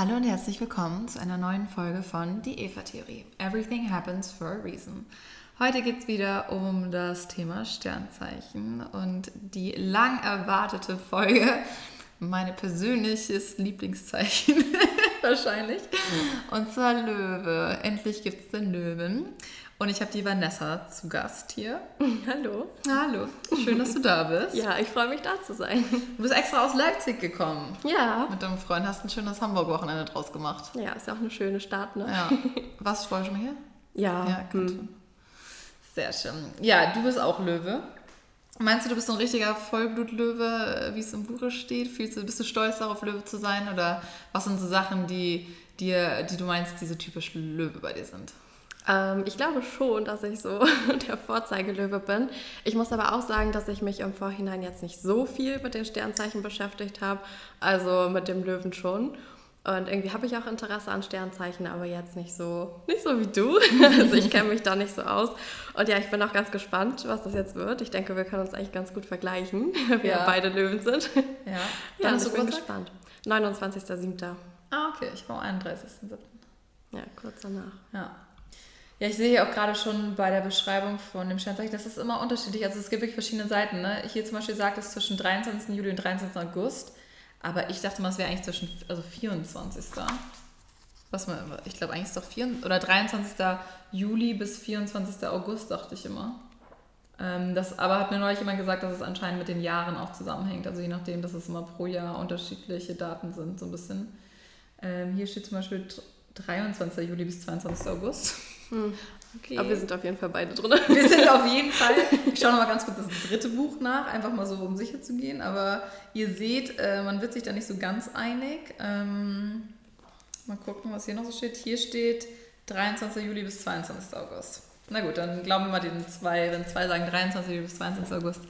[0.00, 3.26] Hallo und herzlich willkommen zu einer neuen Folge von Die Eva-Theorie.
[3.36, 5.04] Everything happens for a reason.
[5.58, 11.52] Heute geht es wieder um das Thema Sternzeichen und die lang erwartete Folge,
[12.18, 14.64] mein persönliches Lieblingszeichen
[15.22, 15.82] wahrscheinlich,
[16.50, 17.78] und zwar Löwe.
[17.82, 19.26] Endlich gibt es den Löwen.
[19.78, 21.80] Und ich habe die Vanessa zu Gast hier.
[22.26, 22.66] Hallo.
[22.86, 23.28] Hallo,
[23.64, 24.54] schön, dass du da bist.
[24.54, 25.82] Ja, ich freue mich da zu sein.
[26.18, 27.74] Du bist extra aus Leipzig gekommen.
[27.84, 28.26] Ja.
[28.30, 30.70] Mit deinem Freund hast ein schönes Hamburg-Wochenende draus gemacht.
[30.74, 32.06] Ja, ist ja auch eine schöne Stadt, ne?
[32.10, 32.28] Ja.
[32.80, 33.54] Warst du vorher schon mal hier?
[33.94, 34.28] Ja.
[34.28, 34.70] Ja, gut.
[34.70, 34.88] hm.
[35.94, 36.34] Sehr schön.
[36.60, 37.82] Ja, du bist auch Löwe.
[38.62, 41.88] Meinst du, du bist so ein richtiger Vollblutlöwe, wie es im Buche steht?
[41.88, 43.72] Fühlst du, bist du stolz darauf, Löwe zu sein?
[43.72, 44.02] Oder
[44.32, 48.04] was sind so Sachen, die, dir, die du meinst, die so typisch Löwe bei dir
[48.04, 48.34] sind?
[48.86, 50.58] Ähm, ich glaube schon, dass ich so
[51.08, 52.28] der Vorzeigelöwe bin.
[52.64, 55.72] Ich muss aber auch sagen, dass ich mich im Vorhinein jetzt nicht so viel mit
[55.72, 57.20] den Sternzeichen beschäftigt habe.
[57.60, 59.16] Also mit dem Löwen schon.
[59.62, 63.26] Und irgendwie habe ich auch Interesse an Sternzeichen, aber jetzt nicht so, nicht so wie
[63.26, 63.58] du.
[64.00, 65.30] Also ich kenne mich da nicht so aus.
[65.74, 67.82] Und ja, ich bin auch ganz gespannt, was das jetzt wird.
[67.82, 70.24] Ich denke, wir können uns eigentlich ganz gut vergleichen, weil wir Ja.
[70.24, 71.10] beide Löwen sind.
[71.44, 71.52] Ja.
[71.98, 72.90] Ja, und ist ich bin gespannt.
[73.26, 74.34] 29.07.
[74.70, 75.10] Ah, okay.
[75.14, 76.16] Ich war am 31.07.
[76.92, 77.72] Ja, kurz danach.
[77.92, 78.16] Ja.
[78.98, 81.96] Ja, ich sehe hier auch gerade schon bei der Beschreibung von dem Sternzeichen, das ist
[81.98, 82.64] immer unterschiedlich.
[82.66, 83.80] Also es gibt wirklich verschiedene Seiten.
[83.82, 84.02] Ne?
[84.12, 85.74] Hier zum Beispiel sagt es zwischen 23.
[85.74, 86.36] Juli und 23.
[86.42, 86.92] August.
[87.42, 89.84] Aber ich dachte mal, es wäre eigentlich zwischen, also 24.
[91.10, 93.58] Was man, ich glaube eigentlich ist doch 4, oder 23.
[93.92, 95.26] Juli bis 24.
[95.28, 96.38] August, dachte ich immer.
[97.18, 100.12] Ähm, das, aber hat mir neulich jemand gesagt, dass es anscheinend mit den Jahren auch
[100.12, 100.66] zusammenhängt.
[100.66, 104.08] Also je nachdem, dass es immer pro Jahr unterschiedliche Daten sind, so ein bisschen.
[104.82, 105.86] Ähm, hier steht zum Beispiel
[106.34, 107.08] 23.
[107.08, 107.88] Juli bis 22.
[107.88, 108.36] August.
[109.36, 109.58] Okay.
[109.58, 110.72] Aber wir sind auf jeden Fall beide drin.
[110.88, 111.94] Wir sind auf jeden Fall.
[112.32, 115.16] Ich schaue nochmal ganz kurz das dritte Buch nach, einfach mal so, um sicher zu
[115.16, 115.40] gehen.
[115.40, 115.82] Aber
[116.14, 118.74] ihr seht, äh, man wird sich da nicht so ganz einig.
[118.80, 119.68] Ähm,
[120.46, 121.56] mal gucken, was hier noch so steht.
[121.56, 122.26] Hier steht
[122.66, 123.24] 23.
[123.24, 124.16] Juli bis 22.
[124.16, 124.62] August.
[124.88, 127.52] Na gut, dann glauben wir mal den zwei, wenn zwei sagen 23.
[127.52, 128.16] Juli bis 22.
[128.16, 128.40] August.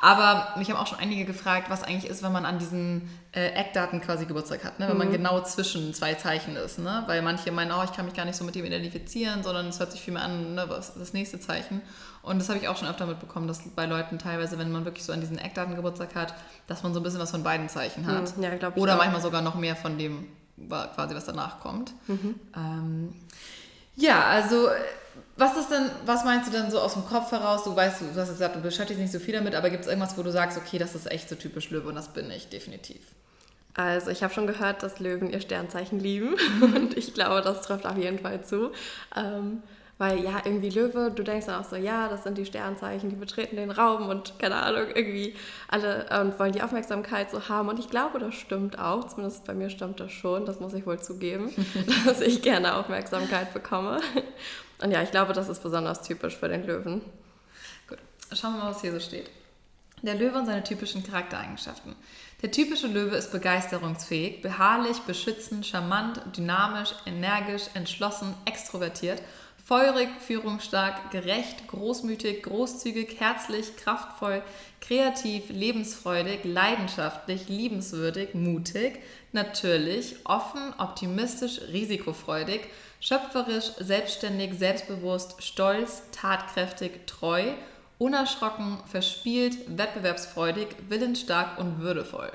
[0.00, 3.48] Aber mich haben auch schon einige gefragt, was eigentlich ist, wenn man an diesen äh,
[3.48, 4.88] Eckdaten quasi Geburtstag hat, ne?
[4.88, 6.78] wenn man genau zwischen zwei Zeichen ist.
[6.78, 7.02] Ne?
[7.06, 9.80] Weil manche meinen, oh, ich kann mich gar nicht so mit dem identifizieren, sondern es
[9.80, 10.64] hört sich viel mehr an, ne?
[10.68, 11.82] was das nächste Zeichen.
[12.22, 15.04] Und das habe ich auch schon öfter mitbekommen, dass bei Leuten teilweise, wenn man wirklich
[15.04, 16.34] so an diesen Eckdaten Geburtstag hat,
[16.68, 18.34] dass man so ein bisschen was von beiden Zeichen hat.
[18.36, 18.98] Hm, ja, Oder auch.
[18.98, 20.28] manchmal sogar noch mehr von dem,
[20.68, 21.92] quasi was danach kommt.
[22.56, 23.14] Ähm,
[23.96, 24.74] ja, also äh,
[25.38, 27.62] was ist denn, was meinst du denn so aus dem Kopf heraus?
[27.64, 29.88] Du weißt, du hast gesagt, du beschäftigst dich nicht so viel damit, aber gibt es
[29.88, 32.48] irgendwas, wo du sagst, okay, das ist echt so typisch Löwe und das bin ich
[32.48, 33.00] definitiv.
[33.74, 37.86] Also ich habe schon gehört, dass Löwen ihr Sternzeichen lieben und ich glaube, das trifft
[37.86, 38.72] auf jeden Fall zu.
[39.16, 39.62] Ähm,
[39.98, 43.16] weil ja, irgendwie Löwe, du denkst dann auch so, ja, das sind die Sternzeichen, die
[43.16, 45.34] betreten den Raum und keine Ahnung, irgendwie
[45.66, 47.68] alle und wollen die Aufmerksamkeit so haben.
[47.68, 50.86] Und ich glaube, das stimmt auch, zumindest bei mir stimmt das schon, das muss ich
[50.86, 51.50] wohl zugeben,
[52.06, 54.00] dass ich gerne Aufmerksamkeit bekomme.
[54.80, 57.02] Und ja, ich glaube, das ist besonders typisch für den Löwen.
[57.88, 57.98] Gut,
[58.32, 59.30] schauen wir mal, was hier so steht.
[60.02, 61.96] Der Löwe und seine typischen Charaktereigenschaften.
[62.42, 69.20] Der typische Löwe ist begeisterungsfähig, beharrlich, beschützend, charmant, dynamisch, energisch, entschlossen, extrovertiert,
[69.68, 74.42] feurig, führungsstark, gerecht, großmütig, großzügig, herzlich, kraftvoll,
[74.80, 79.00] kreativ, lebensfreudig, leidenschaftlich, liebenswürdig, mutig,
[79.32, 82.60] natürlich, offen, optimistisch, risikofreudig,
[83.00, 87.52] schöpferisch, selbstständig, selbstbewusst, stolz, tatkräftig, treu,
[87.98, 92.30] unerschrocken, verspielt, wettbewerbsfreudig, willensstark und würdevoll.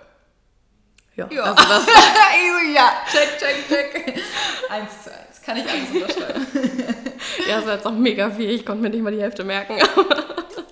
[1.15, 1.43] Ja, Ja.
[1.43, 1.85] also das
[2.75, 4.23] ja, check, check, check.
[4.69, 5.41] eins zu eins.
[5.45, 6.47] Kann ich alles unterschreiben.
[7.47, 9.75] ja, das war jetzt auch mega viel, ich konnte mir nicht mal die Hälfte merken.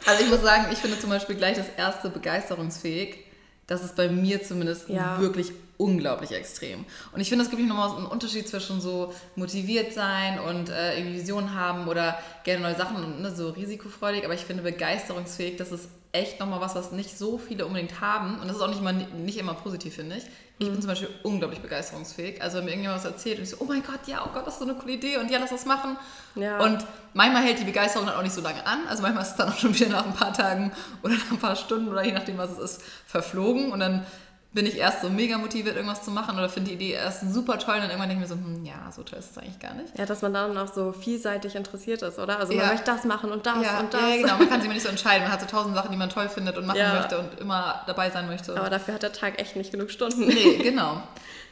[0.03, 3.19] Also ich muss sagen, ich finde zum Beispiel gleich das erste begeisterungsfähig.
[3.68, 5.22] Das ist bei mir zumindest Ja.
[5.22, 6.85] wirklich unglaublich extrem.
[7.11, 11.19] Und ich finde, es gibt nochmal einen Unterschied zwischen so motiviert sein und äh, irgendwie
[11.19, 14.23] Visionen haben oder gerne neue Sachen und ne, so risikofreudig.
[14.23, 18.39] Aber ich finde, begeisterungsfähig, das ist echt nochmal was, was nicht so viele unbedingt haben.
[18.39, 20.23] Und das ist auch nicht, mal, nicht immer positiv, finde ich.
[20.59, 22.39] Ich bin zum Beispiel unglaublich begeisterungsfähig.
[22.39, 24.45] Also wenn mir irgendjemand was erzählt und ich so, oh mein Gott, ja, oh Gott,
[24.45, 25.97] das ist so eine coole Idee und ja, lass das machen.
[26.35, 26.59] Ja.
[26.59, 26.85] Und
[27.16, 28.87] manchmal hält die Begeisterung dann auch nicht so lange an.
[28.87, 31.39] Also manchmal ist es dann auch schon wieder nach ein paar Tagen oder nach ein
[31.39, 33.72] paar Stunden oder je nachdem, was es ist, verflogen.
[33.72, 34.05] Und dann
[34.53, 37.57] bin ich erst so mega motiviert, irgendwas zu machen oder finde die Idee erst super
[37.57, 39.59] toll und dann irgendwann denke ich mir so, hm, ja, so toll ist es eigentlich
[39.59, 39.97] gar nicht.
[39.97, 42.37] Ja, dass man dann auch so vielseitig interessiert ist, oder?
[42.37, 42.59] Also Ja.
[42.63, 44.01] man möchte das machen und das ja, und das.
[44.01, 44.37] ja, genau.
[44.39, 45.23] Man kann sich immer nicht so entscheiden.
[45.23, 46.95] Man hat so tausend Sachen, die man toll findet und machen Ja.
[46.95, 48.57] möchte und immer dabei sein möchte.
[48.57, 50.27] Aber dafür hat der Tag echt nicht genug Stunden.
[50.27, 51.01] nee, genau.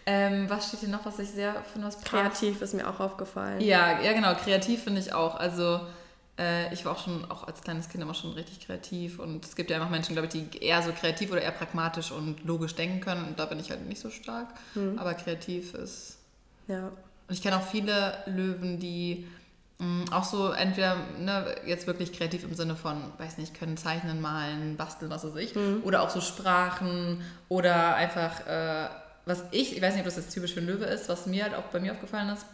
[0.06, 2.02] Ähm, was steht hier noch, was ich sehr finde, was?
[2.02, 3.62] Kreativ ist mir auch aufgefallen.
[3.62, 4.34] Ja, ja, genau.
[4.36, 5.36] Kreativ finde ich auch.
[5.36, 5.80] Also
[6.72, 9.70] ich war auch schon, auch als kleines Kind immer schon richtig kreativ und es gibt
[9.70, 13.02] ja einfach Menschen, glaube ich, die eher so kreativ oder eher pragmatisch und logisch denken
[13.02, 14.48] können und da bin ich halt nicht so stark.
[14.76, 14.98] Mhm.
[14.98, 16.18] Aber kreativ ist.
[16.68, 16.88] Ja.
[16.88, 19.28] Und ich kenne auch viele Löwen, die
[19.80, 23.76] mh, mm, auch so entweder ne, jetzt wirklich kreativ im Sinne von, weiß nicht, können
[23.76, 25.82] zeichnen, malen, basteln, was weiß ich, mhm.
[25.84, 28.88] oder auch so Sprachen oder einfach, äh,
[29.26, 31.44] was ich, ich weiß nicht, ob das jetzt typisch für einen Löwe ist, was mir
[31.44, 32.46] halt auch bei mir aufgefallen ist,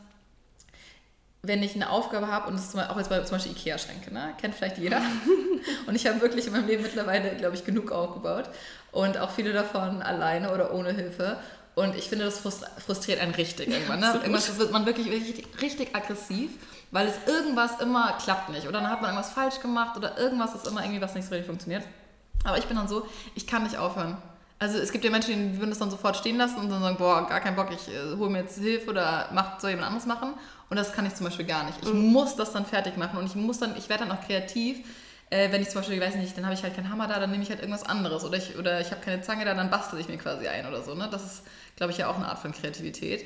[1.48, 4.34] wenn ich eine Aufgabe habe, und das ist auch jetzt bei zum Beispiel Ikea-Schränke, ne?
[4.40, 5.02] kennt vielleicht jeder.
[5.88, 8.50] und ich habe wirklich in meinem Leben mittlerweile, glaube ich, genug aufgebaut.
[8.92, 11.38] Und auch viele davon alleine oder ohne Hilfe.
[11.76, 14.00] Und ich finde, das frustriert einen richtig irgendwann.
[14.00, 14.14] Ne?
[14.14, 16.52] Irgendwas wird man wirklich richtig, richtig aggressiv,
[16.92, 18.64] weil es irgendwas immer klappt nicht.
[18.68, 21.32] Oder dann hat man irgendwas falsch gemacht oder irgendwas ist immer irgendwie, was nicht so
[21.32, 21.84] richtig funktioniert.
[22.46, 24.18] Aber ich bin dann so, ich kann nicht aufhören.
[24.58, 26.96] Also es gibt ja Menschen, die würden das dann sofort stehen lassen und dann sagen,
[26.98, 30.06] boah, gar keinen Bock, ich äh, hole mir jetzt Hilfe oder mach, soll jemand anderes
[30.06, 30.34] machen.
[30.70, 31.78] Und das kann ich zum Beispiel gar nicht.
[31.82, 32.12] Ich mhm.
[32.12, 34.86] muss das dann fertig machen und ich muss dann, ich werde dann auch kreativ.
[35.30, 37.20] Äh, wenn ich zum Beispiel, ich weiß nicht, dann habe ich halt keinen Hammer da,
[37.20, 38.24] dann nehme ich halt irgendwas anderes.
[38.24, 40.84] Oder ich, oder ich habe keine Zange da, dann bastel ich mir quasi ein oder
[40.84, 40.94] so.
[40.96, 41.08] Ne?
[41.12, 41.44] Das ist,
[41.76, 43.26] glaube ich, ja auch eine Art von Kreativität.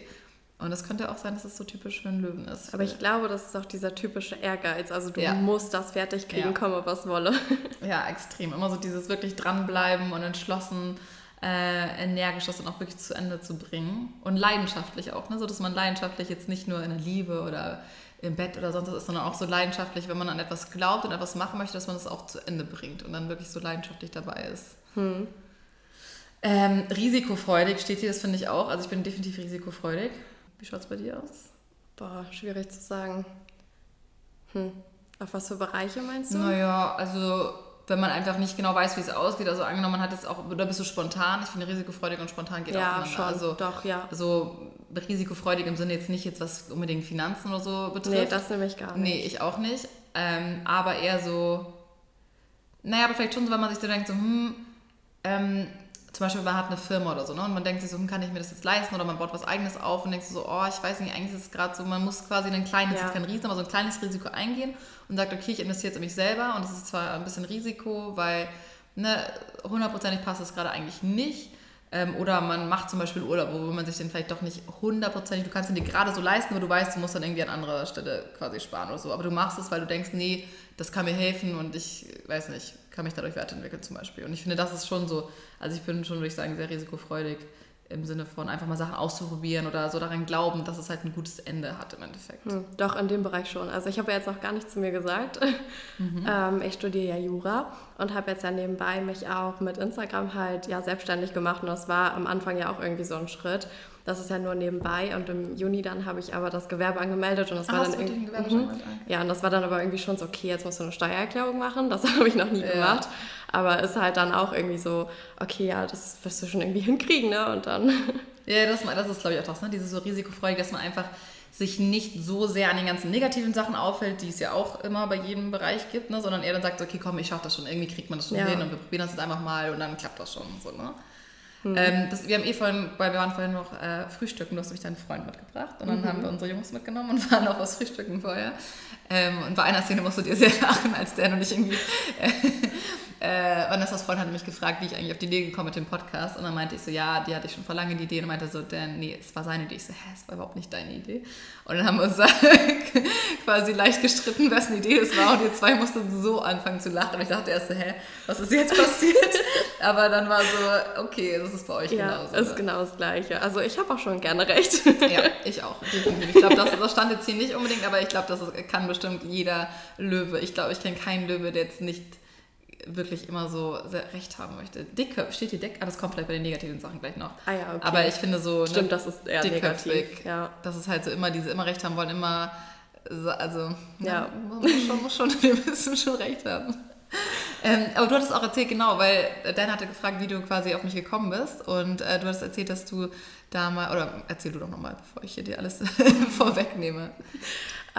[0.59, 2.73] Und es könnte auch sein, dass es so typisch für einen Löwen ist.
[2.73, 4.91] Aber ich glaube, das ist auch dieser typische Ehrgeiz.
[4.91, 5.33] Also du ja.
[5.33, 6.53] musst das fertig kriegen, ja.
[6.53, 7.33] komme was wolle.
[7.81, 8.51] Ja, extrem.
[8.51, 10.97] Immer so dieses wirklich dranbleiben und entschlossen
[11.41, 14.13] äh, energisch das dann auch wirklich zu Ende zu bringen.
[14.23, 15.39] Und leidenschaftlich auch, ne?
[15.39, 17.81] so dass man leidenschaftlich jetzt nicht nur in der Liebe oder
[18.21, 21.05] im Bett oder sonst was ist, sondern auch so leidenschaftlich, wenn man an etwas glaubt
[21.05, 23.59] und etwas machen möchte, dass man das auch zu Ende bringt und dann wirklich so
[23.59, 24.75] leidenschaftlich dabei ist.
[24.95, 25.27] Hm.
[26.41, 28.67] Ähm, risikofreudig steht hier, das finde ich auch.
[28.69, 30.11] Also ich bin definitiv risikofreudig.
[30.57, 31.49] Wie schaut es bei dir aus?
[31.95, 33.25] Boah, schwierig zu sagen.
[34.53, 34.71] Hm.
[35.19, 36.37] Auf was für Bereiche meinst du?
[36.37, 37.53] Naja, also
[37.89, 39.47] wenn man einfach nicht genau weiß, wie es ausgeht.
[39.47, 41.41] Also angenommen, man hat es auch, oder bist du spontan?
[41.43, 44.07] Ich finde risikofreudig und spontan geht ja, auch schon, also, doch, ja.
[44.11, 48.17] Also risikofreudig im Sinne jetzt nicht jetzt, was unbedingt Finanzen oder so betrifft.
[48.17, 49.03] Nee, das nehme ich gar nicht.
[49.03, 49.87] Nee, ich auch nicht.
[50.13, 51.73] Ähm, aber eher so,
[52.83, 54.55] naja, aber vielleicht schon so, wenn man sich so denkt, so, hm,
[55.23, 55.67] ähm,
[56.11, 57.43] zum Beispiel man hat eine Firma oder so, ne?
[57.43, 58.95] Und man denkt sich so, hm, kann ich mir das jetzt leisten?
[58.95, 61.45] Oder man baut was eigenes auf und denkt so, oh, ich weiß nicht, eigentlich ist
[61.45, 63.09] es gerade so, man muss quasi ein kleines, ja.
[63.09, 64.73] kein Riesen, aber so ein kleines Risiko eingehen
[65.07, 67.45] und sagt, okay, ich investiere jetzt in mich selber und das ist zwar ein bisschen
[67.45, 68.47] Risiko, weil
[68.95, 69.23] ne,
[69.63, 71.51] hundertprozentig passt es gerade eigentlich nicht.
[71.91, 75.47] Ähm, oder man macht zum Beispiel Urlaub, wo man sich den vielleicht doch nicht hundertprozentig,
[75.47, 77.49] du kannst ihn dir gerade so leisten, aber du weißt, du musst dann irgendwie an
[77.49, 79.11] anderer Stelle quasi sparen oder so.
[79.11, 80.47] Aber du machst es, weil du denkst, nee,
[80.77, 84.25] das kann mir helfen und ich weiß nicht, kann mich dadurch weiterentwickeln zum Beispiel.
[84.25, 86.69] Und ich finde, das ist schon so, also ich bin schon, würde ich sagen, sehr
[86.69, 87.37] risikofreudig
[87.87, 91.13] im Sinne von einfach mal Sachen auszuprobieren oder so daran glauben, dass es halt ein
[91.13, 92.43] gutes Ende hat im Endeffekt.
[92.43, 93.69] Hm, doch, in dem Bereich schon.
[93.69, 95.39] Also ich habe ja jetzt noch gar nichts zu mir gesagt.
[95.97, 96.25] Mhm.
[96.29, 100.67] Ähm, ich studiere ja Jura und habe jetzt ja nebenbei mich auch mit Instagram halt
[100.67, 103.67] ja selbstständig gemacht und das war am Anfang ja auch irgendwie so ein Schritt.
[104.05, 107.51] Das ist ja nur nebenbei und im Juni dann habe ich aber das Gewerbe angemeldet
[107.51, 108.55] und das ah, war dann irgendwie.
[108.55, 108.69] Mhm.
[109.07, 111.59] Ja, und das war dann aber irgendwie schon so, okay, jetzt musst du eine Steuererklärung
[111.59, 111.89] machen.
[111.89, 112.71] Das habe ich noch nie ja.
[112.71, 113.07] gemacht.
[113.51, 115.09] Aber ist halt dann auch irgendwie so,
[115.39, 117.51] okay, ja, das wirst du schon irgendwie hinkriegen, ne?
[117.51, 117.91] Und dann.
[118.45, 119.69] Ja, das, das ist, glaube ich, auch das, ne?
[119.69, 121.05] Dieses so risikofreudig, dass man einfach
[121.51, 125.07] sich nicht so sehr an den ganzen negativen Sachen auffällt, die es ja auch immer
[125.07, 126.21] bei jedem Bereich gibt, ne?
[126.21, 128.37] sondern eher dann sagt, okay, komm, ich schaffe das schon, irgendwie kriegt man das schon
[128.37, 128.45] ja.
[128.45, 130.45] hin und wir probieren das jetzt einfach mal und dann klappt das schon.
[130.63, 130.93] So, ne?
[131.63, 131.75] Mhm.
[131.77, 134.71] Ähm, das, wir haben eh vorhin, weil wir waren vorhin noch äh, frühstücken, du hast
[134.71, 136.05] mich deinen Freund mitgebracht und dann mhm.
[136.05, 138.53] haben wir unsere Jungs mitgenommen und waren auch was frühstücken vorher.
[139.09, 141.75] Ähm, und bei einer Szene musst du dir sehr lachen, als der und ich irgendwie
[141.75, 142.29] äh,
[143.21, 145.85] äh, Vanessas Freund hat mich gefragt, wie ich eigentlich auf die Idee gekommen mit dem
[145.85, 146.37] Podcast.
[146.37, 148.21] Und dann meinte ich so, ja, die hatte ich schon vor lange die Idee.
[148.21, 149.75] Und meinte so, denn, nee, es war seine Idee.
[149.75, 151.23] Ich so, hä, es war überhaupt nicht deine Idee.
[151.65, 152.15] Und dann haben wir uns
[153.45, 155.33] quasi leicht gestritten, wessen Idee es war.
[155.33, 157.15] Und ihr zwei mussten so anfangen zu lachen.
[157.15, 157.93] Und ich dachte erst so, hä,
[158.25, 159.17] was ist jetzt passiert?
[159.81, 162.35] Aber dann war so, okay, das ist bei euch ja, genauso.
[162.35, 163.41] ist genau das Gleiche.
[163.41, 164.85] Also ich habe auch schon gerne recht.
[164.85, 165.75] ja, ich auch.
[165.81, 169.23] Ich glaube, das, das stand jetzt hier nicht unbedingt, aber ich glaube, das kann bestimmt
[169.23, 170.39] jeder Löwe.
[170.39, 172.18] Ich glaube, ich kenne keinen Löwe, der jetzt nicht
[172.85, 173.77] wirklich immer so
[174.13, 174.83] recht haben möchte.
[174.83, 177.31] Dickköpfig, steht hier Dick, ah, das kommt vielleicht bei den negativen Sachen gleich noch.
[177.45, 177.81] Ah ja, okay.
[177.81, 180.25] Aber ich finde so, ne, Stimmt, ne, das ist eher negativ.
[180.25, 180.49] Ja.
[180.63, 182.51] Das ist halt so immer, diese immer recht haben wollen, immer,
[183.37, 186.75] also, ja, man muss schon, muss schon, wir müssen schon recht haben.
[187.63, 190.83] Ähm, aber du hattest auch erzählt, genau, weil Dan hatte gefragt, wie du quasi auf
[190.83, 191.67] mich gekommen bist.
[191.67, 193.09] Und äh, du hast erzählt, dass du
[193.49, 195.79] da mal, oder erzähl du doch nochmal, bevor ich hier dir alles
[196.37, 197.11] vorwegnehme.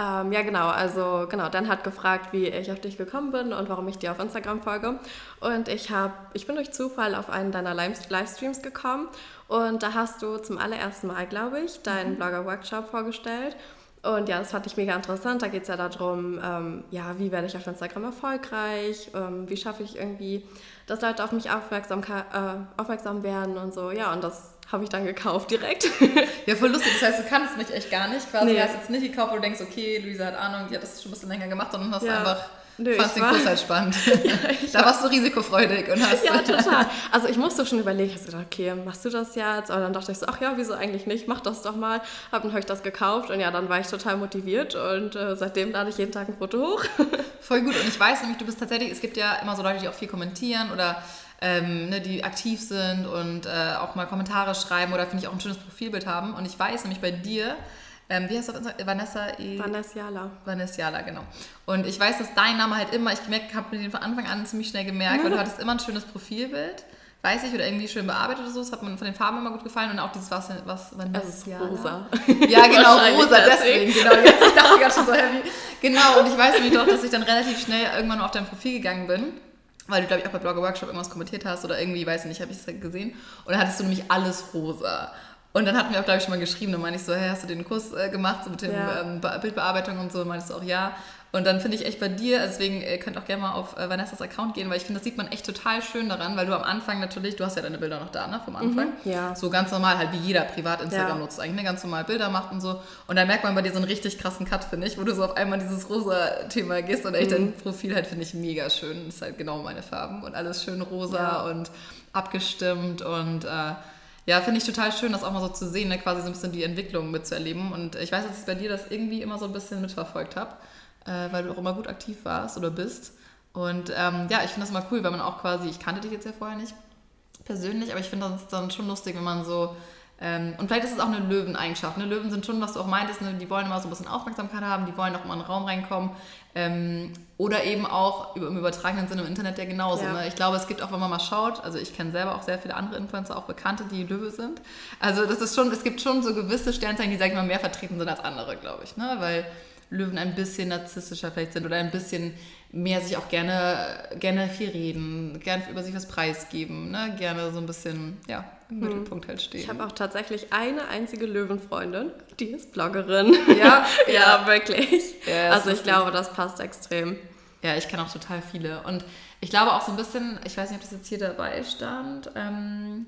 [0.01, 0.69] Ähm, ja, genau.
[0.69, 4.13] Also, genau, Dan hat gefragt, wie ich auf dich gekommen bin und warum ich dir
[4.13, 4.99] auf Instagram folge.
[5.41, 9.09] Und ich, hab, ich bin durch Zufall auf einen deiner Livestreams gekommen.
[9.47, 12.17] Und da hast du zum allerersten Mal, glaube ich, deinen mhm.
[12.17, 13.57] Blogger-Workshop vorgestellt.
[14.03, 15.43] Und ja, das fand ich mega interessant.
[15.43, 19.11] Da geht es ja darum, ähm, ja, wie werde ich auf Instagram erfolgreich?
[19.15, 20.47] Ähm, wie schaffe ich irgendwie,
[20.87, 23.91] dass Leute auf mich aufmerksam, äh, aufmerksam werden und so.
[23.91, 25.89] Ja, und das habe ich dann gekauft direkt.
[26.47, 26.93] ja, voll lustig.
[27.01, 28.31] Das heißt, du kannst mich echt gar nicht.
[28.31, 28.61] Quasi nee.
[28.61, 31.11] hast jetzt nicht gekauft, wo du denkst, okay, Luisa hat Ahnung, die hat das schon
[31.11, 32.19] ein bisschen länger gemacht, sondern hast ja.
[32.19, 32.49] einfach
[32.83, 33.95] Nö, Fandst den Kurs halt spannend.
[34.25, 34.37] ja,
[34.73, 36.25] da warst du risikofreudig und hast.
[36.25, 36.87] Ja, total.
[37.13, 39.71] Also ich musste schon überlegen, hast du gedacht, okay, machst du das jetzt?
[39.71, 41.29] Und dann dachte ich so, ach ja, wieso eigentlich nicht?
[41.29, 42.01] Mach das doch mal.
[42.33, 45.37] Hab dann habe ich das gekauft und ja, dann war ich total motiviert und äh,
[45.37, 46.85] seitdem lade ich jeden Tag ein Foto hoch.
[47.41, 47.75] Voll gut.
[47.79, 49.95] Und ich weiß nämlich, du bist tatsächlich, es gibt ja immer so Leute, die auch
[49.95, 51.03] viel kommentieren oder
[51.41, 55.33] ähm, ne, die aktiv sind und äh, auch mal Kommentare schreiben oder finde ich auch
[55.33, 56.35] ein schönes Profilbild haben.
[56.35, 57.57] Und ich weiß nämlich bei dir,
[58.09, 58.87] ähm, wie heißt Instagram?
[58.87, 60.31] Vanessa e Vanessiala.
[60.45, 61.23] Vanessiala, genau.
[61.67, 63.21] Und ich weiß, dass dein Name halt immer, ich
[63.55, 66.05] habe mir den von Anfang an ziemlich schnell gemerkt, weil du hattest immer ein schönes
[66.05, 66.85] Profilbild
[67.23, 68.61] weiß ich, oder irgendwie schön bearbeitet oder so.
[68.61, 71.29] Das hat mir von den Farben immer gut gefallen und auch dieses was, was Vanessa.
[71.29, 72.07] Es ist rosa.
[72.49, 73.93] Ja, genau, rosa, deswegen.
[73.93, 75.43] Genau, jetzt ich dachte gerade schon so heavy.
[75.83, 78.75] Genau, und ich weiß nämlich doch, dass ich dann relativ schnell irgendwann auf dein Profil
[78.75, 79.33] gegangen bin.
[79.91, 82.29] Weil du, glaube ich, auch bei Blogger Workshop irgendwas kommentiert hast oder irgendwie, weiß ich
[82.29, 83.15] nicht, habe ich es gesehen.
[83.45, 85.13] Und dann hattest du nämlich alles rosa.
[85.53, 87.29] Und dann hatten wir auch, glaube ich, schon mal geschrieben, dann meine ich so, hey,
[87.29, 89.01] hast du den Kurs äh, gemacht so mit dem ja.
[89.01, 90.21] ähm, Bildbearbeitung und so?
[90.21, 90.93] Und meinst du auch, ja.
[91.33, 93.77] Und dann finde ich echt bei dir, also deswegen ihr könnt auch gerne mal auf
[93.77, 96.47] äh, Vanessas Account gehen, weil ich finde, das sieht man echt total schön daran, weil
[96.47, 98.89] du am Anfang natürlich, du hast ja deine Bilder noch da, ne, vom Anfang.
[99.05, 99.37] Mhm, ja.
[99.37, 101.23] So ganz normal, halt wie jeder privat Instagram ja.
[101.23, 102.81] nutzt, eigentlich ne, ganz normal Bilder macht und so.
[103.07, 105.15] Und dann merkt man bei dir so einen richtig krassen Cut, finde ich, wo du
[105.15, 107.35] so auf einmal dieses rosa Thema gehst und echt mhm.
[107.35, 109.07] dein Profil halt, finde ich, mega schön.
[109.07, 111.43] Das ist halt genau meine Farben und alles schön rosa ja.
[111.45, 111.71] und
[112.13, 113.75] abgestimmt und äh,
[114.27, 115.99] ja, finde ich total schön, das auch mal so zu sehen, ne?
[115.99, 117.73] quasi so ein bisschen die Entwicklung mitzuerleben.
[117.73, 120.55] Und ich weiß, dass ich bei dir das irgendwie immer so ein bisschen mitverfolgt habe,
[121.07, 123.13] äh, weil du auch immer gut aktiv warst oder bist.
[123.53, 126.13] Und ähm, ja, ich finde das immer cool, weil man auch quasi, ich kannte dich
[126.13, 126.75] jetzt ja vorher nicht
[127.45, 129.75] persönlich, aber ich finde das dann schon lustig, wenn man so
[130.23, 131.97] ähm, und vielleicht ist es auch eine Löweneigenschaft.
[131.97, 132.05] Ne?
[132.05, 133.33] Löwen sind schon, was du auch meintest, ne?
[133.41, 135.65] die wollen immer so ein bisschen Aufmerksamkeit haben, die wollen auch immer in den Raum
[135.65, 136.11] reinkommen.
[136.55, 140.05] Ähm, oder eben auch im übertragenen Sinne im Internet ja genauso.
[140.05, 140.13] Ja.
[140.13, 140.29] Ne?
[140.29, 142.59] Ich glaube, es gibt auch, wenn man mal schaut, also ich kenne selber auch sehr
[142.59, 144.61] viele andere Influencer, auch Bekannte, die Löwe sind.
[144.99, 147.61] Also das ist schon, es gibt schon so gewisse Sternzeichen, die, sag ich mal, mehr
[147.61, 148.99] vertreten sind als andere, glaube ich.
[148.99, 149.17] Ne?
[149.21, 149.47] Weil
[149.91, 152.35] Löwen ein bisschen narzisstischer vielleicht sind oder ein bisschen
[152.73, 157.17] mehr sich auch gerne, gerne viel reden, gerne über sich was preisgeben, ne?
[157.19, 158.89] gerne so ein bisschen, ja, im hm.
[158.89, 159.61] Mittelpunkt halt stehen.
[159.61, 163.37] Ich habe auch tatsächlich eine einzige Löwenfreundin, die ist Bloggerin.
[163.49, 165.15] Ja, ja, ja, wirklich.
[165.27, 167.17] Ja, also ich glaube, das passt extrem.
[167.63, 168.83] Ja, ich kenne auch total viele.
[168.83, 169.05] Und
[169.41, 172.31] ich glaube auch so ein bisschen, ich weiß nicht, ob das jetzt hier dabei stand,
[172.37, 173.07] ähm,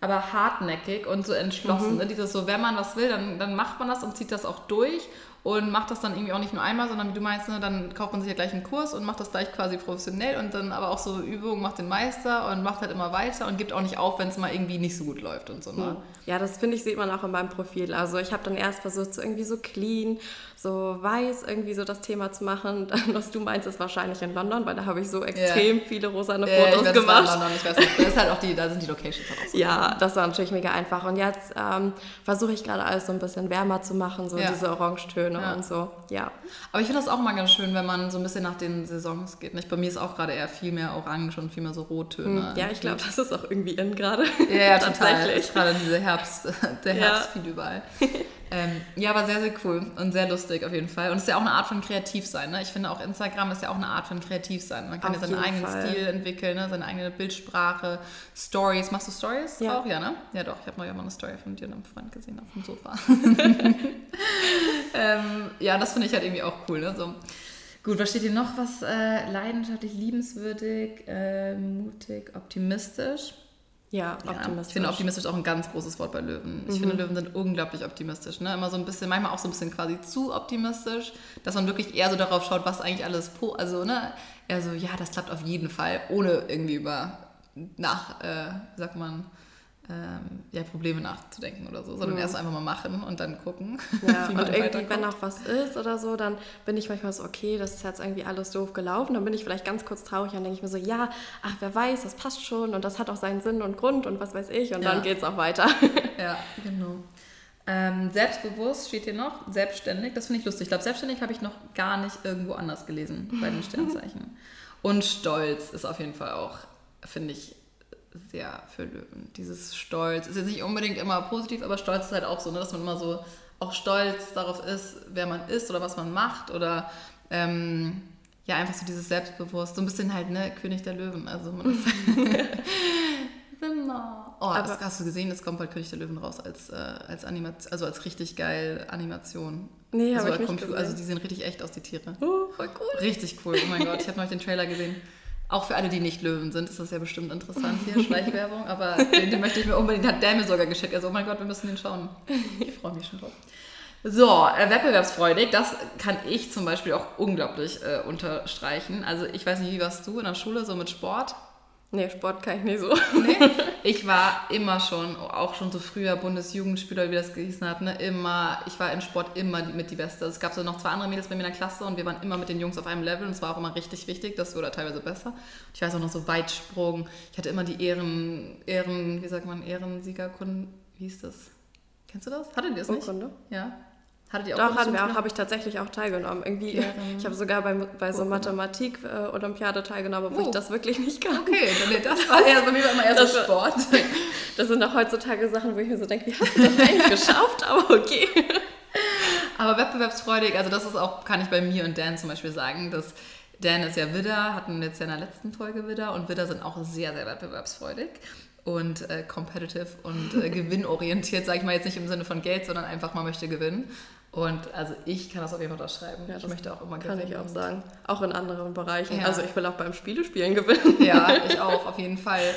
[0.00, 1.92] aber hartnäckig und so entschlossen.
[1.92, 1.98] Mhm.
[1.98, 2.06] Ne?
[2.06, 4.66] Dieses so, wenn man was will, dann, dann macht man das und zieht das auch
[4.66, 5.02] durch
[5.44, 7.94] und macht das dann irgendwie auch nicht nur einmal, sondern wie du meinst, ne, dann
[7.94, 10.72] kauft man sich ja gleich einen Kurs und macht das gleich quasi professionell und dann
[10.72, 13.80] aber auch so Übungen macht den Meister und macht halt immer weiter und gibt auch
[13.80, 15.72] nicht auf, wenn es mal irgendwie nicht so gut läuft und so.
[15.72, 15.96] Ne?
[16.26, 17.94] Ja, das finde ich, sieht man auch in meinem Profil.
[17.94, 20.18] Also ich habe dann erst versucht, so irgendwie so clean,
[20.56, 22.86] so weiß irgendwie so das Thema zu machen.
[22.88, 25.86] Dann, was du meinst, ist wahrscheinlich in London, weil da habe ich so extrem yeah.
[25.86, 27.28] viele rosane Fotos yeah, gemacht.
[27.30, 27.98] London, ich weiß nicht.
[27.98, 29.56] Das ist halt auch die, da sind die Locations auch so.
[29.56, 31.06] Ja, das war natürlich mega einfach.
[31.06, 34.50] Und jetzt ähm, versuche ich gerade alles so ein bisschen wärmer zu machen, so ja.
[34.50, 35.52] diese Orangetöne ja.
[35.52, 35.90] und so.
[36.10, 36.30] Ja.
[36.72, 38.86] Aber ich finde das auch mal ganz schön, wenn man so ein bisschen nach den
[38.86, 39.54] Saisons geht.
[39.54, 39.68] Nicht?
[39.68, 42.50] Bei mir ist auch gerade eher viel mehr Orange und viel mehr so Rottöne.
[42.50, 44.24] Hm, ja, ich glaube, das ist auch irgendwie in gerade.
[44.50, 45.52] Ja, ja tatsächlich.
[45.52, 46.48] Gerade diese Herbst,
[46.84, 47.40] der Herbst ja.
[47.40, 47.82] viel überall.
[48.50, 51.10] Ähm, ja, aber sehr, sehr cool und sehr lustig auf jeden Fall.
[51.10, 52.50] Und es ist ja auch eine Art von Kreativsein.
[52.50, 52.62] Ne?
[52.62, 54.88] Ich finde auch Instagram ist ja auch eine Art von Kreativsein.
[54.88, 55.88] Man kann auf ja seinen eigenen Fall.
[55.88, 56.68] Stil entwickeln, ne?
[56.68, 57.98] seine eigene Bildsprache,
[58.34, 58.90] Stories.
[58.90, 59.78] Machst du Stories ja.
[59.78, 59.86] auch?
[59.86, 60.14] Ja, ne?
[60.32, 60.56] Ja, doch.
[60.60, 62.94] Ich habe neulich mal eine Story von dir und einem Freund gesehen auf dem Sofa.
[64.94, 66.80] ähm, ja, das finde ich halt irgendwie auch cool.
[66.80, 66.94] Ne?
[66.96, 67.14] So.
[67.82, 68.56] Gut, was steht hier noch?
[68.56, 73.34] Was äh, leidenschaftlich, liebenswürdig, äh, mutig, optimistisch.
[73.90, 74.46] Ja, optimistisch.
[74.54, 76.64] Ja, ich finde optimistisch auch ein ganz großes Wort bei Löwen.
[76.68, 76.80] Ich mhm.
[76.80, 78.40] finde, Löwen sind unglaublich optimistisch.
[78.40, 78.52] Ne?
[78.52, 81.94] Immer so ein bisschen, manchmal auch so ein bisschen quasi zu optimistisch, dass man wirklich
[81.94, 84.12] eher so darauf schaut, was eigentlich alles, also, ne,
[84.46, 87.18] eher so, ja, das klappt auf jeden Fall, ohne irgendwie über,
[87.76, 89.24] nach, äh, sagt man,
[89.90, 92.18] ähm, ja, Probleme nachzudenken oder so, sondern mhm.
[92.18, 93.80] erst einfach mal machen und dann gucken.
[94.06, 97.58] Ja, und irgendwie, wenn auch was ist oder so, dann bin ich manchmal so, okay,
[97.58, 99.14] das ist jetzt irgendwie alles doof gelaufen.
[99.14, 101.10] Dann bin ich vielleicht ganz kurz traurig und denke ich mir so, ja,
[101.42, 104.20] ach, wer weiß, das passt schon und das hat auch seinen Sinn und Grund und
[104.20, 104.74] was weiß ich.
[104.74, 104.92] Und ja.
[104.92, 105.66] dann geht es auch weiter.
[106.18, 106.96] Ja, genau.
[107.68, 110.62] Ähm, selbstbewusst steht hier noch, selbstständig, das finde ich lustig.
[110.62, 114.36] Ich glaube, selbstständig habe ich noch gar nicht irgendwo anders gelesen bei den Sternzeichen.
[114.82, 116.58] Und stolz ist auf jeden Fall auch,
[117.04, 117.54] finde ich,
[118.30, 119.30] sehr für Löwen.
[119.36, 122.58] Dieses Stolz ist jetzt nicht unbedingt immer positiv, aber Stolz ist halt auch so, ne,
[122.58, 123.24] dass man immer so
[123.60, 126.90] auch stolz darauf ist, wer man ist oder was man macht oder
[127.30, 128.02] ähm,
[128.46, 131.28] ja, einfach so dieses Selbstbewusst, so ein bisschen halt, ne, König der Löwen.
[131.28, 131.84] Also man ist
[133.60, 134.36] genau.
[134.40, 136.74] Oh, aber das hast du gesehen, es kommt bald König der Löwen raus als, äh,
[136.74, 139.68] als Animation, also als richtig geil Animation.
[139.90, 142.14] Nee, also, ich nicht also die sehen richtig echt aus, die Tiere.
[142.20, 143.00] Oh, voll cool.
[143.00, 143.56] Richtig cool.
[143.62, 144.96] Oh mein Gott, ich habe noch den Trailer gesehen.
[145.48, 148.66] Auch für alle, die nicht Löwen sind, ist das ja bestimmt interessant hier, Schleichwerbung.
[148.66, 150.94] Aber den, den, möchte ich mir unbedingt, hat der mir sogar geschickt.
[150.94, 152.08] Also, oh mein Gott, wir müssen den schauen.
[152.60, 153.32] Ich freue mich schon drauf.
[154.04, 159.02] So, äh, wettbewerbsfreudig, das kann ich zum Beispiel auch unglaublich äh, unterstreichen.
[159.04, 161.34] Also ich weiß nicht, wie warst du in der Schule so mit Sport?
[161.90, 162.94] Nee, Sport kann ich nicht so.
[163.18, 163.50] Nee,
[163.82, 168.60] ich war immer schon, auch schon so früher Bundesjugendspieler, wie das gehießen hat, ne, immer,
[168.66, 170.26] ich war in Sport immer mit die Beste.
[170.26, 172.22] Es gab so noch zwei andere Mädels bei mir in der Klasse und wir waren
[172.22, 174.54] immer mit den Jungs auf einem Level und es war auch immer richtig wichtig, das
[174.54, 175.32] wurde teilweise besser.
[175.72, 179.66] Ich weiß auch noch so Weitsprung, ich hatte immer die Ehren, Ehren, wie sagt man,
[179.66, 180.68] Ehrensiegerkunden,
[180.98, 181.50] wie hieß das?
[182.06, 182.54] Kennst du das?
[182.54, 183.00] Hattet ihr das nicht?
[183.00, 183.30] Urkunde?
[183.48, 183.72] Ja.
[184.30, 186.42] Hattet ihr auch Doch, hatten wir auch, habe ich tatsächlich auch teilgenommen.
[186.44, 188.24] Irgendwie, Ehren- ich habe sogar bei, bei so.
[188.26, 190.46] Mathematik-Olympiade teilgenommen, obwohl Oh.
[190.48, 191.38] ich das wirklich nicht kann.
[191.38, 193.74] Okay, dann, das war eher bei mir war immer eher so Das war- Sport.
[194.58, 197.08] Das sind auch heutzutage Sachen, wo ich mir so denke, wie hast du das eigentlich
[197.10, 197.64] geschafft?
[197.68, 198.26] Aber okay.
[199.56, 202.90] Aber wettbewerbsfreudig, also das ist auch, kann ich bei mir und Dan zum Beispiel sagen,
[202.90, 203.14] dass
[203.60, 206.62] Dan ist ja Widder, hatten jetzt ja in der letzten Folge Widder und Widder sind
[206.62, 208.08] auch sehr, sehr wettbewerbsfreudig
[208.64, 212.66] und äh, competitive und äh, gewinnorientiert, sage ich mal jetzt nicht im Sinne von Geld,
[212.66, 213.88] sondern einfach, man möchte gewinnen.
[214.38, 216.24] Und also ich kann das auf jeden Fall unterschreiben.
[216.28, 217.32] Ja, ich das möchte auch immer Kann gewinnen.
[217.32, 217.82] ich auch sagen.
[218.06, 219.20] Auch in anderen Bereichen.
[219.20, 219.26] Ja.
[219.26, 221.02] Also ich will auch beim Spielespielen gewinnen.
[221.02, 222.54] Ja, ich auch, auf jeden Fall.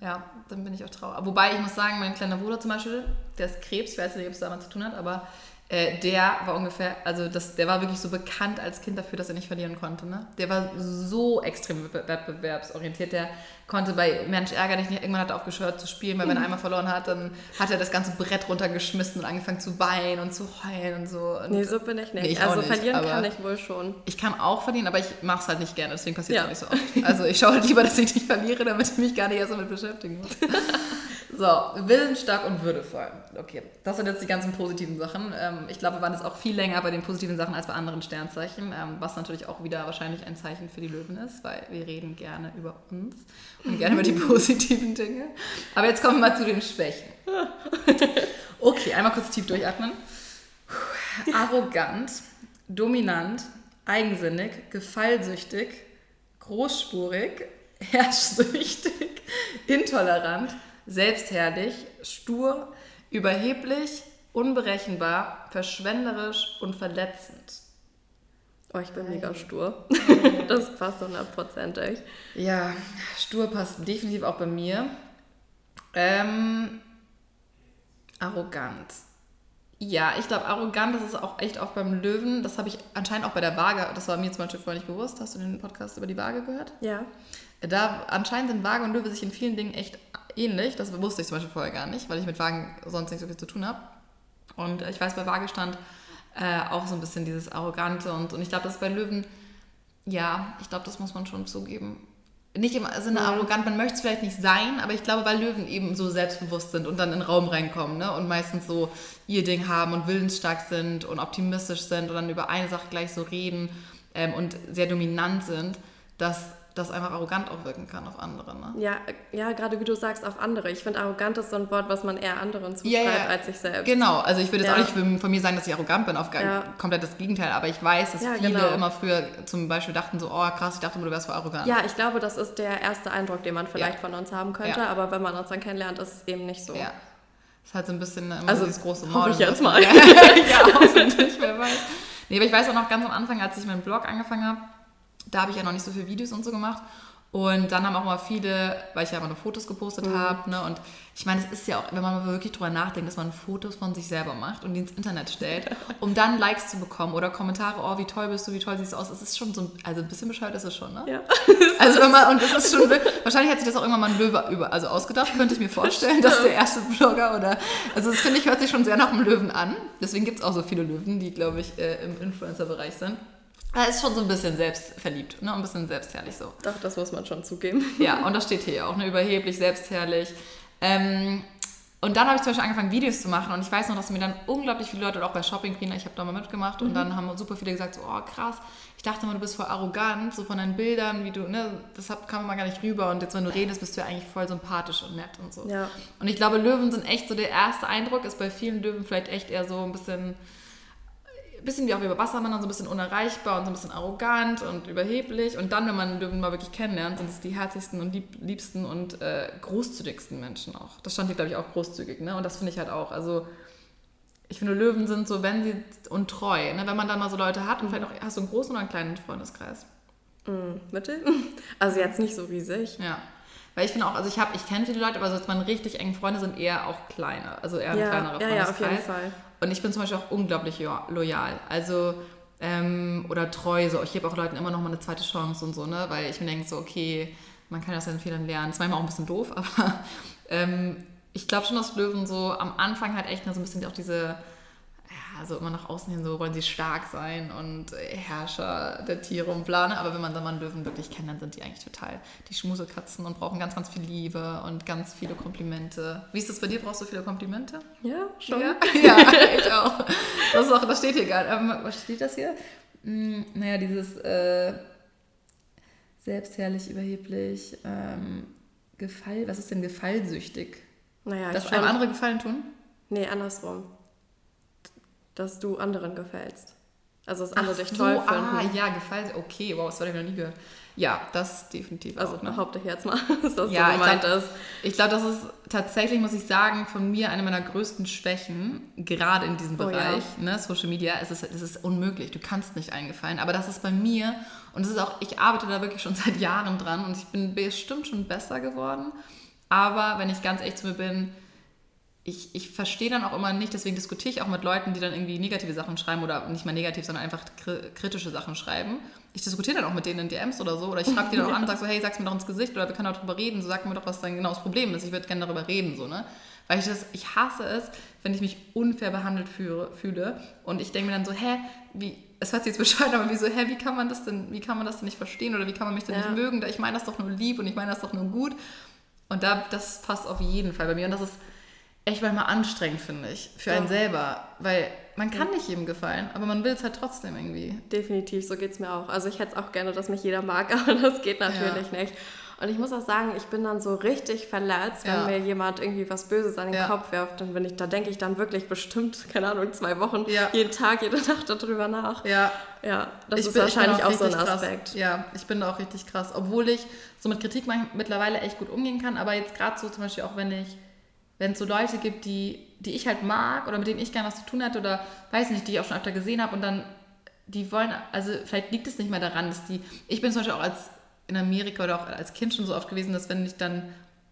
[0.00, 1.24] Ja, dann bin ich auch traurig.
[1.24, 3.04] Wobei ich muss sagen, mein kleiner Bruder zum Beispiel,
[3.38, 5.28] der ist Krebs, ich weiß nicht, ob es damit zu tun hat, aber
[5.72, 9.28] äh, der war ungefähr, also das, der war wirklich so bekannt als Kind dafür, dass
[9.30, 10.06] er nicht verlieren konnte.
[10.06, 10.26] Ne?
[10.36, 13.28] Der war so extrem wettbe- wettbewerbsorientiert, der
[13.66, 16.42] konnte bei Mensch ärger dich nicht, irgendwann hat er aufgehört zu spielen, weil wenn er
[16.44, 20.34] einmal verloren hat, dann hat er das ganze Brett runtergeschmissen und angefangen zu weinen und
[20.34, 21.38] zu heulen und so.
[21.42, 22.22] Und Nee, so bin ich nicht.
[22.22, 23.94] Nee, ich also nicht, verlieren kann ich wohl schon.
[24.04, 26.66] ich kann auch verlieren, aber ich mache es halt nicht gerne, deswegen passiert es Ja.
[26.66, 27.06] auch nicht so oft.
[27.08, 29.52] Also ich schaue halt lieber, dass ich nicht verliere, damit ich mich gar nicht erst
[29.52, 30.28] damit beschäftigen muss.
[31.34, 31.46] So,
[31.88, 33.10] willensstark und würdevoll.
[33.38, 35.32] Okay, das sind jetzt die ganzen positiven Sachen.
[35.34, 37.72] Ähm, Ich glaube, wir waren jetzt auch viel länger bei den positiven Sachen als bei
[37.72, 41.62] anderen Sternzeichen, ähm, was natürlich auch wieder wahrscheinlich ein Zeichen für die Löwen ist, weil
[41.70, 43.16] wir reden gerne über uns
[43.64, 45.24] und gerne über die positiven Dinge.
[45.74, 47.08] Aber jetzt kommen wir mal zu den Schwächen.
[48.64, 49.90] Okay, einmal kurz tief durchatmen.
[51.34, 52.12] Arrogant,
[52.68, 53.42] dominant,
[53.86, 55.68] eigensinnig, gefallsüchtig,
[56.38, 57.44] großspurig,
[57.80, 59.22] herrschsüchtig,
[59.66, 60.54] intolerant,
[60.86, 62.72] selbstherrlich, stur,
[63.10, 67.60] überheblich, unberechenbar, verschwenderisch und verletzend.
[68.74, 69.86] Oh, ich bin mega stur.
[70.48, 71.98] das passt hundertprozentig.
[72.34, 72.72] Ja,
[73.18, 74.88] stur passt definitiv auch bei mir.
[75.94, 76.80] Ähm,
[78.18, 78.86] arrogant.
[79.78, 82.42] Ja, ich glaube, arrogant, das ist auch echt auch beim Löwen.
[82.42, 84.86] Das habe ich anscheinend auch bei der Waage, das war mir zum Beispiel vorher nicht
[84.86, 85.20] bewusst.
[85.20, 86.72] Hast du den Podcast über die Waage gehört?
[86.80, 87.04] Ja.
[87.60, 89.98] Da anscheinend sind Waage und Löwe sich in vielen Dingen echt
[90.36, 90.76] ähnlich.
[90.76, 93.26] Das wusste ich zum Beispiel vorher gar nicht, weil ich mit Wagen sonst nicht so
[93.26, 93.78] viel zu tun habe.
[94.56, 95.78] Und ich weiß, bei Waage stand
[96.34, 99.26] äh, auch so ein bisschen dieses Arrogante und, und ich glaube, das ist bei Löwen,
[100.06, 102.06] ja, ich glaube, das muss man schon zugeben.
[102.54, 103.26] Nicht im Sinne Mhm.
[103.26, 106.70] arrogant, man möchte es vielleicht nicht sein, aber ich glaube, weil Löwen eben so selbstbewusst
[106.72, 108.12] sind und dann in den Raum reinkommen ne?
[108.12, 108.90] und meistens so
[109.26, 113.12] ihr Ding haben und willensstark sind und optimistisch sind und dann über eine Sache gleich
[113.12, 113.70] so reden
[114.14, 115.78] ähm, und sehr dominant sind,
[116.18, 118.54] dass das einfach arrogant auch wirken kann auf andere.
[118.54, 118.72] Ne?
[118.78, 118.96] Ja,
[119.32, 120.70] ja, gerade wie du sagst, auf andere.
[120.70, 123.26] Ich finde, arrogant ist so ein Wort, was man eher anderen zuschreibt Ja, ja.
[123.26, 123.84] als sich selbst.
[123.84, 124.82] Genau, also ich würde jetzt Ja.
[124.82, 126.30] auch nicht von- mir sagen, dass ich arrogant bin, auf
[126.78, 128.68] komplett das Gegenteil, aber ich weiß, dass viele genau.
[128.74, 131.66] immer früher zum Beispiel dachten so, oh krass, ich dachte immer, du wärst voll arrogant.
[131.66, 134.82] Ja, ich glaube, das ist der erste Eindruck, den man vielleicht von uns haben könnte,
[134.86, 136.74] aber wenn man uns dann kennenlernt, ist es eben nicht so.
[136.74, 136.90] Ja.
[137.64, 139.30] Ist halt so ein bisschen immer Also, so dieses große Maul.
[139.30, 139.80] ich jetzt mal.
[139.80, 141.78] Ja, ja, hoffentlich, wer weiß.
[142.28, 144.58] Nee, aber ich weiß auch noch ganz am Anfang, als ich meinen Blog angefangen habe,
[145.32, 146.82] da habe ich ja noch nicht so viele Videos und so gemacht.
[147.34, 150.18] Und dann haben auch mal viele, weil ich ja immer nur Fotos gepostet Mhm.
[150.18, 150.60] habe, ne?
[150.64, 150.78] Und
[151.16, 153.76] ich meine, es ist ja auch, wenn man mal wirklich drüber nachdenkt, dass man Fotos
[153.76, 155.64] von sich selber macht und die ins Internet stellt,
[156.00, 158.92] um dann Likes zu bekommen oder Kommentare, oh, wie toll bist du, wie toll siehst
[158.92, 159.08] du aus.
[159.08, 161.04] Es ist schon so, ein- also ein bisschen bescheuert ist es schon, ne?
[161.08, 161.20] Ja.
[161.78, 164.10] Also wenn man, und das ist schon, wirklich- wahrscheinlich hat sich das auch irgendwann mal
[164.10, 167.56] ein Löwe über, also ausgedacht, könnte ich mir vorstellen, dass der erste Blogger oder,
[167.94, 169.74] also das finde ich, hört sich schon sehr nach einem Löwen an.
[170.02, 173.16] Deswegen gibt es auch so viele Löwen, die, glaube ich, äh, im Influencer-Bereich sind.
[173.74, 175.54] Er ist schon so ein bisschen selbstverliebt, ne?
[175.54, 176.52] ein bisschen selbstherrlich so.
[176.62, 177.84] Doch, das muss man schon zugeben.
[177.98, 179.06] Ja, und das steht hier auch, ne?
[179.06, 180.28] überheblich, selbstherrlich.
[180.82, 181.42] Ähm,
[182.04, 184.10] und dann habe ich zum Beispiel angefangen, Videos zu machen und ich weiß noch, dass
[184.10, 186.94] mir dann unglaublich viele Leute, auch bei Shopping Queen, ich habe da mal mitgemacht und
[186.94, 188.56] dann haben super viele gesagt, so, oh krass,
[188.96, 192.26] ich dachte immer, du bist voll arrogant, so von deinen Bildern, wie du, ne, deshalb
[192.26, 194.48] kam immer gar nicht rüber und jetzt, wenn du redest, bist du ja eigentlich voll
[194.48, 195.68] sympathisch und nett und so.
[195.68, 195.88] Ja.
[196.18, 199.28] Und ich glaube, Löwen sind echt so, der erste Eindruck ist bei vielen Löwen vielleicht
[199.28, 200.34] echt eher so ein bisschen,
[201.64, 204.62] bisschen wie auch wie bei Wassermännern, so ein bisschen unerreichbar und so ein bisschen arrogant
[204.62, 205.56] und überheblich.
[205.58, 208.84] Und dann, wenn man Löwen mal wirklich kennenlernt, sind es die herzlichsten und lieb, liebsten
[208.84, 211.00] und äh, großzügigsten Menschen auch.
[211.02, 212.36] Das stand hier, glaube ich, auch großzügig, ne?
[212.36, 213.12] Und das finde ich halt auch.
[213.12, 213.46] Also,
[214.48, 215.74] ich finde, Löwen sind so, wenn sie
[216.10, 216.82] und treu, ne?
[216.86, 218.80] Wenn man dann mal so Leute hat und vielleicht auch, hast du einen großen oder
[218.80, 219.86] einen kleinen Freundeskreis?
[220.46, 221.24] Mm, Mittel?
[221.78, 222.98] Also jetzt nicht so riesig.
[222.98, 223.18] Ja.
[223.74, 225.66] Weil ich finde auch, also ich habe, ich kenne viele Leute, aber so jetzt meine
[225.66, 228.78] richtig engen Freunde sind eher auch kleine, also eher ein Ja, kleinerer ja, ja, auf
[228.78, 229.04] jeden Freundeskreis.
[229.06, 229.32] Fall.
[229.62, 231.60] Und ich bin zum Beispiel auch unglaublich loyal.
[231.68, 232.14] Also,
[232.60, 233.88] ähm, oder treu.
[233.88, 234.02] So.
[234.02, 236.06] Ich gebe auch Leuten immer noch mal eine zweite Chance und so, ne?
[236.08, 237.32] Weil ich mir denke, so, okay,
[237.68, 238.68] man kann aus seinen Fehlern lernen.
[238.68, 240.00] Das ist manchmal auch ein bisschen doof, aber
[240.48, 240.96] ähm,
[241.32, 244.34] ich glaube schon, dass Löwen so am Anfang halt echt so ein bisschen auch diese
[245.42, 249.64] also immer nach außen hin so wollen sie stark sein und Herrscher der Tiere und
[249.64, 249.88] bla.
[249.88, 249.98] Ne?
[249.98, 252.54] Aber wenn man dann mal einen Löwen wirklich kennt, dann sind die eigentlich total die
[252.54, 256.22] Schmusekatzen und brauchen ganz, ganz viel Liebe und ganz viele Komplimente.
[256.32, 256.78] Wie ist das bei dir?
[256.78, 257.80] Brauchst du viele Komplimente?
[258.04, 258.60] Ja, schon.
[258.60, 259.16] Ja, ja
[259.58, 260.06] ich auch.
[260.52, 260.84] Das, ist auch.
[260.84, 261.48] das steht hier gerade.
[261.48, 262.54] Ähm, was steht das hier?
[263.02, 264.74] Hm, naja, dieses äh,
[266.20, 268.46] selbstherrlich, überheblich, ähm,
[268.96, 269.48] Gefall.
[269.48, 270.76] Was ist denn gefallsüchtig?
[271.24, 272.62] Naja, Dass einem andere Gefallen tun?
[273.10, 273.82] Nee, andersrum
[275.34, 276.74] dass du anderen gefällst.
[277.24, 278.56] Also, dass andere Ach dich toll so, finden.
[278.56, 279.34] Ah, ja, gefällt.
[279.36, 280.54] Okay, wow, das habe ich noch nie gehört.
[280.96, 282.18] Ja, das definitiv.
[282.18, 282.50] Also, auch, ne?
[282.50, 284.48] behaupte ich jetzt mal, dass das ja, so gemeint ist.
[284.82, 289.46] Ich glaube, das ist tatsächlich, muss ich sagen, von mir eine meiner größten Schwächen, gerade
[289.46, 290.52] in diesem Bereich, oh, ja.
[290.52, 291.14] ne, Social Media.
[291.22, 292.32] Es ist, es ist unmöglich.
[292.32, 293.38] Du kannst nicht eingefallen.
[293.38, 294.34] Aber das ist bei mir,
[294.74, 297.54] und es ist auch, ich arbeite da wirklich schon seit Jahren dran und ich bin
[297.54, 299.12] bestimmt schon besser geworden.
[299.68, 301.32] Aber wenn ich ganz echt zu mir bin,
[302.24, 305.12] ich, ich verstehe dann auch immer nicht, deswegen diskutiere ich auch mit Leuten, die dann
[305.12, 307.44] irgendwie negative Sachen schreiben oder nicht mal negativ, sondern einfach
[307.94, 308.98] kritische Sachen schreiben.
[309.34, 311.46] Ich diskutiere dann auch mit denen in DMs oder so oder ich schreibe die dann
[311.46, 313.16] auch an und sage so, hey, sag's mir doch ins Gesicht oder wir können auch
[313.16, 315.04] drüber reden, so sag mir doch, was dein genaues Problem ist.
[315.04, 316.24] Ich würde gerne darüber reden, so, ne?
[316.68, 317.90] Weil ich das, ich hasse es,
[318.22, 321.58] wenn ich mich unfair behandelt fühle, fühle und ich denke mir dann so, hä,
[321.92, 324.60] wie, es hört sich jetzt bescheuert, aber wieso, hä, wie kann man das denn, wie
[324.60, 326.20] kann man das denn nicht verstehen oder wie kann man mich denn ja.
[326.20, 326.64] nicht mögen?
[326.68, 328.54] Ich meine das doch nur lieb und ich meine das doch nur gut.
[329.28, 331.34] Und da, das passt auf jeden Fall bei mir und das ist
[332.04, 333.76] echt manchmal anstrengend, finde ich, für ja.
[333.76, 334.48] einen selber.
[334.58, 337.78] Weil man kann nicht jedem gefallen, aber man will es halt trotzdem irgendwie.
[337.90, 339.08] Definitiv, so geht es mir auch.
[339.08, 341.98] Also ich hätte es auch gerne, dass mich jeder mag, aber das geht natürlich ja.
[342.00, 342.14] nicht.
[342.60, 345.26] Und ich muss auch sagen, ich bin dann so richtig verletzt, wenn ja.
[345.26, 346.86] mir jemand irgendwie was Böses an den ja.
[346.86, 347.42] Kopf wirft.
[347.42, 350.48] Und wenn ich, da denke ich dann wirklich bestimmt, keine Ahnung, zwei Wochen, ja.
[350.52, 352.24] jeden Tag, jede Nacht darüber nach.
[352.24, 352.52] Ja.
[352.84, 354.84] Ja, das ich ist bin, wahrscheinlich auch, auch so ein Aspekt.
[354.86, 354.94] Krass.
[354.94, 356.32] Ja, ich bin da auch richtig krass.
[356.34, 356.86] Obwohl ich
[357.18, 360.36] so mit Kritik mittlerweile echt gut umgehen kann, aber jetzt gerade so zum Beispiel auch,
[360.36, 360.78] wenn ich
[361.42, 364.28] wenn es so Leute gibt, die, die ich halt mag oder mit denen ich gerne
[364.28, 366.62] was zu tun hatte oder weiß nicht, die ich auch schon öfter gesehen habe und
[366.62, 366.84] dann,
[367.48, 370.54] die wollen, also vielleicht liegt es nicht mehr daran, dass die, ich bin zum Beispiel
[370.54, 370.90] auch als
[371.26, 373.82] in Amerika oder auch als Kind schon so oft gewesen, dass wenn ich dann,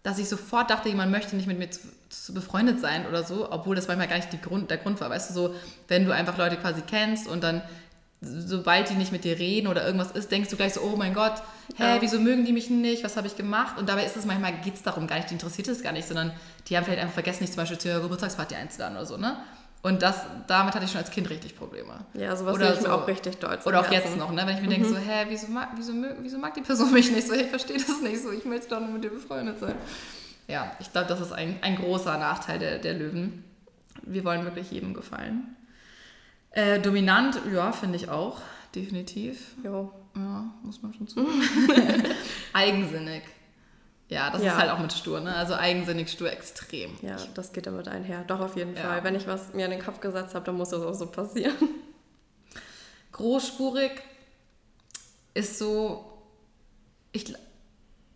[0.03, 3.51] dass ich sofort dachte, jemand möchte nicht mit mir zu, zu befreundet sein oder so,
[3.51, 5.55] obwohl das manchmal gar nicht Grund, der Grund war, weißt du, so,
[5.89, 7.61] wenn du einfach Leute quasi kennst und dann
[8.21, 11.13] sobald die nicht mit dir reden oder irgendwas ist, denkst du gleich so, oh mein
[11.13, 11.41] Gott,
[11.75, 12.01] hä, ja.
[12.01, 13.79] wieso mögen die mich nicht, was habe ich gemacht?
[13.79, 16.07] Und dabei ist es manchmal, geht es darum gar nicht, die interessiert es gar nicht,
[16.07, 16.31] sondern
[16.67, 19.37] die haben vielleicht einfach vergessen, nicht zum Beispiel zu ihrer Geburtstagsparty einzuladen oder so, ne?
[19.83, 22.05] Und das, damit hatte ich schon als Kind richtig Probleme.
[22.13, 23.65] Ja, sowas oder ich so, mir auch richtig deutsch.
[23.65, 24.43] Oder auch jetzt noch, ne?
[24.45, 24.83] wenn ich mir mhm.
[24.83, 27.33] denke, so, hä, wieso mag, wieso, wieso mag die Person mich nicht so?
[27.33, 29.73] Ich verstehe das nicht so, ich möchte doch nur mit dir befreundet sein.
[30.47, 33.43] Ja, ich glaube, das ist ein, ein großer Nachteil der, der Löwen.
[34.03, 35.55] Wir wollen wirklich jedem gefallen.
[36.51, 38.41] Äh, dominant, ja, finde ich auch,
[38.75, 39.55] definitiv.
[39.63, 39.91] Jo.
[40.15, 41.41] Ja, muss man schon zugeben.
[42.53, 43.23] Eigensinnig.
[44.09, 44.51] Ja, das ja.
[44.51, 45.33] ist halt auch mit stur, ne?
[45.33, 46.97] Also eigensinnig, stur, extrem.
[47.01, 48.25] Ja, das geht damit einher.
[48.25, 48.81] Doch, auf jeden ja.
[48.81, 49.03] Fall.
[49.05, 51.55] Wenn ich was mir in den Kopf gesetzt habe, dann muss das auch so passieren.
[53.13, 53.91] Großspurig
[55.33, 56.03] ist so,
[57.13, 57.33] ich,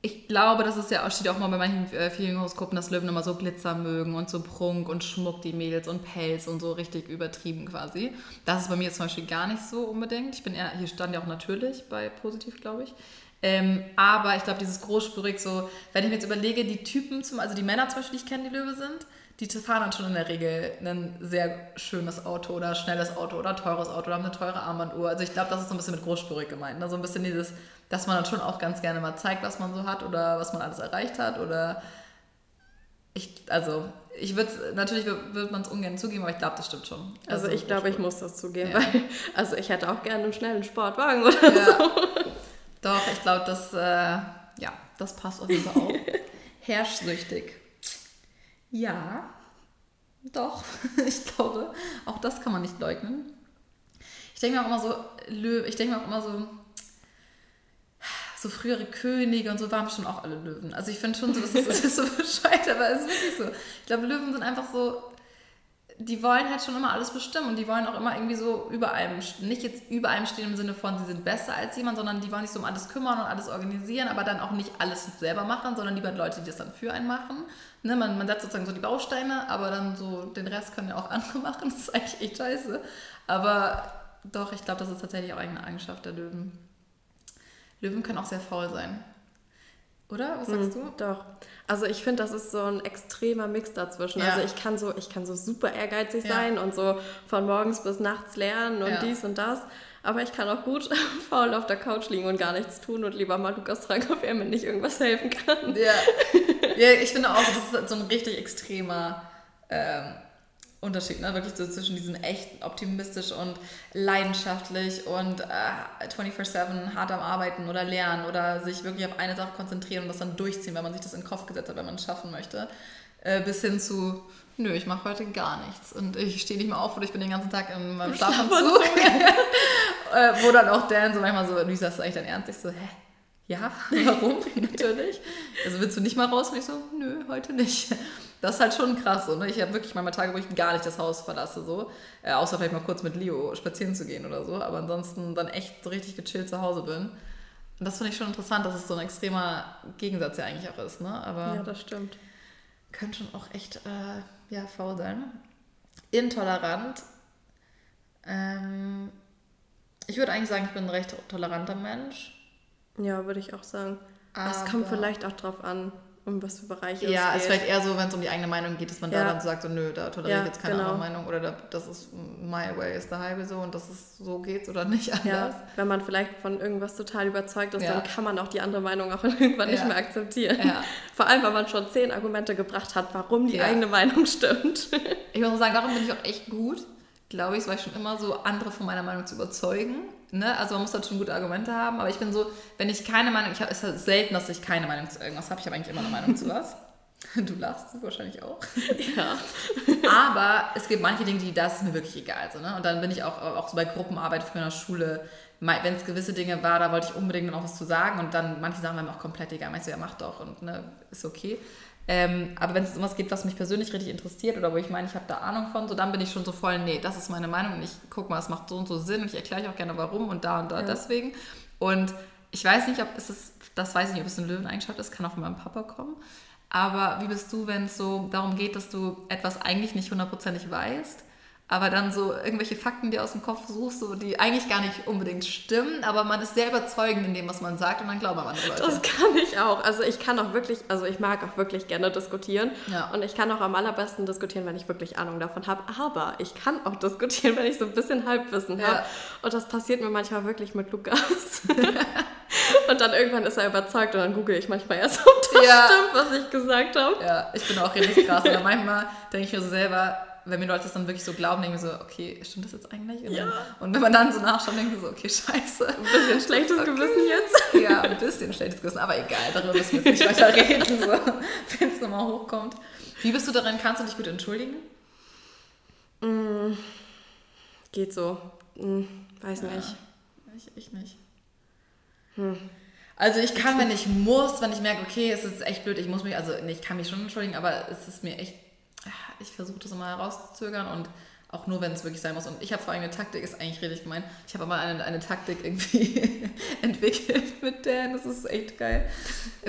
[0.06, 3.10] ich glaube, das ist ja, steht auch mal bei manchen äh, vielen Horoskopen, dass Löwen
[3.10, 6.74] immer so Glitzer mögen und so Prunk und Schmuck, die Mädels und Pelz und so
[6.74, 8.14] richtig übertrieben quasi.
[8.46, 10.36] Das ist bei mir zum Beispiel gar nicht so unbedingt.
[10.36, 12.94] Ich bin eher, hier stand ja auch natürlich bei positiv, glaube ich.
[13.42, 17.40] Ähm, aber ich glaube, dieses großspurig so, wenn ich mir jetzt überlege, die Typen, zum,
[17.40, 19.08] also die Männer zum Beispiel, die ich kenne, die Löwe sind,
[19.40, 23.56] die fahren dann schon in der Regel ein sehr schönes Auto oder schnelles Auto oder
[23.56, 25.10] teures Auto oder haben eine teure Armbanduhr.
[25.10, 26.80] Also ich glaube, das ist so ein bisschen mit großspurig gemeint.
[26.80, 26.88] Ne?
[26.88, 27.52] So ein bisschen dieses
[27.90, 30.54] dass man dann schon auch ganz gerne mal zeigt, was man so hat oder was
[30.54, 31.82] man alles erreicht hat oder
[33.14, 36.88] ich, also ich würde natürlich würde man es ungern zugeben, aber ich glaube, das stimmt
[36.88, 37.18] schon.
[37.28, 38.78] Also, also ich glaube, ich muss das zugeben, ja.
[38.78, 39.04] weil
[39.36, 41.66] also ich hätte auch gerne einen schnellen Sportwagen oder ja.
[41.66, 41.92] so.
[42.82, 44.20] Doch, ich glaube, das äh,
[44.60, 45.94] ja, das passt auf jeden Fall auch.
[46.62, 47.54] Herrschsüchtig.
[48.72, 49.30] Ja,
[50.24, 50.64] doch,
[51.06, 51.74] ich glaube,
[52.06, 53.32] auch das kann man nicht leugnen.
[54.34, 54.96] Ich denke mir auch immer so,
[55.66, 56.48] ich denke mir auch immer so,
[58.46, 60.74] so frühere Könige und so waren schon auch alle Löwen.
[60.76, 63.44] Also ich finde schon so, das ist, ist so bescheuert, aber es ist wirklich so.
[63.80, 65.02] Ich glaube, Löwen sind einfach so,
[65.98, 68.94] die wollen halt schon immer alles bestimmen und die wollen auch immer irgendwie so über
[68.94, 72.22] einem, nicht jetzt über einem stehen im Sinne von, sie sind besser als jemand, sondern
[72.22, 75.08] die wollen sich so um alles kümmern und alles organisieren, aber dann auch nicht alles
[75.20, 77.46] selber machen, sondern lieber Leute, die das dann für einen machen.
[77.82, 80.98] Ne, man, man setzt sozusagen so die Bausteine, aber dann so den Rest können ja
[80.98, 81.70] auch andere machen.
[81.70, 82.80] Das ist eigentlich echt scheiße.
[83.26, 83.92] Aber
[84.24, 86.52] doch, ich glaube, das ist tatsächlich auch eine Eigenschaft der Löwen.
[87.86, 89.04] Löwen können auch sehr faul sein.
[90.10, 90.38] Oder?
[90.40, 90.94] Was sagst hm, du?
[90.98, 91.26] Doch.
[91.68, 94.20] Also ich finde, das ist so ein extremer Mix dazwischen.
[94.20, 94.34] Ja.
[94.34, 96.34] Also ich kann so, ich kann so super ehrgeizig ja.
[96.34, 99.02] sein und so von morgens bis nachts lernen und ja.
[99.02, 99.60] dies und das.
[100.04, 100.90] Aber ich kann auch gut
[101.30, 104.24] faul auf der Couch liegen und gar nichts tun und lieber mal Lukas fragen, ob
[104.24, 105.76] er mir nicht irgendwas helfen kann.
[105.76, 105.94] Ja,
[106.78, 109.24] ja ich finde auch, das ist so ein richtig extremer
[109.72, 110.14] ähm,
[110.86, 111.34] Unterschied, ne?
[111.34, 113.56] Wirklich so zwischen diesem echt optimistisch und
[113.94, 119.52] leidenschaftlich und äh, 24-7 hart am Arbeiten oder lernen oder sich wirklich auf eine Sache
[119.56, 121.86] konzentrieren und das dann durchziehen, wenn man sich das in den Kopf gesetzt hat, wenn
[121.86, 122.68] man es schaffen möchte.
[123.22, 124.22] Äh, bis hin zu,
[124.58, 127.22] nö, ich mache heute gar nichts und ich stehe nicht mehr auf oder ich bin
[127.22, 128.84] den ganzen Tag meinem Schlafanzug.
[130.14, 132.50] äh, wo dann auch Dan so manchmal so, Lisa, ist das eigentlich dein Ernst?
[132.50, 133.05] Ich so, hä?
[133.48, 133.72] Ja,
[134.06, 134.40] warum?
[134.56, 135.22] Natürlich.
[135.66, 136.50] Also willst du nicht mal raus?
[136.50, 137.94] Und ich so, nö, heute nicht.
[138.42, 139.28] Das ist halt schon krass.
[139.28, 139.50] So, ne?
[139.50, 141.64] Ich habe wirklich manchmal Tage, wo ich gar nicht das Haus verlasse.
[141.64, 141.92] So.
[142.24, 144.56] Äh, außer vielleicht mal kurz mit Leo spazieren zu gehen oder so.
[144.62, 147.12] Aber ansonsten dann echt so richtig gechillt zu Hause bin.
[147.80, 149.66] Und das finde ich schon interessant, dass es so ein extremer
[149.98, 151.02] Gegensatz ja eigentlich auch ist.
[151.02, 151.10] Ne?
[151.10, 152.18] Aber ja, das stimmt.
[152.92, 154.22] Könnte schon auch echt äh,
[154.54, 155.24] ja, faul sein.
[156.12, 157.04] Intolerant.
[158.26, 159.12] Ähm,
[160.08, 162.35] ich würde eigentlich sagen, ich bin ein recht toleranter Mensch.
[162.98, 163.98] Ja, würde ich auch sagen.
[164.50, 165.92] Es kommt vielleicht auch drauf an,
[166.26, 168.48] um was für Bereiche ja, es ist vielleicht eher so, wenn es um die eigene
[168.48, 169.24] Meinung geht, dass man ja.
[169.24, 170.90] da dann sagt, so, nö, da toleriere ich jetzt keine genau.
[170.90, 174.18] andere Meinung oder da, das ist my way is the highway so und das ist
[174.18, 175.26] so geht's oder nicht anders.
[175.26, 177.94] Ja, wenn man vielleicht von irgendwas total überzeugt ist, ja.
[177.94, 180.58] dann kann man auch die andere Meinung auch irgendwann nicht mehr akzeptieren.
[181.14, 184.90] Vor allem, wenn man schon zehn Argumente gebracht hat, warum die eigene Meinung stimmt.
[185.32, 186.80] Ich muss sagen, darum bin ich auch echt gut,
[187.36, 190.58] glaube ich, weil ich schon immer so andere von meiner Meinung zu überzeugen Ne?
[190.58, 193.32] Also man muss halt schon gute Argumente haben, aber ich bin so, wenn ich keine
[193.32, 195.62] Meinung, ich habe es ist selten, dass ich keine Meinung zu irgendwas habe.
[195.62, 196.76] Ich habe eigentlich immer eine Meinung zu was.
[197.36, 198.60] Du lachst wahrscheinlich auch.
[199.16, 199.38] Ja.
[200.28, 202.50] aber es gibt manche Dinge, die das ist mir wirklich egal.
[202.54, 202.76] So, ne?
[202.76, 205.28] Und dann bin ich auch, auch so bei Gruppenarbeit früher in der Schule,
[205.60, 208.62] wenn es gewisse Dinge war, da wollte ich unbedingt noch was zu sagen und dann
[208.62, 209.72] manche Sachen waren mir auch komplett egal.
[209.72, 211.58] Meinst du, ja, mach doch und ne, ist okay.
[212.08, 214.90] Ähm, aber wenn es um was geht, was mich persönlich richtig interessiert oder wo ich
[214.90, 217.18] meine, ich habe da Ahnung von, so dann bin ich schon so voll, nee, das
[217.18, 219.36] ist meine Meinung und ich gucke mal, es macht so und so Sinn und ich
[219.36, 220.86] erkläre auch gerne warum und da und da ja.
[220.86, 221.34] deswegen.
[221.80, 222.14] Und
[222.52, 225.12] ich weiß nicht, ob es ist, das weiß ich nicht, ob es ein Löweneigenschaft ist,
[225.12, 226.16] kann auch von meinem Papa kommen.
[226.70, 230.70] Aber wie bist du, wenn es so darum geht, dass du etwas eigentlich nicht hundertprozentig
[230.70, 231.24] weißt
[231.68, 235.08] aber dann so irgendwelche Fakten, die aus dem Kopf suchst, so, die eigentlich gar nicht
[235.08, 238.40] unbedingt stimmen, aber man ist sehr überzeugend in dem, was man sagt und dann glauben
[238.40, 238.84] andere Leute.
[238.84, 239.84] Das kann ich auch.
[239.84, 243.10] Also ich kann auch wirklich, also ich mag auch wirklich gerne diskutieren ja.
[243.12, 246.54] und ich kann auch am allerbesten diskutieren, wenn ich wirklich Ahnung davon habe, aber ich
[246.54, 248.88] kann auch diskutieren, wenn ich so ein bisschen Halbwissen ja.
[248.88, 249.06] habe
[249.42, 251.62] und das passiert mir manchmal wirklich mit Lukas.
[252.90, 255.88] und dann irgendwann ist er überzeugt und dann google ich manchmal erst, ob das ja.
[255.88, 257.16] stimmt, was ich gesagt habe.
[257.24, 258.46] Ja, ich bin auch richtig krass.
[258.46, 261.62] Oder manchmal denke ich mir so selber, wenn mir Leute das dann wirklich so glauben,
[261.62, 263.24] denke ich so, okay, stimmt das jetzt eigentlich?
[263.24, 263.52] Und, ja.
[263.80, 265.88] und wenn man dann so nachschaut, denke ich so, okay, scheiße.
[265.88, 266.92] Ein bisschen schlechtes okay.
[266.92, 267.64] Gewissen jetzt.
[267.86, 271.08] Ja, ein bisschen schlechtes Gewissen, aber egal, darüber müssen wir jetzt nicht weiter reden, so,
[271.80, 272.76] wenn es nochmal hochkommt.
[273.22, 273.78] Wie bist du darin?
[273.82, 274.76] Kannst du dich gut entschuldigen?
[276.22, 276.78] Mm,
[277.92, 278.38] geht so.
[278.76, 279.04] Mm,
[279.42, 279.96] weiß ja, nicht.
[280.56, 281.18] Ich, ich nicht.
[282.36, 282.58] Hm.
[283.18, 286.08] Also ich kann, wenn ich muss, wenn ich merke, okay, es ist echt blöd, ich
[286.08, 288.54] muss mich, also ich kann mich schon entschuldigen, aber es ist mir echt
[289.40, 291.10] ich versuche das immer herauszuzögern und
[291.50, 292.48] auch nur, wenn es wirklich sein muss.
[292.48, 294.24] Und ich habe vor allem eine Taktik, ist eigentlich richtig gemein.
[294.48, 296.50] Ich habe aber eine, eine Taktik irgendwie
[296.82, 298.14] entwickelt mit Dan.
[298.14, 299.10] Das ist echt geil.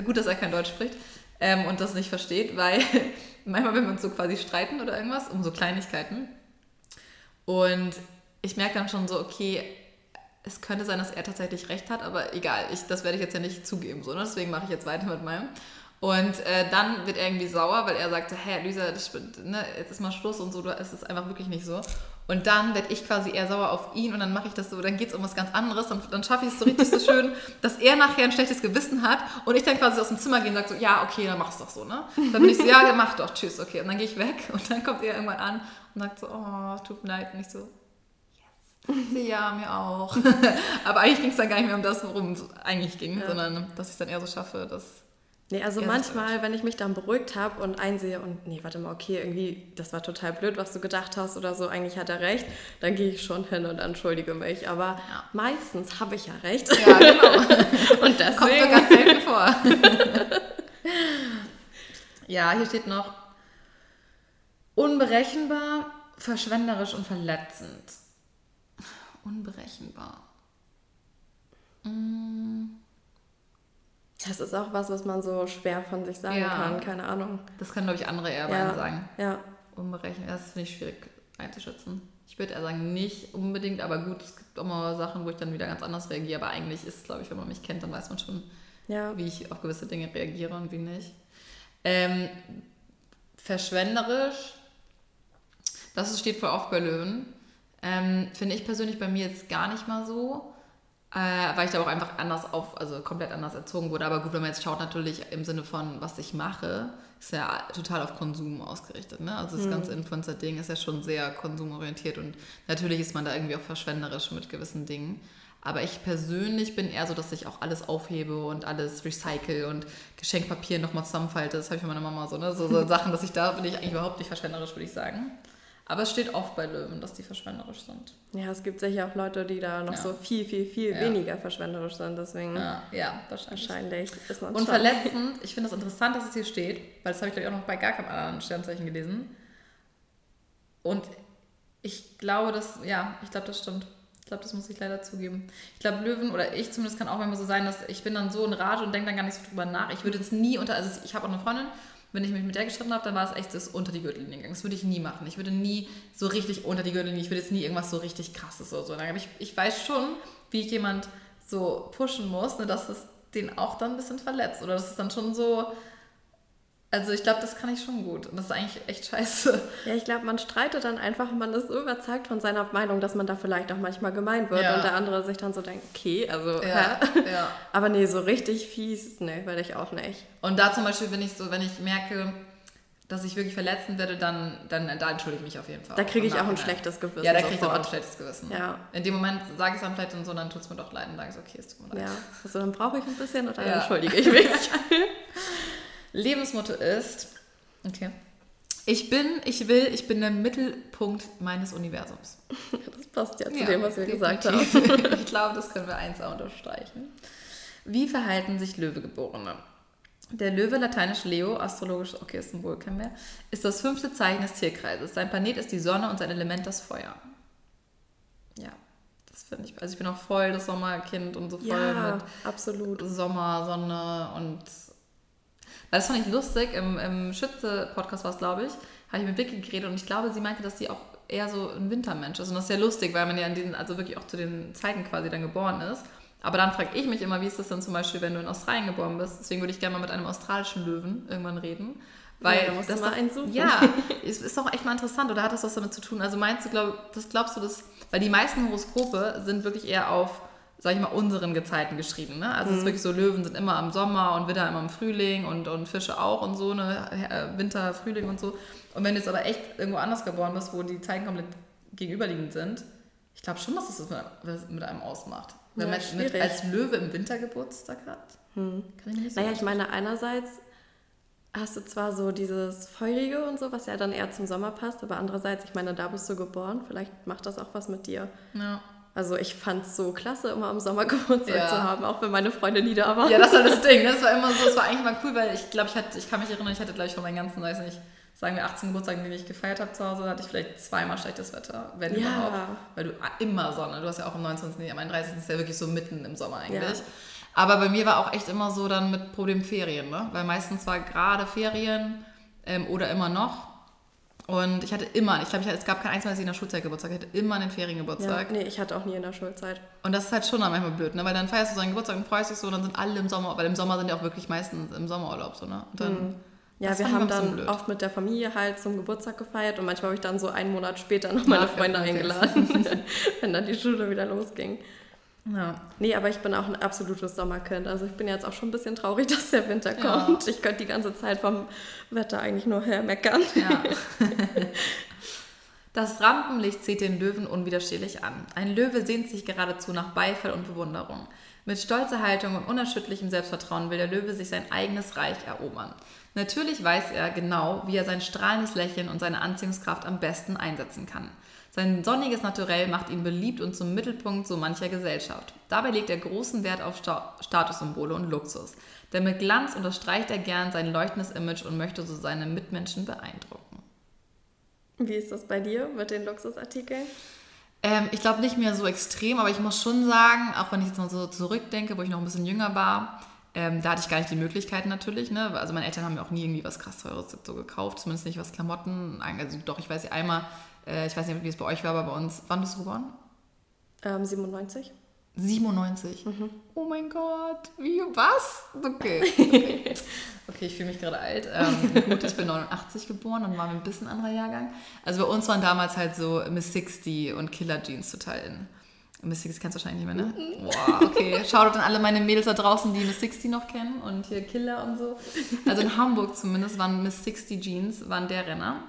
[0.03, 0.95] Gut, dass er kein Deutsch spricht
[1.39, 2.81] ähm, und das nicht versteht, weil
[3.45, 6.27] manchmal, wenn wir uns so quasi streiten oder irgendwas, um so Kleinigkeiten.
[7.45, 7.91] Und
[8.41, 9.63] ich merke dann schon so, okay,
[10.43, 13.33] es könnte sein, dass er tatsächlich recht hat, aber egal, ich, das werde ich jetzt
[13.33, 14.03] ja nicht zugeben.
[14.03, 14.21] So, ne?
[14.21, 15.49] Deswegen mache ich jetzt weiter mit meinem.
[15.99, 19.11] Und äh, dann wird er irgendwie sauer, weil er sagt, hä, Lisa, das,
[19.43, 21.81] ne, jetzt ist mal Schluss und so, es ist einfach wirklich nicht so.
[22.27, 24.81] Und dann werde ich quasi eher sauer auf ihn und dann mache ich das so,
[24.81, 26.99] dann geht es um was ganz anderes und dann schaffe ich es so richtig so
[26.99, 27.31] schön,
[27.61, 30.49] dass er nachher ein schlechtes Gewissen hat und ich dann quasi aus dem Zimmer gehe
[30.49, 32.03] und sage so, ja, okay, dann mach's doch so, ne?
[32.15, 33.79] Dann bin ich so, ja, ja, mach doch, tschüss, okay.
[33.79, 35.61] Und dann gehe ich weg und dann kommt er irgendwann an
[35.95, 37.33] und sagt so, oh, tut mir leid.
[37.33, 37.69] Und ich so,
[38.85, 38.97] yes.
[39.25, 40.17] Ja, mir auch.
[40.85, 43.27] Aber eigentlich ging es dann gar nicht mehr um das, worum es eigentlich ging, ja.
[43.27, 45.06] sondern dass ich es dann eher so schaffe, dass
[45.49, 48.91] Nee, also manchmal, wenn ich mich dann beruhigt habe und einsehe und nee, warte mal,
[48.91, 52.19] okay, irgendwie, das war total blöd, was du gedacht hast oder so, eigentlich hat er
[52.19, 52.45] recht,
[52.81, 54.67] dann gehe ich schon hin und entschuldige mich.
[54.67, 55.23] Aber ja.
[55.31, 56.67] meistens habe ich ja recht.
[56.85, 57.37] Ja, genau.
[58.05, 58.35] und deswegen...
[58.35, 59.55] Kommt mir ganz selten vor.
[62.27, 63.13] ja, hier steht noch
[64.75, 67.93] unberechenbar, verschwenderisch und verletzend.
[69.23, 70.23] Unberechenbar.
[71.83, 72.67] Mmh.
[74.25, 76.47] Das ist auch was, was man so schwer von sich sagen ja.
[76.47, 77.39] kann, keine Ahnung.
[77.59, 78.73] Das können, glaube ich, andere eher ja.
[78.73, 79.07] sagen.
[79.17, 79.39] Ja.
[79.75, 82.01] Unberechnet, das finde ich schwierig einzuschätzen.
[82.27, 85.35] Ich würde eher sagen, nicht unbedingt, aber gut, es gibt auch mal Sachen, wo ich
[85.35, 86.41] dann wieder ganz anders reagiere.
[86.41, 88.43] Aber eigentlich ist es, glaube ich, wenn man mich kennt, dann weiß man schon,
[88.87, 89.15] Ja.
[89.17, 91.13] wie ich auf gewisse Dinge reagiere und wie nicht.
[91.83, 92.27] Ähm,
[93.37, 94.55] verschwenderisch,
[95.95, 97.27] das steht voll oft bei Löwen.
[97.81, 100.53] Ähm, Finde ich persönlich bei mir jetzt gar nicht mal so.
[101.13, 104.05] Äh, weil ich da auch einfach anders auf, also komplett anders erzogen wurde.
[104.05, 106.89] Aber gut, wenn man jetzt schaut, natürlich im Sinne von, was ich mache,
[107.19, 109.21] ist ja total auf Konsum ausgerichtet.
[109.21, 109.35] Ne?
[109.35, 112.35] Also das ganze Influencer-Ding ist ja schon sehr konsumorientiert und
[112.67, 115.21] natürlich ist man da irgendwie auch verschwenderisch mit gewissen Dingen.
[115.61, 119.87] Aber ich persönlich bin eher so, dass ich auch alles aufhebe und alles recycle und
[120.17, 121.57] Geschenkpapier nochmal zusammenfalte.
[121.57, 122.53] Das habe ich von meiner Mama so, ne?
[122.53, 125.31] So, so Sachen, dass ich da bin ich eigentlich überhaupt nicht verschwenderisch, würde ich sagen.
[125.89, 128.13] Aber es steht oft bei Löwen, dass die verschwenderisch sind.
[128.33, 129.97] Ja, es gibt sicher auch Leute, die da noch Ja.
[130.01, 130.99] so viel, viel, viel Ja.
[130.99, 132.17] weniger verschwenderisch sind.
[132.17, 133.69] Deswegen Ja, ja wahrscheinlich.
[133.69, 137.17] wahrscheinlich ist Und schon- verletzend, ich finde das interessant, dass es hier steht, weil das
[137.21, 139.33] habe ich glaube ich auch noch bei gar keinem anderen Sternzeichen gelesen.
[140.83, 141.03] Und
[141.81, 143.85] ich glaube, das, ja, ich glaube, das stimmt.
[144.19, 145.47] Ich glaube, das muss ich leider zugeben.
[145.75, 148.29] Ich glaube, Löwen oder ich zumindest kann auch manchmal so sein, dass ich bin dann
[148.29, 149.89] so in Rage und denke dann gar nicht so drüber nach.
[149.93, 151.65] Ich würde jetzt nie unter, also ich habe auch eine Freundin,
[152.13, 154.37] wenn ich mich mit der gestritten habe, dann war es echt das unter die Gürtellinie
[154.37, 154.53] gegangen.
[154.53, 155.27] Das würde ich nie machen.
[155.27, 158.33] Ich würde nie so richtig unter die Gürtellinie, ich würde jetzt nie irgendwas so richtig
[158.33, 158.93] krasses oder so.
[158.93, 159.09] sagen.
[159.09, 160.15] Aber ich, ich weiß schon,
[160.51, 161.07] wie ich jemand
[161.45, 164.63] so pushen muss, ne, dass es den auch dann ein bisschen verletzt.
[164.63, 165.67] Oder das ist dann schon so.
[166.97, 168.25] Also ich glaube, das kann ich schon gut.
[168.25, 169.61] Und das ist eigentlich echt scheiße.
[169.85, 173.13] Ja, ich glaube, man streitet dann einfach, man ist so überzeugt von seiner Meinung, dass
[173.15, 174.75] man da vielleicht auch manchmal gemein wird Ja.
[174.75, 176.99] und der andere sich dann so denkt, okay, also, Ja,
[177.31, 177.49] ja.
[177.71, 180.23] Aber nee, so richtig fies, nee, werde ich auch nicht.
[180.41, 182.33] Und da zum Beispiel, wenn ich so, wenn ich merke,
[183.09, 185.95] dass ich wirklich verletzen werde, dann, dann da entschuldige ich mich auf jeden Fall.
[185.95, 188.51] Da kriege ich auch ein schlechtes Gewissen Ja, da kriege ich auch ein schlechtes Gewissen.
[188.51, 188.79] Ja.
[188.91, 190.91] In dem Moment sage ich es dann vielleicht und so, dann tut es mir doch
[190.91, 192.09] leid und sage ich so, okay, es tut mir leid.
[192.09, 193.73] Ja, also dann brauche ich ein bisschen und dann Ja.
[193.75, 194.45] entschuldige ich mich.
[196.17, 197.27] Lebensmotto ist,
[197.85, 198.09] okay,
[198.85, 202.37] ich bin, ich will, ich bin der Mittelpunkt meines Universums.
[202.71, 204.59] Das passt ja zu Ja, dem, was wir gesagt haben.
[204.59, 205.13] definitiv.
[205.19, 207.09] ich glaube, das können wir eins auch unterstreichen.
[207.85, 209.55] Wie verhalten sich Löwegeborene?
[210.29, 213.11] Der Löwe, lateinisch Leo, astrologisch, okay, ist ein Symbol, kennen wir,
[213.49, 215.13] ist das fünfte Zeichen des Tierkreises.
[215.13, 217.15] Sein Planet ist die Sonne und sein Element das Feuer.
[218.59, 218.71] Ja,
[219.31, 222.23] das finde ich, also ich bin auch voll das Sommerkind und so voll Ja, mit
[222.43, 223.01] absolut.
[223.05, 224.59] Sommer, Sonne und
[225.91, 226.73] das fand ich lustig.
[226.73, 228.71] Im, im Schütze-Podcast war es, glaube ich,
[229.11, 231.69] habe ich mit Vicky geredet und ich glaube, sie meinte, dass sie auch eher so
[231.69, 232.49] ein Wintermensch ist.
[232.49, 234.73] Und das ist sehr lustig, weil man ja in diesen, also wirklich auch zu den
[234.73, 236.03] Zeiten quasi dann geboren ist.
[236.41, 238.47] Aber dann frage ich mich immer, wie ist das denn zum Beispiel, wenn du in
[238.47, 239.37] Australien geboren bist?
[239.39, 241.99] Deswegen würde ich gerne mal mit einem australischen Löwen irgendwann reden.
[242.39, 243.51] Weil Ja, das mal einen suchen.
[243.51, 243.81] Ja,
[244.25, 245.31] es ist doch echt mal interessant.
[245.31, 246.21] Oder hat das was damit zu tun?
[246.21, 250.11] Also meinst du, glaub, das glaubst du, das, weil die meisten Horoskope sind wirklich eher
[250.11, 250.41] auf,
[250.79, 252.39] sag ich mal, unseren Gezeiten geschrieben.
[252.39, 252.53] Ne?
[252.53, 255.45] Also es ist wirklich so, Löwen sind immer im Sommer und Widder immer im Frühling
[255.45, 257.09] und, und Fische auch und so, ne?
[257.29, 258.57] Äh, Winter, Frühling und so.
[258.93, 261.47] Und wenn du jetzt aber echt irgendwo anders geboren bist, wo die Zeiten komplett
[261.93, 262.83] gegenüberliegend sind,
[263.35, 265.55] ich glaube schon, dass es das mit, was mit einem ausmacht.
[265.75, 269.51] Wenn Ja, man mit, als Löwe im Winter Geburtstag hat, kann ich nicht so Naja,
[269.53, 270.49] ich meine, einerseits
[271.55, 275.03] hast du zwar so dieses Feurige und so, was ja dann eher zum Sommer passt,
[275.03, 278.27] aber andererseits, ich meine, da bist du geboren, vielleicht macht das auch was mit dir.
[278.53, 278.81] Ja.
[279.17, 281.67] Also ich fand es so klasse, immer am Sommer Geburtstag Ja.
[281.67, 283.31] zu haben, auch wenn meine Freunde nie da waren.
[283.31, 284.03] Ja, das war das Ding.
[284.03, 286.29] Das war immer so, das war eigentlich mal cool, weil ich glaube, ich hatte, ich
[286.29, 287.97] kann mich erinnern, ich hatte gleich von meinen ganzen, weiß nicht,
[288.35, 291.51] sagen wir 18 Geburtstagen, die ich gefeiert habe zu Hause, hatte ich vielleicht zweimal schlechtes
[291.51, 292.19] Wetter, wenn Ja.
[292.27, 292.53] überhaupt.
[292.93, 295.35] Weil du immer Sonne, du hast ja auch am 29., nee, am 31.
[295.35, 296.99] ist ja wirklich so mitten im Sommer eigentlich.
[296.99, 297.03] Ja.
[297.55, 300.29] Aber bei mir war auch echt immer so dann mit Problem Ferien, ne?
[300.31, 302.23] Weil meistens war gerade Ferien
[302.67, 303.66] ähm, oder immer noch.
[304.47, 306.47] Und ich hatte immer, ich glaube, ich, es gab kein einziges Mal, dass ich in
[306.47, 308.49] der Schulzeit Geburtstag hatte, immer einen Ja, Feriengeburtstag.
[308.51, 309.81] nee, ich hatte auch nie in der Schulzeit.
[310.03, 311.25] Und das ist halt schon dann manchmal blöd, ne?
[311.25, 313.19] Weil dann feierst du so einen Geburtstag und freust dich so und dann sind alle
[313.19, 315.85] im Sommer, weil im Sommer sind ja auch wirklich meistens im Sommerurlaub so, ne?
[315.91, 316.35] Und dann,
[316.79, 317.67] Ja, Das wir ich haben dann blöd.
[317.67, 320.71] oft mit der Familie halt zum Geburtstag gefeiert und manchmal habe ich dann so einen
[320.71, 322.69] Monat später noch meine ja, Freunde eingeladen,
[323.41, 324.77] wenn dann die Schule wieder losging.
[325.53, 325.75] Ja.
[325.99, 327.87] Nee, aber ich bin auch ein absolutes Sommerkind.
[327.87, 330.25] Also ich bin jetzt auch schon ein bisschen traurig, dass der Winter Ja.
[330.25, 330.47] kommt.
[330.47, 331.67] Ich könnte die ganze Zeit vom
[332.09, 333.41] Wetter eigentlich nur hermeckern.
[333.55, 333.83] ja.
[335.93, 338.33] Das Rampenlicht zieht den Löwen unwiderstehlich an.
[338.53, 341.27] Ein Löwe sehnt sich geradezu nach Beifall und Bewunderung.
[341.65, 345.91] Mit stolzer Haltung und unerschütterlichem Selbstvertrauen will der Löwe sich sein eigenes Reich erobern.
[346.35, 351.07] Natürlich weiß er genau, wie er sein strahlendes Lächeln und seine Anziehungskraft am besten einsetzen
[351.07, 351.31] kann.
[351.77, 355.53] Sein sonniges Naturell macht ihn beliebt und zum Mittelpunkt so mancher Gesellschaft.
[355.69, 358.73] Dabei legt er großen Wert auf Sta Statussymbole und Luxus.
[359.13, 363.83] Denn mit Glanz unterstreicht er gern sein leuchtendes Image und möchte so seine Mitmenschen beeindrucken.
[364.97, 367.05] Wie ist das bei dir mit den Luxusartikeln?
[367.83, 370.87] Ähm, ich glaube nicht mehr so extrem, aber ich muss schon sagen, auch wenn ich
[370.87, 373.21] jetzt mal so zurückdenke, wo ich noch ein bisschen jünger war,
[373.53, 375.29] ähm, da hatte ich gar nicht die Möglichkeiten natürlich.
[375.29, 375.51] Ne?
[375.51, 378.39] Also meine Eltern haben mir auch nie irgendwie was krass Teures so gekauft, zumindest nicht
[378.39, 379.21] was Klamotten.
[379.21, 380.43] Also doch, ich weiß ja einmal,
[380.87, 382.79] äh, ich weiß nicht, wie es bei euch war, aber bei uns, wann bist du
[382.79, 383.05] geboren?
[384.03, 384.91] Ähm, 97?
[385.37, 386.25] 97.
[386.25, 386.49] Mhm.
[386.73, 388.63] Oh mein Gott, wie, was?
[388.75, 389.21] Okay.
[389.21, 389.93] Okay,
[390.47, 391.47] okay ich fühle mich gerade alt.
[391.51, 394.73] Ähm, gut, ich bin 89 geboren und war ein bisschen anderer Jahrgang.
[395.05, 398.67] Also bei uns waren damals halt so Miss 60 und Killer Jeans total in.
[399.21, 400.33] Miss 60 kennst du wahrscheinlich nicht mehr, ne?
[400.33, 400.63] Mhm.
[400.65, 401.43] Boah, okay.
[401.45, 404.83] Schaut an alle meine Mädels da draußen, die Miss 60 noch kennen und hier Killer
[404.83, 405.17] und so.
[405.67, 408.83] Also in Hamburg zumindest waren Miss 60 Jeans, waren der Renner.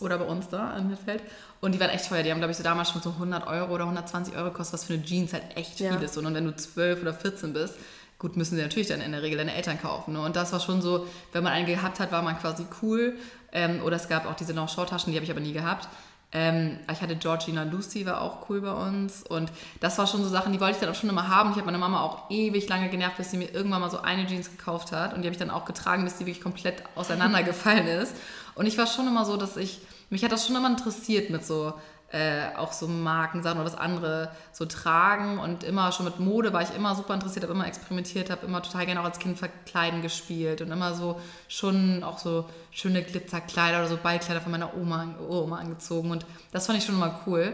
[0.00, 1.22] Oder bei uns da im Mittelfeld.
[1.60, 2.22] Und die waren echt teuer.
[2.22, 4.84] Die haben, glaube ich, so damals schon so 100 Euro oder 120 Euro gekostet, was
[4.84, 5.92] für eine Jeans halt echt ja.
[5.92, 6.16] viel ist.
[6.16, 7.74] Und wenn du 12 oder 14 bist,
[8.18, 10.14] gut, müssen sie natürlich dann in der Regel deine Eltern kaufen.
[10.14, 10.20] Ne?
[10.20, 13.14] Und das war schon so, wenn man einen gehabt hat, war man quasi cool.
[13.52, 15.88] Ähm, oder es gab auch diese Longshore-Taschen, die habe ich aber nie gehabt.
[16.32, 19.22] Ähm, ich hatte Georgina Lucy, war auch cool bei uns.
[19.22, 21.50] Und das war schon so Sachen, die wollte ich dann auch schon immer haben.
[21.50, 24.26] Ich habe meine Mama auch ewig lange genervt, bis sie mir irgendwann mal so eine
[24.26, 25.14] Jeans gekauft hat.
[25.14, 28.16] Und die habe ich dann auch getragen, bis die wirklich komplett auseinandergefallen ist.
[28.54, 29.80] Und ich war schon immer so, dass ich
[30.10, 31.74] mich hat das schon immer interessiert mit so
[32.12, 36.62] äh, auch so Markensachen oder was andere so tragen und immer schon mit Mode war
[36.62, 40.00] ich immer super interessiert, habe immer experimentiert, habe immer total gerne auch als Kind verkleiden
[40.02, 45.16] gespielt und immer so schon auch so schöne Glitzerkleider oder so Ballkleider von meiner Oma,
[45.28, 47.52] Oma angezogen und das fand ich schon immer cool.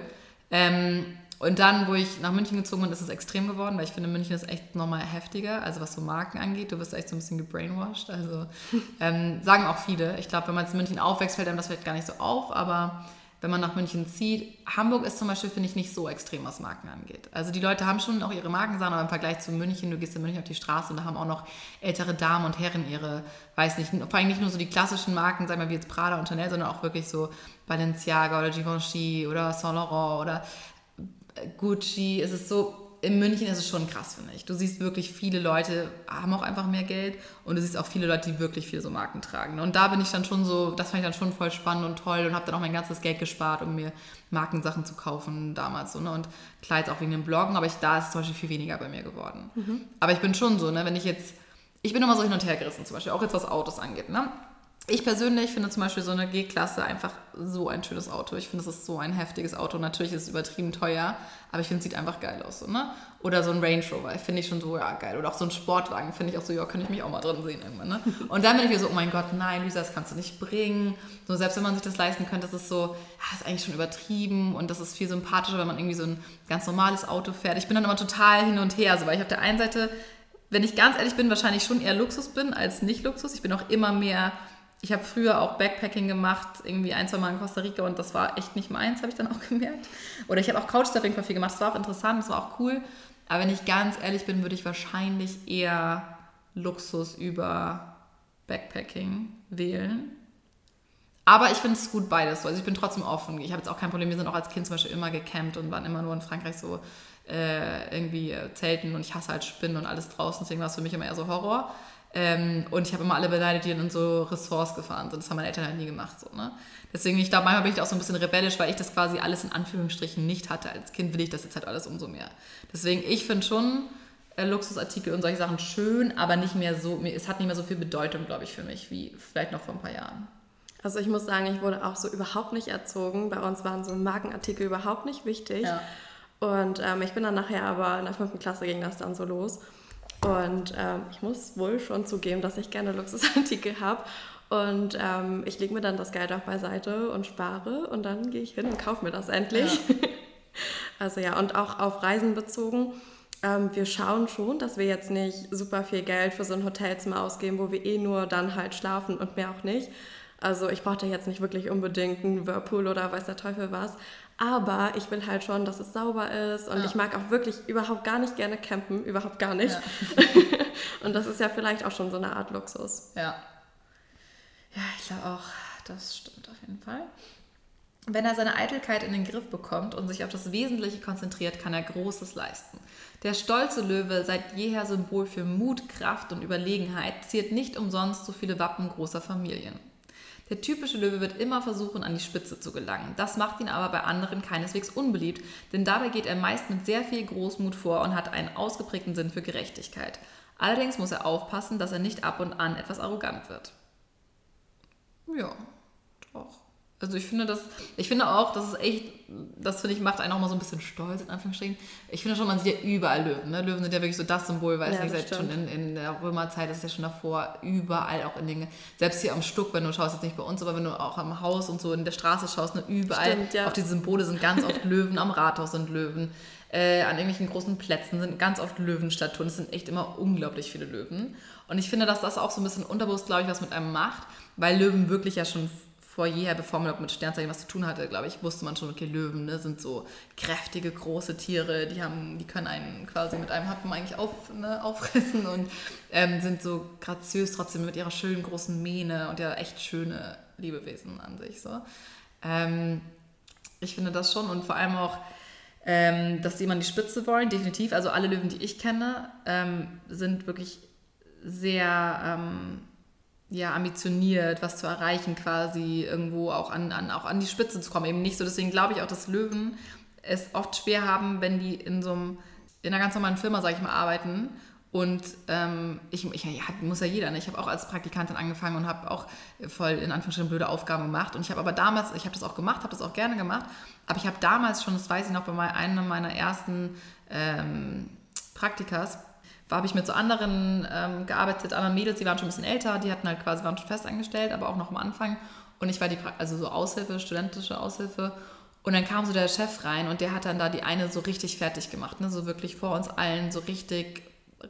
[0.50, 1.06] Ähm,
[1.40, 4.10] und dann, wo ich nach München gezogen bin, ist es extrem geworden, weil ich finde,
[4.10, 6.70] München ist echt nochmal heftiger, also was so Marken angeht.
[6.70, 8.10] Du wirst echt so ein bisschen gebrainwashed.
[8.10, 8.44] Also
[9.00, 10.18] ähm, sagen auch viele.
[10.18, 12.54] Ich glaube, wenn man in München aufwächst, fällt einem das vielleicht gar nicht so auf,
[12.54, 13.06] aber
[13.40, 16.60] wenn man nach München zieht, Hamburg ist zum Beispiel, finde ich, nicht so extrem, was
[16.60, 17.30] Marken angeht.
[17.32, 20.14] Also die Leute haben schon auch ihre Markensachen, aber im Vergleich zu München, du gehst
[20.14, 21.46] in München auf die Straße und da haben auch noch
[21.80, 23.22] ältere Damen und Herren ihre,
[23.54, 26.18] weiß nicht, vor allem nicht nur so die klassischen Marken, sagen wir wie jetzt Prada
[26.18, 27.30] und Chanel, sondern auch wirklich so
[27.66, 30.42] Balenciaga oder Givenchy oder Saint Laurent oder
[31.56, 34.44] Gucci, es ist so, in München ist es schon krass, finde ich.
[34.44, 38.06] Du siehst wirklich viele Leute haben auch einfach mehr Geld und du siehst auch viele
[38.06, 39.58] Leute, die wirklich viele so Marken tragen.
[39.58, 41.98] Und da bin ich dann schon so, das fand ich dann schon voll spannend und
[41.98, 43.92] toll und habe dann auch mein ganzes Geld gespart, um mir
[44.30, 45.92] Markensachen zu kaufen damals.
[45.92, 46.12] So, ne?
[46.12, 46.28] Und
[46.62, 48.76] klar jetzt auch wegen dem Bloggen, aber ich, da ist es zum Beispiel viel weniger
[48.76, 49.50] bei mir geworden.
[49.54, 49.80] Mhm.
[49.98, 51.34] Aber ich bin schon so, ne, wenn ich jetzt,
[51.82, 54.10] ich bin immer so hin und her gerissen zum Beispiel, auch jetzt was Autos angeht.
[54.10, 54.28] Ne?
[54.88, 58.34] Ich persönlich finde zum Beispiel so eine G-Klasse einfach so ein schönes Auto.
[58.34, 59.78] Ich finde, es ist so ein heftiges Auto.
[59.78, 61.16] Natürlich ist es übertrieben teuer,
[61.52, 62.60] aber ich finde, es sieht einfach geil aus.
[62.60, 62.90] So, ne?
[63.22, 65.16] Oder so ein Range Rover, finde ich schon so, ja, geil.
[65.16, 67.20] Oder auch so ein Sportwagen, finde ich auch so, ja, könnte ich mich auch mal
[67.20, 67.88] drin sehen irgendwann.
[67.88, 68.00] Ne?
[68.28, 70.40] Und dann bin ich mir so, oh mein Gott, nein, Lisa, das kannst du nicht
[70.40, 70.96] bringen.
[71.28, 73.74] So, selbst wenn man sich das leisten könnte, das ist so, ja, ist eigentlich schon
[73.74, 76.18] übertrieben und das ist viel sympathischer, wenn man irgendwie so ein
[76.48, 77.58] ganz normales Auto fährt.
[77.58, 79.88] Ich bin dann immer total hin und her, so, weil ich auf der einen Seite,
[80.48, 83.34] wenn ich ganz ehrlich bin, wahrscheinlich schon eher Luxus bin als nicht Luxus.
[83.34, 84.32] Ich bin auch immer mehr
[84.82, 88.14] ich habe früher auch Backpacking gemacht, irgendwie ein, zwei Mal in Costa Rica und das
[88.14, 89.88] war echt nicht meins, habe ich dann auch gemerkt.
[90.28, 92.60] Oder ich habe auch Couchsurfing voll viel gemacht, das war auch interessant, das war auch
[92.60, 92.80] cool.
[93.28, 96.18] Aber wenn ich ganz ehrlich bin, würde ich wahrscheinlich eher
[96.54, 97.96] Luxus über
[98.48, 100.10] Backpacking wählen.
[101.24, 102.44] Aber ich finde es gut beides.
[102.44, 103.40] Also ich bin trotzdem offen.
[103.40, 104.08] Ich habe jetzt auch kein Problem.
[104.08, 106.56] Wir sind auch als Kind zum Beispiel immer gecampt und waren immer nur in Frankreich
[106.56, 106.80] so
[107.28, 110.40] äh, irgendwie äh, Zelten und ich hasse halt Spinnen und alles draußen.
[110.40, 111.72] Deswegen war es für mich immer eher so Horror.
[112.12, 115.22] Ähm, und ich habe immer alle beneidet, die in so Ressorts gefahren sind.
[115.22, 116.18] Das haben meine Eltern halt nie gemacht.
[116.18, 116.50] So, ne?
[116.92, 119.20] Deswegen, ich glaube, manchmal bin ich auch so ein bisschen rebellisch, weil ich das quasi
[119.20, 120.70] alles in Anführungsstrichen nicht hatte.
[120.70, 122.28] Als Kind will ich das jetzt halt alles umso mehr.
[122.72, 123.84] Deswegen, ich finde schon
[124.36, 127.62] äh, Luxusartikel und solche Sachen schön, aber nicht mehr so, es hat nicht mehr so
[127.62, 130.26] viel Bedeutung, glaube ich, für mich, wie vielleicht noch vor ein paar Jahren.
[130.82, 133.30] Also ich muss sagen, ich wurde auch so überhaupt nicht erzogen.
[133.30, 135.62] Bei uns waren so Markenartikel überhaupt nicht wichtig.
[135.62, 135.80] Ja.
[136.40, 139.24] Und ähm, ich bin dann nachher aber in der fünften Klasse ging das dann so
[139.24, 139.60] los.
[140.24, 144.04] Und ähm, ich muss wohl schon zugeben, dass ich gerne Luxusartikel habe.
[144.50, 148.42] Und ähm, ich lege mir dann das Geld auch beiseite und spare und dann gehe
[148.42, 149.78] ich hin und kaufe mir das endlich.
[149.88, 149.94] Ja.
[150.98, 152.92] also ja, und auch auf Reisen bezogen.
[153.42, 157.22] Ähm, wir schauen schon, dass wir jetzt nicht super viel Geld für so ein Hotelzimmer
[157.22, 159.88] ausgeben, wo wir eh nur dann halt schlafen und mehr auch nicht.
[160.40, 163.92] Also ich brauchte jetzt nicht wirklich unbedingt einen Whirlpool oder weiß der Teufel was.
[164.42, 166.84] Aber ich will halt schon, dass es sauber ist und ja.
[166.86, 169.78] ich mag auch wirklich überhaupt gar nicht gerne campen, überhaupt gar nicht.
[170.16, 170.24] Ja.
[171.04, 173.12] und das ist ja vielleicht auch schon so eine Art Luxus.
[173.16, 173.36] Ja.
[174.74, 175.44] Ja, ich glaube auch,
[175.86, 177.02] das stimmt auf jeden Fall.
[178.06, 181.74] Wenn er seine Eitelkeit in den Griff bekommt und sich auf das Wesentliche konzentriert, kann
[181.74, 182.78] er Großes leisten.
[183.22, 188.32] Der stolze Löwe, seit jeher Symbol für Mut, Kraft und Überlegenheit, ziert nicht umsonst so
[188.32, 189.78] viele Wappen großer Familien.
[190.50, 193.14] Der typische Löwe wird immer versuchen, an die Spitze zu gelangen.
[193.16, 195.42] Das macht ihn aber bei anderen keineswegs unbeliebt,
[195.72, 199.30] denn dabei geht er meist mit sehr viel Großmut vor und hat einen ausgeprägten Sinn
[199.30, 200.18] für Gerechtigkeit.
[200.58, 203.72] Allerdings muss er aufpassen, dass er nicht ab und an etwas arrogant wird.
[205.34, 205.54] Ja,
[206.32, 206.59] doch.
[207.02, 207.60] Also ich finde das,
[207.96, 209.04] ich finde auch, das ist echt,
[209.56, 211.78] das finde ich macht einen auch mal so ein bisschen stolz, in Anführungsstrichen.
[212.10, 213.50] Ich finde schon, man sieht ja überall Löwen.
[213.50, 213.62] Ne?
[213.62, 215.94] Löwen sind ja wirklich so das Symbol, weil es ja, nicht seit schon in, in
[215.94, 219.72] der Römerzeit, das ist ja schon davor, überall auch in den, selbst hier am Stuck,
[219.72, 221.94] wenn du schaust, jetzt nicht bei uns, aber wenn du auch am Haus und so
[221.94, 223.66] in der Straße schaust, ne, überall stimmt, ja.
[223.66, 226.30] auf diese Symbole sind ganz oft Löwen, am Rathaus sind Löwen.
[226.72, 229.48] Äh, an irgendwelchen großen Plätzen sind ganz oft Löwenstatuen.
[229.48, 231.34] Es sind echt immer unglaublich viele Löwen.
[231.66, 233.90] Und ich finde, dass das auch so ein bisschen unterbewusst, glaube ich, was mit einem
[233.90, 234.22] macht,
[234.56, 235.68] weil Löwen wirklich ja schon
[236.20, 238.90] vor jeher, bevor man mit Sternzeichen was zu tun hatte, glaube ich, wusste man schon,
[238.90, 240.06] okay, Löwen ne, sind so
[240.36, 244.84] kräftige, große Tiere, die haben, die können einen quasi mit einem Happen eigentlich auf, ne,
[244.84, 245.70] auffressen und
[246.12, 251.22] ähm, sind so graziös trotzdem mit ihrer schönen großen Mähne und ja echt schöne Lebewesen
[251.22, 251.62] an sich.
[251.62, 251.80] So.
[252.44, 253.00] Ähm,
[253.80, 255.16] ich finde das schon und vor allem auch,
[255.86, 257.94] ähm, dass die immer an die Spitze wollen, definitiv.
[257.94, 260.80] Also alle Löwen, die ich kenne, ähm, sind wirklich
[261.42, 262.82] sehr ähm,
[263.50, 267.90] ja, ambitioniert, was zu erreichen, quasi irgendwo auch an, an, auch an die Spitze zu
[267.90, 268.06] kommen.
[268.06, 268.44] Eben nicht so.
[268.44, 269.76] Deswegen glaube ich auch, dass Löwen
[270.22, 272.38] es oft schwer haben, wenn die in so einem,
[272.82, 274.50] in einer ganz normalen Firma, sage ich mal, arbeiten.
[274.92, 277.38] Und ähm, ich, ich ja, muss ja jeder, ne?
[277.38, 279.26] ich habe auch als Praktikantin angefangen und habe auch
[279.68, 281.36] voll in Anführungsstrichen blöde Aufgaben gemacht.
[281.36, 283.66] Und ich habe aber damals, ich habe das auch gemacht, habe das auch gerne gemacht,
[284.06, 286.96] aber ich habe damals schon, das weiß ich noch, bei einem meiner ersten
[287.30, 288.10] ähm,
[288.54, 289.18] Praktikas,
[289.76, 292.98] habe ich mit so anderen ähm, gearbeitet, anderen Mädels, die waren schon ein bisschen älter,
[292.98, 295.36] die hatten halt quasi, waren schon festangestellt, aber auch noch am Anfang.
[295.78, 298.32] Und ich war die, also so Aushilfe, studentische Aushilfe.
[298.82, 301.20] Und dann kam so der Chef rein und der hat dann da die eine so
[301.20, 302.30] richtig fertig gemacht, ne?
[302.30, 304.22] so wirklich vor uns allen so richtig,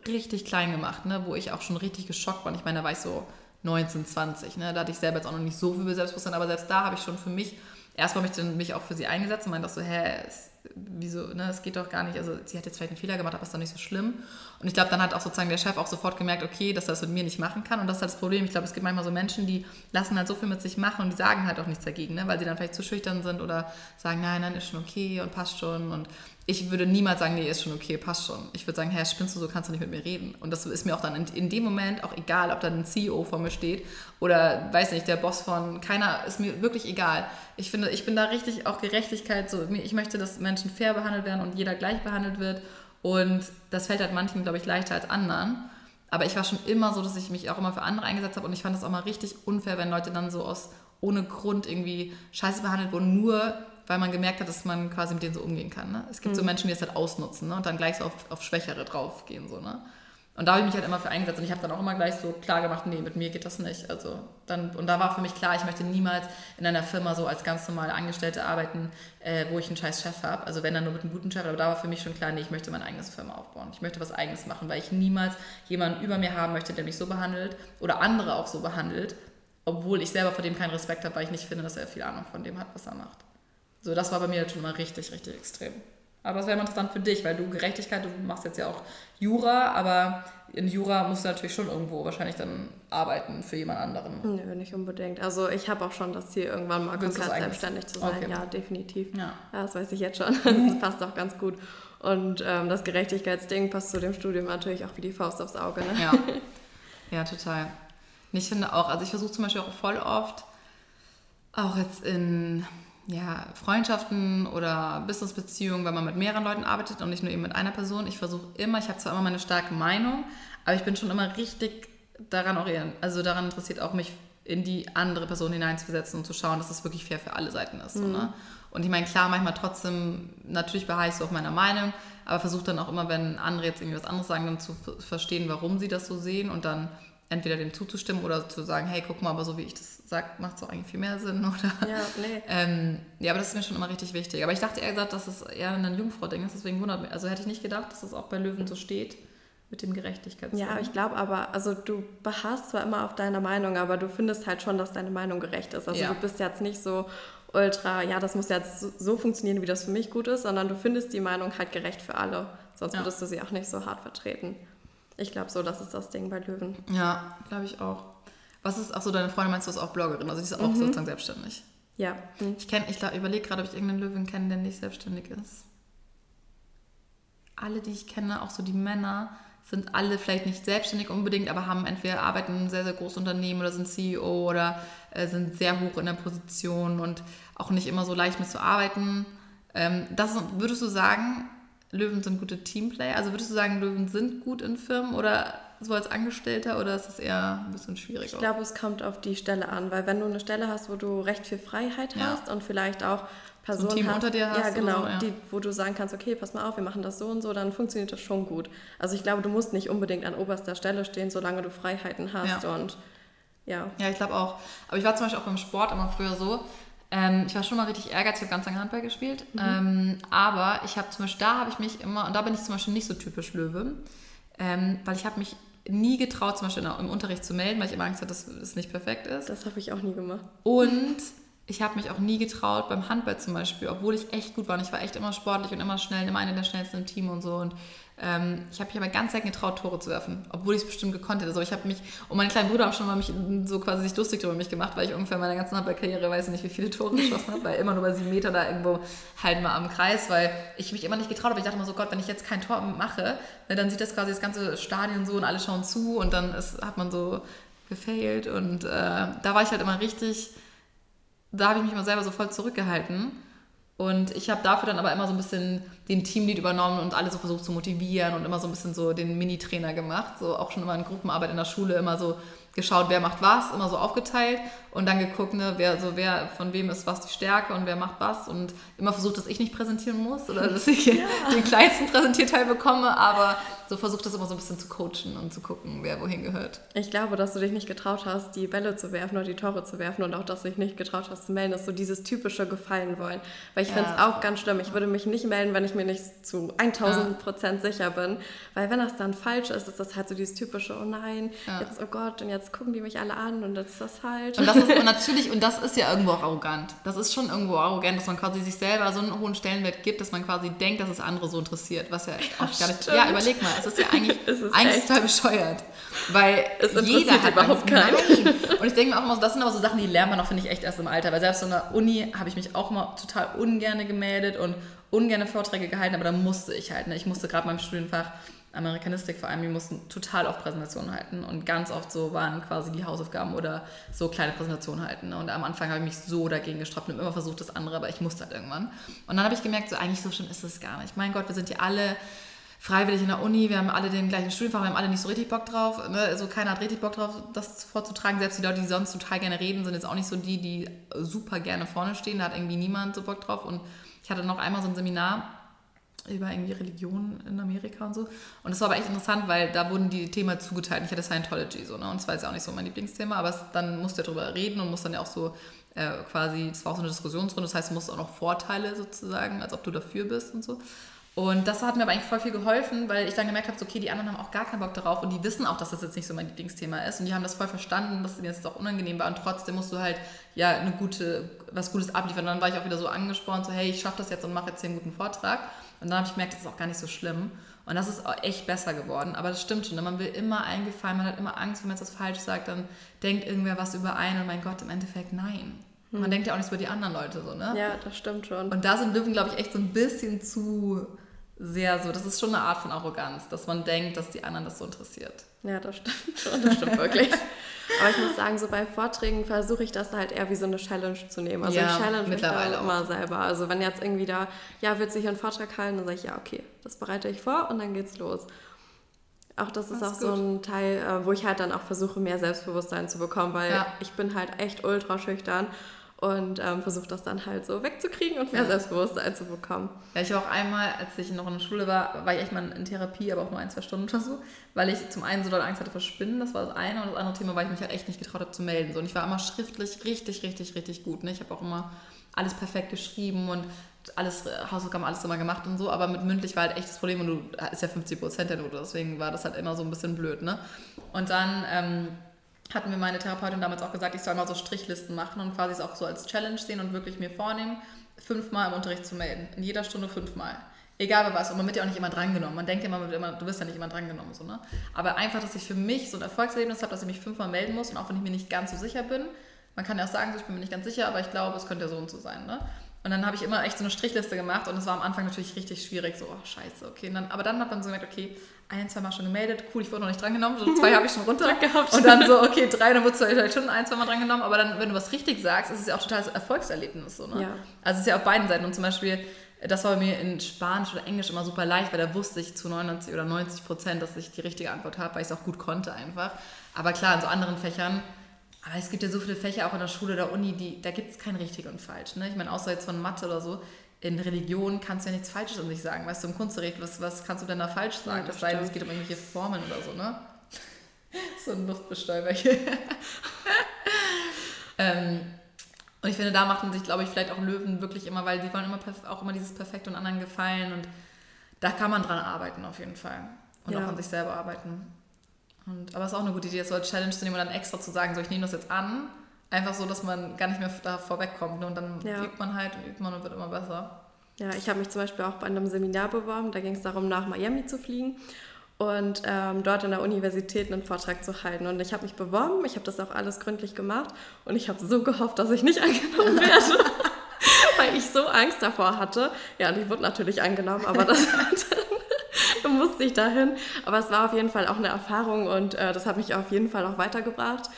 [0.07, 1.23] richtig klein gemacht, ne?
[1.27, 2.53] wo ich auch schon richtig geschockt war.
[2.53, 3.27] Und ich meine, da war ich so
[3.63, 4.73] 19, 20, ne?
[4.73, 6.97] da hatte ich selber jetzt auch noch nicht so viel Selbstbewusstsein, aber selbst da habe
[6.97, 7.57] ich schon für mich
[7.95, 11.49] erstmal mich, mich auch für sie eingesetzt und meinte auch so, hä, es, wieso, ne,
[11.49, 13.55] es geht doch gar nicht, also sie hat jetzt vielleicht einen Fehler gemacht, aber ist
[13.55, 14.15] doch nicht so schlimm.
[14.59, 16.93] Und ich glaube, dann hat auch sozusagen der Chef auch sofort gemerkt, okay, dass er
[16.93, 18.45] das mit mir nicht machen kann und das ist halt das Problem.
[18.45, 21.03] Ich glaube, es gibt manchmal so Menschen, die lassen halt so viel mit sich machen
[21.03, 23.41] und die sagen halt auch nichts dagegen, ne, weil sie dann vielleicht zu schüchtern sind
[23.41, 26.09] oder sagen, nein, nein, ist schon okay und passt schon und
[26.51, 28.49] ich würde niemals sagen, nee, ist schon okay, passt schon.
[28.53, 30.35] Ich würde sagen, Herr, spinnst du so, kannst du nicht mit mir reden.
[30.41, 32.85] Und das ist mir auch dann in, in, dem Moment auch egal, ob da ein
[32.85, 33.87] CEO vor mir steht
[34.19, 37.25] oder, weiß nicht, der Boss von keiner, ist mir wirklich egal.
[37.57, 39.69] Ich finde, ich bin da richtig auch Gerechtigkeit so.
[39.71, 42.63] Ich möchte, dass Menschen fair behandelt werden und jeder gleich behandelt wird.
[43.03, 45.57] Und das fällt halt manchen, glaube ich, leichter als anderen.
[46.11, 48.49] Aber ich war schon immer so, dass ich mich auch immer für andere eingesetzt habe
[48.49, 50.71] und ich fand das auch mal richtig unfair, wenn Leute dann so aus
[51.01, 53.55] ohne Grund irgendwie scheiße behandelt wurden, nur
[53.91, 55.91] weil man gemerkt hat, dass man quasi mit denen so umgehen kann.
[55.91, 56.05] Ne?
[56.13, 56.39] Es gibt mhm.
[56.39, 57.57] so Menschen, die es halt ausnutzen ne?
[57.57, 59.49] und dann gleich so auf, auf Schwächere draufgehen.
[59.49, 59.81] So, ne?
[60.37, 61.97] Und da habe ich mich halt immer für eingesetzt und ich habe dann auch immer
[61.97, 63.91] gleich so klar gemacht, nee, mit mir geht das nicht.
[63.91, 66.25] Also dann, und da war für mich klar, ich möchte niemals
[66.57, 70.23] in einer Firma so als ganz normale Angestellte arbeiten, äh, wo ich einen scheiß Chef
[70.23, 70.47] habe.
[70.47, 72.31] Also wenn dann nur mit einem guten Chef, aber da war für mich schon klar,
[72.31, 73.71] nee, ich möchte mein eigenes Firma aufbauen.
[73.73, 75.35] Ich möchte was eigenes machen, weil ich niemals
[75.69, 79.17] jemanden über mir haben möchte, der mich so behandelt oder andere auch so behandelt,
[79.65, 82.03] obwohl ich selber vor dem keinen Respekt habe, weil ich nicht finde, dass er viel
[82.03, 83.19] Ahnung von dem hat, was er macht.
[83.83, 85.73] So, das war bei mir schon mal richtig, richtig extrem.
[86.23, 88.83] Aber es wäre interessant für dich, weil du Gerechtigkeit, du machst jetzt ja auch
[89.19, 94.21] Jura, aber in Jura musst du natürlich schon irgendwo wahrscheinlich dann arbeiten für jemand anderen.
[94.23, 95.21] Nö, nicht unbedingt.
[95.21, 98.17] Also ich habe auch schon das Ziel, irgendwann mal komplett selbstständig zu sein.
[98.19, 98.31] Okay.
[98.31, 99.17] Ja, definitiv.
[99.17, 99.33] Ja.
[99.53, 99.63] ja.
[99.63, 100.37] das weiß ich jetzt schon.
[100.45, 101.55] Das passt auch ganz gut.
[102.01, 105.81] Und ähm, das Gerechtigkeitsding passt zu dem Studium natürlich auch wie die Faust aufs Auge.
[105.81, 106.01] Ne?
[106.01, 106.13] Ja.
[107.11, 107.69] ja, total.
[108.33, 110.45] Ich finde auch, also ich versuche zum Beispiel auch voll oft,
[111.53, 112.67] auch jetzt in
[113.13, 117.55] ja, Freundschaften oder Businessbeziehungen, wenn man mit mehreren Leuten arbeitet und nicht nur eben mit
[117.55, 118.07] einer Person.
[118.07, 120.25] Ich versuche immer, ich habe zwar immer meine starke Meinung,
[120.65, 121.89] aber ich bin schon immer richtig
[122.31, 124.13] daran orientiert, also daran interessiert auch mich
[124.45, 127.81] in die andere Person hineinzusetzen und zu schauen, dass das wirklich fair für alle Seiten
[127.81, 127.97] ist.
[127.97, 128.01] Mhm.
[128.01, 128.33] So, ne?
[128.71, 131.93] Und ich meine, klar, manchmal trotzdem, natürlich beharre ich so auf meiner Meinung,
[132.25, 135.49] aber versuche dann auch immer, wenn andere jetzt irgendwie was anderes sagen, dann zu verstehen,
[135.49, 136.89] warum sie das so sehen und dann
[137.31, 140.27] entweder dem zuzustimmen oder zu sagen, hey, guck mal, aber so wie ich das sage,
[140.39, 141.89] macht es auch eigentlich viel mehr Sinn, oder?
[141.89, 142.43] Ja, nee.
[142.49, 144.43] Ähm, ja, aber das ist mir schon immer richtig wichtig.
[144.43, 147.11] Aber ich dachte eher gesagt, dass es eher ein Jungfrau-Ding ist, deswegen wundert mich.
[147.11, 149.17] Also hätte ich nicht gedacht, dass es auch bei Löwen so steht
[149.71, 150.59] mit dem Gerechtigkeitssinn.
[150.59, 154.49] Ja, ich glaube aber, also du beharrst zwar immer auf deiner Meinung, aber du findest
[154.49, 155.89] halt schon, dass deine Meinung gerecht ist.
[155.89, 156.09] Also ja.
[156.09, 157.07] du bist jetzt nicht so
[157.53, 160.75] ultra, ja, das muss jetzt so funktionieren, wie das für mich gut ist, sondern du
[160.75, 162.47] findest die Meinung halt gerecht für alle.
[162.75, 163.01] Sonst ja.
[163.01, 164.57] würdest du sie auch nicht so hart vertreten.
[165.17, 166.75] Ich glaube so, das ist das Ding bei Löwen.
[166.91, 168.05] Ja, glaube ich auch.
[168.63, 170.69] Was ist auch so, deine Freundin meinst du ist auch Bloggerin, also sie ist auch
[170.69, 170.77] mhm.
[170.77, 171.63] sozusagen selbstständig.
[171.97, 172.15] Ja.
[172.41, 172.57] Mhm.
[172.59, 175.65] Ich kenne, ich überlege gerade, ob ich irgendeinen Löwen kenne, der nicht selbstständig ist.
[177.57, 179.31] Alle, die ich kenne, auch so die Männer,
[179.65, 183.19] sind alle vielleicht nicht selbstständig unbedingt, aber haben entweder arbeiten in einem sehr, sehr großen
[183.21, 187.23] Unternehmen oder sind CEO oder äh, sind sehr hoch in der Position und
[187.55, 189.27] auch nicht immer so leicht mit zu arbeiten.
[189.75, 191.45] Ähm, das würdest du sagen,
[191.93, 193.17] Löwen sind gute Teamplayer?
[193.17, 197.09] Also würdest du sagen, Löwen sind gut in Firmen oder so als Angestellter oder ist
[197.09, 198.25] es eher ein bisschen schwieriger?
[198.25, 200.97] Ich glaube, es kommt auf die Stelle an, weil wenn du eine Stelle hast, wo
[200.97, 202.27] du recht viel Freiheit ja.
[202.27, 203.25] hast und vielleicht auch
[203.63, 205.19] Personen so Team hast, unter dir hast ja genau, so, ja.
[205.19, 207.53] Die, wo du sagen kannst, okay, pass mal auf, wir machen das so und so,
[207.53, 208.69] dann funktioniert das schon gut.
[208.99, 212.65] Also ich glaube, du musst nicht unbedingt an oberster Stelle stehen, solange du Freiheiten hast
[212.65, 212.75] Ja.
[212.75, 212.97] und
[213.67, 213.91] ja.
[213.99, 214.57] Ja, ich glaube auch.
[214.89, 216.65] Aber ich war zum Beispiel auch beim Sport immer früher so.
[217.11, 219.45] Ähm, ich war schon mal richtig ehrgeizig, ich habe ganz lange Handball gespielt.
[219.59, 222.63] Ähm, aber ich habe zum Beispiel, da habe ich mich immer, und da bin ich
[222.63, 223.95] zum Beispiel nicht so typisch Löwe,
[224.59, 225.57] ähm, weil ich habe mich
[225.91, 228.77] nie getraut, zum Beispiel im Unterricht zu melden, weil ich immer Angst hatte, dass es
[228.77, 229.49] nicht perfekt ist.
[229.49, 230.45] Das habe ich auch nie gemacht.
[230.63, 231.17] Und
[231.67, 234.77] ich habe mich auch nie getraut beim Handball zum Beispiel, obwohl ich echt gut war.
[234.77, 237.29] Und ich war echt immer sportlich und immer schnell, immer eine der schnellsten im Team
[237.29, 237.55] und so.
[237.55, 237.75] Und
[238.23, 241.13] ähm, ich habe mich aber ganz selten getraut, Tore zu werfen, obwohl ich es bestimmt
[241.13, 241.51] gekonnt hätte.
[241.51, 241.99] Also ich habe mich,
[242.29, 243.33] und meine kleinen Brüder haben schon mal mich
[243.65, 246.47] so quasi sich lustig über mich gemacht, weil ich ungefähr in meiner ganzen Handballkarriere weiß
[246.47, 249.01] ich nicht, wie viele Tore geschossen habe, weil immer nur bei sieben Meter da irgendwo
[249.43, 251.61] halt mal am Kreis, weil ich mich immer nicht getraut habe.
[251.61, 254.15] Ich dachte immer so, Gott, wenn ich jetzt kein Tor mache, ne, dann sieht das
[254.15, 257.43] quasi das ganze Stadion so und alle schauen zu und dann ist, hat man so
[257.89, 260.51] gefailt und äh, da war ich halt immer richtig
[261.53, 263.33] da habe ich mich mal selber so voll zurückgehalten.
[264.01, 267.31] Und ich habe dafür dann aber immer so ein bisschen den Teamlead übernommen und alle
[267.31, 270.39] so versucht zu motivieren und immer so ein bisschen so den Mini-Trainer gemacht.
[270.41, 272.39] So auch schon immer in Gruppenarbeit in der Schule immer so
[272.75, 274.59] geschaut, wer macht was, immer so aufgeteilt
[274.93, 277.97] und dann geguckt, ne, wer, so wer von wem ist was die Stärke und wer
[277.97, 281.05] macht was und immer versucht, dass ich nicht präsentieren muss oder dass ich
[281.53, 283.59] den kleinsten Präsentierteil bekomme, aber
[283.91, 286.81] so versucht das immer so ein bisschen zu coachen und zu gucken, wer wohin gehört.
[286.95, 289.83] Ich glaube, dass du dich nicht getraut hast, die Bälle zu werfen oder die Tore
[289.83, 292.23] zu werfen und auch, dass du dich nicht getraut hast zu melden, ist so dieses
[292.23, 293.41] typische Gefallen wollen.
[293.75, 293.97] Weil ich Ja.
[293.97, 294.79] finde es auch ganz schlimm.
[294.79, 298.37] Ich würde mich nicht melden, wenn ich mir nicht zu 1000 Prozent sicher bin.
[298.75, 301.81] Weil wenn das dann falsch ist, ist das halt so dieses typische, oh nein, Ja.
[301.81, 304.57] jetzt, oh Gott, und jetzt gucken die mich alle an und jetzt ist das falsch.
[304.57, 306.95] Und das ist und natürlich, und das ist ja irgendwo auch arrogant.
[307.03, 310.21] Das ist schon irgendwo arrogant, dass man quasi sich selber so einen hohen Stellenwert gibt,
[310.21, 312.07] dass man quasi denkt, dass es andere so interessiert.
[312.13, 313.07] Was ja auch gar nicht.
[313.09, 315.09] Ja, überleg mal, es ist ja eigentlich, ist eigentlich echt.
[315.09, 315.85] total bescheuert.
[316.29, 318.15] Weil Es jeder hat überhaupt keinen.
[318.15, 318.55] Nein.
[318.81, 320.47] Und ich denke mir auch immer, das sind aber so Sachen, die lernt man auch,
[320.47, 321.33] finde ich, echt erst im Alter.
[321.33, 324.75] Weil selbst so in der Uni habe ich mich auch mal total ungerne gemeldet und
[325.11, 327.07] ungerne Vorträge gehalten, aber da musste ich halt.
[327.07, 327.17] Ne?
[327.17, 328.27] Ich musste gerade beim Studienfach
[328.73, 332.93] Amerikanistik vor allem, wir mussten total oft Präsentationen halten und ganz oft so waren quasi
[332.93, 335.33] die Hausaufgaben oder so kleine Präsentationen halten.
[335.33, 338.09] Und am Anfang habe ich mich so dagegen gestoppt und immer versucht das andere, aber
[338.09, 338.93] ich musste halt irgendwann.
[339.27, 341.17] Und dann habe ich gemerkt, so eigentlich so schlimm ist es gar nicht.
[341.17, 342.15] Mein Gott, wir sind hier alle
[342.81, 345.29] freiwillig in der Uni, wir haben alle den gleichen Studienfach, wir haben alle nicht so
[345.29, 346.09] richtig Bock drauf.
[346.09, 346.19] Ne?
[346.19, 348.39] Also keiner hat richtig Bock drauf, das vorzutragen.
[348.39, 350.89] Selbst die Leute, die sonst total gerne reden, sind jetzt auch nicht so die, die
[351.15, 352.39] super gerne vorne stehen.
[352.39, 353.67] Da hat irgendwie niemand so Bock drauf.
[353.67, 353.83] Und
[354.25, 355.61] ich hatte noch einmal so ein Seminar
[356.27, 358.23] über irgendwie Religion in Amerika und so.
[358.63, 361.03] Und das war aber echt interessant, weil da wurden die Themen zugeteilt.
[361.05, 362.11] Ich hatte Scientology so, ne?
[362.11, 364.27] Und das war jetzt auch nicht so mein Lieblingsthema, aber es, dann musst du ja
[364.27, 365.55] drüber reden und musst dann ja auch so
[365.95, 368.97] äh, quasi, das war auch so eine Diskussionsrunde, das heißt, du musst auch noch Vorteile
[368.97, 370.79] sozusagen, als ob du dafür bist und so.
[371.41, 373.87] Und das hat mir aber eigentlich voll viel geholfen, weil ich dann gemerkt habe, so,
[373.87, 376.03] okay, die anderen haben auch gar keinen Bock darauf und die wissen auch, dass das
[376.03, 378.67] jetzt nicht so mein Lieblingsthema ist und die haben das voll verstanden, dass mir jetzt
[378.67, 380.17] auch unangenehm war und trotzdem musst du halt
[380.55, 382.41] ja eine gute, was Gutes abliefern.
[382.41, 384.53] Und dann war ich auch wieder so angespornt, so hey, ich schaffe das jetzt und
[384.53, 385.61] mache jetzt hier einen guten Vortrag.
[386.03, 387.51] Und dann habe ich gemerkt, das ist auch gar nicht so schlimm.
[387.87, 389.35] Und das ist auch echt besser geworden.
[389.35, 389.97] Aber das stimmt schon.
[389.97, 390.03] ne?
[390.03, 392.85] Man will immer eingefallen, man hat immer Angst, wenn man jetzt was falsch sagt, dann
[393.23, 395.83] denkt irgendwer was über einen und mein Gott, im Endeffekt nein.
[396.11, 397.73] Man denkt ja auch nichts über die anderen Leute so, ne?
[397.77, 398.69] ja, das stimmt schon.
[398.69, 401.07] Und da sind Löwen, glaube ich, echt so ein bisschen zu
[401.63, 402.11] sehr so.
[402.11, 404.87] Das ist schon eine Art von Arroganz, dass man denkt, dass die anderen das so
[404.87, 405.45] interessiert.
[405.63, 407.31] Ja, das stimmt schon, das stimmt wirklich.
[408.01, 410.77] Aber ich muss sagen, so bei Vorträgen versuche ich das halt eher wie so eine
[410.77, 411.65] Challenge zu nehmen.
[411.65, 412.81] Also Ja, ich challenge mich da auch.
[412.83, 413.39] immer selber.
[413.41, 414.47] Also wenn jetzt irgendwie da,
[414.81, 417.43] ja, willst du hier einen Vortrag halten, dann sage ich, ja, okay, das bereite ich
[417.43, 418.47] vor und dann geht's los.
[419.57, 421.83] Auch das ist Das auch ist so ein Teil, äh, wo ich halt dann auch
[421.83, 423.87] versuche, mehr Selbstbewusstsein zu bekommen, weil Ja.
[424.01, 425.67] ich bin halt echt ultra schüchtern
[426.21, 428.67] und ähm, versuche das dann halt so wegzukriegen und mehr.
[428.67, 429.89] Selbstbewusstsein zu bekommen.
[430.15, 432.53] Ja, ich war auch einmal, als ich noch in der Schule war, war ich echt
[432.53, 434.39] mal in Therapie, aber auch nur ein, zwei Stunden oder so,
[434.75, 437.09] weil ich zum einen so doll Angst hatte vor Spinnen, das war das eine, und
[437.09, 438.93] das andere Thema, weil ich mich halt echt nicht getraut habe zu melden.
[438.93, 438.99] So.
[438.99, 441.25] Und ich war immer schriftlich richtig, richtig, richtig gut.
[441.25, 441.31] Ne?
[441.31, 441.91] Ich habe auch immer
[442.35, 443.65] alles perfekt geschrieben und
[444.17, 446.99] alles, äh, Hausaufgaben, alles immer gemacht und so, aber mit mündlich war halt echt das
[446.99, 447.43] Problem und du
[447.73, 450.43] ist ja 50 Prozent der Note, deswegen war das halt immer so ein bisschen blöd,
[450.43, 450.59] ne?
[451.13, 452.09] Und dann ähm,
[452.75, 455.73] hat mir meine Therapeutin damals auch gesagt, ich soll mal so Strichlisten machen und quasi
[455.73, 457.77] es auch so als Challenge sehen und wirklich mir vornehmen,
[458.19, 459.49] fünfmal im Unterricht zu melden.
[459.57, 460.57] In jeder Stunde fünfmal.
[460.99, 461.51] Egal bei was.
[461.51, 462.55] Und man wird ja auch nicht immer drangenommen.
[462.55, 464.35] Man denkt ja immer, immer, du wirst ja nicht immer drangenommen.
[464.35, 464.61] So, ne?
[464.93, 467.75] Aber einfach, dass ich für mich so ein Erfolgserlebnis habe, dass ich mich fünfmal melden
[467.75, 469.25] muss und auch wenn ich mir nicht ganz so sicher bin.
[469.77, 471.57] Man kann ja auch sagen, so, ich bin mir nicht ganz sicher, aber ich glaube,
[471.57, 472.45] es könnte ja so und so sein.
[472.47, 472.61] Ne?
[473.03, 475.25] Und dann habe ich immer echt so eine Strichliste gemacht und es war am Anfang
[475.25, 476.17] natürlich richtig schwierig.
[476.17, 477.11] So, oh, scheiße, okay.
[477.13, 478.37] Dann, aber dann hat man so gemerkt, okay,
[478.69, 481.13] ein, zwei Mal schon gemeldet, cool, ich wurde noch nicht drangenommen, so zwei habe ich
[481.13, 481.55] schon runter.
[481.55, 481.95] gehabt.
[481.95, 484.79] Und dann so, okay, drei, dann wurde vielleicht schon ein, zwei Mal drangenommen, aber dann,
[484.79, 487.17] wenn du was richtig sagst, ist es ja auch total Erfolgserlebnis.
[487.17, 487.43] So, ne?
[487.43, 487.49] Ja.
[487.83, 488.67] Also es ist ja auf beiden Seiten.
[488.67, 489.19] Und zum Beispiel,
[489.67, 492.55] das war bei mir in Spanisch oder Englisch immer super leicht, weil da wusste ich
[492.55, 495.43] zu 99 oder 90 Prozent, dass ich die richtige Antwort habe, weil ich es auch
[495.43, 496.33] gut konnte einfach.
[496.75, 498.03] Aber klar, in so anderen Fächern,
[498.63, 500.91] aber es gibt ja so viele Fächer auch in der Schule oder Uni, die, da
[500.91, 502.17] gibt es kein richtig und falsch.
[502.17, 502.29] Ne?
[502.29, 503.63] Ich meine, außer jetzt von Mathe oder so,
[504.01, 506.07] in Religion kannst du ja nichts Falsches an sich sagen.
[506.07, 508.23] Weißt du, im Kunstrecht, was, was kannst du denn da falsch sagen?
[508.23, 510.19] Ja, das sei denn, es geht um irgendwelche Formeln oder so, ne?
[511.45, 512.53] so ein Luftbestäuber hier.
[514.79, 515.21] ähm,
[516.03, 518.53] und ich finde, da machen sich, glaube ich, vielleicht auch Löwen wirklich immer, weil die
[518.53, 520.73] wollen immer auch immer dieses Perfekte und anderen gefallen.
[520.73, 520.89] Und
[521.61, 523.21] da kann man dran arbeiten, auf jeden Fall.
[523.67, 523.85] Und ja.
[523.85, 524.87] auch an sich selber arbeiten.
[525.71, 527.47] Und, aber es ist auch eine gute Idee, das so als Challenge zu nehmen und
[527.47, 529.09] dann extra zu sagen, so ich nehme das jetzt an.
[529.51, 531.61] Einfach so, dass man gar nicht mehr da vorwegkommt.
[531.61, 531.67] Ne?
[531.67, 532.23] Und dann ja.
[532.23, 534.01] übt man halt und übt man und wird immer besser.
[534.39, 536.53] Ja, ich habe mich zum Beispiel auch bei einem Seminar beworben.
[536.53, 538.17] Da ging es darum, nach Miami zu fliegen
[538.81, 541.67] und ähm, dort an der Universität einen Vortrag zu halten.
[541.67, 544.09] Und ich habe mich beworben, ich habe das auch alles gründlich gemacht
[544.47, 546.85] und ich habe so gehofft, dass ich nicht angenommen werde,
[547.77, 549.33] weil ich so Angst davor hatte.
[549.59, 551.80] Ja, die wurde natürlich angenommen, aber das dann
[552.69, 553.53] musste ich dahin.
[553.85, 556.51] Aber es war auf jeden Fall auch eine Erfahrung und äh, das hat mich auf
[556.51, 557.71] jeden Fall auch weitergebracht.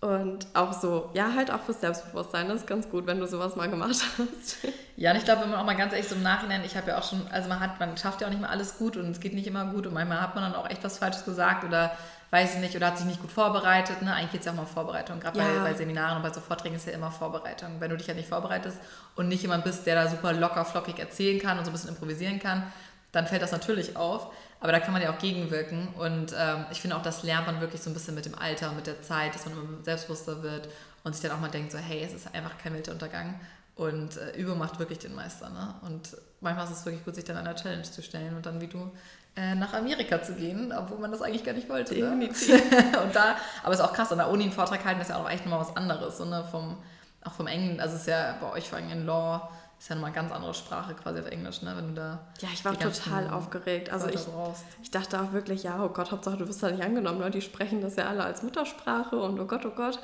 [0.00, 2.48] Und auch so, ja, halt auch fürs Selbstbewusstsein.
[2.48, 4.58] Das ist ganz gut, wenn du sowas mal gemacht hast.
[4.98, 6.88] Ja, und ich glaube, wenn man auch mal ganz ehrlich so im Nachhinein, ich habe
[6.88, 9.10] ja auch schon, also man hat, man schafft ja auch nicht mal alles gut und
[9.10, 11.64] es geht nicht immer gut und manchmal hat man dann auch echt was Falsches gesagt
[11.64, 11.92] oder
[12.30, 14.00] weiß ich nicht, oder hat sich nicht gut vorbereitet.
[14.00, 14.14] Ne?
[14.14, 15.20] Eigentlich geht es ja auch mal um Vorbereitung.
[15.20, 15.44] Gerade ja.
[15.44, 17.78] bei, bei, Seminaren und bei so Vorträgen ist ja immer Vorbereitung.
[17.78, 18.78] Wenn du dich ja nicht vorbereitest
[19.16, 21.90] und nicht jemand bist, der da super locker, flockig erzählen kann und so ein bisschen
[21.90, 22.62] improvisieren kann,
[23.16, 24.30] dann fällt das natürlich auf.
[24.60, 25.88] Aber da kann man ja auch gegenwirken.
[25.98, 28.70] Und ähm, ich finde auch, das lernt man wirklich so ein bisschen mit dem Alter
[28.70, 30.68] und mit der Zeit, dass man immer selbstbewusster wird
[31.04, 33.40] und sich dann auch mal denkt, so, hey, es ist einfach kein Weltuntergang.
[33.74, 35.50] Und äh, Übung macht wirklich den Meister.
[35.50, 35.74] Ne?
[35.82, 38.66] Und manchmal ist es wirklich gut, sich dann einer Challenge zu stellen und dann wie
[38.66, 38.90] du
[39.36, 41.94] äh, nach Amerika zu gehen, obwohl man das eigentlich gar nicht wollte.
[41.94, 42.12] Ne?
[43.02, 45.16] und da, aber es ist auch krass, an der Uni einen Vortrag halten ist ja
[45.16, 46.16] auch echt nochmal was anderes.
[46.16, 46.42] So, ne?
[46.50, 46.78] vom,
[47.22, 49.94] auch vom Englischen, also es ist ja bei euch vor allem in Law ist ja
[49.94, 51.74] nochmal eine ganz andere Sprache quasi auf Englisch, ne?
[51.76, 52.18] Wenn du da.
[52.40, 53.90] Ja, ich war total aufgeregt.
[53.90, 54.26] Also ich,
[54.82, 57.18] ich dachte auch wirklich, ja, oh Gott, Hauptsache du wirst da nicht angenommen.
[57.18, 57.30] Ne?
[57.30, 59.98] Die sprechen das ja alle als Muttersprache und oh Gott, oh Gott.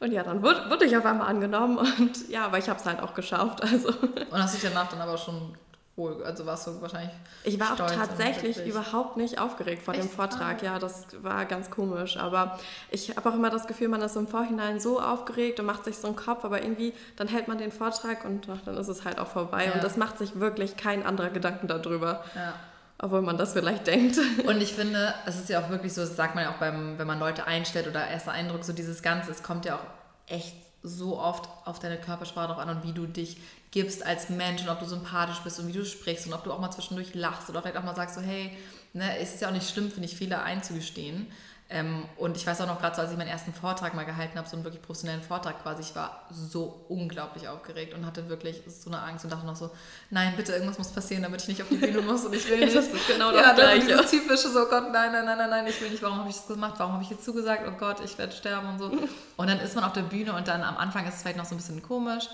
[0.00, 2.86] Und ja, dann wurde, wurde ich auf einmal angenommen und ja, aber ich habe es
[2.86, 3.62] halt auch geschafft.
[3.62, 3.88] Also.
[3.88, 5.56] Und hast dich danach dann aber schon
[5.98, 7.10] wohl, also warst du wahrscheinlich.
[7.44, 10.04] Ich war auch tatsächlich überhaupt nicht aufgeregt vor Echt?
[10.04, 10.62] dem Vortrag.
[10.62, 10.64] Ah.
[10.64, 12.16] Ja, das war ganz komisch.
[12.16, 12.58] Aber
[12.90, 15.98] ich habe auch immer das Gefühl, man ist im Vorhinein so aufgeregt und macht sich
[15.98, 19.04] so einen Kopf, aber irgendwie dann hält man den Vortrag und ach, dann ist es
[19.04, 19.66] halt auch vorbei.
[19.66, 19.72] Ja.
[19.72, 22.24] Und das macht sich wirklich kein anderer Gedanken darüber.
[22.34, 22.54] Ja.
[23.00, 24.18] Obwohl man das vielleicht denkt.
[24.46, 26.98] Und ich finde, es ist ja auch wirklich so, das sagt man ja auch beim,
[26.98, 29.84] wenn man Leute einstellt oder erster Eindruck, so dieses Ganze, es kommt ja auch
[30.26, 33.36] echt so oft auf deine Körpersprache drauf an und wie du dich
[33.70, 36.52] gibst als Mensch und ob du sympathisch bist und wie du sprichst und ob du
[36.52, 38.56] auch mal zwischendurch lachst oder vielleicht auch mal sagst so, hey,
[38.92, 41.26] ne, es ist ja auch nicht schlimm, finde ich, Fehler einzugestehen.
[41.70, 44.38] Ähm, und ich weiß auch noch gerade so, als ich meinen ersten Vortrag mal gehalten
[44.38, 48.62] habe, so einen wirklich professionellen Vortrag quasi, ich war so unglaublich aufgeregt und hatte wirklich
[48.66, 49.70] so eine Angst und dachte noch so,
[50.08, 52.58] nein, bitte, irgendwas muss passieren, damit ich nicht auf die Bühne muss und ich will
[52.64, 52.74] nicht.
[52.74, 53.86] das ist genau das ja, Gleiche.
[53.88, 56.36] Das typische so, Gott, nein, nein, nein, nein, nein, ich will nicht, warum habe ich
[56.36, 58.90] das gemacht, warum habe ich jetzt zugesagt, oh Gott, ich werde sterben und so.
[59.36, 61.44] Und dann ist man auf der Bühne und dann am Anfang ist es vielleicht noch
[61.44, 62.28] so ein bisschen komisch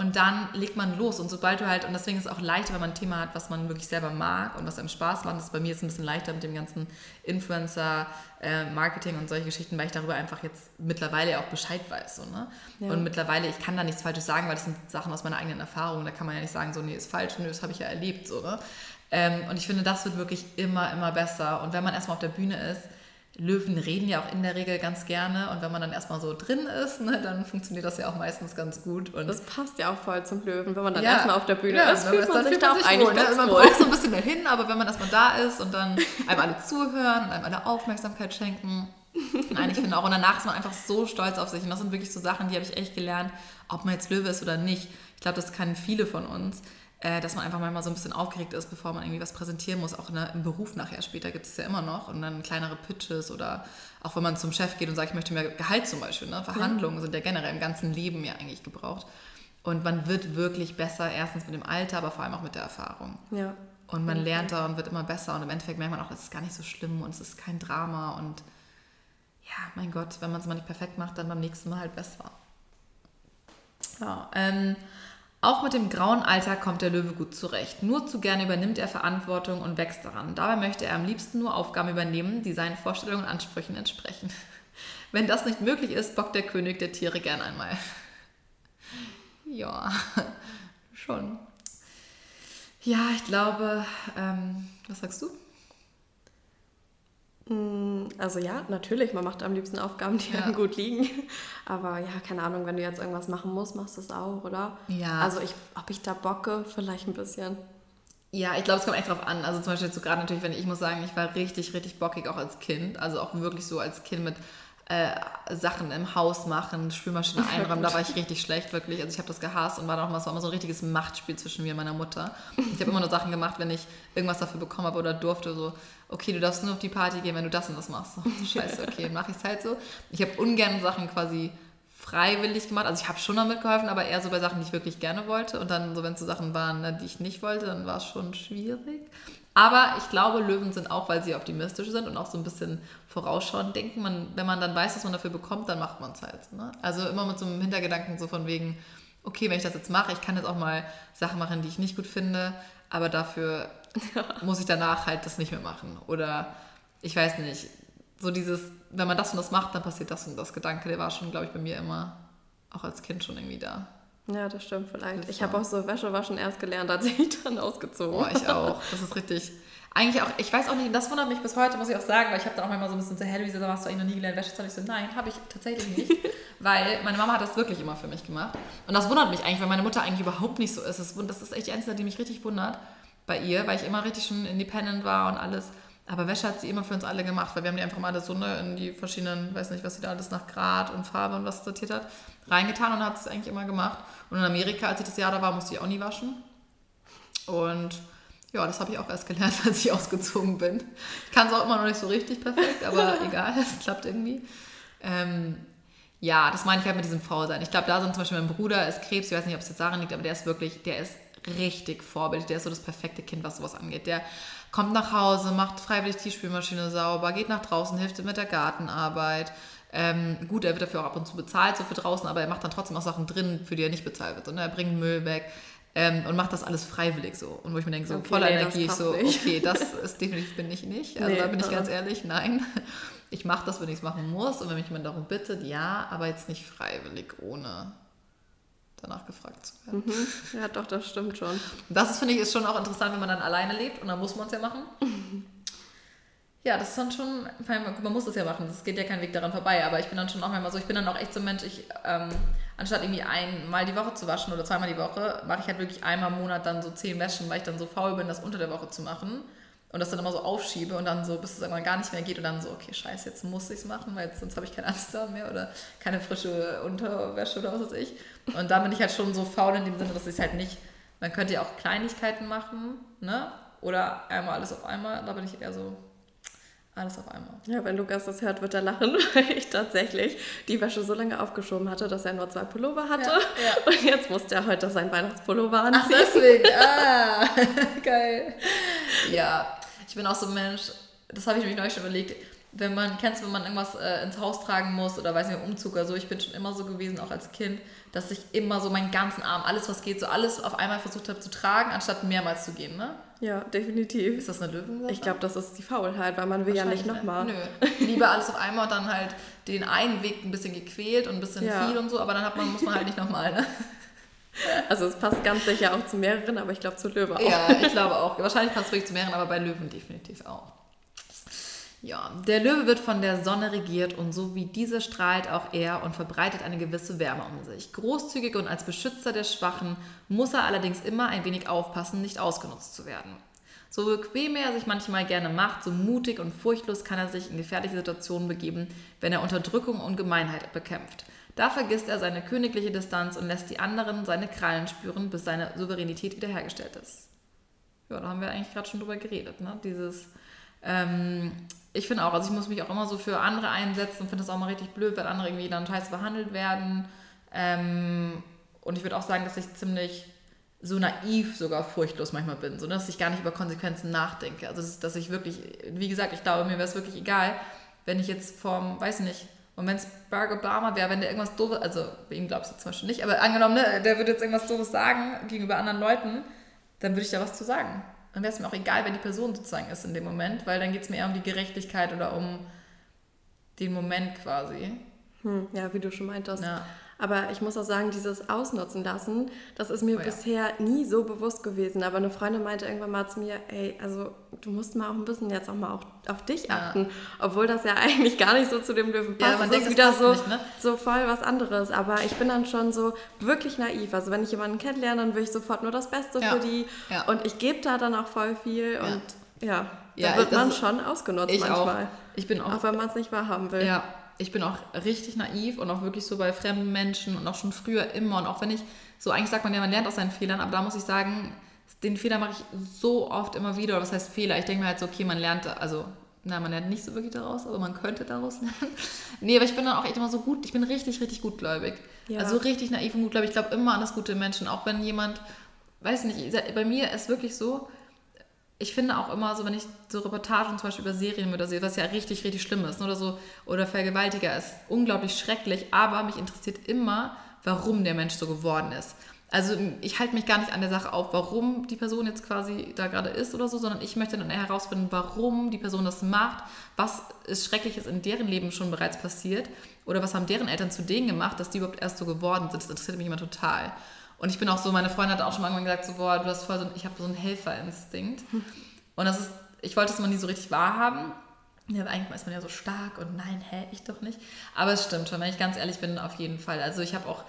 [0.00, 1.20] und dann legt man los.
[1.20, 3.34] Und sobald du halt, und deswegen ist es auch leichter, wenn man ein Thema hat,
[3.34, 5.36] was man wirklich selber mag und was einem Spaß macht.
[5.36, 6.86] Das ist bei mir jetzt ein bisschen leichter mit dem ganzen
[7.22, 12.16] Influencer-Marketing äh, und solche Geschichten, weil ich darüber einfach jetzt mittlerweile auch Bescheid weiß.
[12.16, 12.46] So, ne?
[12.78, 12.88] Ja.
[12.88, 15.60] Und mittlerweile, ich kann da nichts Falsches sagen, weil das sind Sachen aus meiner eigenen
[15.60, 16.06] Erfahrung.
[16.06, 17.86] Da kann man ja nicht sagen, so, nee, ist falsch, nö, das habe ich ja
[17.88, 18.26] erlebt.
[18.26, 18.58] So, ne?
[19.10, 21.62] Ähm, und ich finde, das wird wirklich immer, immer besser.
[21.62, 22.84] Und wenn man erstmal auf der Bühne ist,
[23.40, 26.34] Löwen reden ja auch in der Regel ganz gerne und wenn man dann erstmal so
[26.36, 29.14] drin ist, ne, dann funktioniert das ja auch meistens ganz gut.
[29.14, 31.54] Und das passt ja auch voll zum Löwen, wenn man dann ja, erstmal auf der
[31.54, 33.22] Bühne ja, ist, fühlt man sich da auch eigentlich wohl, ne?
[33.22, 35.72] ganz Man braucht so ein bisschen mehr hin, aber wenn man erstmal da ist und
[35.72, 38.88] dann einem alle zuhören und einem alle Aufmerksamkeit schenken,
[39.50, 41.64] Nein, ich finde auch, und danach ist man einfach so stolz auf sich.
[41.64, 43.32] Und das sind wirklich so Sachen, die habe ich echt gelernt,
[43.68, 44.88] ob man jetzt Löwe ist oder nicht.
[45.16, 46.62] Ich glaube, das können viele von uns
[47.00, 49.80] äh, dass man einfach manchmal so ein bisschen aufgeregt ist, bevor man irgendwie was präsentieren
[49.80, 49.98] muss.
[49.98, 52.08] Auch ne, im Beruf nachher später gibt es ja immer noch.
[52.08, 53.64] Und dann kleinere Pitches oder
[54.02, 56.28] auch wenn man zum Chef geht und sagt, ich möchte mehr Gehalt zum Beispiel.
[56.28, 56.44] Ne?
[56.44, 57.02] Verhandlungen ja.
[57.02, 59.06] sind ja generell im ganzen Leben ja eigentlich gebraucht.
[59.62, 62.62] Und man wird wirklich besser, erstens mit dem Alter, aber vor allem auch mit der
[62.62, 63.18] Erfahrung.
[63.30, 63.54] Ja.
[63.86, 65.34] Und man lernt da und wird immer besser.
[65.36, 67.38] Und im Endeffekt merkt man auch, es ist gar nicht so schlimm und es ist
[67.38, 68.12] kein Drama.
[68.18, 68.42] Und
[69.44, 71.96] ja, mein Gott, wenn man es mal nicht perfekt macht, dann beim nächsten Mal halt
[71.96, 72.30] besser.
[74.00, 74.76] Ja, ähm,
[75.42, 77.82] auch mit dem grauen Alter kommt der Löwe gut zurecht.
[77.82, 80.34] Nur zu gerne übernimmt er Verantwortung und wächst daran.
[80.34, 84.30] Dabei möchte er am liebsten nur Aufgaben übernehmen, die seinen Vorstellungen und Ansprüchen entsprechen.
[85.12, 87.76] Wenn das nicht möglich ist, bockt der König der Tiere gern einmal.
[89.52, 89.90] Ja,
[90.94, 91.36] schon.
[92.82, 93.84] Ja, ich glaube,
[94.16, 95.39] ähm, was sagst du?
[97.50, 100.44] Mm, also ja, natürlich, man macht am liebsten Aufgaben, die ja.
[100.44, 101.10] einem gut liegen.
[101.66, 104.78] Aber ja, keine Ahnung, wenn du jetzt irgendwas machen musst, machst du es auch, oder?
[104.86, 105.20] Ja.
[105.20, 107.56] Also ich, ob ich da bocke, vielleicht ein bisschen.
[108.32, 109.44] Ja, ich glaube, es kommt echt drauf an.
[109.44, 111.98] Also zum Beispiel so gerade natürlich, wenn ich, ich muss sagen, ich war richtig, richtig
[111.98, 112.96] bockig auch als Kind.
[112.96, 114.36] Also auch wirklich so als Kind mit
[114.90, 119.00] äh, Sachen im Haus machen, Spülmaschine einräumen, da war ich richtig schlecht, wirklich.
[119.00, 120.50] Also ich habe das gehasst und war dann auch mal, es war immer so ein
[120.50, 122.34] richtiges Machtspiel zwischen mir und meiner Mutter.
[122.56, 123.86] Ich habe immer nur Sachen gemacht, wenn ich
[124.16, 125.74] irgendwas dafür bekommen habe oder durfte, so,
[126.08, 128.16] okay, du darfst nur auf die Party gehen, wenn du das und das machst.
[128.16, 129.76] So, scheiße, okay, mache ich es halt so.
[130.10, 131.52] Ich habe ungern Sachen quasi
[131.96, 132.86] freiwillig gemacht.
[132.86, 135.28] Also ich habe schon damit geholfen, aber eher so bei Sachen, die ich wirklich gerne
[135.28, 135.60] wollte.
[135.60, 137.98] Und dann so, wenn es so Sachen waren, ne, die ich nicht wollte, dann war
[137.98, 139.02] es schon schwierig.
[139.54, 142.80] Aber ich glaube, Löwen sind auch, weil sie optimistisch sind und auch so ein bisschen
[143.08, 144.00] vorausschauend denken.
[144.00, 146.52] Man, wenn man dann weiß, was man dafür bekommt, dann macht man es halt.
[146.52, 146.70] Ne?
[146.82, 148.78] Also immer mit so einem Hintergedanken so von wegen,
[149.24, 150.84] okay, wenn ich das jetzt mache, ich kann jetzt auch mal
[151.14, 152.54] Sachen machen, die ich nicht gut finde,
[152.90, 153.68] aber dafür
[154.42, 155.98] muss ich danach halt das nicht mehr machen.
[156.06, 156.54] Oder
[157.02, 157.66] ich weiß nicht,
[158.18, 160.98] so dieses, wenn man das und das macht, dann passiert das und das Gedanke, der
[160.98, 162.16] war schon, glaube ich, bei mir immer,
[162.70, 163.88] auch als Kind schon irgendwie da.
[164.32, 165.28] Ja, das stimmt vielleicht.
[165.28, 168.80] Ich habe auch so Wäsche waschen erst gelernt, als ich dann ausgezogen Oh, ich auch.
[168.90, 169.52] Das ist richtig.
[169.92, 172.30] Eigentlich auch, ich weiß auch nicht, das wundert mich bis heute, muss ich auch sagen,
[172.30, 174.02] weil ich habe dann auch manchmal so ein bisschen so, hey Luisa, hast du eigentlich
[174.02, 176.12] noch nie gelernt, Wäsche zu Ich so, nein, habe ich tatsächlich nicht.
[176.60, 178.56] weil meine Mama hat das wirklich immer für mich gemacht.
[178.86, 180.98] Und das wundert mich eigentlich, weil meine Mutter eigentlich überhaupt nicht so ist.
[180.98, 182.78] Das ist echt die Einzige, die mich richtig wundert
[183.26, 185.70] bei ihr, weil ich immer richtig schon independent war und alles.
[186.06, 188.08] Aber Wäsche hat sie immer für uns alle gemacht, weil wir haben die einfach mal
[188.08, 191.06] alle so ne, in die verschiedenen, weiß nicht, was sie da alles nach Grad und
[191.06, 192.08] Farbe und was sortiert hat,
[192.48, 193.98] reingetan und hat es eigentlich immer gemacht.
[194.30, 196.42] Und in Amerika, als ich das Jahr da war, musste ich auch nie waschen.
[197.46, 198.00] Und
[198.52, 200.82] ja, das habe ich auch erst gelernt, als ich ausgezogen bin.
[201.26, 204.42] Ich kann es auch immer noch nicht so richtig perfekt, aber egal, es klappt irgendwie.
[205.02, 205.56] Ähm,
[206.20, 207.62] ja, das meine ich halt mit diesem Faulsein.
[207.62, 209.68] Ich glaube, da sind zum Beispiel mein Bruder ist Krebs, ich weiß nicht, ob es
[209.68, 211.14] jetzt daran liegt, aber der ist wirklich, der ist
[211.46, 212.48] richtig vorbildlich.
[212.48, 214.06] Der ist so das perfekte Kind, was sowas angeht.
[214.06, 214.20] Der
[214.70, 219.52] kommt nach Hause, macht freiwillig die Spülmaschine sauber, geht nach draußen, hilft mit der Gartenarbeit.
[219.92, 222.48] Ähm, gut, er wird dafür auch ab und zu bezahlt, so für draußen, aber er
[222.48, 224.48] macht dann trotzdem auch Sachen drin, für die er nicht bezahlt wird.
[224.48, 225.44] Und er bringt Müll weg
[225.94, 227.48] ähm, und macht das alles freiwillig so.
[227.62, 229.40] Und wo ich mir denke, so okay, voller nee, Energie, ich so, nicht.
[229.40, 231.20] okay, das ist definitiv bin ich nicht.
[231.20, 232.64] Also nee, da bin ich ganz ehrlich, nein.
[233.32, 234.60] Ich mache das, wenn ich es machen muss.
[234.60, 237.92] Und wenn mich jemand darum bittet, ja, aber jetzt nicht freiwillig, ohne
[239.00, 240.02] danach gefragt zu werden.
[240.04, 240.58] Mhm.
[240.60, 241.60] Ja, doch, das stimmt schon.
[241.88, 244.34] Das finde ich, ist schon auch interessant, wenn man dann alleine lebt und dann muss
[244.34, 244.82] man es ja machen.
[246.62, 247.48] Ja, das ist dann schon,
[248.02, 250.18] man muss es ja machen, es geht ja kein Weg daran vorbei, aber ich bin
[250.18, 252.28] dann schon auch manchmal so, ich bin dann auch echt so ein Mensch, ich, ähm,
[252.76, 256.04] anstatt irgendwie einmal die Woche zu waschen oder zweimal die Woche, mache ich halt wirklich
[256.04, 258.58] einmal im Monat dann so zehn Wäschen, weil ich dann so faul bin, das unter
[258.58, 259.42] der Woche zu machen
[259.90, 262.20] und das dann immer so aufschiebe und dann so, bis es irgendwann gar nicht mehr
[262.20, 264.66] geht und dann so, okay, scheiße, jetzt muss ich es machen, weil jetzt, sonst habe
[264.66, 268.12] ich keinen Anstand mehr oder keine frische Unterwäsche oder was weiß ich.
[268.54, 270.52] Und da bin ich halt schon so faul in dem Sinne, dass ich es halt
[270.52, 270.76] nicht,
[271.20, 273.50] man könnte ja auch Kleinigkeiten machen, ne?
[273.80, 275.96] Oder einmal alles auf einmal, da bin ich eher so,
[277.00, 277.54] alles auf einmal.
[277.66, 280.36] Ja, wenn Lukas das hört, wird er lachen, weil ich tatsächlich
[280.68, 283.30] die Wäsche so lange aufgeschoben hatte, dass er nur zwei Pullover hatte.
[283.30, 283.86] Ja, ja.
[283.86, 286.02] Und jetzt musste er heute seinen Weihnachtspullover anziehen.
[286.04, 286.64] Ach, deswegen.
[286.80, 287.46] Ah,
[288.02, 288.54] geil.
[289.30, 290.92] Ja, ich bin auch so ein Mensch,
[291.28, 292.34] das habe ich mir neulich schon überlegt,
[292.72, 295.62] wenn man, kennst du, wenn man irgendwas äh, ins Haus tragen muss oder weiß nicht,
[295.64, 297.80] Umzug oder so, ich bin schon immer so gewesen, auch als Kind,
[298.12, 301.28] dass ich immer so meinen ganzen Arm, alles was geht, so alles auf einmal versucht
[301.28, 303.14] habe zu tragen, anstatt mehrmals zu gehen, ne?
[303.40, 304.36] Ja, definitiv.
[304.36, 305.12] Ist das eine Löwensache?
[305.12, 307.46] Ich glaube, das ist die Faulheit, weil man will ja nicht nochmal.
[307.46, 307.52] Nö.
[308.00, 309.34] Lieber alles auf einmal und dann halt
[309.66, 311.86] den einen Weg ein bisschen gequält und ein bisschen ja.
[311.86, 313.66] viel und so, aber dann hat man, muss man halt nicht nochmal, ne?
[314.88, 317.40] Also es passt ganz sicher auch zu mehreren, aber ich glaube zu Löwe auch.
[317.40, 318.38] Ja, ich glaube auch.
[318.40, 320.72] Wahrscheinlich passt es wirklich zu mehreren, aber bei Löwen definitiv auch.
[322.02, 326.02] Ja, der Löwe wird von der Sonne regiert und so wie diese strahlt auch er
[326.02, 327.92] und verbreitet eine gewisse Wärme um sich.
[327.92, 329.96] Großzügig und als Beschützer der Schwachen
[330.28, 333.36] muss er allerdings immer ein wenig aufpassen, nicht ausgenutzt zu werden.
[333.90, 337.58] So bequem er sich manchmal gerne macht, so mutig und furchtlos kann er sich in
[337.58, 338.86] gefährliche Situationen begeben,
[339.20, 341.24] wenn er Unterdrückung und Gemeinheit bekämpft.
[341.56, 345.72] Da vergisst er seine königliche Distanz und lässt die anderen seine Krallen spüren, bis seine
[345.76, 347.28] Souveränität wiederhergestellt ist.
[348.08, 349.78] Ja, da haben wir eigentlich gerade schon drüber geredet, ne?
[349.84, 350.28] Dieses
[350.82, 351.52] ähm,
[351.92, 354.44] ich finde auch, also ich muss mich auch immer so für andere einsetzen und finde
[354.44, 357.08] das auch mal richtig blöd, wenn andere irgendwie dann scheiße behandelt werden.
[357.52, 358.42] Ähm,
[358.80, 360.26] und ich würde auch sagen, dass ich ziemlich
[360.82, 364.68] so naiv sogar furchtlos manchmal bin, so dass ich gar nicht über Konsequenzen nachdenke.
[364.68, 365.60] Also dass ich wirklich,
[365.90, 367.54] wie gesagt, ich glaube, mir wäre es wirklich egal,
[368.06, 371.56] wenn ich jetzt vom, weiß nicht, und wenn es Barack Obama wäre, wenn der irgendwas
[371.56, 374.42] doofes, also bei ihm glaubst du zum Beispiel nicht, aber angenommen, ne, der würde jetzt
[374.42, 376.44] irgendwas doofes sagen gegenüber anderen Leuten,
[377.00, 379.18] dann würde ich da was zu sagen dann wäre es mir auch egal, wer die
[379.18, 382.12] Person sozusagen ist in dem Moment, weil dann geht es mir eher um die Gerechtigkeit
[382.12, 382.60] oder um
[383.80, 384.92] den Moment quasi.
[385.42, 386.62] Hm, ja, wie du schon meintest.
[386.62, 386.86] Ja.
[387.20, 390.24] Aber ich muss auch sagen, dieses Ausnutzen lassen, das ist mir oh ja.
[390.24, 392.02] bisher nie so bewusst gewesen.
[392.02, 394.30] Aber eine Freundin meinte irgendwann mal zu mir, ey, also
[394.62, 397.04] du musst mal auch ein bisschen jetzt auch mal auch auf dich achten.
[397.04, 397.46] Ja.
[397.46, 399.52] Obwohl das ja eigentlich gar nicht so zu dem Löwen passt.
[399.52, 400.58] Ja, man das denkt, ist wieder so, nicht, ne?
[400.78, 401.90] so voll was anderes.
[401.90, 404.14] Aber ich bin dann schon so wirklich naiv.
[404.14, 406.86] Also wenn ich jemanden kennenlerne, dann will ich sofort nur das Beste für die.
[407.26, 408.98] Und ich gebe da dann auch voll viel.
[408.98, 409.22] Und
[409.60, 412.04] ja, da wird man schon ausgenutzt ich manchmal.
[412.04, 412.08] Auch.
[412.36, 413.84] Ich bin auch, auch wenn man es nicht wahrhaben will.
[413.84, 414.02] Ja,
[414.40, 417.72] ich bin auch richtig naiv und auch wirklich so bei fremden Menschen und auch schon
[417.72, 418.38] früher immer.
[418.38, 418.80] Und auch wenn ich,
[419.18, 421.52] so eigentlich sagt man ja, man lernt aus seinen Fehlern, aber da muss ich sagen,
[422.02, 423.94] den Fehler mache ich so oft immer wieder.
[423.94, 424.58] Oder was heißt Fehler?
[424.58, 426.06] Ich denke mir halt so, okay, man lernt, also,
[426.44, 428.94] na, man lernt nicht so wirklich daraus, aber man könnte daraus lernen.
[429.40, 431.94] nee, aber ich bin dann auch echt immer so gut, ich bin richtig, richtig gutgläubig.
[432.28, 432.40] Ja.
[432.40, 433.50] Also richtig naiv und gutgläubig.
[433.50, 435.40] Ich glaube immer an das gute Menschen, auch wenn jemand,
[436.00, 437.88] weiß nicht, bei mir ist wirklich so,
[438.80, 441.82] ich finde auch immer so, wenn ich so Reportagen zum Beispiel über Serien oder sehe,
[441.82, 446.22] was ja richtig, richtig schlimm ist, ne, oder so, oder Vergewaltiger ist unglaublich schrecklich, aber
[446.22, 449.14] mich interessiert immer, warum der Mensch so geworden ist.
[449.50, 452.92] Also ich halte mich gar nicht an der Sache auf, warum die Person jetzt quasi
[452.96, 456.64] da gerade ist oder so, sondern ich möchte dann herausfinden, warum die Person das macht,
[456.96, 459.68] was ist Schreckliches in deren Leben schon bereits passiert
[460.06, 462.82] oder was haben deren Eltern zu denen gemacht, dass die überhaupt erst so geworden sind.
[462.82, 463.92] Das interessiert mich immer total.
[464.40, 466.38] Und ich bin auch so, meine Freundin hat auch schon mal irgendwann gesagt, so, boah,
[466.38, 468.42] du hast voll so, ich habe so einen Helferinstinkt.
[469.14, 469.50] Und das ist,
[469.82, 471.32] ich wollte es mal nie so richtig wahrhaben.
[471.88, 474.38] Ja, eigentlich ist man ja so stark und nein, hä, ich doch nicht.
[474.76, 476.80] Aber es stimmt schon, wenn ich ganz ehrlich bin, auf jeden Fall.
[476.80, 477.42] Also ich habe auch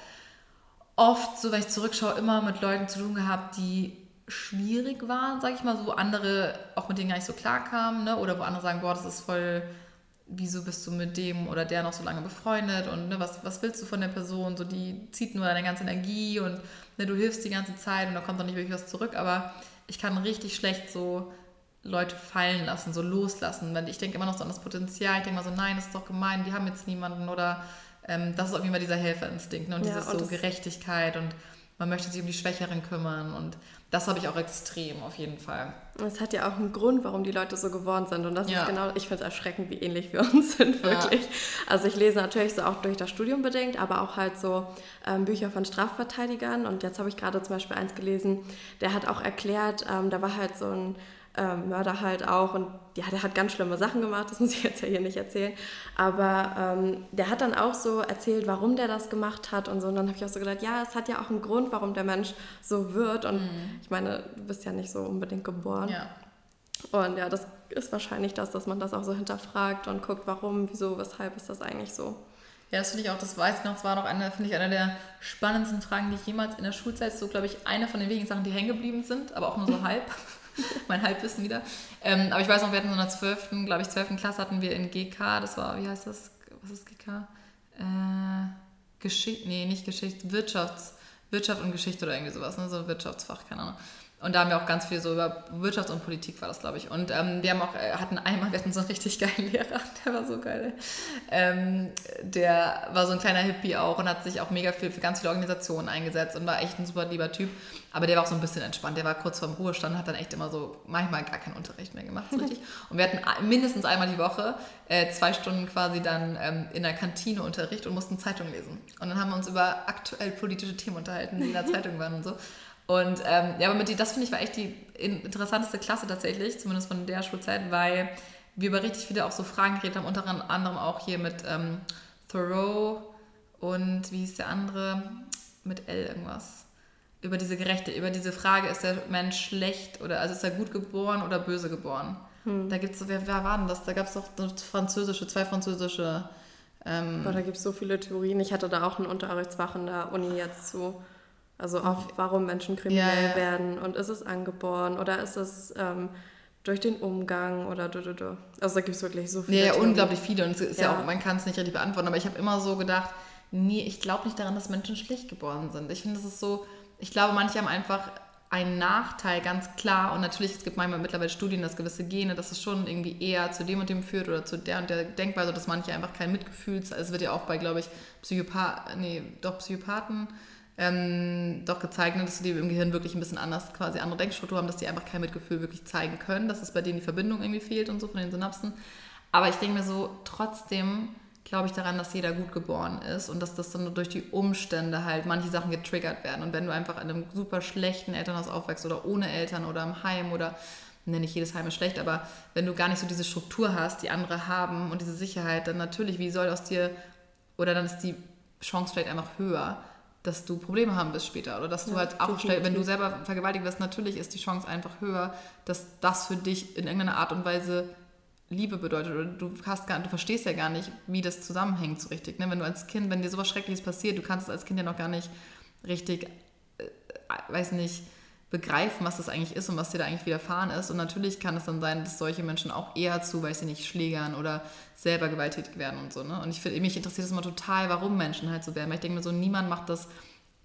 [0.95, 3.95] oft, so wenn ich zurückschaue, immer mit Leuten zu tun gehabt, die
[4.27, 8.03] schwierig waren, sag ich mal, so andere auch mit denen gar nicht so klar kamen,
[8.03, 8.17] ne?
[8.17, 9.61] oder wo andere sagen, boah, das ist voll
[10.35, 13.61] wieso bist du mit dem oder der noch so lange befreundet und ne, was, was
[13.61, 14.57] willst du von der Person?
[14.57, 16.59] So, die zieht nur deine ganze Energie und
[16.97, 19.15] ne, du hilfst die ganze Zeit und da kommt dann nicht wirklich was zurück.
[19.15, 19.53] Aber
[19.87, 21.31] ich kann richtig schlecht so
[21.83, 23.73] Leute fallen lassen, so loslassen.
[23.73, 25.17] Weil ich denke immer noch so an das Potenzial.
[25.17, 27.63] Ich denke mal so, nein, das ist doch gemein, die haben jetzt niemanden oder
[28.07, 29.75] ähm, das ist auf jeden Fall dieser Helferinstinkt ne?
[29.75, 31.29] und ja, dieses und so Gerechtigkeit und
[31.81, 33.57] man möchte sich um die Schwächeren kümmern und
[33.89, 35.73] das habe ich auch extrem auf jeden Fall.
[36.05, 38.27] Es hat ja auch einen Grund, warum die Leute so geworden sind.
[38.27, 38.61] Und das ja.
[38.61, 41.21] ist genau, ich finde es erschreckend, wie ähnlich wir uns sind, wirklich.
[41.21, 41.27] Ja.
[41.65, 44.67] Also ich lese natürlich so auch durch das Studium bedingt, aber auch halt so
[45.07, 46.67] ähm, Bücher von Strafverteidigern.
[46.67, 48.45] Und jetzt habe ich gerade zum Beispiel eins gelesen,
[48.79, 50.95] der hat auch erklärt, ähm, da war halt so ein
[51.37, 52.53] ähm, Mörder halt auch.
[52.53, 55.17] Und ja, der hat ganz schlimme Sachen gemacht, das muss ich jetzt ja hier nicht
[55.17, 55.53] erzählen.
[55.95, 59.87] Aber ähm, der hat dann auch so erzählt, warum der das gemacht hat und so.
[59.87, 61.93] Und dann habe ich auch so gedacht, ja, es hat ja auch einen Grund, warum
[61.93, 63.25] der Mensch so wird.
[63.25, 63.79] Und mhm.
[63.81, 65.89] ich meine, du bist ja nicht so unbedingt geboren.
[65.89, 66.09] Ja.
[66.91, 70.69] Und ja, das ist wahrscheinlich das, dass man das auch so hinterfragt und guckt, warum,
[70.69, 72.15] wieso, weshalb ist das eigentlich so.
[72.71, 74.55] Ja, das finde ich auch, das weiß ich noch, das war noch eine, finde ich,
[74.55, 77.99] eine der spannendsten Fragen, die ich jemals in der Schulzeit, so glaube ich, eine von
[77.99, 80.03] den wenigen Sachen, die hängen geblieben sind, aber auch nur so halb.
[80.87, 81.61] mein Halbwissen wieder.
[82.03, 84.17] Ähm, aber ich weiß noch, wir hatten so in der 12., glaube ich, 12.
[84.17, 86.31] Klasse hatten wir in GK, das war, wie heißt das?
[86.61, 87.27] Was ist GK?
[87.79, 87.81] Äh,
[88.99, 90.93] Geschichte, nee, nicht Geschichte, Wirtschafts,
[91.31, 92.69] Wirtschaft und Geschichte oder irgendwie sowas, ne?
[92.69, 93.75] so Wirtschaftsfach, keine Ahnung.
[94.21, 96.77] Und da haben wir auch ganz viel so über Wirtschaft und Politik war das, glaube
[96.77, 96.91] ich.
[96.91, 99.81] Und ähm, wir haben auch, äh, hatten einmal, wir hatten so einen richtig geilen Lehrer,
[100.05, 100.73] der war so geil.
[101.31, 101.89] Ähm,
[102.21, 105.21] der war so ein kleiner Hippie auch und hat sich auch mega viel für ganz
[105.21, 107.49] viele Organisationen eingesetzt und war echt ein super lieber Typ.
[107.93, 108.95] Aber der war auch so ein bisschen entspannt.
[108.95, 112.03] Der war kurz vorm Ruhestand, hat dann echt immer so manchmal gar keinen Unterricht mehr
[112.03, 112.59] gemacht, so richtig.
[112.89, 114.53] Und wir hatten mindestens einmal die Woche
[114.87, 118.77] äh, zwei Stunden quasi dann ähm, in der Kantine Unterricht und mussten Zeitung lesen.
[118.99, 122.13] Und dann haben wir uns über aktuell politische Themen unterhalten, die in der Zeitung waren
[122.13, 122.35] und so.
[122.87, 126.59] Und ähm, ja, aber mit die, das finde ich war echt die interessanteste Klasse tatsächlich,
[126.59, 128.09] zumindest von der Schulzeit, weil
[128.55, 131.79] wir über richtig viele auch so Fragen geredet haben, unter anderem auch hier mit ähm,
[132.27, 133.13] Thoreau
[133.59, 135.03] und wie hieß der andere?
[135.63, 136.65] Mit L irgendwas.
[137.21, 140.71] Über diese gerechte, über diese Frage, ist der Mensch schlecht oder also ist er gut
[140.71, 142.17] geboren oder böse geboren?
[142.45, 142.67] Hm.
[142.69, 143.83] Da gibt es, wer, wer war denn das?
[143.83, 144.25] Da gab es doch
[144.57, 146.27] französische, zwei französische.
[146.83, 148.39] Ähm, Boah, da gibt es so viele Theorien.
[148.39, 151.03] Ich hatte da auch einen Unterrichtsfach in der Uni jetzt zu.
[151.61, 153.35] Also auch, warum Menschen kriminell ja, ja.
[153.35, 156.09] werden und ist es angeboren oder ist es ähm,
[156.63, 158.37] durch den Umgang oder du, du, du.
[158.59, 159.59] Also da gibt es wirklich so viele.
[159.59, 162.07] Ja, ja unglaublich viele und es ist ja, auch, man kann es nicht richtig beantworten,
[162.07, 163.11] aber ich habe immer so gedacht,
[163.51, 165.91] nee, ich glaube nicht daran, dass Menschen schlecht geboren sind.
[165.91, 166.65] Ich finde, das ist so,
[166.99, 168.11] ich glaube, manche haben einfach
[168.49, 170.13] einen Nachteil, ganz klar.
[170.13, 173.51] Und natürlich, es gibt manchmal mittlerweile Studien, dass gewisse Gene, dass es schon irgendwie eher
[173.53, 176.31] zu dem und dem führt oder zu der und der Denkweise, dass manche einfach kein
[176.31, 177.87] Mitgefühl, es wird ja auch bei, glaube ich,
[178.21, 180.27] Psychopathen, nee, doch Psychopathen
[180.77, 184.57] ähm, doch gezeigt, ne, dass die im Gehirn wirklich ein bisschen anders, quasi andere Denkstruktur
[184.57, 187.41] haben, dass die einfach kein Mitgefühl wirklich zeigen können, dass es bei denen die Verbindung
[187.41, 188.73] irgendwie fehlt und so von den Synapsen.
[189.31, 191.09] Aber ich denke mir so, trotzdem
[191.43, 195.05] glaube ich daran, dass jeder gut geboren ist und dass das dann durch die Umstände
[195.05, 196.43] halt manche Sachen getriggert werden.
[196.43, 200.03] Und wenn du einfach in einem super schlechten Elternhaus aufwächst oder ohne Eltern oder im
[200.03, 200.55] Heim oder
[201.05, 204.03] nenne ich jedes Heim ist schlecht, aber wenn du gar nicht so diese Struktur hast,
[204.03, 206.91] die andere haben und diese Sicherheit, dann natürlich, wie soll aus dir,
[207.57, 208.15] oder dann ist die
[208.61, 209.83] Chance vielleicht einfach höher,
[210.23, 212.63] dass du Probleme haben wirst später oder dass du Ja, halt auch, definitiv.
[212.63, 215.33] wenn du selber vergewaltigt wirst, natürlich ist die Chance einfach höher,
[215.65, 217.89] dass das für dich in irgendeiner Art und Weise
[218.49, 222.09] Liebe bedeutet oder du hast gar, du verstehst ja gar nicht, wie das zusammenhängt so
[222.09, 222.37] richtig.
[222.37, 222.49] Ne?
[222.49, 224.83] Wenn du als Kind, wenn dir sowas Schreckliches passiert, du kannst es als Kind ja
[224.85, 225.29] noch gar nicht
[225.87, 226.25] richtig,
[226.77, 226.83] äh,
[227.47, 228.03] weiß nicht,
[228.51, 230.91] begreifen, was das eigentlich ist und was dir da eigentlich widerfahren ist.
[230.91, 233.85] Und natürlich kann es dann sein, dass solche Menschen auch eher zu, weiß ich nicht,
[233.87, 234.61] Schlägern oder
[234.95, 236.21] selber gewalttätig werden und so.
[236.23, 236.39] Ne?
[236.41, 238.89] Und ich finde, mich interessiert es immer total, warum Menschen halt so werden.
[238.89, 240.07] Weil ich denke mir so, niemand macht das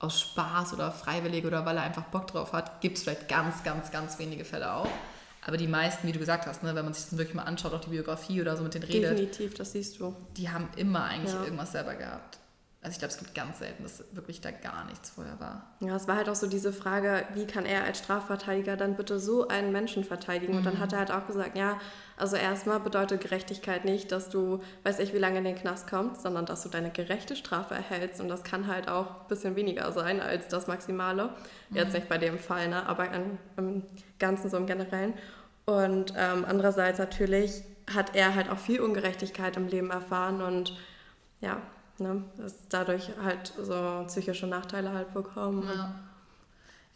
[0.00, 2.80] aus Spaß oder freiwillig oder weil er einfach Bock drauf hat.
[2.80, 4.88] Gibt es vielleicht ganz, ganz, ganz wenige Fälle auch.
[5.46, 7.72] Aber die meisten, wie du gesagt hast, ne, wenn man sich das wirklich mal anschaut,
[7.72, 10.14] auch die Biografie oder so mit den redet, Definitiv, das siehst du.
[10.36, 11.44] die haben immer eigentlich Ja.
[11.44, 12.38] irgendwas selber gehabt.
[12.86, 15.66] Also ich glaube, es gibt ganz selten, dass wirklich da gar nichts vorher war.
[15.80, 19.18] Ja, es war halt auch so diese Frage, wie kann er als Strafverteidiger dann bitte
[19.18, 20.52] so einen Menschen verteidigen?
[20.54, 20.64] Und Mhm.
[20.66, 21.80] dann hat er halt auch gesagt, ja,
[22.16, 26.22] also erstmal bedeutet Gerechtigkeit nicht, dass du, weiß ich, wie lange in den Knast kommst,
[26.22, 28.20] sondern dass du deine gerechte Strafe erhältst.
[28.20, 31.30] Und das kann halt auch ein bisschen weniger sein als das Maximale.
[31.70, 32.88] Jetzt nicht bei dem Fall, ne?
[32.88, 33.82] aber im, im
[34.20, 35.14] Ganzen so im Generellen.
[35.64, 40.76] Und ähm, andererseits natürlich hat er halt auch viel Ungerechtigkeit im Leben erfahren und
[41.40, 41.60] ja,
[41.98, 45.66] ne, ist dadurch halt so psychische Nachteile halt bekommen.
[45.66, 45.94] Ja.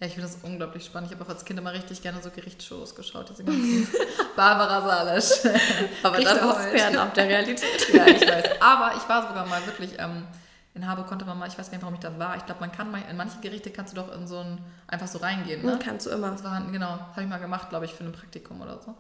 [0.01, 1.11] Ja, ich finde das unglaublich spannend.
[1.11, 3.86] Ich habe auch als Kind immer richtig gerne so Gerichtsshows geschaut, diese ganzen
[4.36, 5.55] Barbara Salisch.
[6.03, 7.88] Aber das ist fernab der Realität.
[7.92, 8.62] ja, ich weiß.
[8.62, 10.26] Aber ich war sogar mal wirklich, ähm,
[10.74, 12.34] in Harburg konnte man mal, ich weiß gar nicht, warum ich da war.
[12.38, 15.07] Ich glaube, man kann mal, in manche Gerichte kannst du doch in so ein, einfach
[15.07, 15.78] so reingehen, ne?
[15.84, 16.30] Kannst du immer.
[16.30, 18.94] Das war, genau, habe ich mal gemacht, glaube ich, für ein Praktikum oder so.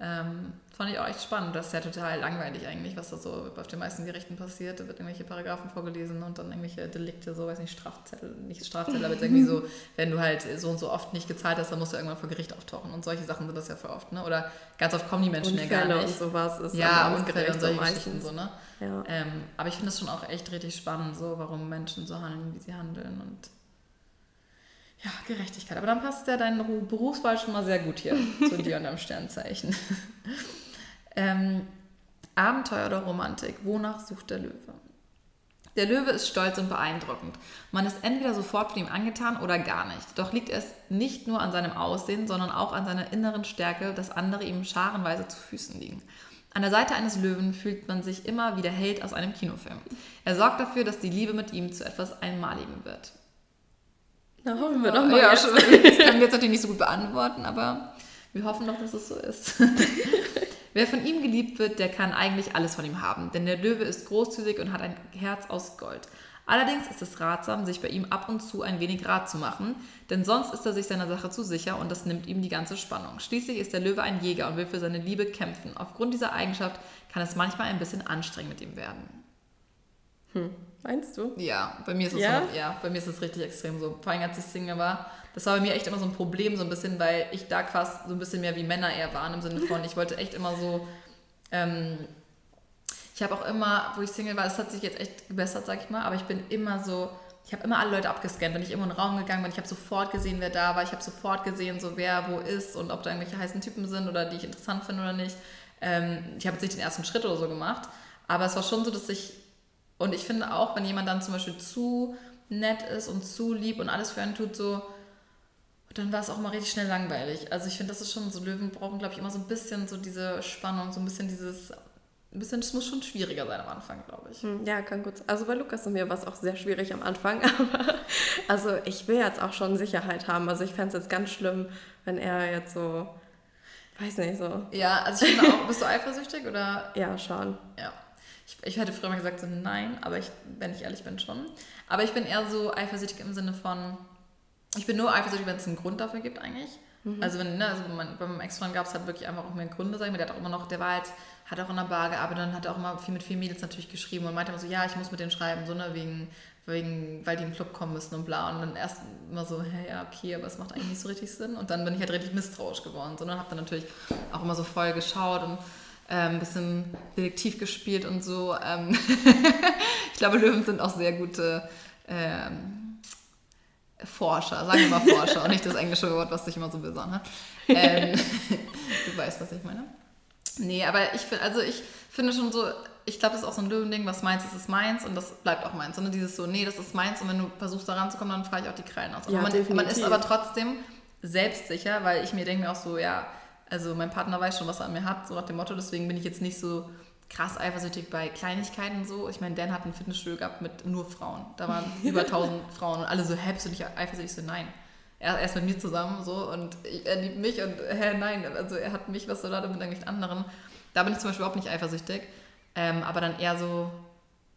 [0.00, 1.54] Ähm, fand ich auch echt spannend.
[1.54, 4.80] Das ist ja total langweilig eigentlich, was da so auf den meisten Gerichten passiert.
[4.80, 9.04] Da wird irgendwelche Paragraphen vorgelesen und dann irgendwelche Delikte, so weiß nicht, Strafzettel, nicht Strafzettel,
[9.04, 9.62] aber jetzt irgendwie so,
[9.96, 12.28] wenn du halt so und so oft nicht gezahlt hast, dann musst du irgendwann vor
[12.28, 12.92] Gericht auftauchen.
[12.92, 14.24] Und solche Sachen sind das ja für oft, ne?
[14.24, 16.18] Oder ganz oft kommen die Menschen ja Unfälle gar und nicht.
[16.18, 18.48] sowas ist ja, Unfälle und solche so Geschichten so, ne?
[18.80, 19.04] Ja.
[19.06, 22.52] Ähm, aber ich finde es schon auch echt richtig spannend, so warum Menschen so handeln,
[22.54, 23.38] wie sie handeln und
[25.04, 25.76] ja, Gerechtigkeit.
[25.78, 28.16] Aber dann passt ja deine Ru- Berufswahl schon mal sehr gut hier
[28.48, 29.74] zu dir und deinem Sternzeichen.
[31.16, 31.66] ähm,
[32.34, 33.56] Abenteuer oder Romantik?
[33.64, 34.54] Wonach sucht der Löwe?
[35.76, 37.36] Der Löwe ist stolz und beeindruckend.
[37.72, 40.06] Man ist entweder sofort von ihm angetan oder gar nicht.
[40.16, 44.10] Doch liegt es nicht nur an seinem Aussehen, sondern auch an seiner inneren Stärke, dass
[44.12, 46.00] andere ihm scharenweise zu Füßen liegen.
[46.54, 49.78] An der Seite eines Löwen fühlt man sich immer wie der Held aus einem Kinofilm.
[50.24, 53.10] Er sorgt dafür, dass die Liebe mit ihm zu etwas Einmaligem wird.
[54.44, 55.46] Na, hoffen wir doch mal ja, jetzt.
[55.46, 57.94] Das können wir jetzt natürlich nicht so gut beantworten, aber
[58.34, 59.54] wir hoffen doch, dass es so ist.
[60.74, 63.84] Wer von ihm geliebt wird, der kann eigentlich alles von ihm haben, denn der Löwe
[63.84, 66.08] ist großzügig und hat ein Herz aus Gold.
[66.46, 69.76] Allerdings ist es ratsam, sich bei ihm ab und zu ein wenig Rat zu machen,
[70.10, 72.76] denn sonst ist er sich seiner Sache zu sicher und das nimmt ihm die ganze
[72.76, 73.18] Spannung.
[73.18, 75.74] Schließlich ist der Löwe ein Jäger und will für seine Liebe kämpfen.
[75.74, 76.78] Aufgrund dieser Eigenschaft
[77.10, 79.24] kann es manchmal ein bisschen anstrengend mit ihm werden.
[80.84, 81.32] Meinst du?
[81.36, 82.42] Ja, bei mir ist es Ja?
[82.42, 83.98] so, ja, bei mir ist es richtig extrem so.
[84.02, 86.56] Vor allem als ich Single war, das war bei mir echt immer so ein Problem,
[86.56, 89.32] so ein bisschen, weil ich da quasi so ein bisschen mehr wie Männer eher waren,
[89.32, 90.86] im Sinne von, ich wollte echt immer so,
[91.50, 91.98] ähm,
[93.14, 95.82] ich habe auch immer, wo ich Single war, das hat sich jetzt echt gebessert, sag
[95.82, 97.10] ich mal, aber ich bin immer so,
[97.46, 99.58] ich habe immer alle Leute abgescannt, wenn ich irgendwo in den Raum gegangen bin, ich
[99.58, 102.90] habe sofort gesehen, wer da war, ich habe sofort gesehen, so wer wo ist und
[102.90, 105.36] ob da irgendwelche heißen Typen sind oder die ich interessant finde oder nicht.
[105.80, 107.88] Ähm, ich habe jetzt nicht den ersten Schritt oder so gemacht,
[108.28, 109.32] aber es war schon so, dass ich
[110.04, 112.16] und ich finde auch, wenn jemand dann zum Beispiel zu
[112.48, 114.82] nett ist und zu lieb und alles für einen tut, so,
[115.94, 117.52] dann war es auch mal richtig schnell langweilig.
[117.52, 119.86] Also ich finde, das ist schon so, Löwen brauchen, glaube ich, immer so ein bisschen
[119.88, 123.68] so diese Spannung, so ein bisschen dieses, ein bisschen, das muss schon schwieriger sein am
[123.68, 124.42] Anfang, glaube ich.
[124.42, 125.14] Hm, Ja, kann gut.
[125.28, 127.94] Also bei Lukas und mir war es auch sehr schwierig am Anfang, aber
[128.48, 130.48] also ich will jetzt auch schon Sicherheit haben.
[130.48, 131.66] Also ich fände es jetzt ganz schlimm,
[132.04, 133.08] wenn er jetzt so,
[134.00, 136.90] weiß nicht, so, Ja, also ich finde auch, bist du eifersüchtig oder?
[136.96, 137.56] ja, schon.
[137.78, 137.92] Ja.
[138.46, 141.46] Ich, ich hätte früher mal gesagt so nein, aber ich, wenn ich ehrlich bin, schon.
[141.88, 143.96] Aber ich bin eher so eifersüchtig im Sinne von,
[144.76, 146.70] ich bin nur eifersüchtig, wenn es einen Grund dafür gibt eigentlich.
[147.20, 149.66] Also wenn, ne, also mein, bei meinem Ex-Freund gab es halt wirklich einfach auch mehr
[149.66, 150.16] Gründe, sag ich mal.
[150.16, 151.04] Der hat auch immer noch, der war halt,
[151.44, 153.90] hat auch in der Bar gearbeitet und hat auch immer viel mit vielen Mädels natürlich
[153.90, 156.28] geschrieben und meinte immer so, ja, ich muss mit denen schreiben, so ne, wegen,
[156.64, 158.50] wegen, weil die in den Club kommen müssen und bla.
[158.50, 161.30] Und dann erst immer so, hey, ja, okay, aber es macht eigentlich nicht so richtig
[161.30, 161.56] Sinn.
[161.56, 163.18] Und dann bin ich halt richtig misstrauisch geworden.
[163.18, 163.84] So, und habe dann natürlich
[164.32, 165.58] auch immer so voll geschaut und
[166.08, 166.84] ähm, ein bisschen
[167.16, 168.54] Detektiv gespielt und so.
[168.62, 168.90] Ähm
[170.12, 171.68] ich glaube, Löwen sind auch sehr gute
[172.08, 172.98] ähm,
[174.04, 177.22] Forscher, sagen wir mal Forscher und nicht das englische Wort, was sich immer so besonders.
[177.68, 178.12] Ähm,
[179.06, 179.84] du weißt, was ich meine.
[180.58, 182.66] Nee, aber ich finde, also ich finde schon so,
[183.06, 185.32] ich glaube, das ist auch so ein Löwending, was meins ist, ist meins und das
[185.42, 185.96] bleibt auch meins.
[185.96, 188.62] Sondern dieses so, nee, das ist meins und wenn du versuchst da ranzukommen, dann fahre
[188.62, 189.24] ich auch die Krallen aus.
[189.28, 190.76] Ja, man, man ist aber trotzdem
[191.22, 193.26] selbstsicher, weil ich mir denke mir auch so, ja,
[193.70, 196.06] also mein Partner weiß schon, was er an mir hat, so nach dem Motto, deswegen
[196.08, 196.88] bin ich jetzt nicht so
[197.28, 199.28] krass eifersüchtig bei Kleinigkeiten so.
[199.28, 201.44] Ich meine, Dan hat ein Fitnessstudio gehabt mit nur Frauen.
[201.56, 204.34] Da waren über 1000 Frauen und alle so, hä, bist du nicht eifersüchtig?
[204.34, 204.68] So, nein.
[205.18, 208.44] Er, er ist mit mir zusammen so und ich, er liebt mich und hä, nein.
[208.56, 210.44] Also er hat mich, was soll er mit eigentlich anderen?
[210.92, 212.22] Da bin ich zum Beispiel überhaupt nicht eifersüchtig.
[212.76, 213.90] Ähm, aber dann eher so,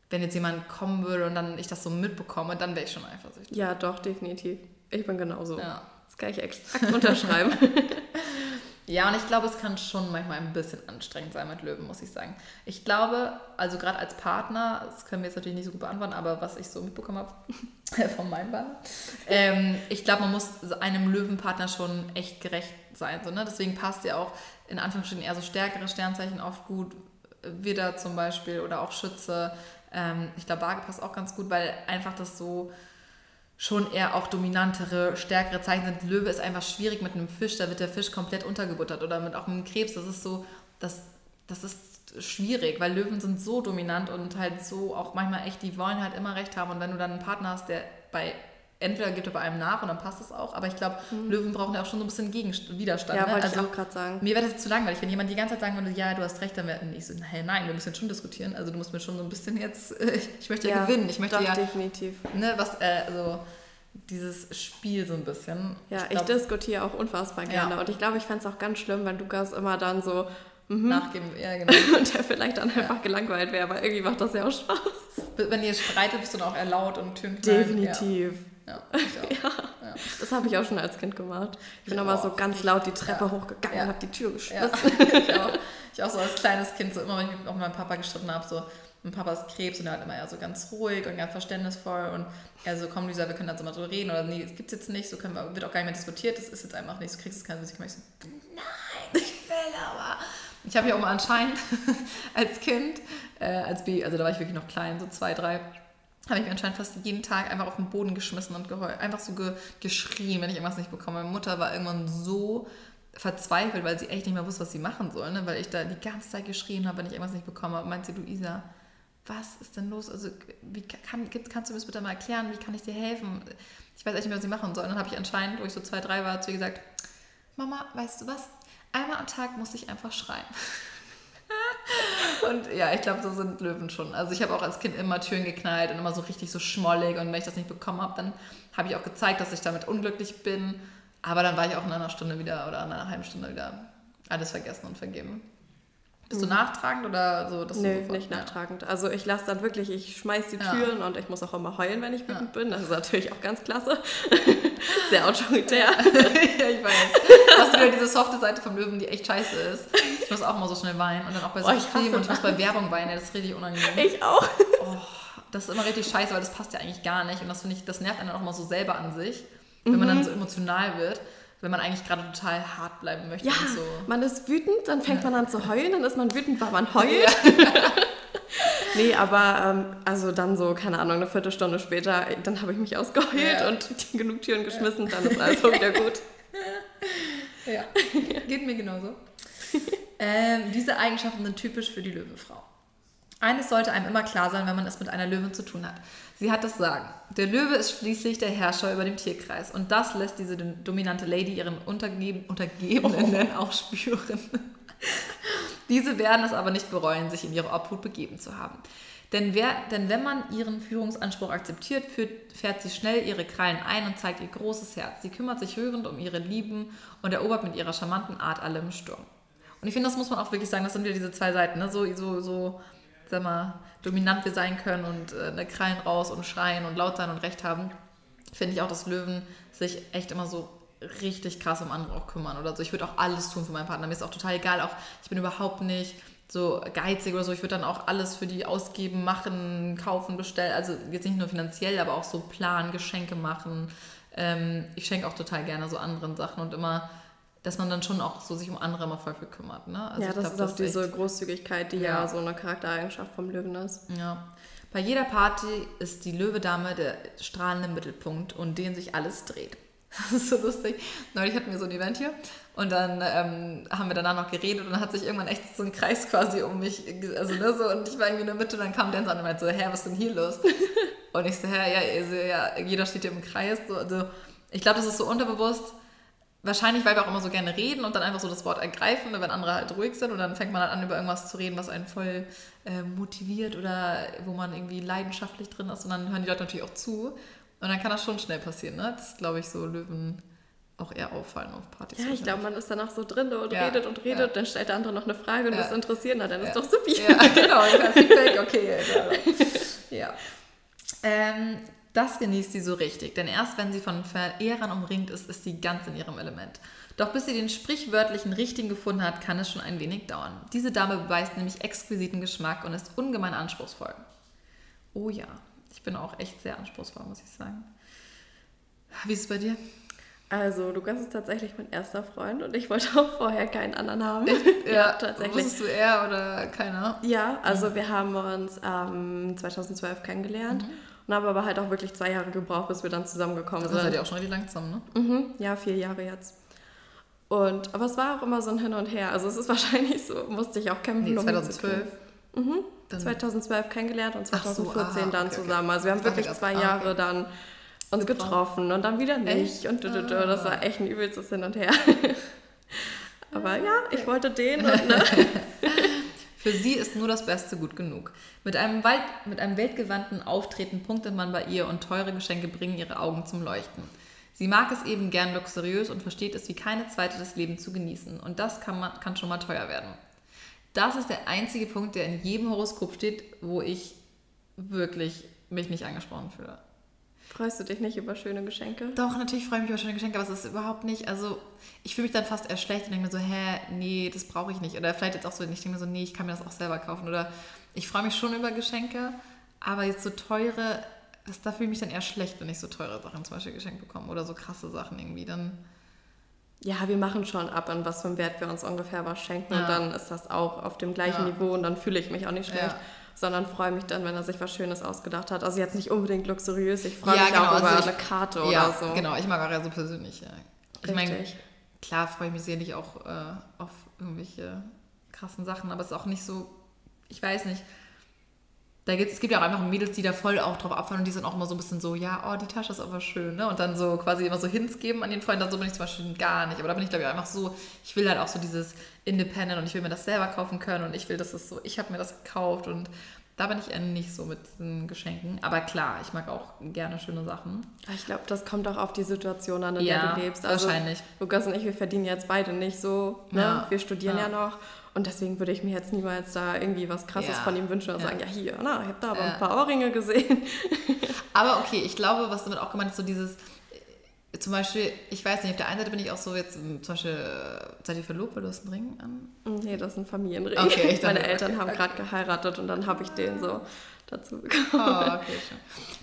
[0.09, 3.05] wenn jetzt jemand kommen würde und dann ich das so mitbekomme, dann wäre ich schon
[3.05, 3.55] eifersüchtig.
[3.55, 4.59] Ja, doch, definitiv.
[4.89, 5.57] Ich bin genauso.
[5.59, 5.81] Ja.
[6.07, 7.51] Das kann ich exakt unterschreiben.
[8.87, 12.01] ja, und ich glaube, es kann schon manchmal ein bisschen anstrengend sein mit Löwen, muss
[12.01, 12.35] ich sagen.
[12.65, 16.13] Ich glaube, also gerade als Partner, das können wir jetzt natürlich nicht so gut beantworten,
[16.13, 17.33] aber was ich so mitbekommen habe
[18.15, 18.77] von meinem Partner,
[19.27, 23.19] ähm, ich glaube, man muss einem Löwenpartner schon echt gerecht sein.
[23.25, 23.43] So, ne?
[23.45, 24.31] Deswegen passt ja auch
[24.69, 26.95] in Anführungsstrichen eher so stärkere Sternzeichen oft gut.
[27.43, 29.53] Widder zum Beispiel oder auch Schütze.
[29.91, 32.71] Ähm, ich glaube, Waage passt auch ganz gut, weil einfach das so
[33.57, 36.09] schon eher auch dominantere, stärkere Zeichen sind.
[36.09, 39.35] Löwe ist einfach schwierig mit einem Fisch, da wird der Fisch komplett untergebuttert oder mit
[39.35, 40.45] auch einem Krebs, das ist so,
[40.79, 41.01] das,
[41.47, 41.79] das ist
[42.19, 46.15] schwierig, weil Löwen sind so dominant und halt so auch manchmal echt, die wollen halt
[46.15, 48.33] immer recht haben und wenn du dann einen Partner hast, der bei
[48.79, 51.29] entweder gibt er bei einem nach und dann passt es auch, aber ich glaube, mhm.
[51.29, 53.19] Löwen brauchen ja auch schon so ein bisschen Gegen Widerstand.
[53.19, 53.33] Ja, ne?
[53.33, 54.19] wollte also, ich auch gerade sagen.
[54.21, 56.21] Mir wäre das jetzt zu langweilig, wenn jemand die ganze Zeit sagen würde, ja, du
[56.21, 58.55] hast recht, dann wäre ich so, hey, nein, wir müssen schon diskutieren.
[58.55, 59.95] Also du musst mir schon so ein bisschen jetzt,
[60.39, 61.09] ich möchte ja, ja gewinnen.
[61.09, 62.15] Ich möchte doch, ja, definitiv.
[62.33, 63.39] Ne, was, äh, also
[63.93, 65.75] dieses Spiel so ein bisschen.
[65.89, 67.79] Ja, ich, glaub, ich diskutiere auch unfassbar gerne ja.
[67.79, 70.27] und ich glaube, ich fände es auch ganz schlimm, wenn Lukas immer dann so
[70.69, 70.89] Mhm.
[70.89, 71.29] nachgeben.
[71.41, 71.97] Ja, genau.
[71.97, 74.79] und der vielleicht dann einfach gelangweilt wäre, aber irgendwie macht das ja auch Spaß.
[75.37, 78.33] Wenn ihr streitet, bist du dann auch erlaut und Türen Definitiv.
[78.33, 78.37] Ja.
[78.67, 79.57] Ja, ich auch.
[79.81, 79.95] ja.
[80.19, 81.57] Das habe ich auch schon als Kind gemacht.
[81.83, 83.31] Ich bin immer so ganz laut die Treppe ja.
[83.31, 84.91] hochgegangen und habe die Tür geschlossen.
[84.99, 85.53] ich, auch.
[85.93, 88.45] ich auch so als kleines Kind, so immer, wenn ich mit meinem Papa gestritten habe,
[88.45, 88.61] so,
[89.03, 92.09] mein Papa ist Krebs und er hat immer eher so ganz ruhig und ganz verständnisvoll
[92.13, 92.25] und
[92.65, 94.73] er so, komm Lisa, wir können da so mal drüber reden oder nee, das gibt
[94.73, 96.75] es jetzt nicht, so können wir, wird auch gar nicht mehr diskutiert, das ist jetzt
[96.75, 97.77] einfach nicht, du kriegst es keine Musik.
[97.85, 97.99] Ich so,
[98.53, 98.65] nein,
[99.13, 99.55] ich will
[99.89, 100.17] aber.
[100.65, 101.57] Ich habe ja auch mal anscheinend
[102.33, 102.99] als Kind,
[103.39, 105.61] äh, als Baby, also da war ich wirklich noch klein, so zwei, drei,
[106.29, 108.99] habe ich mir anscheinend fast jeden Tag einfach auf den Boden geschmissen und geheult.
[108.99, 111.19] Einfach so ge geschrien, wenn ich irgendwas nicht bekomme.
[111.19, 112.67] Meine Mutter war irgendwann so
[113.13, 115.45] verzweifelt, weil sie echt nicht mehr wusste, was sie machen soll, ne?
[115.45, 117.81] weil ich da die ganze Zeit geschrien habe, wenn ich irgendwas nicht bekomme.
[117.81, 118.63] Und meint sie, Luisa,
[119.25, 120.09] was ist denn los?
[120.09, 120.29] Also,
[120.61, 122.51] wie kann, kannst du mir das bitte mal erklären?
[122.51, 123.41] Wie kann ich dir helfen?
[123.97, 124.83] Ich weiß echt nicht mehr, was ich machen soll.
[124.83, 126.81] Und dann habe ich anscheinend, wo ich so zwei, drei war, zu ihr gesagt,
[127.55, 128.49] Mama, weißt du was?
[128.91, 130.45] Einmal am Tag muss ich einfach schreien.
[132.49, 134.13] Und ja, ich glaube, so sind Löwen schon.
[134.13, 137.17] Also ich habe auch als Kind immer Türen geknallt und immer so richtig so schmollig.
[137.17, 138.33] Und wenn ich das nicht bekommen habe, dann
[138.75, 140.79] habe ich auch gezeigt, dass ich damit unglücklich bin.
[141.21, 143.73] Aber dann war ich auch in einer Stunde wieder oder in einer halben Stunde wieder
[144.29, 145.41] alles vergessen und vergeben.
[146.29, 146.53] Bist du mhm.
[146.53, 147.63] nachtragend oder so?
[147.63, 148.83] Dass Nö, nicht nachtragend.
[148.83, 151.07] Also ich lasse dann wirklich, ich schmeiß die Türen ja.
[151.07, 152.61] und ich muss auch immer heulen, wenn ich wütend ja.
[152.61, 152.69] bin.
[152.69, 153.97] Das ist natürlich auch ganz klasse.
[155.09, 155.85] Sehr autoritär.
[156.59, 156.93] ja, ich weiß.
[157.57, 159.85] Hast du wieder diese softe Seite vom Löwen, die echt scheiße ist.
[160.21, 162.21] Ich muss auch mal so schnell weinen und dann auch bei so oh, Filmen und
[162.23, 163.15] ich muss bei Werbung weinen.
[163.15, 163.87] Das ist richtig unangenehm.
[163.95, 164.43] Ich auch.
[164.81, 164.97] Oh,
[165.51, 167.41] das ist immer richtig scheiße, weil das passt ja eigentlich gar nicht.
[167.41, 169.45] Und das finde ich, das nervt einen auch mal so selber an sich,
[169.85, 169.99] wenn mhm.
[169.99, 171.21] man dann so emotional wird
[171.61, 173.47] wenn man eigentlich gerade total hart bleiben möchte.
[173.47, 173.81] Ja, so.
[174.07, 176.93] man ist wütend, dann fängt man an zu heulen, dann ist man wütend, weil man
[176.93, 177.09] heult.
[177.09, 177.53] Ja.
[178.95, 182.95] nee, aber ähm, also dann so, keine Ahnung, eine Viertelstunde später, dann habe ich mich
[182.95, 183.67] ausgeheult ja.
[183.69, 186.13] und die genug Türen geschmissen, dann ist alles wieder gut.
[187.65, 187.83] Ja,
[188.47, 189.13] geht mir genauso.
[190.19, 192.63] Ähm, diese Eigenschaften sind typisch für die Löwefrau.
[193.39, 195.95] Eines sollte einem immer klar sein, wenn man es mit einer Löwin zu tun hat.
[196.39, 197.09] Sie hat das Sagen.
[197.35, 199.71] Der Löwe ist schließlich der Herrscher über dem Tierkreis.
[199.71, 203.57] Und das lässt diese dominante Lady ihren Untergeben, Untergebenen oh.
[203.57, 204.39] auch spüren.
[205.89, 208.77] Diese werden es aber nicht bereuen, sich in ihre Obhut begeben zu haben.
[209.33, 214.05] Denn, wer, denn wenn man ihren Führungsanspruch akzeptiert, führt, fährt sie schnell ihre Krallen ein
[214.05, 215.21] und zeigt ihr großes Herz.
[215.21, 218.91] Sie kümmert sich hörend um ihre Lieben und erobert mit ihrer charmanten Art alle im
[218.91, 219.19] Sturm.
[219.81, 221.79] Und ich finde, das muss man auch wirklich sagen, das sind wieder diese zwei Seiten,
[221.79, 221.91] ne?
[221.91, 222.81] so, so, so
[223.29, 223.73] sag mal,
[224.03, 227.39] dominant wir sein können und äh, eine Krallen raus und schreien und laut sein und
[227.39, 227.91] Recht haben,
[228.53, 229.41] finde ich auch, dass Löwen
[229.71, 230.69] sich echt immer so
[231.21, 232.81] richtig krass um andere auch kümmern oder so.
[232.81, 234.07] Ich würde auch alles tun für meinen Partner.
[234.07, 234.89] Mir ist auch total egal, auch
[235.23, 236.15] ich bin überhaupt nicht
[236.47, 237.51] so geizig oder so.
[237.51, 240.73] Ich würde dann auch alles für die ausgeben, machen, kaufen, bestellen.
[240.73, 243.89] Also jetzt nicht nur finanziell, aber auch so planen, Geschenke machen.
[244.35, 247.09] Ähm, ich schenke auch total gerne so anderen Sachen und immer
[247.63, 249.87] dass man dann schon auch so sich um andere immer voll viel kümmert.
[249.87, 250.11] Ne?
[250.11, 252.21] Also ja, das glaub, ist auch das diese echt, Großzügigkeit, die ja.
[252.21, 252.27] ja.
[252.27, 254.07] so eine Charaktereigenschaft vom Löwen ist.
[254.17, 254.47] Ja.
[254.91, 259.77] Bei jeder Party ist die Löwedame der strahlende Mittelpunkt und den sich alles dreht.
[260.31, 261.01] Das ist so lustig.
[261.33, 262.31] Neulich hatten wir so ein Event hier
[262.75, 265.83] und dann ähm, haben wir danach noch geredet und dann hat sich irgendwann echt so
[265.83, 267.03] ein Kreis quasi um mich,
[267.37, 269.43] also ne, so und ich war irgendwie in der Mitte und dann kam an und
[269.43, 270.59] meinte so, hä, was ist denn hier los?
[271.33, 273.77] Und ich so, hä, ja, also, ja jeder steht hier im Kreis.
[273.87, 274.23] So, also
[274.71, 275.93] ich glaube, das ist so unterbewusst,
[276.63, 279.31] wahrscheinlich, weil wir auch immer so gerne reden und dann einfach so das Wort ergreifen,
[279.31, 281.77] wenn andere halt ruhig sind und dann fängt man halt an, über irgendwas zu reden,
[281.77, 282.45] was einen voll
[282.85, 286.83] äh, motiviert oder wo man irgendwie leidenschaftlich drin ist und dann hören die Leute natürlich
[286.83, 287.37] auch zu
[287.79, 289.13] und dann kann das schon schnell passieren, ne?
[289.17, 290.41] Das ist, glaube ich, so Löwen
[290.97, 292.17] auch eher auffallen auf Partys.
[292.25, 294.47] Ja, ich glaube, man ist danach so drin und Ja, redet und redet, ja.
[294.47, 295.81] dann stellt der andere noch eine Frage und Ja.
[295.83, 297.11] das interessiert, na dann ist doch super.
[297.11, 297.81] Ja, genau.
[297.85, 298.97] Ja, Feedback, okay.
[300.09, 300.17] Ja.
[300.17, 300.33] ja.
[301.23, 301.79] Ähm,
[302.17, 305.79] das genießt sie so richtig, denn erst wenn sie von Verehrern umringt ist, ist sie
[305.79, 306.79] ganz in ihrem Element.
[307.15, 310.59] Doch bis sie den sprichwörtlichen Richtigen gefunden hat, kann es schon ein wenig dauern.
[310.73, 314.15] Diese Dame beweist nämlich exquisiten Geschmack und ist ungemein anspruchsvoll.
[315.13, 315.45] Oh ja,
[315.93, 317.83] ich bin auch echt sehr anspruchsvoll, muss ich sagen.
[319.25, 319.77] Wie ist es bei dir?
[320.49, 324.47] Also, Lukas ist tatsächlich mein erster Freund und ich wollte auch vorher keinen anderen haben.
[325.19, 325.65] tatsächlich.
[325.65, 327.19] Wusstest du er oder keiner?
[327.21, 330.83] Ja, also wir haben uns ähm, 2012 kennengelernt
[331.27, 334.05] und haben aber halt auch wirklich zwei Jahre gebraucht, bis wir dann zusammengekommen Also seid
[334.05, 334.13] sind.
[334.13, 335.21] ihr auch schon richtig lang zusammen, ne?
[335.21, 336.55] Mhm, ja, vier Jahre jetzt.
[337.49, 339.31] Und, aber es war auch immer so ein Hin und Her.
[339.31, 341.23] Also es ist wahrscheinlich so, musste ich auch kämpfen.
[341.33, 341.93] Nee, um ihn zu 2012.
[342.53, 342.69] kriegen.
[342.69, 342.79] Mhm.
[343.09, 345.89] Dann- 2012 kennengelernt und Ach so, 2014 ah, dann okay, zusammen.
[345.89, 347.17] Also wir haben wirklich zwei ah, Jahre okay.
[347.17, 347.45] dann
[348.11, 349.85] uns getroffen und dann wieder nicht Echt?
[349.85, 350.29] und du, du, du.
[350.47, 351.91] das war echt ein übelstes Hin und Her.
[353.53, 355.23] Aber Ah, ja, ich wollte den und ne?
[356.67, 358.33] Für sie ist nur das Beste gut genug.
[358.65, 362.97] Mit einem, Wald, mit einem weltgewandten Auftreten punktet man bei ihr und teure Geschenke bringen
[362.97, 364.03] ihre Augen zum Leuchten.
[364.53, 367.93] Sie mag es eben gern luxuriös und versteht es wie keine zweite das Leben zu
[367.93, 368.41] genießen.
[368.41, 370.09] Und das kann, man, kann schon mal teuer werden.
[370.91, 374.15] Das ist der einzige Punkt, der in jedem Horoskop steht, wo ich
[374.75, 376.77] wirklich mich nicht angesprochen fühle.
[377.57, 379.07] Freust du dich nicht über schöne Geschenke?
[379.15, 381.57] Doch, natürlich freue ich mich über schöne Geschenke, aber es ist überhaupt nicht, also
[382.03, 384.71] ich fühle mich dann fast eher schlecht und denke mir so, hä, nee, das brauche
[384.71, 384.95] ich nicht.
[384.95, 386.71] Oder vielleicht jetzt auch so, ich denke mir so, nee, ich kann mir das auch
[386.71, 387.27] selber kaufen.
[387.27, 387.51] Oder
[387.95, 389.33] ich freue mich schon über Geschenke,
[389.79, 391.03] aber jetzt so teure,
[391.47, 393.73] das, da fühle ich mich dann eher schlecht, wenn ich so teure Sachen zum Beispiel
[393.73, 395.45] geschenkt bekomme oder so krasse Sachen irgendwie.
[395.45, 395.75] Dann,
[396.83, 399.73] Ja, wir machen schon ab, an was für einem Wert wir uns ungefähr was schenken.
[399.73, 399.79] Ja.
[399.79, 401.51] Und dann ist das auch auf dem gleichen Ja.
[401.53, 402.83] Niveau und dann fühle ich mich auch nicht schlecht.
[402.91, 402.99] Ja.
[403.39, 405.63] Sondern freue mich dann, wenn er sich was Schönes ausgedacht hat.
[405.63, 408.17] Also jetzt nicht unbedingt luxuriös, ich freue Ja, mich genau, auch über also ich- eine
[408.17, 409.13] Karte ja, oder so.
[409.13, 410.41] genau, ich mag auch eher so persönlich.
[410.41, 410.47] Ja.
[411.05, 411.45] Ich meine,
[412.01, 413.29] klar freue ich mich sicherlich auch äh,
[413.77, 414.81] auf irgendwelche
[415.31, 416.67] krassen Sachen, aber es ist auch nicht so,
[417.29, 417.83] ich weiß nicht.
[419.05, 421.25] Da gibt, es gibt ja auch einfach Mädels, die da voll auch drauf abfahren und
[421.25, 423.55] die sind auch immer so ein bisschen so, ja, oh, die Tasche ist aber schön,
[423.55, 423.69] ne?
[423.69, 425.93] Und dann so quasi immer so Hints geben an den Freund, dann so bin ich
[425.93, 426.79] zum Beispiel gar nicht.
[426.79, 427.73] Aber da bin ich, glaube ich, einfach so,
[428.03, 428.95] ich will halt auch so dieses
[429.27, 431.79] Independent und ich will mir das selber kaufen können und ich will, dass es so,
[431.83, 433.09] ich habe mir das gekauft und
[433.57, 435.57] da bin ich eher nicht so mit diesen Geschenken.
[435.63, 437.87] Aber klar, ich mag auch gerne schöne Sachen.
[438.13, 440.63] Ich glaube, das kommt auch auf die Situation an, in Ja, der du lebst.
[440.63, 441.23] Also, wahrscheinlich.
[441.39, 443.43] Lukas und ich, wir verdienen jetzt beide nicht so.
[443.49, 443.61] Ne?
[443.61, 444.43] Ja, Wir studieren ja.
[444.43, 444.49] ja.
[444.49, 444.77] noch.
[445.15, 448.21] Und deswegen würde ich mir jetzt niemals da irgendwie was Krasses von ihm wünschen und
[448.21, 448.27] ja.
[448.27, 450.61] sagen, ja hier, na, ich habe da aber ein paar Ohrringe gesehen.
[451.53, 453.57] Aber okay, ich glaube, was damit auch gemeint ist, so dieses,
[454.59, 457.01] zum Beispiel, ich weiß nicht, auf der einen Seite bin ich auch so jetzt, ähm,
[457.03, 459.81] zum Beispiel, äh, seid ihr verlobt, weil du hast einen Ring an?
[459.83, 460.77] nee, das ist ein Familienring.
[460.77, 461.97] Okay, ich Meine Eltern okay, haben okay.
[461.97, 463.81] gerade geheiratet und dann habe ich den so
[464.27, 464.85] dazu bekommen.
[464.93, 465.77] Oh, okay, schön.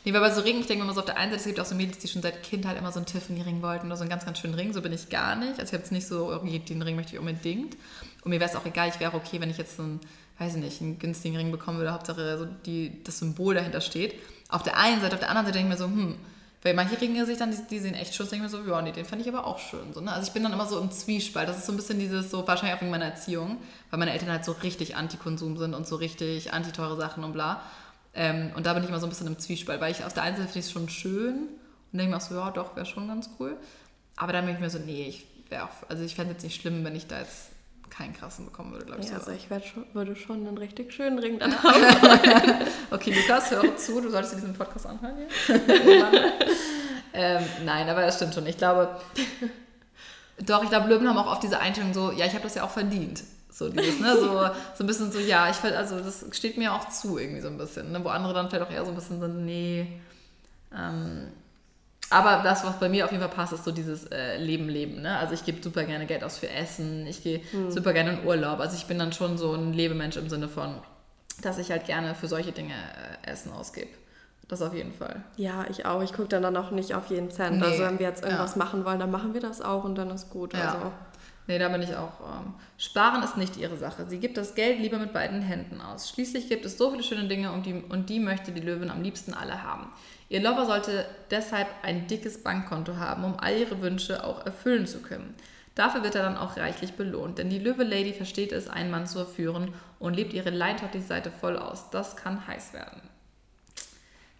[0.05, 1.61] Nee, weil bei so Ringen, ich denke immer so, auf der einen Seite, es gibt
[1.61, 4.11] auch so Mädels, die schon seit Kindheit immer so einen Tiffany-Ring wollten oder so einen
[4.11, 5.59] ganz, ganz schönen Ring, so bin ich gar nicht.
[5.59, 7.77] Also ich habe jetzt nicht so, irgendwie, den Ring möchte ich unbedingt.
[8.23, 10.01] Und mir wäre es auch egal, ich wäre okay, wenn ich jetzt so einen,
[10.39, 14.15] weiß ich nicht, einen günstigen Ring bekommen würde, Hauptsache so die, das Symbol dahinter steht.
[14.51, 16.17] Auf der einen Seite, auf der anderen Seite denke ich mir so, hm,
[16.65, 18.81] weil manche Ringe sich dann, die, die sehen echt schön, denke ich mir so, ja,
[18.81, 19.93] nee, den fand ich aber auch schön.
[19.93, 20.11] So, ne?
[20.11, 21.47] Also ich bin dann immer so im Zwiespalt.
[21.47, 23.59] Das ist so ein bisschen dieses, so wahrscheinlich auch wegen meiner Erziehung,
[23.91, 27.61] weil meine Eltern halt so richtig Anti-Konsum sind und so richtig anti-teure Sachen und bla.
[28.15, 30.23] Ähm, und da bin ich immer so ein bisschen im Zwiespalt, weil ich auf der
[30.23, 31.35] einen Seite finde ich es schon schön
[31.93, 33.59] und denke mir auch so, ja, doch, wäre schon ganz cool.
[34.17, 36.45] Aber dann bin ich mir so, nee, ich wäre auch, also ich fände es jetzt
[36.45, 37.51] nicht schlimm, wenn ich da jetzt
[37.97, 39.09] keinen krassen bekommen würde, glaube ich.
[39.09, 39.31] Ja, so.
[39.31, 41.75] also ich schon, würde schon einen richtig schönen Ring dann haben.
[42.91, 45.57] Okay, Lukas, hör zu, du solltest dir diesen Podcast anhören hier.
[47.13, 48.47] ähm, nein, aber das stimmt schon.
[48.47, 48.97] Ich glaube,
[50.45, 52.65] doch, ich glaube, Löwen haben auch oft diese Einstellung so, ja, ich habe das ja
[52.65, 53.23] auch verdient.
[53.51, 56.89] So dieses, ne, so, so ein bisschen so, ja, ich also das steht mir auch
[56.89, 59.21] zu irgendwie so ein bisschen, ne, wo andere dann vielleicht auch eher so ein bisschen
[59.21, 60.01] so, nee.
[60.77, 61.29] Ähm,
[62.11, 65.03] aber das, was bei mir auf jeden Fall passt, ist so dieses äh, Leben, Leben.
[65.03, 65.19] Ne?
[65.19, 68.61] Also ich gebe super gerne Geld aus für Essen, ich gehe super gerne in Urlaub.
[68.61, 70.77] Also ich bin dann schon so ein Lebemensch im Sinne von,
[71.43, 73.91] dass ich halt gerne für solche Dinge äh, Essen ausgebe.
[74.49, 75.23] Das auf jeden Fall.
[75.37, 76.03] Ja, ich auch.
[76.03, 77.59] Ich gucke dann, dann auch nicht auf jeden Cent.
[77.59, 78.59] Nee, Also wenn wir jetzt irgendwas ja.
[78.59, 80.53] machen wollen, dann machen wir das auch und dann ist gut.
[80.53, 80.73] Ja.
[80.73, 80.93] Also.
[81.47, 82.21] Nee, da bin ich auch.
[82.21, 84.07] Ähm, Sparen ist nicht ihre Sache.
[84.09, 86.09] Sie gibt das Geld lieber mit beiden Händen aus.
[86.09, 89.03] Schließlich gibt es so viele schöne Dinge und die, und die möchte die Löwin am
[89.03, 89.93] liebsten alle haben.
[90.29, 95.01] Ihr Lover sollte deshalb ein dickes Bankkonto haben, um all ihre Wünsche auch erfüllen zu
[95.01, 95.35] können.
[95.75, 99.19] Dafür wird er dann auch reichlich belohnt, denn die Löwe-Lady versteht es, einen Mann zu
[99.19, 101.91] verführen und lebt ihre leidenschaftliche Seite voll aus.
[101.91, 103.03] Das kann heiß werden.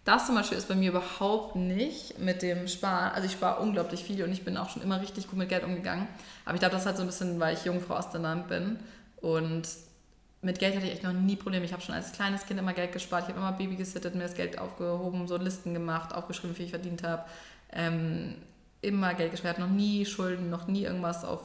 [0.05, 3.11] Das zum Beispiel ist bei mir überhaupt nicht mit dem Sparen.
[3.13, 5.63] Also ich spare unglaublich viel und ich bin auch schon immer richtig gut mit Geld
[5.63, 6.07] umgegangen.
[6.45, 8.47] Aber ich glaube, das ist halt so ein bisschen, weil ich Jungfrau aus dem Land
[8.47, 8.79] bin.
[9.17, 9.67] Und
[10.45, 11.65] mit Geld hatte ich echt noch nie Probleme.
[11.65, 13.23] Ich habe schon als kleines Kind immer Geld gespart.
[13.23, 16.65] Ich habe immer Baby gesittet, mir das Geld aufgehoben, so Listen gemacht, aufgeschrieben, wie viel
[16.65, 17.23] ich verdient habe.
[17.73, 18.35] Ähm,
[18.81, 21.41] immer Geld gespart, noch nie Schulden, noch nie irgendwas auf,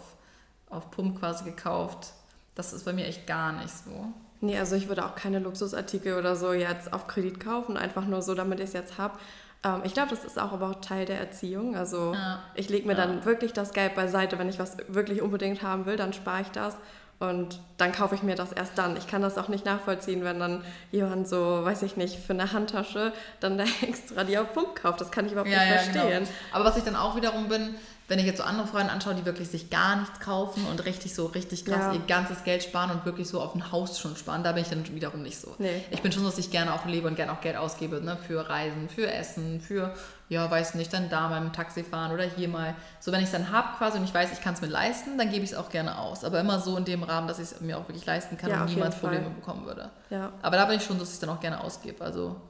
[0.69, 2.13] auf Pump quasi gekauft.
[2.55, 4.13] Das ist bei mir echt gar nicht so.
[4.43, 8.21] Nee, also ich würde auch keine Luxusartikel oder so jetzt auf Kredit kaufen, einfach nur
[8.21, 9.19] so, damit ich es jetzt habe.
[9.65, 11.75] Ähm, ich glaube, das ist auch aber auch Teil der Erziehung.
[11.75, 12.43] Also ja.
[12.55, 13.07] ich lege mir ja.
[13.07, 16.49] dann wirklich das Geld beiseite, wenn ich was wirklich unbedingt haben will, dann spare ich
[16.49, 16.77] das.
[17.21, 18.97] Und dann kaufe ich mir das erst dann.
[18.97, 22.53] Ich kann das auch nicht nachvollziehen, wenn dann jemand so, weiß ich nicht, für eine
[22.53, 25.03] Handtasche dann da extra die auf Pump kauft.
[25.03, 26.25] Das kann ich überhaupt ja, nicht verstehen.
[26.25, 26.31] Genau.
[26.53, 27.75] Aber was ich dann auch wiederum bin,
[28.09, 31.15] wenn ich jetzt so andere Freunde anschaue, die wirklich sich gar nichts kaufen und richtig
[31.15, 31.93] so richtig krass ja.
[31.93, 34.71] ihr ganzes Geld sparen und wirklich so auf ein Haus schon sparen, da bin ich
[34.71, 35.55] dann wiederum nicht so.
[35.59, 35.85] Nee.
[35.91, 38.17] Ich bin schon so, dass ich gerne auch lebe und gerne auch Geld ausgebe, ne,
[38.17, 39.95] für Reisen, für Essen, für,
[40.31, 42.77] ja, weiß nicht, dann da mal im Taxi fahren oder hier mal.
[43.01, 45.19] So, wenn ich es dann habe quasi und ich weiß, ich kann es mir leisten,
[45.19, 46.23] dann gebe ich es auch gerne aus.
[46.23, 48.63] Aber immer so in dem Rahmen, dass ich es mir auch wirklich leisten kann ja,
[48.63, 49.91] und niemals Probleme bekommen würde.
[50.09, 50.33] Ja.
[50.41, 52.05] Aber da bin ich schon, dass ich es dann auch gerne ausgebe.
[52.05, 52.41] Also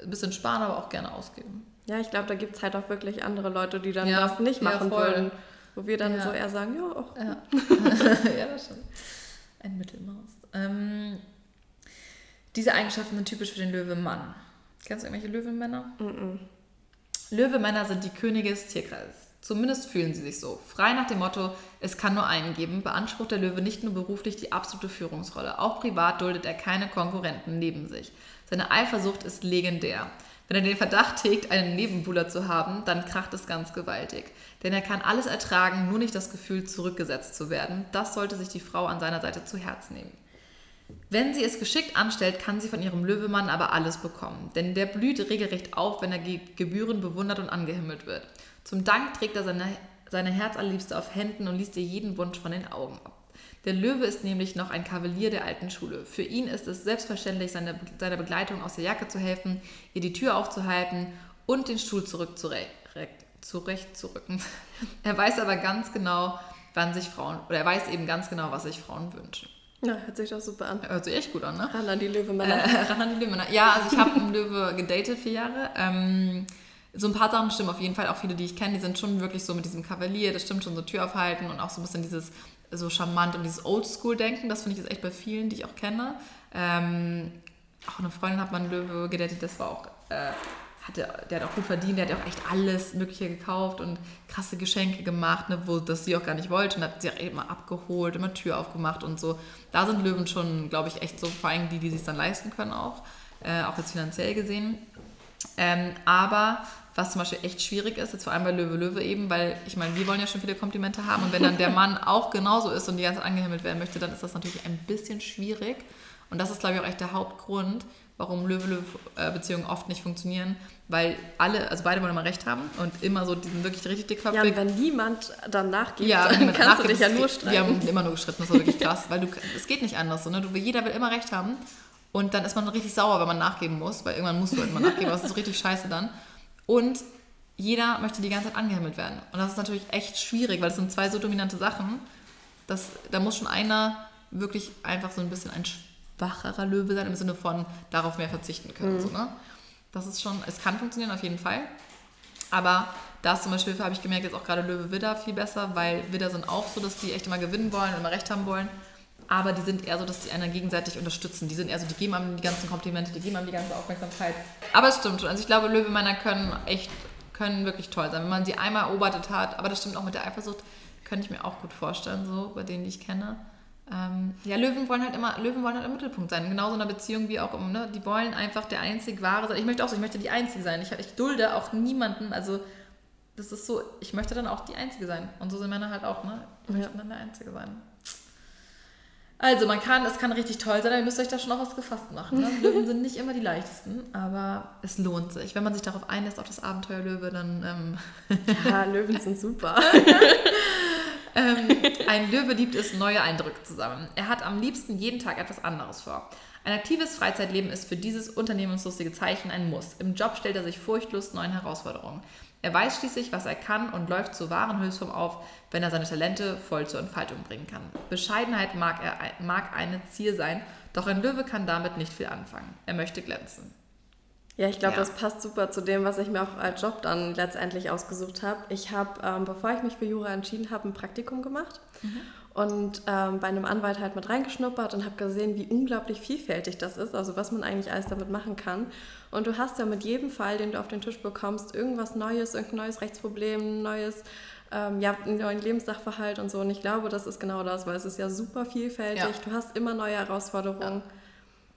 [0.00, 1.66] ein bisschen sparen, aber auch gerne ausgeben.
[1.86, 4.38] Ja, ich glaube, da gibt es halt auch wirklich andere Leute, die dann ja, das
[4.38, 5.32] nicht machen ja, würden.
[5.74, 7.16] Wo wir dann so eher sagen, ja, auch.
[7.16, 7.36] Ja,
[8.38, 8.84] ja das stimmt.
[9.64, 10.14] Ein Mittelmaß.
[10.52, 11.18] Ähm,
[12.54, 14.32] diese Eigenschaften sind typisch für den Löwe-Mann.
[14.84, 15.92] Kennst du irgendwelche Löwenmänner?
[15.98, 16.38] Mm, -mm.
[17.30, 19.26] Löwemänner sind die Könige des Tierkreises.
[19.40, 20.60] Zumindest fühlen sie sich so.
[20.66, 21.50] Frei nach dem Motto,
[21.80, 25.58] es kann nur einen geben, beansprucht der Löwe nicht nur beruflich die absolute Führungsrolle.
[25.58, 28.12] Auch privat duldet er keine Konkurrenten neben sich.
[28.48, 30.08] Seine Eifersucht ist legendär.
[30.46, 34.26] Wenn er den Verdacht hegt, einen Nebenbuhler zu haben, dann kracht es ganz gewaltig.
[34.62, 37.84] Denn er kann alles ertragen, nur nicht das Gefühl, zurückgesetzt zu werden.
[37.90, 40.12] Das sollte sich die Frau an seiner Seite zu Herz nehmen.
[41.10, 44.50] Wenn sie es geschickt anstellt, kann sie von ihrem Löwemann aber alles bekommen.
[44.54, 48.26] Denn der blüht regelrecht auf, wenn er Gebühren bewundert und angehimmelt wird.
[48.64, 49.64] Zum Dank trägt er seine,
[50.10, 53.12] seine Herzallerliebste auf Händen und liest ihr jeden Wunsch von den Augen ab.
[53.64, 56.04] Der Löwe ist nämlich noch ein Kavalier der alten Schule.
[56.04, 59.60] Für ihn ist es selbstverständlich, seiner seine Begleitung aus der Jacke zu helfen,
[59.92, 61.08] ihr die Tür aufzuhalten
[61.46, 64.40] und den Stuhl zurechtzurücken.
[65.02, 66.38] Er weiß aber ganz genau,
[66.74, 69.48] wann sich Frauen, oder er weiß eben ganz genau, was sich Frauen wünschen.
[69.82, 70.80] Ja, hört sich doch super an.
[70.88, 71.68] Hört sich echt gut an, ne?
[71.72, 72.64] Ran an die Löwemänner.
[72.64, 73.50] Äh, ran an die Löwemänner.
[73.50, 75.70] Ja, also ich habe einen Löwe gedatet vier Jahre.
[75.76, 76.46] Ähm,
[76.94, 78.08] so ein paar Sachen stimmen auf jeden Fall.
[78.08, 80.64] Auch viele, die ich kenne, die sind schon wirklich so mit diesem Kavalier, das stimmt
[80.64, 82.32] schon, so Tür aufhalten und auch so ein bisschen dieses
[82.70, 85.74] so charmant und dieses Oldschool-Denken, das finde ich jetzt echt bei vielen, die ich auch
[85.74, 86.14] kenne.
[86.52, 87.32] Ähm,
[87.86, 90.32] auch eine Freundin hat man Löwe gedatet, das war auch, äh,
[90.82, 93.98] hatte, der hat auch gut verdient, der hat auch echt alles Mögliche gekauft und
[94.28, 97.18] krasse Geschenke gemacht, ne, wo das sie auch gar nicht wollte und hat sie auch
[97.18, 99.38] immer abgeholt, immer Tür aufgemacht und so.
[99.76, 102.48] Da sind Löwen schon, glaube ich, echt so, vor allem die, die sich dann leisten
[102.48, 103.02] können auch,
[103.40, 104.78] äh, auch jetzt finanziell gesehen.
[105.58, 106.62] Ähm, aber
[106.94, 109.76] was zum Beispiel echt schwierig ist, jetzt vor allem bei Löwe Löwe eben, weil ich
[109.76, 112.70] meine, wir wollen ja schon viele Komplimente haben und wenn dann der Mann auch genauso
[112.70, 115.76] ist und die ganze Zeit angehimmelt werden möchte, dann ist das natürlich ein bisschen schwierig.
[116.30, 117.84] Und das ist, glaube ich, auch echt der Hauptgrund,
[118.16, 120.56] warum Löwe-Löwe-Beziehungen oft nicht funktionieren,
[120.88, 124.42] weil alle, also beide wollen immer recht haben und immer so diesen wirklich richtig dickköpfig.
[124.42, 127.50] Ja, und wenn niemand dann nachgibt, ja, dann kannst nachgibt, du dich ja nur streiten.
[127.50, 130.24] Wir haben immer nur gestritten, das war wirklich krass, weil du, es geht nicht anders.
[130.24, 130.40] So, ne?
[130.40, 131.56] du, jeder will immer recht haben
[132.12, 134.70] und dann ist man richtig sauer, wenn man nachgeben muss, weil irgendwann musst du halt
[134.70, 136.08] immer nachgeben, das ist so richtig scheiße dann.
[136.66, 137.00] Und
[137.56, 139.20] jeder möchte die ganze Zeit angehimmelt werden.
[139.32, 142.00] Und das ist natürlich echt schwierig, weil es sind zwei so dominante Sachen.
[142.66, 147.14] Dass, da muss schon einer wirklich einfach so ein bisschen ein schwacherer Löwe sein, im
[147.14, 148.96] Sinne von darauf mehr verzichten können.
[148.96, 149.00] Mhm.
[149.00, 149.28] So, ne?
[149.96, 151.60] Das ist schon, es kann funktionieren auf jeden Fall.
[152.50, 152.86] Aber
[153.22, 156.04] da ist zum Beispiel, habe ich gemerkt, jetzt auch gerade Löwe Widder viel besser, weil
[156.12, 158.68] Widder sind auch so, dass die echt immer gewinnen wollen und immer recht haben wollen.
[159.26, 161.48] Aber die sind eher so, dass die einen gegenseitig unterstützen.
[161.48, 163.74] Die sind eher so, die geben einem die ganzen Komplimente, die geben einem die ganze
[163.74, 164.34] Aufmerksamkeit.
[164.74, 165.30] Aber es stimmt schon.
[165.30, 166.90] Also ich glaube, Löwemänner können echt
[167.32, 169.58] können wirklich toll sein, wenn man sie einmal erobert hat.
[169.58, 170.58] Aber das stimmt auch mit der Eifersucht,
[171.04, 173.36] könnte ich mir auch gut vorstellen, so bei denen, die ich kenne.
[173.92, 176.48] Ähm, ja, Löwen wollen halt immer, Löwen wollen halt im Mittelpunkt sein.
[176.48, 177.68] Genauso in einer Beziehung wie auch immer.
[177.68, 177.88] Ne?
[177.94, 179.58] Die wollen einfach der einzig wahre sein.
[179.58, 180.82] Ich möchte auch so, ich möchte die Einzige sein.
[180.82, 182.32] Ich, ich dulde auch niemanden.
[182.32, 182.60] Also,
[183.36, 185.28] das ist so, ich möchte dann auch die Einzige sein.
[185.38, 186.44] Und so sind Männer halt auch, ne?
[186.64, 186.98] Ich möchte ja.
[186.98, 187.80] dann der Einzige sein.
[189.38, 191.60] Also man kann, es kann richtig toll sein, aber ihr müsst euch da schon auch
[191.60, 192.40] was gefasst machen.
[192.40, 192.48] Ne?
[192.62, 195.54] Löwen sind nicht immer die leichtesten, aber es lohnt sich.
[195.54, 197.62] Wenn man sich darauf einlässt, auf das Abenteuer Löwe, dann...
[198.30, 199.76] Ähm ja, Löwen sind super.
[201.36, 201.68] ähm,
[202.08, 204.08] ein Löwe liebt es, neue Eindrücke zu sammeln.
[204.16, 206.28] Er hat am liebsten jeden Tag etwas anderes vor.
[206.64, 209.94] Ein aktives Freizeitleben ist für dieses unternehmenslustige Zeichen ein Muss.
[210.00, 212.22] Im Job stellt er sich furchtlos neuen Herausforderungen.
[212.62, 216.08] Er weiß schließlich, was er kann und läuft zur wahren Höchstform auf, wenn er seine
[216.08, 217.82] Talente voll zur Entfaltung bringen kann.
[218.10, 220.60] Bescheidenheit mag, er, mag eine Ziel sein,
[220.92, 222.74] doch ein Löwe kann damit nicht viel anfangen.
[222.86, 223.72] Er möchte glänzen.
[224.56, 225.00] Ja, ich glaube, ja.
[225.00, 228.58] das passt super zu dem, was ich mir auch als Job dann letztendlich ausgesucht habe.
[228.70, 232.20] Ich habe, ähm, bevor ich mich für Jura entschieden habe, ein Praktikum gemacht mhm.
[232.54, 236.96] und ähm, bei einem Anwalt halt mit reingeschnuppert und habe gesehen, wie unglaublich vielfältig das
[236.96, 238.86] ist, also was man eigentlich alles damit machen kann.
[239.30, 242.54] Und du hast ja mit jedem Fall, den du auf den Tisch bekommst, irgendwas Neues,
[242.54, 244.22] irgendein neues Rechtsproblem, neues
[244.72, 246.60] ähm, ja, einen neuen Lebenssachverhalt und so.
[246.60, 249.22] Und ich glaube, das ist genau das, weil es ist ja super vielfältig.
[249.22, 249.30] Ja.
[249.44, 251.02] Du hast immer neue Herausforderungen.
[251.06, 251.12] Ja.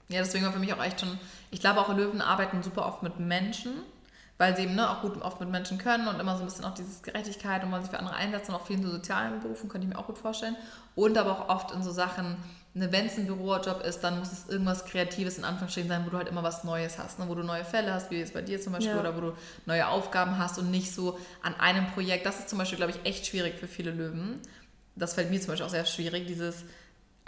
[0.10, 1.20] Ja, deswegen war für mich auch echt schon,
[1.52, 3.74] ich glaube auch Löwen arbeiten super oft mit Menschen,
[4.40, 6.66] weil sie eben ne, auch gut oft mit Menschen können und immer so ein bisschen
[6.66, 9.40] auch diese Gerechtigkeit und wollen sich für andere einsetzen und auch viel in so sozialen
[9.42, 10.56] Berufen, könnte ich mir auch gut vorstellen.
[10.96, 12.38] Und aber auch oft in so Sachen,
[12.74, 16.10] ne, wenn es ein Bürojob ist, dann muss es irgendwas Kreatives in Anführungsstrichen sein, wo
[16.10, 17.26] du halt immer was Neues hast, ne?
[17.28, 19.00] wo du neue Fälle hast, wie jetzt bei dir zum Beispiel, ja.
[19.00, 19.34] oder wo du
[19.66, 22.26] neue Aufgaben hast und nicht so an einem Projekt.
[22.26, 24.40] Das ist zum Beispiel, glaube ich, echt schwierig für viele Löwen.
[24.96, 26.64] Das fällt mir zum Beispiel auch sehr schwierig, dieses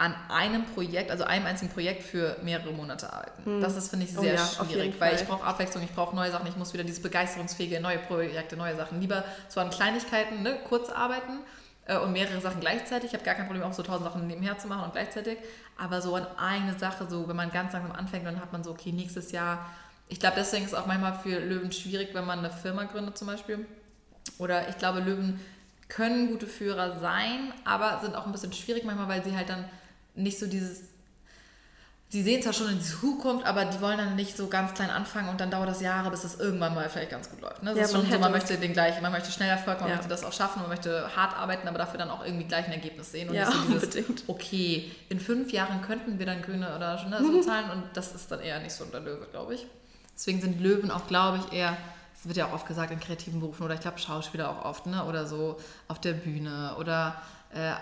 [0.02, 3.44] an einem Projekt, also einem einzigen Projekt für mehrere Monate arbeiten.
[3.44, 3.60] Hm.
[3.60, 6.32] Das ist, finde ich, sehr oh ja, schwierig, weil ich brauche Abwechslung, ich brauche neue
[6.32, 9.00] Sachen, ich muss wieder dieses begeisterungsfähige, neue Projekte, neue Sachen.
[9.00, 11.38] Lieber so an Kleinigkeiten, ne, kurz arbeiten
[11.86, 13.10] äh, und mehrere Sachen gleichzeitig.
[13.10, 15.38] Ich habe gar kein Problem, auch so tausend Sachen nebenher zu machen und gleichzeitig.
[15.78, 18.72] Aber so an eine Sache, so wenn man ganz langsam anfängt, dann hat man so,
[18.72, 19.70] okay, nächstes Jahr.
[20.08, 23.16] Ich glaube, deswegen ist es auch manchmal für Löwen schwierig, wenn man eine Firma gründet
[23.16, 23.64] zum Beispiel.
[24.38, 25.40] Oder ich glaube, Löwen
[25.88, 29.64] können gute Führer sein, aber sind auch ein bisschen schwierig manchmal, weil sie halt dann
[30.14, 30.92] nicht so dieses
[32.12, 34.90] sie sehen zwar schon in die Zukunft, aber die wollen dann nicht so ganz klein
[34.90, 37.62] anfangen und dann dauert das Jahre, bis es irgendwann mal vielleicht ganz gut läuft.
[37.62, 37.70] Ne?
[37.70, 39.96] Das ja, ist schon so, man möchte den gleichen, man möchte schnell Erfolg, man ja.
[39.96, 42.72] möchte das auch schaffen, man möchte hart arbeiten, aber dafür dann auch irgendwie gleich ein
[42.72, 43.30] Ergebnis sehen.
[43.30, 44.24] Und ja, so dieses, unbedingt.
[44.26, 48.30] okay, in fünf Jahren könnten wir dann grüne oder ne, so zahlen und das ist
[48.30, 49.66] dann eher nicht so unter Löwe, glaube ich.
[50.14, 51.78] Deswegen sind Löwen auch, glaube ich, eher,
[52.12, 54.84] das wird ja auch oft gesagt in kreativen Berufen oder ich glaube Schauspieler auch oft,
[54.84, 55.02] ne?
[55.06, 55.58] oder so
[55.88, 57.16] auf der Bühne oder
[57.54, 57.74] äh,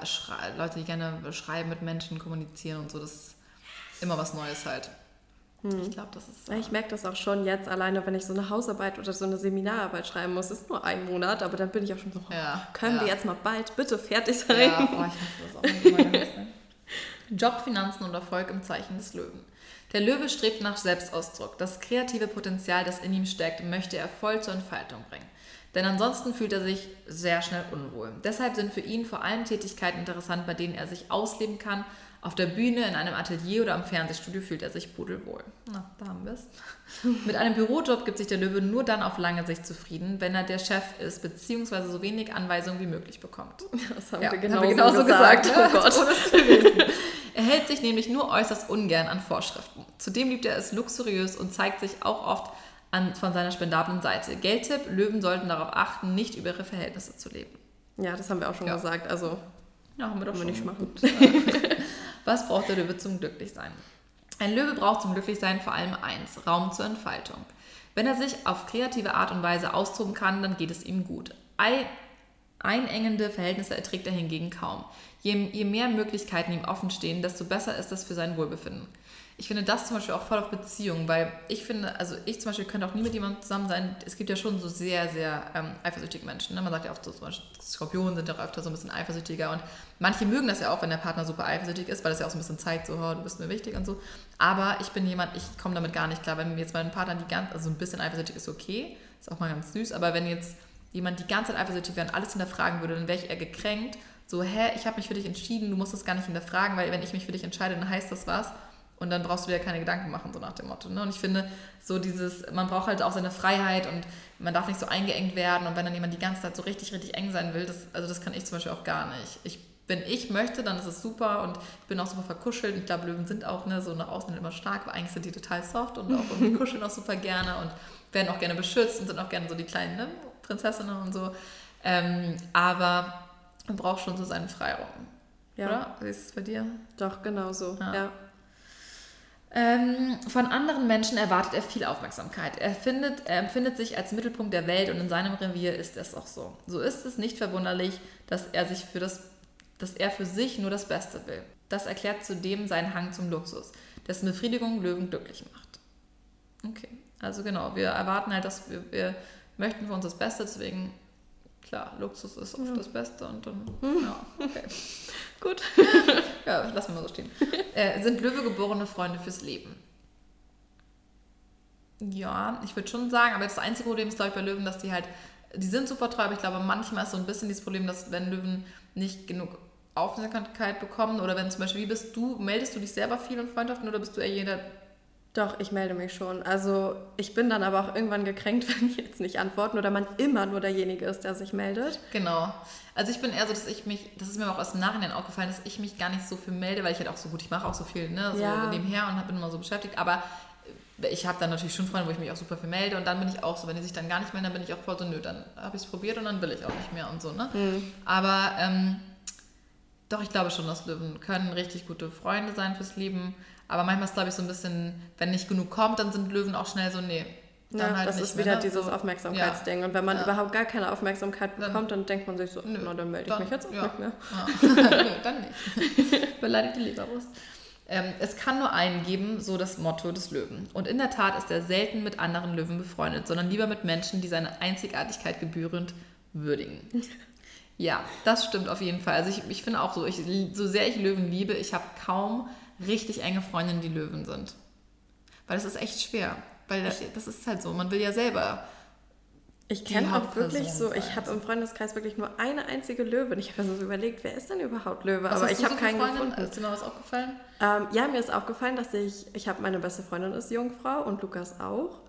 [0.57, 3.35] Leute, die gerne schreiben, mit Menschen kommunizieren und so, das
[4.01, 4.91] immer was Neues halt.
[5.63, 5.83] Hm.
[5.83, 6.49] Ich glaube, das ist.
[6.49, 9.27] Äh ich merke das auch schon jetzt alleine, wenn ich so eine Hausarbeit oder so
[9.27, 10.51] eine Seminararbeit schreiben muss.
[10.51, 13.03] Ist nur ein Monat, aber dann bin ich auch schon so, ja, können ja.
[13.03, 14.71] wir jetzt mal bald bitte fertig sein?
[14.71, 16.27] Ja, oh, ich das auch immer
[17.31, 19.45] Job, Finanzen und Erfolg im Zeichen des Löwen.
[19.93, 21.59] Der Löwe strebt nach Selbstausdruck.
[21.59, 25.27] Das kreative Potenzial, das in ihm steckt, möchte er voll zur Entfaltung bringen.
[25.75, 28.13] Denn ansonsten fühlt er sich sehr schnell unwohl.
[28.25, 31.85] Deshalb sind für ihn vor allem Tätigkeiten interessant, bei denen er sich ausleben kann
[32.23, 35.43] auf der Bühne, in einem Atelier oder am Fernsehstudio fühlt er sich pudelwohl.
[35.73, 36.47] Na, da haben wir es.
[37.25, 40.43] Mit einem Bürojob gibt sich der Löwe nur dann auf lange Sicht zufrieden, wenn er
[40.43, 43.65] der Chef ist, beziehungsweise so wenig Anweisungen wie möglich bekommt.
[43.95, 45.43] Das haben ja, wir genauso, haben wir genauso gesagt.
[45.45, 45.75] gesagt.
[45.75, 46.93] Oh Gott.
[47.35, 49.85] er hält sich nämlich nur äußerst ungern an Vorschriften.
[49.99, 52.53] Zudem liebt er es luxuriös und zeigt sich auch oft
[52.91, 54.37] an, von seiner spendablen Seite.
[54.37, 57.51] Geldtipp, Löwen sollten darauf achten, nicht über ihre Verhältnisse zu leben.
[57.97, 58.75] Ja, das haben wir auch schon ja.
[58.75, 59.09] gesagt.
[59.11, 59.39] Also
[59.97, 60.89] ja, haben wir doch schon nicht machen.
[62.25, 63.73] Was braucht der Löwe zum Glücklichsein?
[64.39, 67.45] Ein Löwe braucht zum Glücklichsein vor allem eins, Raum zur Entfaltung.
[67.95, 71.35] Wenn er sich auf kreative Art und Weise austoben kann, dann geht es ihm gut.
[72.59, 74.85] Einengende Verhältnisse erträgt er hingegen kaum.
[75.23, 78.87] Je, je mehr Möglichkeiten ihm offen stehen, desto besser ist das für sein Wohlbefinden
[79.41, 82.51] ich finde das zum Beispiel auch voll auf Beziehungen, weil ich finde, also ich zum
[82.51, 83.97] Beispiel könnte auch nie mit jemandem zusammen sein.
[84.05, 86.55] Es gibt ja schon so sehr, sehr ähm, eifersüchtige Menschen.
[86.55, 86.61] Ne?
[86.61, 89.51] Man sagt ja oft so, zum Beispiel Skorpionen sind auch öfter so ein bisschen eifersüchtiger
[89.51, 89.62] und
[89.99, 92.31] manche mögen das ja auch, wenn der Partner super eifersüchtig ist, weil das ja auch
[92.31, 93.99] so ein bisschen zeigt, so, oh, du bist mir wichtig und so.
[94.37, 96.37] Aber ich bin jemand, ich komme damit gar nicht klar.
[96.37, 99.49] Wenn jetzt mein Partner die ganz, also ein bisschen eifersüchtig ist, okay, ist auch mal
[99.49, 100.55] ganz süß, aber wenn jetzt
[100.93, 103.97] jemand die ganze Zeit eifersüchtig wäre und alles hinterfragen würde, dann wäre ich eher gekränkt.
[104.27, 106.93] So, hä, ich habe mich für dich entschieden, du musst das gar nicht hinterfragen, weil
[106.93, 108.53] wenn ich mich für dich entscheide, dann heißt das was
[109.01, 110.91] und dann brauchst du dir keine Gedanken machen, so nach dem Motto.
[110.91, 111.01] Ne?
[111.01, 111.51] Und ich finde,
[111.83, 114.03] so dieses, man braucht halt auch seine Freiheit und
[114.39, 115.67] man darf nicht so eingeengt werden.
[115.67, 118.07] Und wenn dann jemand die ganze Zeit so richtig, richtig eng sein will, das, also
[118.07, 119.41] das kann ich zum Beispiel auch gar nicht.
[119.43, 122.77] Ich, wenn ich möchte, dann ist es super und ich bin auch super verkuschelt.
[122.77, 125.33] Ich glaube, Löwen sind auch ne, so nach außen immer stark, aber eigentlich sind die
[125.33, 127.71] total soft und auch irgendwie kuscheln auch super gerne und
[128.13, 130.09] werden auch gerne beschützt und sind auch gerne so die kleinen ne,
[130.43, 131.35] Prinzessinnen und so.
[131.83, 133.15] Ähm, aber
[133.67, 134.87] man braucht schon so seinen Freiraum.
[135.57, 135.67] Ja.
[135.67, 135.97] Oder?
[136.01, 136.67] Wie ist es bei dir?
[136.99, 137.79] Doch, genau so.
[137.81, 137.95] ja.
[137.95, 138.13] ja.
[139.53, 142.59] Ähm, von anderen Menschen erwartet er viel Aufmerksamkeit.
[142.59, 146.15] Er, findet, er empfindet sich als Mittelpunkt der Welt und in seinem Revier ist es
[146.15, 146.57] auch so.
[146.69, 147.99] So ist es nicht verwunderlich,
[148.29, 149.25] dass er, sich für das,
[149.79, 151.43] dass er für sich nur das Beste will.
[151.69, 153.73] Das erklärt zudem seinen Hang zum Luxus,
[154.07, 155.81] dessen Befriedigung Löwen glücklich macht.
[156.69, 156.89] Okay,
[157.21, 159.17] also genau, wir erwarten halt, dass wir, wir
[159.57, 160.93] möchten für uns das Beste, deswegen
[161.71, 162.75] klar, Luxus ist oft ja.
[162.75, 164.65] das Beste und dann, ja, okay.
[165.41, 165.63] Gut.
[166.47, 167.31] ja, lassen wir mal so stehen.
[167.75, 169.75] Äh, sind Löwe Freunde fürs Leben?
[172.01, 174.79] Ja, ich würde schon sagen, aber das einzige Problem ist, glaube ich, bei Löwen, dass
[174.79, 175.05] die halt,
[175.55, 178.11] die sind super treu, aber ich glaube, manchmal ist so ein bisschen dieses Problem, dass
[178.11, 178.65] wenn Löwen
[178.95, 179.57] nicht genug
[179.95, 183.49] Aufmerksamkeit bekommen oder wenn zum Beispiel, wie bist du, meldest du dich selber viel in
[183.49, 184.61] Freundschaften oder bist du eher jeder,
[185.32, 186.43] Doch, ich melde mich schon.
[186.43, 190.07] Also ich bin dann aber auch irgendwann gekränkt, wenn die jetzt nicht antworten oder man
[190.19, 192.01] immer nur derjenige ist, der sich meldet.
[192.12, 192.52] Genau.
[192.97, 195.12] Also ich bin eher so, dass ich mich, das ist mir auch aus dem Nachhinein
[195.12, 197.43] aufgefallen, dass ich mich gar nicht so viel melde, weil ich halt auch so gut,
[197.43, 198.66] ich mache auch so viel, ne, so Ja.
[198.70, 199.97] nebenher und bin immer so beschäftigt.
[199.98, 200.23] Aber
[201.11, 203.20] ich habe dann natürlich schon Freunde, wo ich mich auch super viel melde und dann
[203.20, 204.78] bin ich auch so, wenn die sich dann gar nicht melden, dann bin ich auch
[204.85, 207.09] voll so, nö, dann habe ich es probiert und dann will ich auch nicht mehr
[207.09, 207.48] und so, ne.
[208.05, 209.01] Aber ähm,
[210.09, 213.35] doch, ich glaube schon, dass Löwen können richtig gute Freunde sein fürs Leben.
[213.71, 216.55] Aber manchmal ist, glaube ich, so ein bisschen, wenn nicht genug kommt, dann sind Löwen
[216.55, 217.25] auch schnell so, nee.
[217.71, 218.63] Dann Ja, halt das nicht ist mehr, wieder ne?
[218.63, 219.85] dieses So, Aufmerksamkeitsding.
[219.85, 220.25] Und wenn man Ja.
[220.25, 223.29] überhaupt gar keine Aufmerksamkeit Dann- bekommt, dann denkt man sich so, Nö, na, dann melde
[223.29, 223.83] ich dann- mich jetzt auch ja.
[223.85, 224.13] nicht mehr.
[224.63, 225.03] Ja.
[225.05, 226.41] Nö, dann nicht.
[226.41, 227.29] Beleidigt die Leberwurst.
[227.89, 230.69] Ähm, es kann nur einen geben, so das Motto des Löwen.
[230.75, 234.21] Und in der Tat ist er selten mit anderen Löwen befreundet, sondern lieber mit Menschen,
[234.21, 235.95] die seine Einzigartigkeit gebührend
[236.33, 236.81] würdigen.
[237.79, 239.15] Ja, das stimmt auf jeden Fall.
[239.15, 240.21] Also ich, ich finde auch so, ich,
[240.55, 242.49] so sehr ich Löwen liebe, ich habe kaum
[242.86, 244.55] richtig enge Freundinnen, die Löwen sind.
[245.47, 246.36] Weil das ist echt schwer.
[246.69, 248.65] Weil das, das ist halt so, man will ja selber.
[249.66, 253.39] Ich kenne auch wirklich so, ich habe im Freundeskreis wirklich nur eine einzige Löwin.
[253.39, 255.24] Ich habe mir so überlegt, wer ist denn überhaupt Löwe?
[255.24, 256.31] Was Aber ich habe so für keinen Freundinnen?
[256.31, 256.43] gefunden.
[256.43, 257.36] Ist dir mal was aufgefallen?
[257.61, 261.23] Ähm, ja, mir ist aufgefallen, dass ich, ich habe meine beste Freundin ist Jungfrau und
[261.23, 262.01] Lukas auch.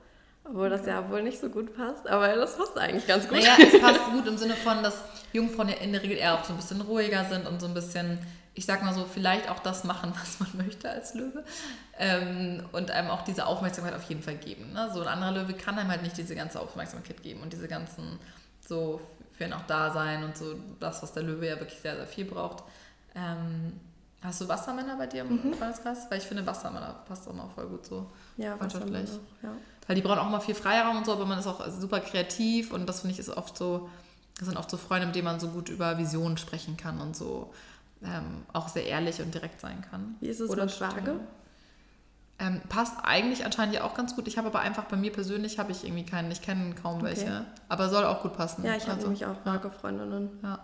[0.44, 3.38] Obwohl das ja wohl nicht so gut passt, aber das passt eigentlich ganz gut.
[3.38, 5.04] Naja, es passt gut im Sinne von, dass
[5.34, 7.76] Jungfrauen ja in der Regel eher auch so ein bisschen ruhiger sind und so ein
[7.76, 8.18] bisschen,
[8.54, 11.44] ich sag mal so, vielleicht auch das machen, was man möchte als Löwe.
[11.98, 14.74] Ähm, und einem auch diese Aufmerksamkeit auf jeden Fall geben.
[14.74, 14.90] Ne?
[14.94, 18.20] So ein anderer Löwe kann einem halt nicht diese ganze Aufmerksamkeit geben und diese ganzen,
[18.68, 19.00] so
[19.38, 22.08] für ihn auch da sein und so das, was der Löwe ja wirklich sehr, sehr
[22.08, 22.64] viel braucht.
[23.16, 23.80] Ähm,
[24.22, 25.54] hast du Wassermänner bei dir im Mhm.
[25.54, 26.10] Freundeskreis?
[26.10, 28.08] Weil ich finde, Wassermänner passt auch mal voll gut so.
[28.38, 29.10] Ja, Freundschaftlich.
[29.42, 29.50] Ja.
[29.88, 32.72] Weil die brauchen auch immer viel Freiraum und so, aber man ist auch super kreativ
[32.72, 33.90] und das finde ich ist oft so,
[34.38, 37.16] das sind oft so Freunde, mit denen man so gut über Visionen sprechen kann und
[37.16, 37.52] so
[38.04, 40.16] ähm, auch sehr ehrlich und direkt sein kann.
[40.20, 41.20] Wie ist es Oder mit Waage?
[42.40, 44.28] Ähm, passt eigentlich anscheinend ja auch ganz gut.
[44.28, 47.04] Ich habe aber einfach bei mir persönlich habe ich irgendwie keinen, ich kenne kaum Okay.
[47.06, 48.66] welche, aber soll auch gut passen.
[48.66, 50.40] Ja, ich habe Also, nämlich auch Waage-Freundinnen.
[50.42, 50.58] ja.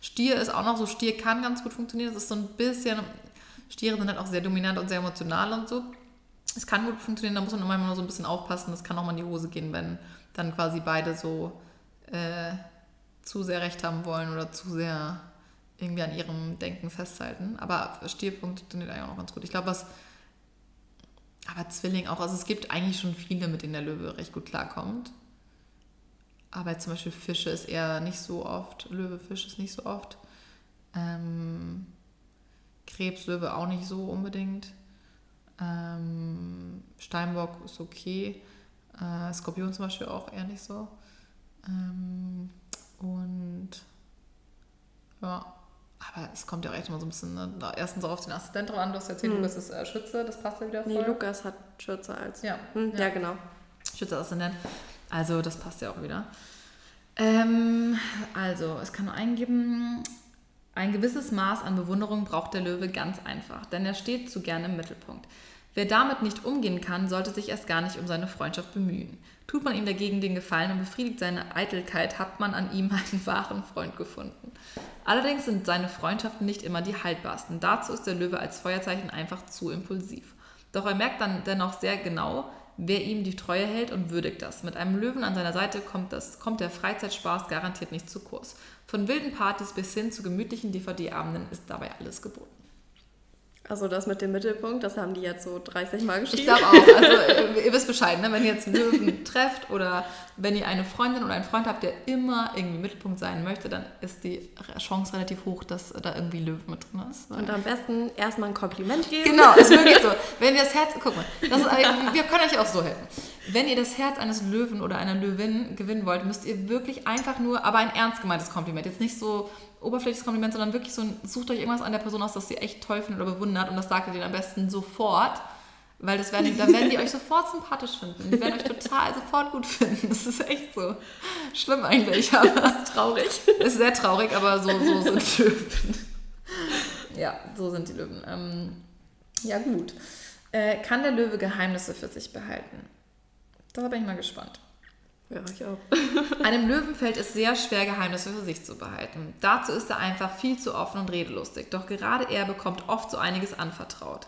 [0.00, 2.14] Stier ist auch noch so, Stier kann ganz gut funktionieren.
[2.14, 3.00] Das ist so ein bisschen,
[3.68, 5.82] Stiere sind halt auch sehr dominant und sehr emotional und so.
[6.56, 8.70] Es kann gut funktionieren, da muss man immer nur so ein bisschen aufpassen.
[8.70, 9.98] Das kann auch mal in die Hose gehen, wenn
[10.34, 11.60] dann quasi beide so
[12.12, 12.52] äh,
[13.22, 15.18] zu sehr recht haben wollen oder zu sehr
[15.78, 17.56] irgendwie an ihrem Denken festhalten.
[17.58, 19.44] Aber Stier funktioniert eigentlich auch ganz gut.
[19.44, 19.86] Ich glaube, was.
[21.46, 22.20] Aber Zwilling auch.
[22.20, 25.12] Also es gibt eigentlich schon viele, mit denen der Löwe recht gut klarkommt.
[26.50, 28.90] Aber zum Beispiel Fische ist eher nicht so oft.
[28.90, 30.18] Löwe, Fisch ist nicht so oft.
[30.94, 31.86] Ähm,
[32.86, 34.72] Krebs, Löwe auch nicht so unbedingt.
[35.60, 38.40] Ähm, Steinbock ist okay.
[39.00, 40.88] Äh, Skorpion zum Beispiel auch eher nicht so.
[41.66, 42.50] Ähm,
[42.98, 43.70] und
[45.20, 45.57] ja,
[46.00, 47.50] aber es kommt ja auch echt immer so ein bisschen, ne?
[47.76, 48.92] erstens auch auf den Assistent drauf an.
[48.92, 49.38] Du hast erzählt, Hm.
[49.40, 50.92] Lukas ist äh, Schütze, das passt ja wieder voll.
[50.92, 52.42] Nee, Lukas hat Schürze als.
[52.42, 53.08] Ja, Hm, ja.
[53.08, 53.34] genau.
[53.96, 54.54] Schütze-Aszendent.
[55.10, 56.24] Also, das passt ja auch wieder.
[57.16, 57.98] Ähm,
[58.34, 60.02] also, es kann nur eingeben,
[60.74, 64.66] ein gewisses Maß an Bewunderung braucht der Löwe ganz einfach, denn er steht zu gerne
[64.66, 65.26] im Mittelpunkt.
[65.74, 69.18] Wer damit nicht umgehen kann, sollte sich erst gar nicht um seine Freundschaft bemühen.
[69.48, 73.26] Tut man ihm dagegen den Gefallen und befriedigt seine Eitelkeit, hat man an ihm einen
[73.26, 74.52] wahren Freund gefunden.
[75.06, 77.58] Allerdings sind seine Freundschaften nicht immer die haltbarsten.
[77.58, 80.34] Dazu ist der Löwe als Feuerzeichen einfach zu impulsiv.
[80.72, 84.64] Doch er merkt dann dennoch sehr genau, wer ihm die Treue hält und würdigt das.
[84.64, 88.54] Mit einem Löwen an seiner Seite kommt, das, kommt der Freizeitspaß garantiert nicht zu kurz.
[88.86, 92.57] Von wilden Partys bis hin zu gemütlichen DVD-Abenden ist dabei alles geboten.
[93.68, 96.40] Also das mit dem Mittelpunkt, das haben die jetzt so 30 Mal geschrieben.
[96.40, 96.72] Ich glaube auch.
[96.98, 98.32] Also äh, ihr wisst Bescheid, ne?
[98.32, 100.04] wenn ihr jetzt einen Löwen trefft oder
[100.36, 103.68] wenn ihr eine Freundin oder einen Freund habt, der immer irgendwie im Mittelpunkt sein möchte,
[103.68, 107.30] dann ist die Chance relativ hoch, dass da irgendwie Löwen mit drin ist.
[107.30, 109.32] Und am besten erstmal ein Kompliment geben.
[109.32, 110.08] Genau, ist wirklich so.
[110.38, 113.06] Wenn ihr das Herz, guck mal, das ist, wir können euch auch so helfen.
[113.50, 117.38] Wenn ihr das Herz eines Löwen oder einer Löwin gewinnen wollt, müsst ihr wirklich einfach
[117.38, 121.20] nur, aber ein ernst gemeintes Kompliment, jetzt nicht so oberflächliches Kompliment, sondern wirklich so ein,
[121.24, 123.76] sucht euch irgendwas an der Person aus, das ihr echt toll findet oder bewundert und
[123.76, 125.40] das sagt ihr denen am besten sofort,
[126.00, 128.30] weil das werden, dann werden die euch sofort sympathisch finden.
[128.30, 130.08] Die werden euch total sofort gut finden.
[130.08, 130.94] Das ist echt so
[131.54, 133.26] schlimm eigentlich, aber Das ist traurig.
[133.58, 136.08] ist sehr traurig, aber so, so sind Löwen.
[137.16, 138.22] Ja, so sind die Löwen.
[138.28, 138.76] Ähm,
[139.42, 139.92] ja, gut.
[140.52, 142.88] Äh, kann der Löwe Geheimnisse für sich behalten?
[143.72, 144.60] Da bin ich mal gespannt.
[145.30, 145.78] Ja, ich auch.
[146.44, 149.34] Einem Löwen fällt es sehr schwer, Geheimnisse für sich zu behalten.
[149.40, 151.70] Dazu ist er einfach viel zu offen und redelustig.
[151.70, 154.26] Doch gerade er bekommt oft so einiges anvertraut.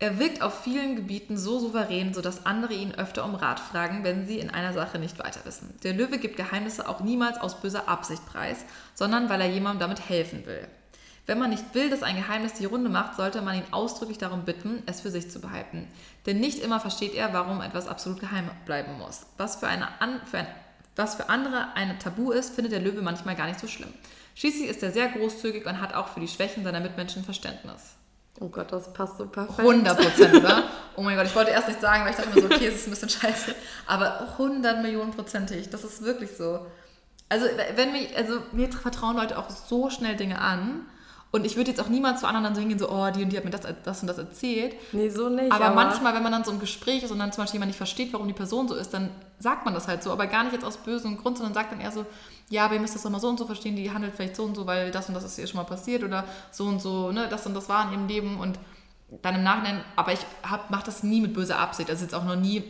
[0.00, 4.28] Er wirkt auf vielen Gebieten so souverän, sodass andere ihn öfter um Rat fragen, wenn
[4.28, 5.74] sie in einer Sache nicht weiter wissen.
[5.82, 8.64] Der Löwe gibt Geheimnisse auch niemals aus böser Absicht preis,
[8.94, 10.68] sondern weil er jemandem damit helfen will.
[11.28, 14.46] Wenn man nicht will, dass ein Geheimnis die Runde macht, sollte man ihn ausdrücklich darum
[14.46, 15.86] bitten, es für sich zu behalten.
[16.24, 19.26] Denn nicht immer versteht er, warum etwas absolut geheim bleiben muss.
[19.36, 20.46] Was für, eine an, für, ein,
[20.96, 23.92] was für andere ein Tabu ist, findet der Löwe manchmal gar nicht so schlimm.
[24.36, 27.96] Schließlich ist er sehr großzügig und hat auch für die Schwächen seiner Mitmenschen Verständnis.
[28.40, 29.58] Oh Gott, das passt so perfekt.
[29.58, 30.64] 100 Prozent, oder?
[30.96, 32.76] Oh mein Gott, ich wollte erst nicht sagen, weil ich dachte mir so, okay, es
[32.76, 33.54] ist ein bisschen scheiße.
[33.86, 36.66] Aber 100 Millionen prozentig, das ist wirklich so.
[37.28, 37.44] Also,
[37.76, 40.86] wenn mich, also mir vertrauen Leute auch so schnell Dinge an.
[41.30, 43.30] Und ich würde jetzt auch niemals zu anderen dann so hingehen, so, oh, die und
[43.30, 44.74] die hat mir das, das und das erzählt.
[44.92, 45.52] Nee, so nicht.
[45.52, 47.68] Aber, aber, manchmal, wenn man dann so im Gespräch ist und dann zum Beispiel jemand
[47.68, 50.10] nicht versteht, warum die Person so ist, dann sagt man das halt so.
[50.10, 52.06] Aber gar nicht jetzt aus bösem Grund, sondern sagt dann eher so,
[52.50, 54.44] ja, aber ihr müsst das doch mal so und so verstehen, die handelt vielleicht so
[54.44, 57.12] und so, weil das und das ist ihr schon mal passiert oder so und so,
[57.12, 58.58] ne, das und das war in ihrem Leben und
[59.22, 60.20] dann im Nachhinein, aber ich
[60.68, 62.64] mache das nie mit böser Absicht, also jetzt auch noch nie,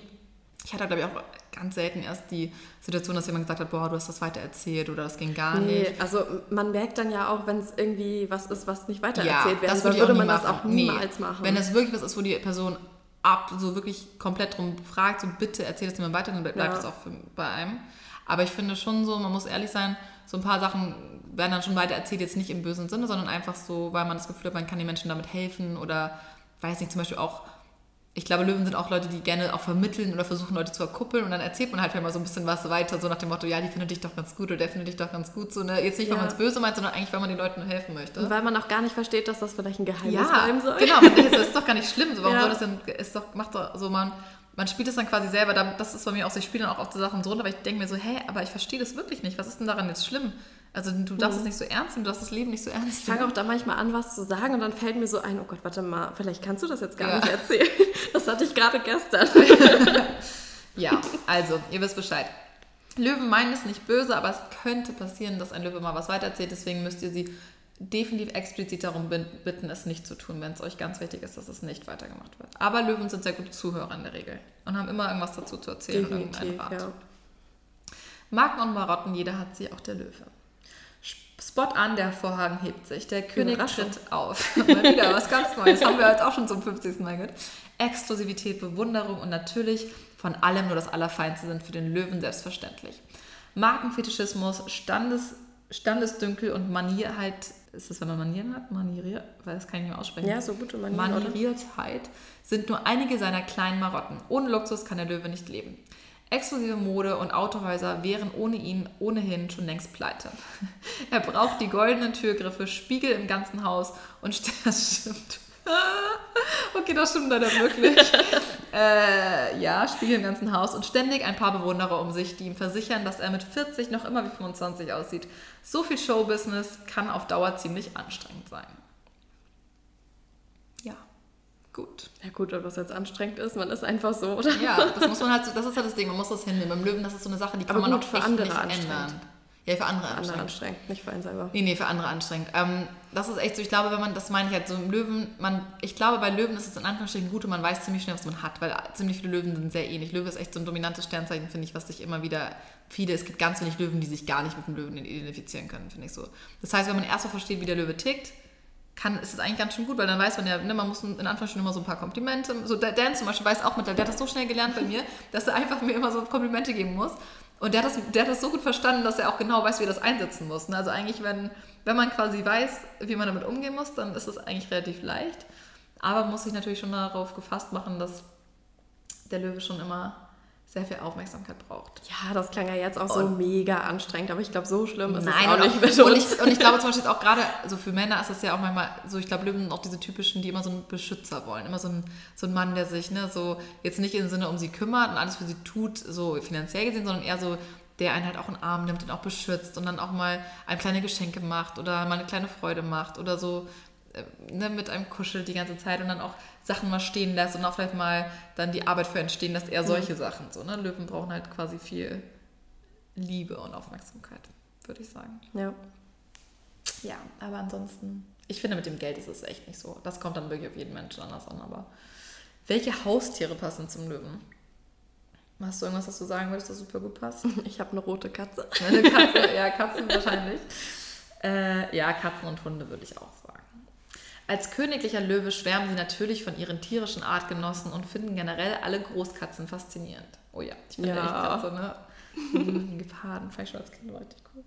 [0.64, 1.22] ich hatte glaube ich auch
[1.58, 4.88] ganz selten erst die Situation, dass jemand gesagt hat, boah, du hast das weiter erzählt
[4.88, 6.00] oder das ging gar nee, nicht.
[6.00, 9.38] also man merkt dann ja auch, wenn es irgendwie was ist, was nicht weiter ja,
[9.38, 10.40] erzählt werden soll, würde man machen.
[10.42, 11.26] das auch niemals nee.
[11.26, 11.44] machen.
[11.44, 12.76] Wenn es wirklich was ist, wo die Person
[13.22, 16.68] ab, so wirklich komplett drum fragt, so bitte erzähl das mir weiter, dann bleibt ja.
[16.68, 17.78] das auch für, bei einem.
[18.26, 20.94] Aber ich finde schon so, man muss ehrlich sein, so ein paar Sachen
[21.32, 24.16] werden dann schon weiter erzählt, jetzt nicht im bösen Sinne, sondern einfach so, weil man
[24.16, 26.18] das Gefühl hat, man kann den Menschen damit helfen oder
[26.60, 27.42] weiß nicht, zum Beispiel auch,
[28.14, 31.24] ich glaube, Löwen sind auch Leute, die gerne auch vermitteln oder versuchen, Leute zu verkuppeln
[31.24, 33.46] und dann erzählt man halt mal so ein bisschen was weiter, so nach dem Motto,
[33.46, 35.52] ja, die findet dich doch ganz gut oder der findet dich doch ganz gut.
[35.52, 35.80] So, ne?
[35.84, 36.22] Jetzt nicht, weil ja.
[36.22, 38.20] man es böse meint, sondern eigentlich, weil man den Leuten helfen möchte.
[38.20, 40.76] Und weil man auch gar nicht versteht, dass das vielleicht ein Geheimnis ja, bleiben soll.
[40.78, 42.16] Genau, man denkt, das ist doch gar nicht schlimm.
[42.16, 42.40] So, warum ja.
[42.40, 44.10] soll das denn, ist doch, macht doch so, man,
[44.56, 46.74] man spielt es dann quasi selber, das ist bei mir auch so, ich spiele dann
[46.74, 48.80] auch auf die Sachen so runter, weil ich denke mir so, hä, aber ich verstehe
[48.80, 49.38] das wirklich nicht.
[49.38, 50.32] Was ist denn daran jetzt schlimm?
[50.72, 51.46] Also du darfst mhm.
[51.46, 52.98] es nicht so ernst nehmen, du darfst das Leben nicht so ernst nehmen.
[52.98, 55.40] Ich fange auch da manchmal an, was zu sagen und dann fällt mir so ein,
[55.40, 57.16] oh Gott, warte mal, vielleicht kannst du das jetzt gar ja.
[57.16, 57.68] nicht erzählen.
[58.12, 59.28] Das hatte ich gerade gestern.
[60.76, 62.26] ja, also, ihr wisst Bescheid.
[62.96, 66.50] Löwen meinen es nicht böse, aber es könnte passieren, dass ein Löwe mal was weitererzählt.
[66.50, 67.28] Deswegen müsst ihr sie
[67.78, 71.48] definitiv explizit darum bitten, es nicht zu tun, wenn es euch ganz wichtig ist, dass
[71.48, 72.50] es nicht weitergemacht wird.
[72.58, 75.70] Aber Löwen sind sehr gute Zuhörer in der Regel und haben immer irgendwas dazu zu
[75.70, 76.82] erzählen definitiv, und irgendeinen Rat.
[76.82, 76.92] Ja.
[78.30, 80.26] Marken und Marotten, jeder hat sie, auch der Löwe.
[81.40, 83.06] Spot an, der Vorhang hebt sich.
[83.06, 84.56] Der König tritt auf.
[84.56, 85.84] Mal wieder was ganz Neues.
[85.84, 86.98] Haben wir jetzt auch schon zum 50.
[87.00, 87.34] Mal gehört.
[87.78, 89.86] Exklusivität, Bewunderung und natürlich
[90.16, 93.00] von allem nur das Allerfeinste sind für den Löwen selbstverständlich.
[93.54, 95.36] Markenfetischismus, Standes,
[95.70, 98.72] Standesdünkel und Manierheit, ist das, wenn man Manieren hat?
[98.72, 100.28] Manieriert, weil das kann ich nicht mehr aussprechen.
[100.28, 100.96] Ja, so gute Manieren.
[100.96, 102.10] Manieriertheit
[102.42, 104.18] sind nur einige seiner kleinen Marotten.
[104.28, 105.76] Ohne Luxus kann der Löwe nicht leben.
[106.30, 110.30] Exklusive Mode und Autohäuser wären ohne ihn ohnehin schon längst pleite.
[111.10, 115.40] Er braucht die goldenen Türgriffe, Spiegel im ganzen Haus und das stimmt.
[116.74, 117.98] Okay, das stimmt leider wirklich.
[118.72, 122.56] äh, ja, Spiegel im ganzen Haus und ständig ein paar Bewunderer um sich, die ihm
[122.56, 125.26] versichern, dass er mit 40 noch immer wie 25 aussieht.
[125.62, 128.66] So viel Showbusiness kann auf Dauer ziemlich anstrengend sein.
[131.78, 132.07] gut.
[132.22, 134.50] Ja gut, ob das jetzt anstrengend ist, man ist einfach so, oder?
[134.60, 136.68] Ja, das muss man halt, das ist halt das Ding, man muss das hinnehmen.
[136.68, 138.66] Beim Löwen, das ist so eine Sache, die kann Aber man gut, auch für andere
[138.66, 139.20] nicht ändern.
[139.66, 140.88] Ja, für andere, für andere anstrengend.
[140.88, 141.50] nicht für einen selber.
[141.52, 142.48] Nee, nee, für andere anstrengend.
[142.54, 144.90] Ähm, das ist echt so, ich glaube, wenn man, das meine ich halt so im
[144.90, 148.02] Löwen, man, ich glaube, bei Löwen ist es in Anführungsstrichen gut und man weiß ziemlich
[148.02, 150.12] schnell, was man hat, weil ziemlich viele Löwen sind sehr ähnlich.
[150.12, 152.56] Löwe ist echt so ein dominantes Sternzeichen, finde ich, was sich immer wieder,
[152.88, 155.90] viele, es gibt ganz wenig Löwen, die sich gar nicht mit dem Löwen identifizieren können,
[155.90, 156.26] finde ich so.
[156.62, 158.32] Das heißt, wenn man erst mal versteht, wie der Löwe tickt,
[158.98, 161.04] kann, ist es eigentlich ganz schön gut, weil dann weiß man ja, ne, man muss
[161.04, 162.54] in Anführungsstrichen immer so ein paar Komplimente.
[162.66, 165.02] So Dan zum Beispiel weiß auch mit, der hat das so schnell gelernt bei mir,
[165.32, 167.12] dass er einfach mir immer so Komplimente geben muss.
[167.60, 169.78] Und der hat, das, der hat das so gut verstanden, dass er auch genau weiß,
[169.78, 170.68] wie er das einsetzen muss.
[170.68, 170.76] Ne?
[170.76, 171.50] Also eigentlich, wenn,
[171.84, 175.46] wenn man quasi weiß, wie man damit umgehen muss, dann ist das eigentlich relativ leicht.
[176.00, 178.22] Aber man muss sich natürlich schon darauf gefasst machen, dass
[179.30, 180.27] der Löwe schon immer
[180.70, 182.02] sehr viel Aufmerksamkeit braucht.
[182.10, 185.14] Ja, das klang ja jetzt auch so und mega anstrengend, aber ich glaube, so schlimm
[185.14, 187.40] ist nein, es auch nicht mit und ich, und ich glaube zum Beispiel auch gerade,
[187.62, 189.98] also für Männer ist das ja auch manchmal so, ich glaube, Löwen sind auch diese
[189.98, 191.64] typischen, die immer so einen Beschützer wollen.
[191.64, 192.04] Immer so ein,
[192.36, 195.16] so ein Mann, der sich ne, so jetzt nicht im Sinne um sie kümmert und
[195.16, 197.56] alles für sie tut, so finanziell gesehen, sondern eher so,
[197.98, 200.38] der einen halt auch in den Arm nimmt und auch beschützt und dann auch mal
[200.66, 203.66] ein kleine Geschenke macht oder mal eine kleine Freude macht oder so
[204.50, 207.64] ne, mit einem kuschelt die ganze Zeit und dann auch Sachen mal stehen lässt und
[207.64, 210.18] auch vielleicht mal dann die Arbeit für entstehen lässt, eher solche mhm.
[210.18, 210.46] Sachen.
[210.50, 210.76] So, ne?
[210.76, 212.22] Löwen brauchen halt quasi viel
[213.14, 214.40] Liebe und Aufmerksamkeit,
[214.84, 215.40] würde ich sagen.
[215.54, 215.74] Ja.
[217.02, 220.00] Ja, aber ansonsten, ich finde, mit dem Geld ist es echt nicht so.
[220.02, 221.60] Das kommt dann wirklich auf jeden Menschen anders an.
[221.60, 221.86] Aber
[222.66, 224.40] welche Haustiere passen zum Löwen?
[225.60, 227.44] Hast du irgendwas, was du sagen würdest, das super gut passt?
[227.64, 228.68] Ich habe eine rote Katze.
[228.86, 230.60] Eine Katze, ja, Katzen wahrscheinlich.
[231.40, 233.47] Äh, ja, Katzen und Hunde würde ich auch sagen.
[234.48, 239.68] Als königlicher Löwe schwärmen sie natürlich von ihren tierischen Artgenossen und finden generell alle Großkatzen
[239.68, 240.26] faszinierend.
[240.52, 241.22] Oh ja, ich finde ja.
[241.22, 241.94] echt Katze, ne?
[242.98, 244.64] Geparden, ich schon als Kind war richtig cool.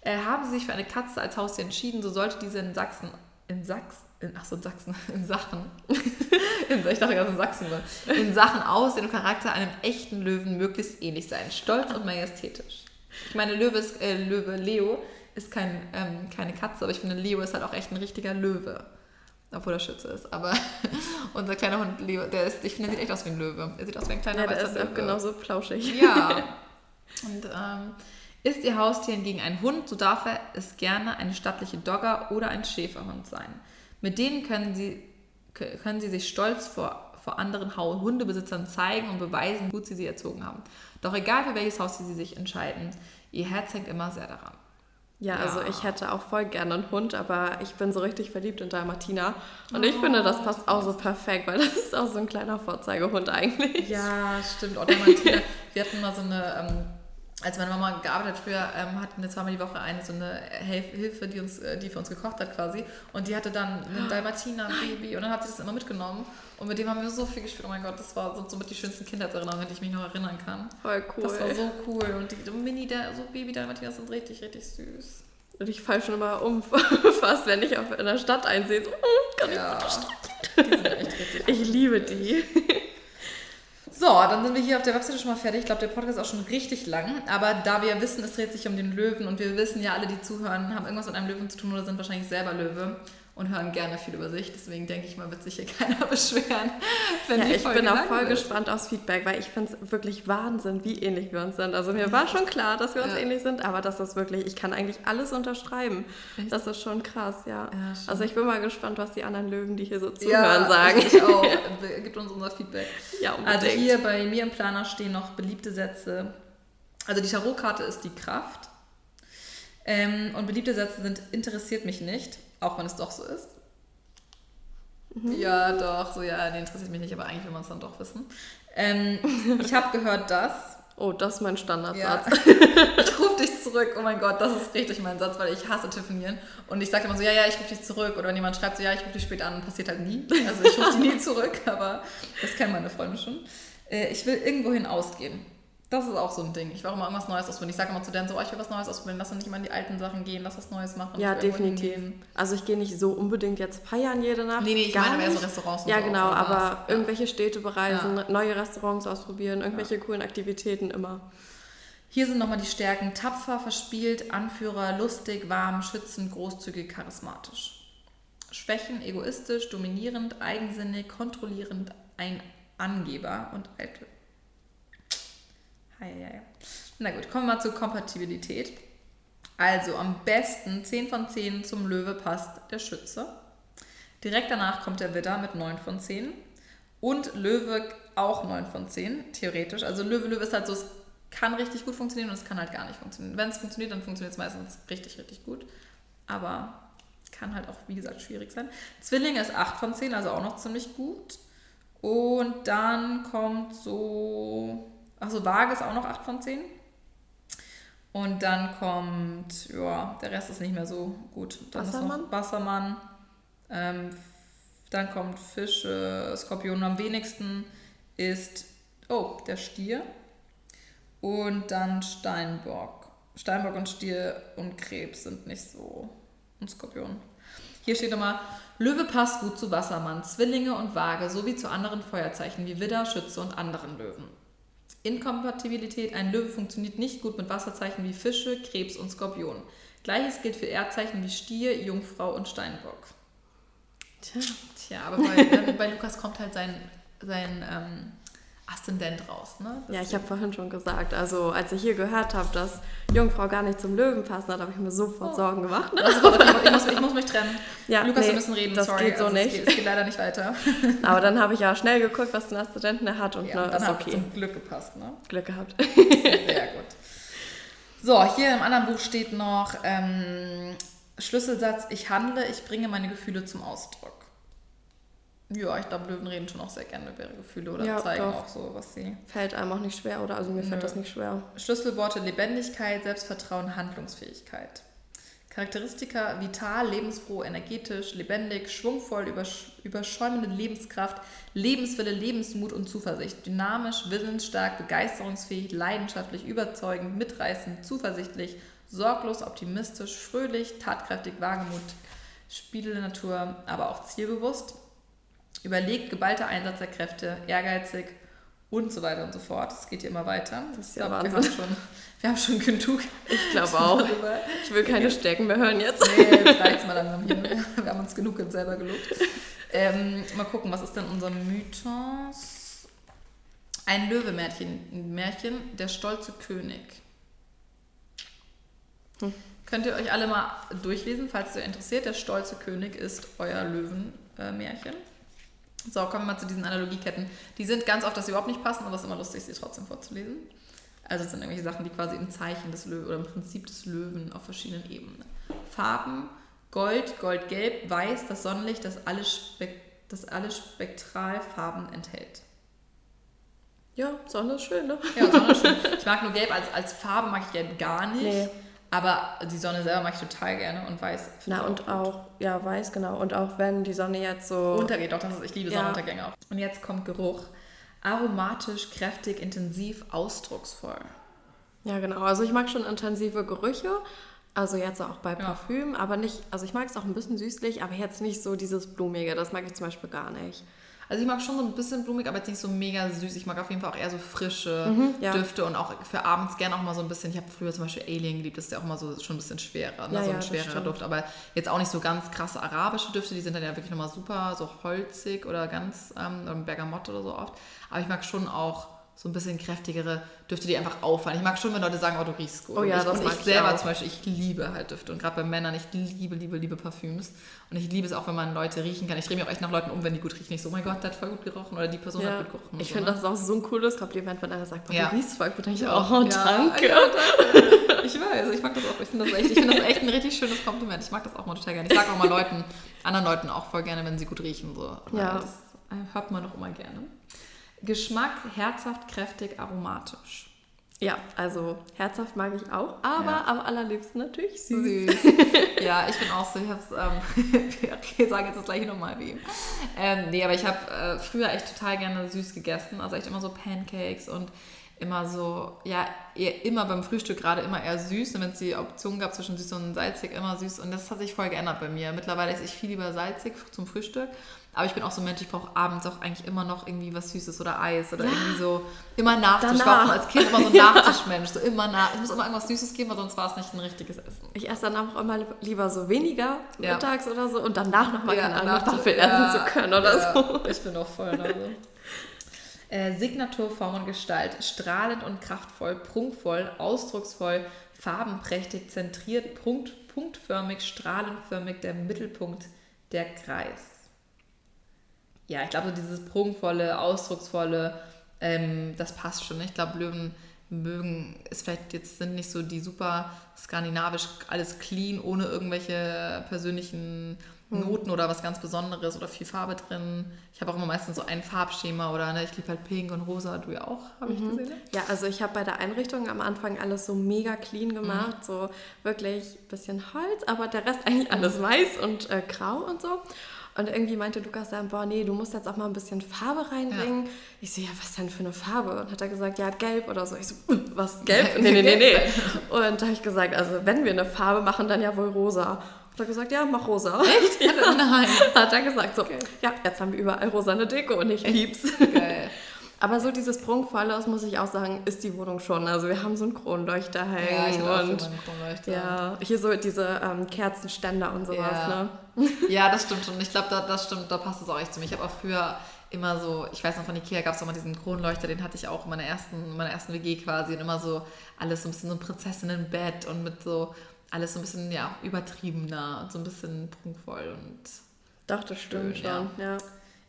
[0.00, 3.10] Äh, haben sie sich für eine Katze als Haustier entschieden, so sollte diese in Sachsen
[3.48, 5.64] in Sachsen, in, ach so, in Sachsen, in Sachen,
[6.68, 7.66] in, ich dachte gerade in Sachsen,
[8.14, 11.50] in Sachen Aussehen und Charakter einem echten Löwen möglichst ähnlich sein.
[11.50, 12.84] Stolz und majestätisch.
[13.28, 15.02] Ich meine, Löwe, ist, äh, Löwe Leo
[15.34, 18.34] ist kein, ähm, keine Katze, aber ich finde, Leo ist halt auch echt ein richtiger
[18.34, 18.84] Löwe.
[19.50, 20.32] Obwohl er Schütze ist.
[20.32, 20.52] Aber
[21.34, 23.74] unser kleiner Hund Leo, der ist, ich finde, er sieht echt aus wie ein Löwe.
[23.78, 24.88] Er sieht aus wie ein kleiner ja, weißer ist Löwe.
[24.88, 26.00] auch genauso plauschig.
[26.00, 26.36] Ja.
[27.24, 27.94] Und ähm,
[28.42, 32.48] ist Ihr Haustier hingegen ein Hund, so darf er es gerne eine stattliche Dogger oder
[32.48, 33.48] ein Schäferhund sein.
[34.00, 35.02] Mit denen können Sie,
[35.54, 40.06] können Sie sich stolz vor, vor anderen Hundebesitzern zeigen und beweisen, wie gut Sie sie
[40.06, 40.62] erzogen haben.
[41.00, 42.90] Doch egal für welches Haustier Sie sich entscheiden,
[43.32, 44.54] Ihr Herz hängt immer sehr daran.
[45.20, 45.40] Ja, Ja.
[45.40, 48.68] also ich hätte auch voll gerne einen Hund, aber ich bin so richtig verliebt in
[48.68, 49.34] Dalmatina.
[49.72, 52.58] Und ich finde, das passt auch so perfekt, weil das ist auch so ein kleiner
[52.58, 53.88] Vorzeigehund eigentlich.
[53.88, 54.76] Ja, stimmt.
[54.78, 55.38] Oder Martina,
[55.74, 56.84] wir hatten mal so eine, ähm,
[57.42, 60.40] als meine Mama gearbeitet hat früher, ähm, hatten wir zweimal die Woche eine so eine
[60.50, 62.84] Hilfe, die, uns, äh, die für uns gekocht hat quasi.
[63.12, 66.26] Und die hatte dann ein Dalmatiner-Baby und dann hat sie das immer mitgenommen.
[66.56, 67.64] Und mit dem haben wir so viel gespielt.
[67.64, 70.02] Oh mein Gott, das war so, somit die schönsten Kindheitserinnerungen, an die ich mich noch
[70.02, 70.68] erinnern kann.
[70.82, 71.22] Voll cool.
[71.22, 72.14] Das war so cool.
[72.16, 75.22] Und die Mini, der, so Baby-Dalmatiner sind richtig, richtig süß.
[75.60, 76.62] Und ich fall schon immer um,
[77.20, 78.84] fast wenn ich auf, in der Stadt einsehe.
[78.84, 79.78] So, oh, kann Ja,
[80.56, 82.44] die sind echt richtig ich, ich liebe die.
[83.98, 85.60] So, dann sind wir hier auf der Webseite schon mal fertig.
[85.60, 87.20] Ich glaube, der Podcast ist auch schon richtig lang.
[87.26, 90.06] Aber da wir wissen, es dreht sich um den Löwen und wir wissen ja, alle,
[90.06, 92.96] die zuhören, haben irgendwas mit einem Löwen zu tun oder sind wahrscheinlich selber Löwe
[93.38, 94.52] und hören gerne viel über sich.
[94.52, 96.70] Deswegen denke ich mal, wird sich hier keiner beschweren,
[97.28, 98.30] wenn Ja, die ich Folge bin auch voll wird.
[98.30, 101.74] gespannt aufs Feedback, weil ich finde es wirklich Wahnsinn, wie ähnlich wir uns sind.
[101.74, 103.20] Also mir war schon klar, dass wir uns Ja.
[103.20, 106.04] ähnlich sind, aber das ist wirklich, ich kann eigentlich alles unterschreiben.
[106.36, 106.52] Echt?
[106.52, 107.70] Das ist schon krass, ja.
[107.72, 108.08] Ja, schon.
[108.08, 110.32] also ich bin mal gespannt, was die anderen Löwen, die hier so zuhören,
[110.62, 110.98] Ja, sagen.
[110.98, 111.46] Ich auch.
[112.02, 112.86] Gibt uns unser Feedback.
[113.22, 113.62] Ja, unbedingt.
[113.64, 116.34] Also hier bei mir im Planer stehen noch beliebte Sätze.
[117.06, 118.68] Also die Tarotkarte ist die Kraft.
[119.86, 123.48] Ähm, und beliebte Sätze sind interessiert mich nicht, auch wenn es doch so ist.
[125.24, 127.98] Ja, doch, so ja, nee, interessiert mich nicht, aber eigentlich will man es dann doch
[127.98, 128.26] wissen.
[128.76, 129.18] Ähm,
[129.60, 130.76] ich habe gehört, dass.
[130.96, 132.26] Oh, das ist mein Ja, Standardsatz.
[132.46, 133.94] ich rufe dich zurück.
[133.96, 136.38] Oh mein Gott, das ist richtig mein Satz, weil ich hasse telefonieren.
[136.66, 138.16] Und ich sage immer so, ja, ja, ich rufe dich zurück.
[138.16, 140.26] Oder wenn jemand schreibt so, ja, ich rufe dich später an, passiert halt nie.
[140.46, 142.02] Also ich rufe die nie zurück, aber
[142.42, 143.38] das kennen meine Freunde schon.
[143.90, 145.46] Äh, ich will irgendwohin ausgehen.
[145.90, 146.70] Das ist auch so ein Ding.
[146.74, 147.70] Ich will auch immer irgendwas Neues ausprobieren.
[147.70, 149.16] Ich sage immer zu denen so, oh, ich will was Neues ausprobieren.
[149.16, 151.18] Lass uns nicht mal in die alten Sachen gehen, lass was Neues machen.
[151.18, 152.12] Ja, definitiv.
[152.34, 154.64] Also ich gehe nicht so unbedingt jetzt feiern jede Nacht.
[154.64, 155.38] Nee, nee, ich gar meine eher so.
[155.38, 156.54] Restaurants und Ja, genau, aber.
[156.54, 156.84] Ja.
[156.88, 161.20] irgendwelche Städte bereisen, neue Restaurants ausprobieren, irgendwelche coolen Aktivitäten immer.
[162.10, 163.14] Hier sind nochmal die Stärken.
[163.14, 167.80] Tapfer, verspielt, Anführer, lustig, warm, schützend, großzügig, charismatisch.
[168.50, 172.42] Schwächen, egoistisch, dominierend, eigensinnig, kontrollierend, ein
[172.76, 174.06] Angeber und eitel.
[176.00, 176.42] Hei.
[177.00, 178.78] Na gut, kommen wir mal zur Kompatibilität.
[179.56, 183.26] Also am besten 10 von 10 zum Löwe passt der Schütze.
[184.22, 186.32] Direkt danach kommt der Widder mit 9 von 10.
[187.00, 187.84] Und Löwe
[188.14, 189.82] auch 9 von 10, theoretisch.
[189.82, 190.84] Also Löwe, Löwe ist halt so, es
[191.30, 193.36] kann richtig gut funktionieren und es kann halt gar nicht funktionieren.
[193.36, 195.66] Wenn es funktioniert, dann funktioniert es meistens richtig, richtig gut.
[196.28, 196.90] Aber
[197.32, 198.68] kann halt auch, wie gesagt, schwierig sein.
[199.00, 201.38] Zwillinge ist 8 von 10, also auch noch ziemlich gut.
[202.00, 206.60] Und dann kommt so, achso, Waage ist auch noch 8 von 10.
[208.12, 211.58] Und dann kommt, ja, der Rest ist nicht mehr so gut.
[211.70, 212.20] Dann ist Wassermann?
[212.22, 212.96] noch Wassermann.
[213.70, 214.10] Ähm,
[214.90, 216.82] dann kommt Fische, Skorpion.
[216.82, 217.64] Am wenigsten
[218.16, 218.64] ist,
[219.08, 220.02] oh, der Stier.
[221.20, 223.08] Und dann Steinbock.
[223.36, 226.08] Steinbock und Stier und Krebs sind nicht so.
[226.60, 227.16] Und Skorpion.
[227.84, 228.40] Hier steht nochmal,
[228.78, 233.40] Löwe passt gut zu Wassermann, Zwillinge und Waage sowie zu anderen Feuerzeichen wie Widder, Schütze
[233.40, 234.24] und anderen Löwen.
[235.02, 239.62] Inkompatibilität, ein Löwe funktioniert nicht gut mit Wasserzeichen wie Fische, Krebs und Skorpion.
[240.02, 243.06] Gleiches gilt für Erdzeichen wie Stier, Jungfrau und Steinbock.
[244.20, 244.40] Tja.
[244.76, 246.74] Tja, aber bei, bei Lukas kommt halt sein,
[247.20, 248.12] sein ähm,
[248.70, 249.82] Aszendent raus, ne?
[249.86, 252.80] Das Ja, ich habe vorhin schon gesagt, also als ich hier gehört habe, dass
[253.14, 255.36] Jungfrau gar nicht zum Löwen passen hat, habe ich mir sofort Oh.
[255.36, 255.92] Sorgen gemacht.
[255.94, 257.56] Okay, ich, muss, ich muss mich trennen.
[257.88, 259.04] Ja, Lukas, nee, wir müssen reden, das sorry.
[259.06, 259.46] geht so also nicht.
[259.46, 260.54] Es geht, es geht leider nicht weiter.
[261.02, 263.68] Aber dann habe ich ja schnell geguckt, was den Aszendenten er hat und Ja, ne,
[263.72, 264.10] dann ist okay.
[264.10, 265.12] zum Glück gepasst, ne?
[265.28, 265.74] Glück gehabt.
[265.78, 266.84] Sehr gut.
[268.02, 270.76] So, hier im anderen Buch steht noch ähm,
[271.18, 274.12] Schlüsselsatz, ich handle, ich bringe meine Gefühle zum Ausdruck.
[275.50, 278.22] Ja, ich glaube, Löwen reden schon auch sehr gerne über ihre Gefühle oder Ja, zeigen
[278.22, 278.44] doch.
[278.44, 279.16] auch so, was sie.
[279.26, 280.36] Fällt einem auch nicht schwer, oder?
[280.36, 280.82] Also mir fällt Nö.
[280.82, 281.42] das nicht schwer.
[281.56, 284.82] Schlüsselworte Lebendigkeit, Selbstvertrauen, Handlungsfähigkeit.
[285.48, 291.20] Charakteristika vital, lebensfroh, energetisch, lebendig, schwungvoll, übersch überschäumende Lebenskraft,
[291.54, 293.46] Lebenswille, Lebensmut und Zuversicht.
[293.46, 298.56] Dynamisch, willensstark, begeisterungsfähig, leidenschaftlich, überzeugend, mitreißend, zuversichtlich,
[298.88, 301.80] sorglos, optimistisch, fröhlich, tatkräftig, wagemut,
[302.50, 304.74] spielende Natur, aber auch zielbewusst.
[305.62, 308.06] Überlegt, geballter Einsatz der Kräfte, ehrgeizig
[308.70, 309.72] und so weiter und so fort.
[309.72, 310.62] Es geht hier immer weiter.
[310.76, 311.52] Das ist ja glaub, wir Wahnsinn.
[311.52, 311.76] haben, schon,
[312.20, 313.00] wir haben schon genug.
[313.28, 314.02] Ich glaube auch.
[314.64, 316.04] Ich will keine Stärken mehr hören jetzt.
[316.16, 317.42] Nee, jetzt reicht's mal langsam hier.
[317.42, 319.14] Wir haben uns genug selber gelobt.
[319.72, 322.86] Ähm, mal gucken, was ist denn unser Mythos?
[323.86, 326.80] Ein Löwemärchen, ein Märchen, der stolze König.
[329.20, 329.32] Hm.
[329.64, 330.50] Könnt ihr euch alle mal
[330.82, 332.04] durchlesen, falls euch interessiert.
[332.04, 334.94] Der stolze König ist euer Löwenmärchen.
[335.92, 337.30] So, kommen wir mal zu diesen Analogieketten.
[337.56, 339.52] Die sind ganz oft, dass sie überhaupt nicht passen, aber es ist immer lustig, sie
[339.52, 340.36] trotzdem vorzulesen.
[341.08, 343.86] Also es sind irgendwelche Sachen, die quasi im Zeichen des Löwen oder im Prinzip des
[343.86, 345.24] Löwen auf verschiedenen Ebenen.
[345.70, 346.28] Farben,
[346.70, 352.42] Gold, Goldgelb, Weiß, das Sonnenlicht, das alle, Spek das alle Spektralfarben enthält.
[353.94, 354.98] Ja, Sonne ist schön, ne?
[355.16, 355.76] Ja, Sonne ist schön.
[355.98, 358.22] Ich mag nur Gelb als, als Farbe, mag ich Gelb gar nicht.
[358.22, 358.48] Nee.
[358.90, 361.88] Aber die Sonne selber mag ich total gerne und Weiß Na und gut.
[361.88, 363.20] auch, ja, weiß, genau.
[363.20, 364.76] Und auch wenn die Sonne jetzt so.
[364.78, 365.76] Untergeht doch, das ist, ich liebe Ja.
[365.78, 366.32] Sonnenuntergänge auch.
[366.50, 367.42] Und jetzt kommt Geruch.
[368.02, 370.98] Aromatisch, kräftig, intensiv, ausdrucksvoll.
[371.84, 372.20] Ja, genau.
[372.22, 373.90] Also ich mag schon intensive Gerüche.
[374.54, 375.36] Also jetzt auch bei Ja.
[375.36, 378.56] Parfüm, aber nicht, also ich mag es auch ein bisschen süßlich, aber jetzt nicht so
[378.56, 379.34] dieses Blumige.
[379.34, 380.64] Das mag ich zum Beispiel gar nicht.
[381.08, 383.34] Also ich mag schon so ein bisschen blumig, aber jetzt nicht so mega süß.
[383.36, 385.32] Ich mag auf jeden Fall auch eher so frische Mhm, ja.
[385.32, 387.30] Düfte und auch für abends gerne auch mal so ein bisschen.
[387.30, 389.38] Ich habe früher zum Beispiel Alien geliebt, das ist ja auch mal so schon ein
[389.38, 390.14] bisschen schwerer, ne?
[390.18, 390.86] Ja, so ein stimmt.
[390.86, 391.02] Duft.
[391.02, 391.24] Aber
[391.54, 394.54] jetzt auch nicht so ganz krasse arabische Düfte, die sind dann ja wirklich nochmal super,
[394.58, 397.54] so holzig oder ganz ähm, oder Bergamotte oder so oft.
[397.90, 398.88] Aber ich mag schon auch
[399.20, 401.38] so ein bisschen kräftigere Düfte, die einfach auffallen.
[401.38, 402.76] Ich mag schon, wenn Leute sagen, oh, du riechst gut.
[402.78, 403.76] Oh ja, und ich, das und mag ich ich selber auch.
[403.76, 405.10] zum Beispiel, ich liebe halt Düfte.
[405.10, 407.32] Und gerade bei Männern, ich liebe, liebe, liebe Parfüms.
[407.68, 409.18] Und ich liebe es auch, wenn man Leute riechen kann.
[409.18, 410.52] Ich drehe mich auch echt nach Leuten um, wenn die gut riechen.
[410.54, 411.76] Ich so, oh mein Gott, der hat voll gut gerochen.
[411.76, 412.30] Oder die Person Ja.
[412.38, 412.78] hat gut gerochen.
[412.80, 413.16] Ich so, finde, ne?
[413.16, 415.08] das ist auch so ein cooles Kompliment, wenn einer sagt, boah, Ja.
[415.08, 415.66] du riechst voll gut.
[415.66, 415.94] Ich Ja.
[415.94, 416.86] auch, oh, danke.
[416.88, 418.06] Ja, danke.
[418.06, 419.00] Ich weiß, ich mag das auch.
[419.02, 421.02] Ich finde das, echt- ich finde das echt ein richtig schönes Kompliment.
[421.02, 421.88] Ich mag das auch mal total gerne.
[421.88, 422.64] Ich sage auch mal Leuten,
[423.02, 424.76] anderen Leuten auch voll gerne, wenn sie gut riechen.
[424.76, 424.96] So.
[425.12, 425.40] Ja.
[425.40, 425.54] Das
[426.14, 427.00] hört man auch immer gerne.
[427.82, 430.46] Geschmack, herzhaft, kräftig, aromatisch.
[431.00, 433.44] Ja, also herzhaft mag ich auch, aber Ja.
[433.46, 435.06] am allerliebsten natürlich süß.
[435.22, 435.22] Süß.
[435.80, 436.58] ja, ich bin auch so.
[436.58, 439.38] Ich habe es, ähm, wir sagen jetzt das gleiche nochmal wie ihm.
[439.96, 443.00] Ähm, nee, aber ich habe äh, früher echt total gerne süß gegessen.
[443.00, 444.50] Also echt immer so Pancakes und
[444.98, 448.34] immer so, ja, eher, immer beim Frühstück gerade immer eher süß.
[448.34, 450.80] Und wenn es die Option gab zwischen süß und salzig, immer süß.
[450.80, 452.12] Und das hat sich voll geändert bei mir.
[452.12, 454.28] Mittlerweile esse ich viel lieber salzig zum Frühstück.
[454.78, 457.12] Aber ich bin auch so ein Mensch, ich brauche abends auch eigentlich immer noch irgendwie
[457.12, 458.30] was Süßes oder Eis oder Ja.
[458.30, 458.82] irgendwie so.
[459.16, 459.72] Immer Nachtisch.
[459.74, 460.04] Ich war Danach.
[460.08, 461.48] auch als Kind immer so ein Nachtischmensch.
[461.48, 463.80] So immer nach, es muss immer irgendwas Süßes geben, weil sonst war es nicht ein
[463.80, 464.48] richtiges Essen.
[464.54, 466.94] Ich esse danach auch immer lieber so weniger Ja.
[466.94, 469.92] mittags oder so und danach nochmal Ja, keine Ahnung, danach- Waffel ja, essen zu können
[469.92, 470.60] oder so.
[470.70, 471.36] Ich bin auch voll.
[472.90, 474.62] Äh, Signatur, Form und Gestalt.
[474.64, 477.66] Strahlend und kraftvoll, prunkvoll, ausdrucksvoll,
[477.98, 482.66] farbenprächtig, zentriert, punkt, punktförmig, strahlenförmig, der Mittelpunkt,
[483.12, 483.82] der Kreis.
[485.48, 487.98] Ja, ich glaube, so dieses prunkvolle, ausdrucksvolle,
[488.40, 489.60] ähm, das passt schon.
[489.60, 490.34] Ich glaube, Löwen
[490.70, 497.38] mögen, ist vielleicht jetzt sind nicht so die super skandinavisch, alles clean, ohne irgendwelche persönlichen
[497.70, 500.24] Noten oder was ganz Besonderes oder viel Farbe drin.
[500.54, 503.20] Ich habe auch immer meistens so ein Farbschema oder ne, ich liebe halt pink und
[503.22, 504.68] rosa, du ja auch, habe ich gesehen.
[504.70, 504.76] ne?
[504.92, 507.94] Ja, also ich habe bei der Einrichtung am Anfang alles so mega clean Mhm.
[507.94, 508.70] gemacht, so
[509.02, 513.20] wirklich ein bisschen Holz, aber der Rest eigentlich alles weiß und äh, grau und so.
[513.78, 516.70] Und irgendwie meinte Lukas dann, boah, nee, du musst jetzt auch mal ein bisschen Farbe
[516.72, 517.28] reinbringen.
[517.60, 518.90] Ich so, ja, was denn für eine Farbe?
[519.00, 520.34] Und hat er gesagt, ja, gelb oder so.
[520.34, 521.60] Ich so, "Uh, was, gelb?
[521.60, 522.16] Nee, nee, nee, nee.
[522.70, 525.80] Und da habe ich gesagt, also wenn wir eine Farbe machen, dann ja wohl rosa.
[526.10, 527.22] Hat er gesagt, ja, mach rosa.
[527.22, 527.60] Echt?
[527.96, 528.26] Nein.
[528.52, 529.24] Hat er gesagt, so,
[529.62, 531.82] ja, jetzt haben wir überall rosane Deko und ich lieb's.
[531.98, 532.50] Geil.
[533.00, 535.86] Aber so dieses Prunkvolle, das muss ich auch sagen, ist die Wohnung schon.
[535.86, 538.92] Also wir haben so einen Kronleuchter hängen Ja, ich auch und schon meinen Kronleuchter.
[538.92, 542.08] ja, hier so diese ähm, Kerzenständer und sowas, Ja.
[542.34, 542.48] ne?
[542.68, 543.40] Ja, das stimmt schon.
[543.40, 545.06] Ich glaube, da, das stimmt, da passt es auch echt zu mir.
[545.06, 545.76] Ich habe auch früher
[546.10, 548.76] immer so, ich weiß noch von Ikea gab es auch mal diesen Kronleuchter, den hatte
[548.76, 551.22] ich auch in meiner ersten, in meiner ersten WG quasi und immer so
[551.58, 553.94] alles so ein bisschen so ein Prinzessinnenbett und mit so
[554.30, 557.78] alles so ein bisschen, ja, übertriebener und so ein bisschen prunkvoll und
[558.46, 559.76] Doch, das stimmt Schön, schon, ja.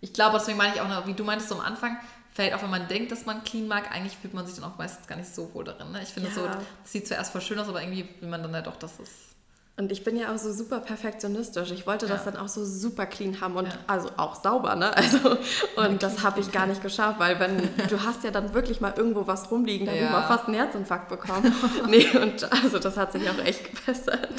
[0.01, 1.97] ich glaube, deswegen meine ich auch, noch, wie du meintest so am Anfang,
[2.39, 4.77] vielleicht auch wenn man denkt, dass man clean mag, eigentlich fühlt man sich dann auch
[4.77, 5.91] meistens gar nicht so wohl darin.
[5.91, 6.01] Ne?
[6.01, 6.35] Ich finde Ja.
[6.35, 8.99] so, das sieht zuerst voll schön aus, aber irgendwie will man dann ja doch, dass
[8.99, 9.09] es
[9.77, 11.71] Und ich bin ja auch so super perfektionistisch.
[11.71, 12.31] Ich wollte das Ja.
[12.31, 13.73] dann auch so super clean haben und Ja.
[13.87, 14.95] also auch sauber, ne?
[14.95, 15.37] Also
[15.77, 17.57] und das habe ich gar nicht geschafft, weil wenn
[17.89, 20.11] du hast ja dann wirklich mal irgendwo was rumliegen, da habe ich Ja.
[20.11, 21.53] mal fast einen Herzinfarkt bekommen.
[21.87, 24.29] nee, und also das hat sich auch echt gebessert.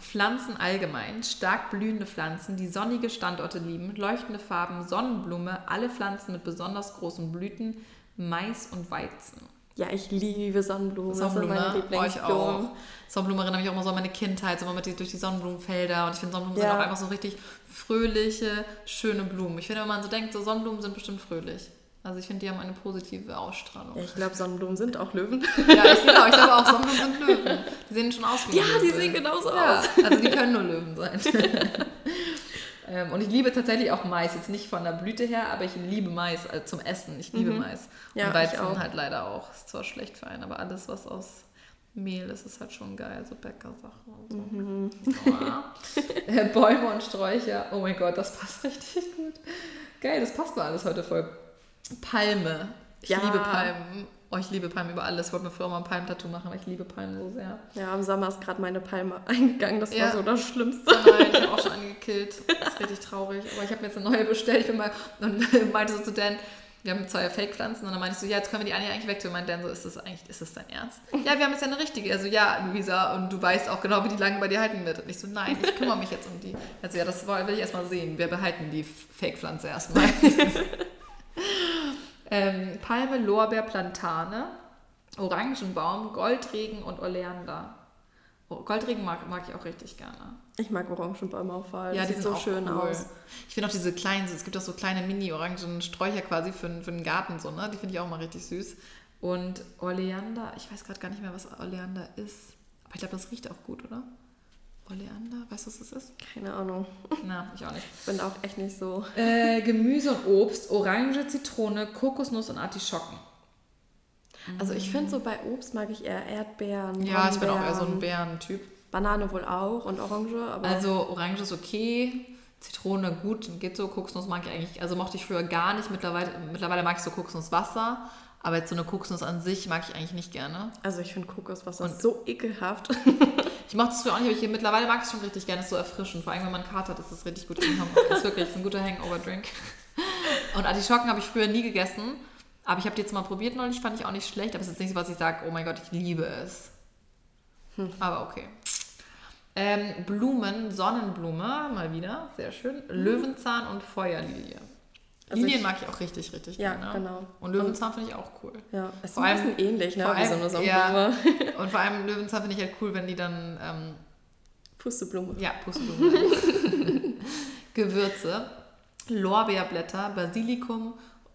[0.00, 6.44] Pflanzen allgemein, stark blühende Pflanzen, die sonnige Standorte lieben, leuchtende Farben, Sonnenblume, alle Pflanzen mit
[6.44, 7.84] besonders großen Blüten,
[8.16, 9.40] Mais und Weizen.
[9.76, 11.14] Ja, ich liebe Sonnenblumen.
[11.14, 12.08] Sonnenblumen, das sind meine ne?
[12.08, 12.64] Euch auch.
[13.06, 15.16] Sonnenblumen erinnern mich auch immer so an meine Kindheit, so immer mit die, durch die
[15.16, 16.06] Sonnenblumenfelder.
[16.06, 16.70] Und ich finde, Sonnenblumen Ja.
[16.72, 17.36] sind auch einfach so richtig
[17.68, 19.58] fröhliche, schöne Blumen.
[19.58, 21.70] Ich finde, wenn man so denkt, so Sonnenblumen sind bestimmt fröhlich.
[22.08, 23.94] Also ich finde, die haben eine positive Ausstrahlung.
[23.96, 25.44] Ja, ich glaube, Sonnenblumen sind auch Löwen.
[25.68, 27.58] Ja, ich, genau, ich glaube auch, Sonnenblumen sind Löwen.
[27.90, 29.88] Die sehen schon aus wie Ja, eine die sehen genauso ja, aus.
[30.02, 31.20] Also die können nur Löwen sein.
[32.88, 34.34] ähm, und ich liebe tatsächlich auch Mais.
[34.34, 37.20] Jetzt nicht von der Blüte her, aber ich liebe Mais also zum Essen.
[37.20, 37.82] Ich liebe Mais.
[38.14, 38.20] Mhm.
[38.20, 38.78] Ja, und Weizen ich auch.
[38.78, 39.50] halt leider auch.
[39.52, 41.44] Ist zwar schlecht für einen, aber alles, was aus
[41.92, 43.22] Mehl ist, ist halt schon geil.
[43.28, 44.38] So Bäckersachen und so.
[44.38, 44.90] Mhm.
[45.26, 45.74] Ja.
[46.26, 47.66] Äh, Bäume und Sträucher.
[47.72, 49.34] Oh mein Gott, das passt richtig gut.
[50.00, 51.28] Geil, das passt doch alles heute voll.
[52.00, 52.68] Palme.
[53.02, 53.18] Ich Ja.
[53.22, 54.06] liebe Palmen.
[54.30, 55.28] Oh, ich liebe Palmen über alles.
[55.28, 57.58] Ich wollte mir früher mal ein Palmentattoo machen, aber ich liebe Palmen so sehr.
[57.74, 59.80] Ja, im Sommer ist gerade meine Palme eingegangen.
[59.80, 60.06] Das Ja.
[60.06, 60.84] war so das Schlimmste.
[60.94, 62.34] Oh nein, ich habe auch schon eine gekillt.
[62.60, 63.42] Das ist richtig traurig.
[63.54, 64.60] Aber ich habe mir jetzt eine neue bestellt.
[64.60, 64.90] Ich bin mal
[65.20, 66.36] und meinte so zu Dan,
[66.82, 68.92] wir haben zwei Fake-Pflanzen und dann meinte ich so, ja, jetzt können wir die eine
[68.92, 69.28] eigentlich wegtun.
[69.30, 71.00] Und meinte Dan so, ist das eigentlich, ist das dein Ernst?
[71.24, 72.12] Ja, wir haben jetzt ja eine richtige.
[72.12, 74.98] Also ja, Luisa, und du weißt auch genau, wie die lange bei dir halten wird.
[75.02, 76.54] Und ich so, nein, ich kümmere mich jetzt um die.
[76.82, 78.18] Also ja, das will ich erstmal sehen.
[78.18, 80.04] Wir behalten die Fake-Pflanze erstmal.
[82.30, 84.48] ähm, Palme, Lorbeer, Plantane,
[85.16, 87.74] Orangenbaum, Goldregen und Oleander.
[88.50, 90.36] Oh, Goldregen mag, mag ich auch richtig gerne.
[90.56, 91.94] Ich mag Orangenbäume auch voll.
[91.94, 92.90] Ja, die sieht sind so schön cool.
[92.90, 93.06] aus.
[93.46, 96.90] Ich finde auch diese kleinen, es gibt auch so kleine Mini-orangen Sträucher quasi für, für
[96.90, 97.68] den Garten, so, ne?
[97.72, 98.76] Die finde ich auch mal richtig süß.
[99.20, 102.54] Und Oleander, ich weiß gerade gar nicht mehr, was Oleander ist.
[102.84, 104.02] Aber ich glaube, das riecht auch gut, oder?
[104.90, 106.12] Oleander, weißt du, was das ist?
[106.34, 106.86] Keine Ahnung.
[107.26, 107.84] Na, ich auch nicht.
[108.00, 109.04] Ich bin auch echt nicht so.
[109.16, 113.18] Äh, Gemüse und Obst, Orange, Zitrone, Kokosnuss und Artischocken.
[114.58, 117.04] Also ich finde so bei Obst mag ich eher Erdbeeren.
[117.04, 118.60] Ja, ich bin auch eher so ein Brombeeren, Bärentyp.
[118.90, 122.24] Banane wohl auch und Orange, aber Also Orange ist okay,
[122.60, 126.30] Zitrone gut, geht so, Kokosnuss mag ich eigentlich, also mochte ich früher gar nicht, mittlerweile,
[126.50, 128.08] mittlerweile mag ich so Kokosnusswasser,
[128.42, 130.72] aber jetzt so eine Kokosnuss an sich mag ich eigentlich nicht gerne.
[130.82, 132.88] also ich finde Kokoswasser Und- so ekelhaft.
[133.68, 135.60] Ich mochte es früher auch nicht, aber ich, mittlerweile mag ich es schon richtig gerne,
[135.60, 137.58] es ist so erfrischend, vor allem wenn man einen Kater hat, ist das richtig gut.
[137.58, 139.44] Das ist wirklich ein guter Hangover-Drink.
[140.54, 142.14] Und Artischocken habe ich früher nie gegessen,
[142.64, 144.68] aber ich habe die jetzt mal probiert neulich, fand ich auch nicht schlecht, aber es
[144.68, 146.70] ist jetzt nicht so, was ich sage, oh mein Gott, ich liebe es.
[148.00, 148.48] Aber okay.
[149.54, 152.82] Ähm, Blumen, Sonnenblume, mal wieder, sehr schön.
[152.88, 154.60] Löwenzahn und Feuerlilie.
[155.30, 156.92] Also Lilien ich- mag ich auch richtig, richtig Ja, gerne.
[156.98, 157.26] genau.
[157.40, 158.52] Und Löwenzahn finde ich auch cool.
[158.72, 160.04] Ja, es ist Vor ein allem- bisschen ähnlich, ne?
[160.04, 161.12] vor Wie so allem- eine ja.
[161.58, 163.94] Und vor allem Löwenzahn finde ich halt cool, wenn die dann ähm,
[164.78, 165.34] Pusteblume.
[165.38, 167.14] Ja, Pusteblumen.
[167.74, 168.50] Gewürze,
[169.08, 170.94] Lorbeerblätter, Basilikum.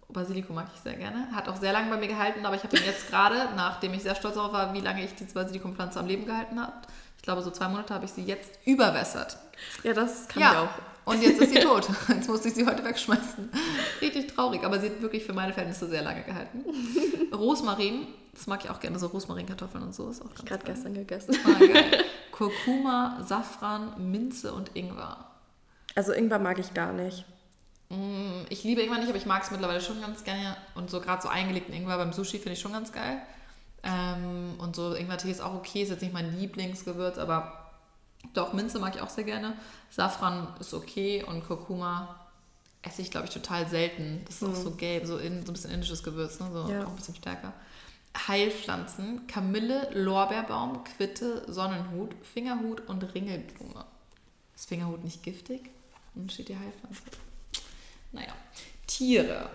[0.09, 1.27] Basilikum mag ich sehr gerne.
[1.33, 4.03] Hat auch sehr lange bei mir gehalten, aber ich habe ihn jetzt gerade, nachdem ich
[4.03, 6.73] sehr stolz darauf war, wie lange ich diese Basilikumpflanze am Leben gehalten habe.
[7.17, 9.37] Ich glaube, so zwei Monate habe ich sie jetzt überwässert.
[9.83, 10.92] Ja, das kann ich Ja, auch.
[11.05, 11.87] Und jetzt ist sie tot.
[12.09, 13.49] Jetzt musste ich sie heute wegschmeißen.
[14.01, 16.63] Richtig traurig, aber sie hat wirklich für meine Verhältnisse sehr lange gehalten.
[17.33, 20.73] Rosmarin, das mag ich auch gerne, so Rosmarinkartoffeln und so ist auch ganz Gerade geil.
[20.75, 21.35] gestern gegessen.
[21.45, 22.03] Ah, geil.
[22.31, 25.25] Kurkuma, Safran, Minze und Ingwer.
[25.95, 27.25] Also Ingwer mag ich gar nicht.
[27.89, 30.55] Mm, Ich liebe Ingwer nicht, aber ich mag es mittlerweile schon ganz gerne.
[30.75, 33.21] Und so gerade so eingelegten Ingwer beim Sushi finde ich schon ganz geil.
[33.83, 37.62] Ähm, und so Ingwertee ist auch okay, ist jetzt nicht mein Lieblingsgewürz, aber
[38.33, 39.55] doch, Minze mag ich auch sehr gerne.
[39.89, 42.19] Safran ist okay und Kurkuma
[42.81, 44.21] esse ich, glaube ich, total selten.
[44.25, 46.49] Das ist auch so gelb, so, in, so ein bisschen indisches Gewürz, ne?
[46.51, 46.83] so Ja.
[46.83, 47.53] auch ein bisschen stärker.
[48.27, 53.85] Heilpflanzen, Kamille, Lorbeerbaum, Quitte, Sonnenhut, Fingerhut und Ringelblume.
[54.55, 55.69] Ist Fingerhut nicht giftig?
[56.13, 57.01] Und steht die Heilpflanze.
[58.11, 58.33] Naja.
[58.85, 59.49] Tiere.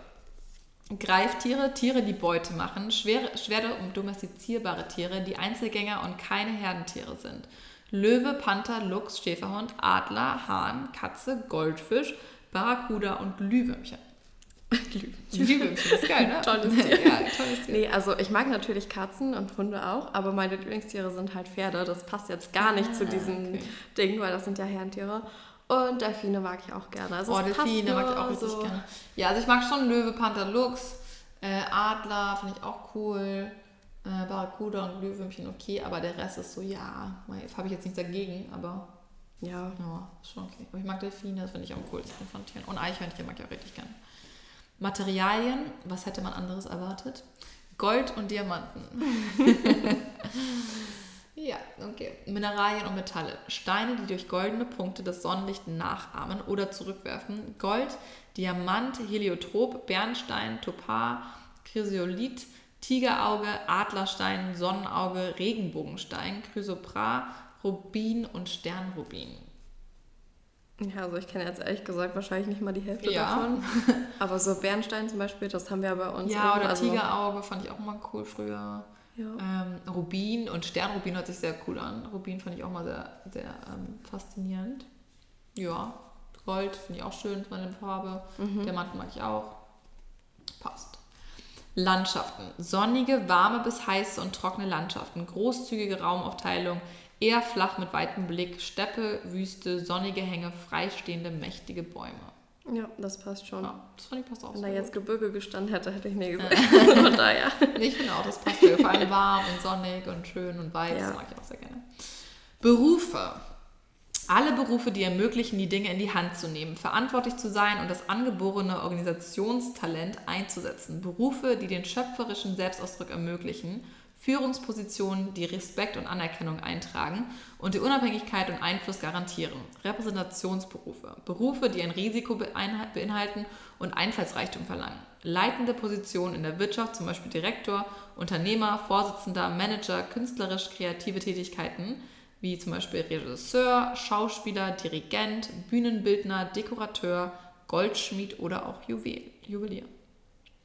[0.99, 7.17] Greiftiere, Tiere, die Beute machen, schwere, schwere und domestizierbare Tiere, die Einzelgänger und keine Herdentiere
[7.19, 7.47] sind.
[7.91, 12.15] Löwe, Panther, Luchs, Schäferhund, Adler, Hahn, Katze, Goldfisch,
[12.53, 13.99] Barracuda und Glühwürmchen.
[15.31, 16.41] Glühwürmchen ist geil, ne?
[16.45, 17.01] Tolles Tier.
[17.01, 17.75] Ja, tolles Tier.
[17.75, 21.85] Nee, also ich mag natürlich Katzen und Hunde auch, aber meine Lieblingstiere sind halt Pferde.
[21.85, 23.63] Das passt jetzt gar nicht zu diesem okay.
[23.97, 25.23] Ding, weil das sind ja Herrentiere.
[25.69, 27.17] Und Delfine mag ich auch gerne.
[27.17, 28.61] Also Oh, Delfine mag ich auch richtig so.
[28.61, 28.85] gerne.
[29.17, 30.97] Ja, also ich mag schon Löwe, Panther, Luchs,
[31.41, 33.51] äh, Adler finde ich auch cool,
[34.09, 37.15] äh, Barracuda und Glühwürmchen okay, aber der Rest ist so, ja,
[37.57, 38.89] habe ich jetzt nichts dagegen, aber
[39.41, 40.67] Ja, ja, ist schon okay.
[40.69, 42.65] Aber ich mag Delfine, das finde ich am coolsten von Tieren.
[42.67, 43.91] Und Eichhörnchen mag ich auch richtig gerne.
[44.81, 47.23] Materialien, was hätte man anderes erwartet?
[47.77, 48.83] Gold und Diamanten.
[51.37, 51.57] ja,
[51.89, 52.17] okay.
[52.27, 53.39] Mineralien und Metalle.
[53.47, 57.55] Steine, die durch goldene Punkte das Sonnenlicht nachahmen oder zurückwerfen.
[57.59, 57.97] Gold,
[58.37, 61.23] Diamant, Heliotrop, Bernstein, Topar,
[61.65, 62.47] Chrysolit,
[62.81, 67.25] Tigerauge, Adlerstein, Sonnenauge, Regenbogenstein, Chrysopras,
[67.65, 69.29] Rubin und Sternrubin.
[70.81, 73.35] Ja, also ich kenne jetzt ehrlich gesagt wahrscheinlich nicht mal die Hälfte Ja.
[73.35, 73.65] davon.
[74.21, 76.33] Aber so Bernstein zum Beispiel, das haben wir bei uns.
[76.33, 78.85] Ja, oder also, Tigerauge fand ich auch mal cool früher.
[79.17, 79.25] Ja.
[79.41, 82.07] Ähm, Rubin und Sternrubin hört sich sehr cool an.
[82.07, 84.87] Rubin fand ich auch mal sehr, sehr ähm, faszinierend.
[85.57, 85.93] Ja,
[86.47, 88.23] Gold finde ich auch schön, meine Farbe.
[88.39, 89.57] Diamanten mag ich auch.
[90.61, 90.98] Passt.
[91.79, 92.43] Landschaften.
[92.59, 95.25] Sonnige, warme bis heiße und trockene Landschaften.
[95.27, 96.81] Großzügige Raumaufteilung.
[97.21, 98.61] Eher flach mit weitem Blick.
[98.61, 102.13] Steppe, Wüste, sonnige Hänge, freistehende, mächtige Bäume.
[102.73, 103.63] ja, das passt schon.
[103.63, 105.07] Ja, das fand ich passt auch Wenn da sehr jetzt gut.
[105.07, 106.57] Gebirge gestanden hätte, hätte ich nie gesagt.
[106.97, 107.53] Von daher.
[107.79, 108.59] Ich finde auch, das passt.
[108.59, 110.99] Vor allem warm und sonnig und schön und weit.
[110.99, 111.07] Ja.
[111.07, 111.77] Das mag ich auch sehr gerne.
[112.61, 113.35] Berufe.
[114.31, 117.91] Alle Berufe, die ermöglichen, die Dinge in die Hand zu nehmen, verantwortlich zu sein und
[117.91, 121.01] das angeborene Organisationstalent einzusetzen.
[121.01, 123.85] Berufe, die den schöpferischen Selbstausdruck ermöglichen.
[124.21, 127.25] Führungspositionen, die Respekt und Anerkennung eintragen
[127.57, 129.59] und die Unabhängigkeit und Einfluss garantieren.
[129.83, 131.17] Repräsentationsberufe.
[131.25, 133.47] Berufe, die ein Risiko beinhalten
[133.79, 134.99] und Einfallsreichtum verlangen.
[135.23, 142.03] Leitende Positionen in der Wirtschaft, zum Beispiel Direktor, Unternehmer, Vorsitzender, Manager, künstlerisch kreative Tätigkeiten,
[142.41, 147.33] wie zum Beispiel Regisseur, Schauspieler, Dirigent, Bühnenbildner, Dekorateur,
[147.67, 149.85] Goldschmied oder auch Juwel, Juwelier.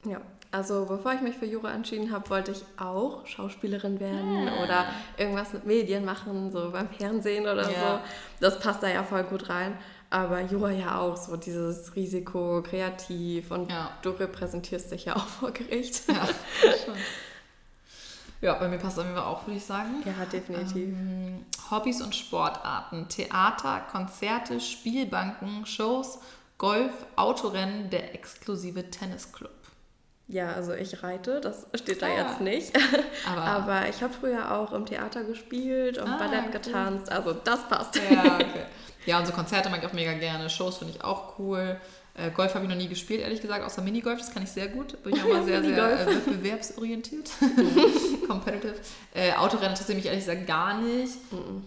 [0.06, 0.20] Ja,
[0.50, 4.62] also bevor ich mich für Jura entschieden habe, wollte ich auch Schauspielerin werden Ah.
[4.62, 4.86] oder
[5.16, 7.98] irgendwas mit Medien machen, so beim Fernsehen oder Ja.
[7.98, 8.04] so.
[8.40, 9.76] Das passt da ja voll gut rein.
[10.10, 13.90] Aber Jura ja auch, so dieses Risiko, kreativ und Ja.
[14.02, 16.02] du repräsentierst dich ja auch vor Gericht.
[16.08, 16.26] Ja,
[16.84, 16.94] schon.
[18.40, 20.02] Ja, bei mir passt auf auch, würde ich sagen.
[20.04, 20.76] Ja, definitiv.
[20.76, 26.18] Ähm, Hobbys und Sportarten, Theater, Konzerte, Spielbanken, Shows,
[26.58, 29.50] Golf, Autorennen, der exklusive Tennisclub.
[30.26, 32.16] Ja, also ich reite, das steht da Ah.
[32.28, 32.72] jetzt nicht.
[33.30, 36.50] Aber, Aber ich habe früher auch im Theater gespielt und Ah, Ballett cool.
[36.52, 37.96] getanzt, also das passt.
[37.96, 38.64] ja, okay.
[39.06, 40.48] Ja, und so Konzerte mag ich auch mega gerne.
[40.48, 41.78] Shows finde ich auch cool.
[42.16, 44.18] Äh, Golf habe ich noch nie gespielt, ehrlich gesagt, außer Minigolf.
[44.20, 45.02] Das kann ich sehr gut.
[45.02, 46.26] Bin ich auch mal sehr, sehr äh, Minigolf.
[46.26, 47.30] wettbewerbsorientiert.
[48.28, 48.76] Competitive.
[49.12, 51.14] Äh, Autorennen interessiert mich ehrlich gesagt gar nicht.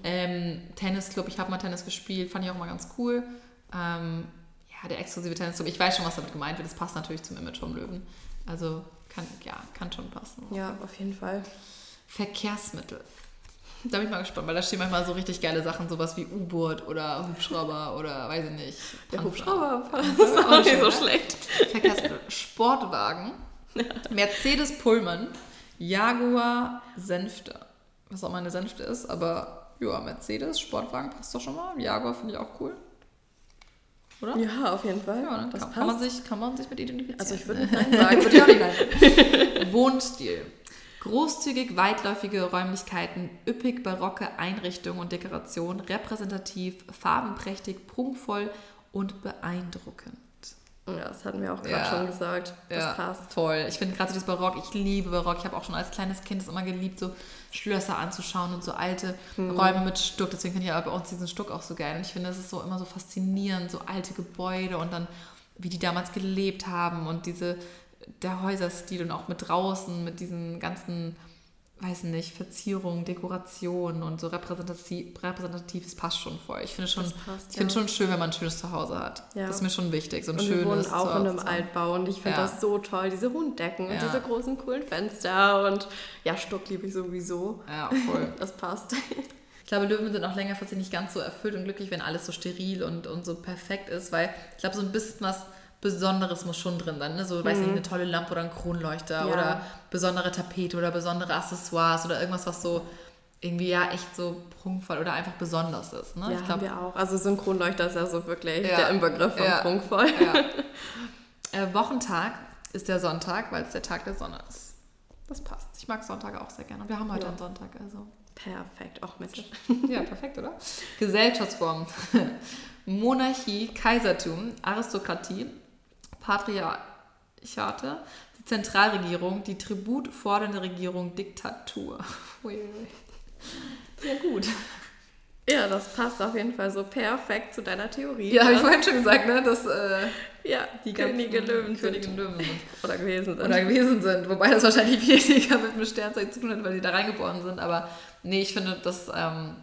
[0.03, 3.24] Ähm, Tennisclub, ich habe mal Tennis gespielt, fand ich auch mal ganz cool.
[3.74, 4.24] Ähm,
[4.69, 6.68] ja, der exklusive Tennisclub, ich weiß schon, was damit gemeint wird.
[6.68, 8.06] Das passt natürlich zum Image vom Löwen.
[8.45, 10.44] Also kann, ja, kann schon passen.
[10.52, 11.44] Ja, auf jeden Fall.
[12.07, 13.02] Verkehrsmittel.
[13.89, 16.26] Da bin ich mal gespannt, weil da stehen manchmal so richtig geile Sachen, sowas wie
[16.26, 18.77] U-Boot oder Hubschrauber oder weiß ich nicht.
[19.11, 19.23] Der.
[19.23, 21.38] Hubschrauber das ist auch nicht so schlecht.
[22.27, 23.34] Sportwagen.
[24.09, 25.27] Mercedes Pullman.
[25.77, 27.59] Jaguar Senfte.
[28.09, 31.80] Was auch meine Senfte ist, aber ja, Mercedes, Sportwagen passt doch schon mal.
[31.80, 32.73] Jaguar finde ich auch cool.
[34.22, 34.35] Oder?
[34.38, 35.22] Ja, auf jeden Fall.
[35.22, 35.73] Ja, das kann, passt.
[35.73, 37.19] kann, man sich, kann man sich mit identifizieren.
[37.19, 38.23] also ich würde nicht nein sagen.
[38.23, 39.73] Würde ich auch nicht.
[39.73, 40.41] Wohnstil.
[41.08, 48.50] Großzügig weitläufige Räumlichkeiten, üppig barocke Einrichtungen und Dekoration, repräsentativ, farbenprächtig, prunkvoll
[48.92, 50.18] und beeindruckend.
[50.88, 51.86] Ja, das hatten wir auch gerade Ja.
[51.86, 52.54] schon gesagt.
[52.70, 53.34] Das ja, passt.
[53.34, 53.66] voll.
[53.68, 55.38] Ich finde gerade so das Barock, ich liebe Barock.
[55.40, 57.14] Ich habe auch schon als kleines Kind es immer geliebt, so
[57.52, 59.52] Schlösser anzuschauen und so alte Mhm.
[59.60, 60.30] Räume mit Stuck.
[60.32, 61.96] Deswegen finde ich aber bei uns diesen Stuck auch so geil.
[61.98, 65.08] Und ich finde, es ist so immer so faszinierend, so alte Gebäude und dann,
[65.58, 67.58] wie die damals gelebt haben und diese,
[68.22, 71.16] der Häuserstil und auch mit draußen, mit diesen ganzen,
[71.80, 76.62] weiß nicht, Verzierungen, Dekorationen und so repräsentativ, es passt schon voll.
[76.64, 77.80] Ich finde schon, passt, ich finde ja.
[77.80, 79.24] schon schön, wenn man ein schönes Zuhause hat.
[79.36, 79.48] Ja.
[79.48, 81.40] Das ist mir schon wichtig, so ein Und schönes wir wohnen auch in einem.
[81.40, 82.44] Altbau und ich finde Ja.
[82.48, 85.88] das so toll, diese Runddecken und diese großen coolen Fenster und
[86.24, 87.62] ja, Stuck liebe ich sowieso.
[87.68, 88.34] Ja, voll.
[88.40, 88.94] Das passt.
[89.64, 92.32] Ich glaube, Löwen sind auch längerfristig nicht ganz so erfüllt und glücklich, wenn alles so
[92.32, 95.42] steril und, und so perfekt ist, weil ich glaube, so ein bisschen was
[95.82, 97.16] Besonderes muss schon drin sein.
[97.16, 97.26] Ne?
[97.26, 99.28] So, weiß nicht, eine tolle Lampe oder ein Kronleuchter Mhm.
[99.30, 99.34] Ja.
[99.34, 102.86] oder besondere Tapete oder besondere Accessoires oder irgendwas, was so
[103.41, 106.18] irgendwie ja echt so prunkvoll oder einfach besonders ist.
[106.18, 106.24] Ne?
[106.26, 106.95] Ja, ich haben glaube, wir auch.
[106.95, 108.78] Also Synchronleuchter ist ja so wirklich Ja.
[108.78, 109.58] der Inbegriff von Ja.
[109.60, 110.08] prunkvoll.
[111.52, 112.34] äh, Wochentag
[112.74, 114.74] ist der Sonntag, weil es der Tag der Sonne ist.
[115.28, 115.68] Das passt.
[115.78, 116.84] Ich mag Sonntage auch sehr gerne.
[116.84, 118.08] Und wir haben heute einen Sonntag, also.
[118.34, 119.32] Perfekt, auch mit.
[119.90, 120.54] Ja, perfekt, oder?
[120.99, 121.86] Gesellschaftsform.
[122.86, 125.48] Monarchie, Kaisertum, Aristokratie,
[126.28, 127.98] Patriarchate,
[128.38, 131.99] die Zentralregierung, die Tribut fordernde Regierung, Diktatur.
[132.44, 132.88] Uiuiui.
[134.04, 134.45] Ja, gut.
[135.49, 138.34] Ja, das passt auf jeden Fall so perfekt zu deiner Theorie.
[138.34, 140.08] Ja, habe ich dass- vorhin schon gesagt, ne, dass äh,
[140.44, 141.94] Ja, die Könige Löwen sind.
[141.94, 142.49] Königin Löwen sind.
[142.84, 143.41] Oder gewesen sind.
[143.45, 144.30] Oder gewesen sind.
[144.30, 147.60] Wobei das wahrscheinlich weniger mit dem Sternzeichen zu tun hat, weil die da reingeboren sind.
[147.60, 147.90] Aber
[148.24, 149.56] nee, ich finde, das ähm,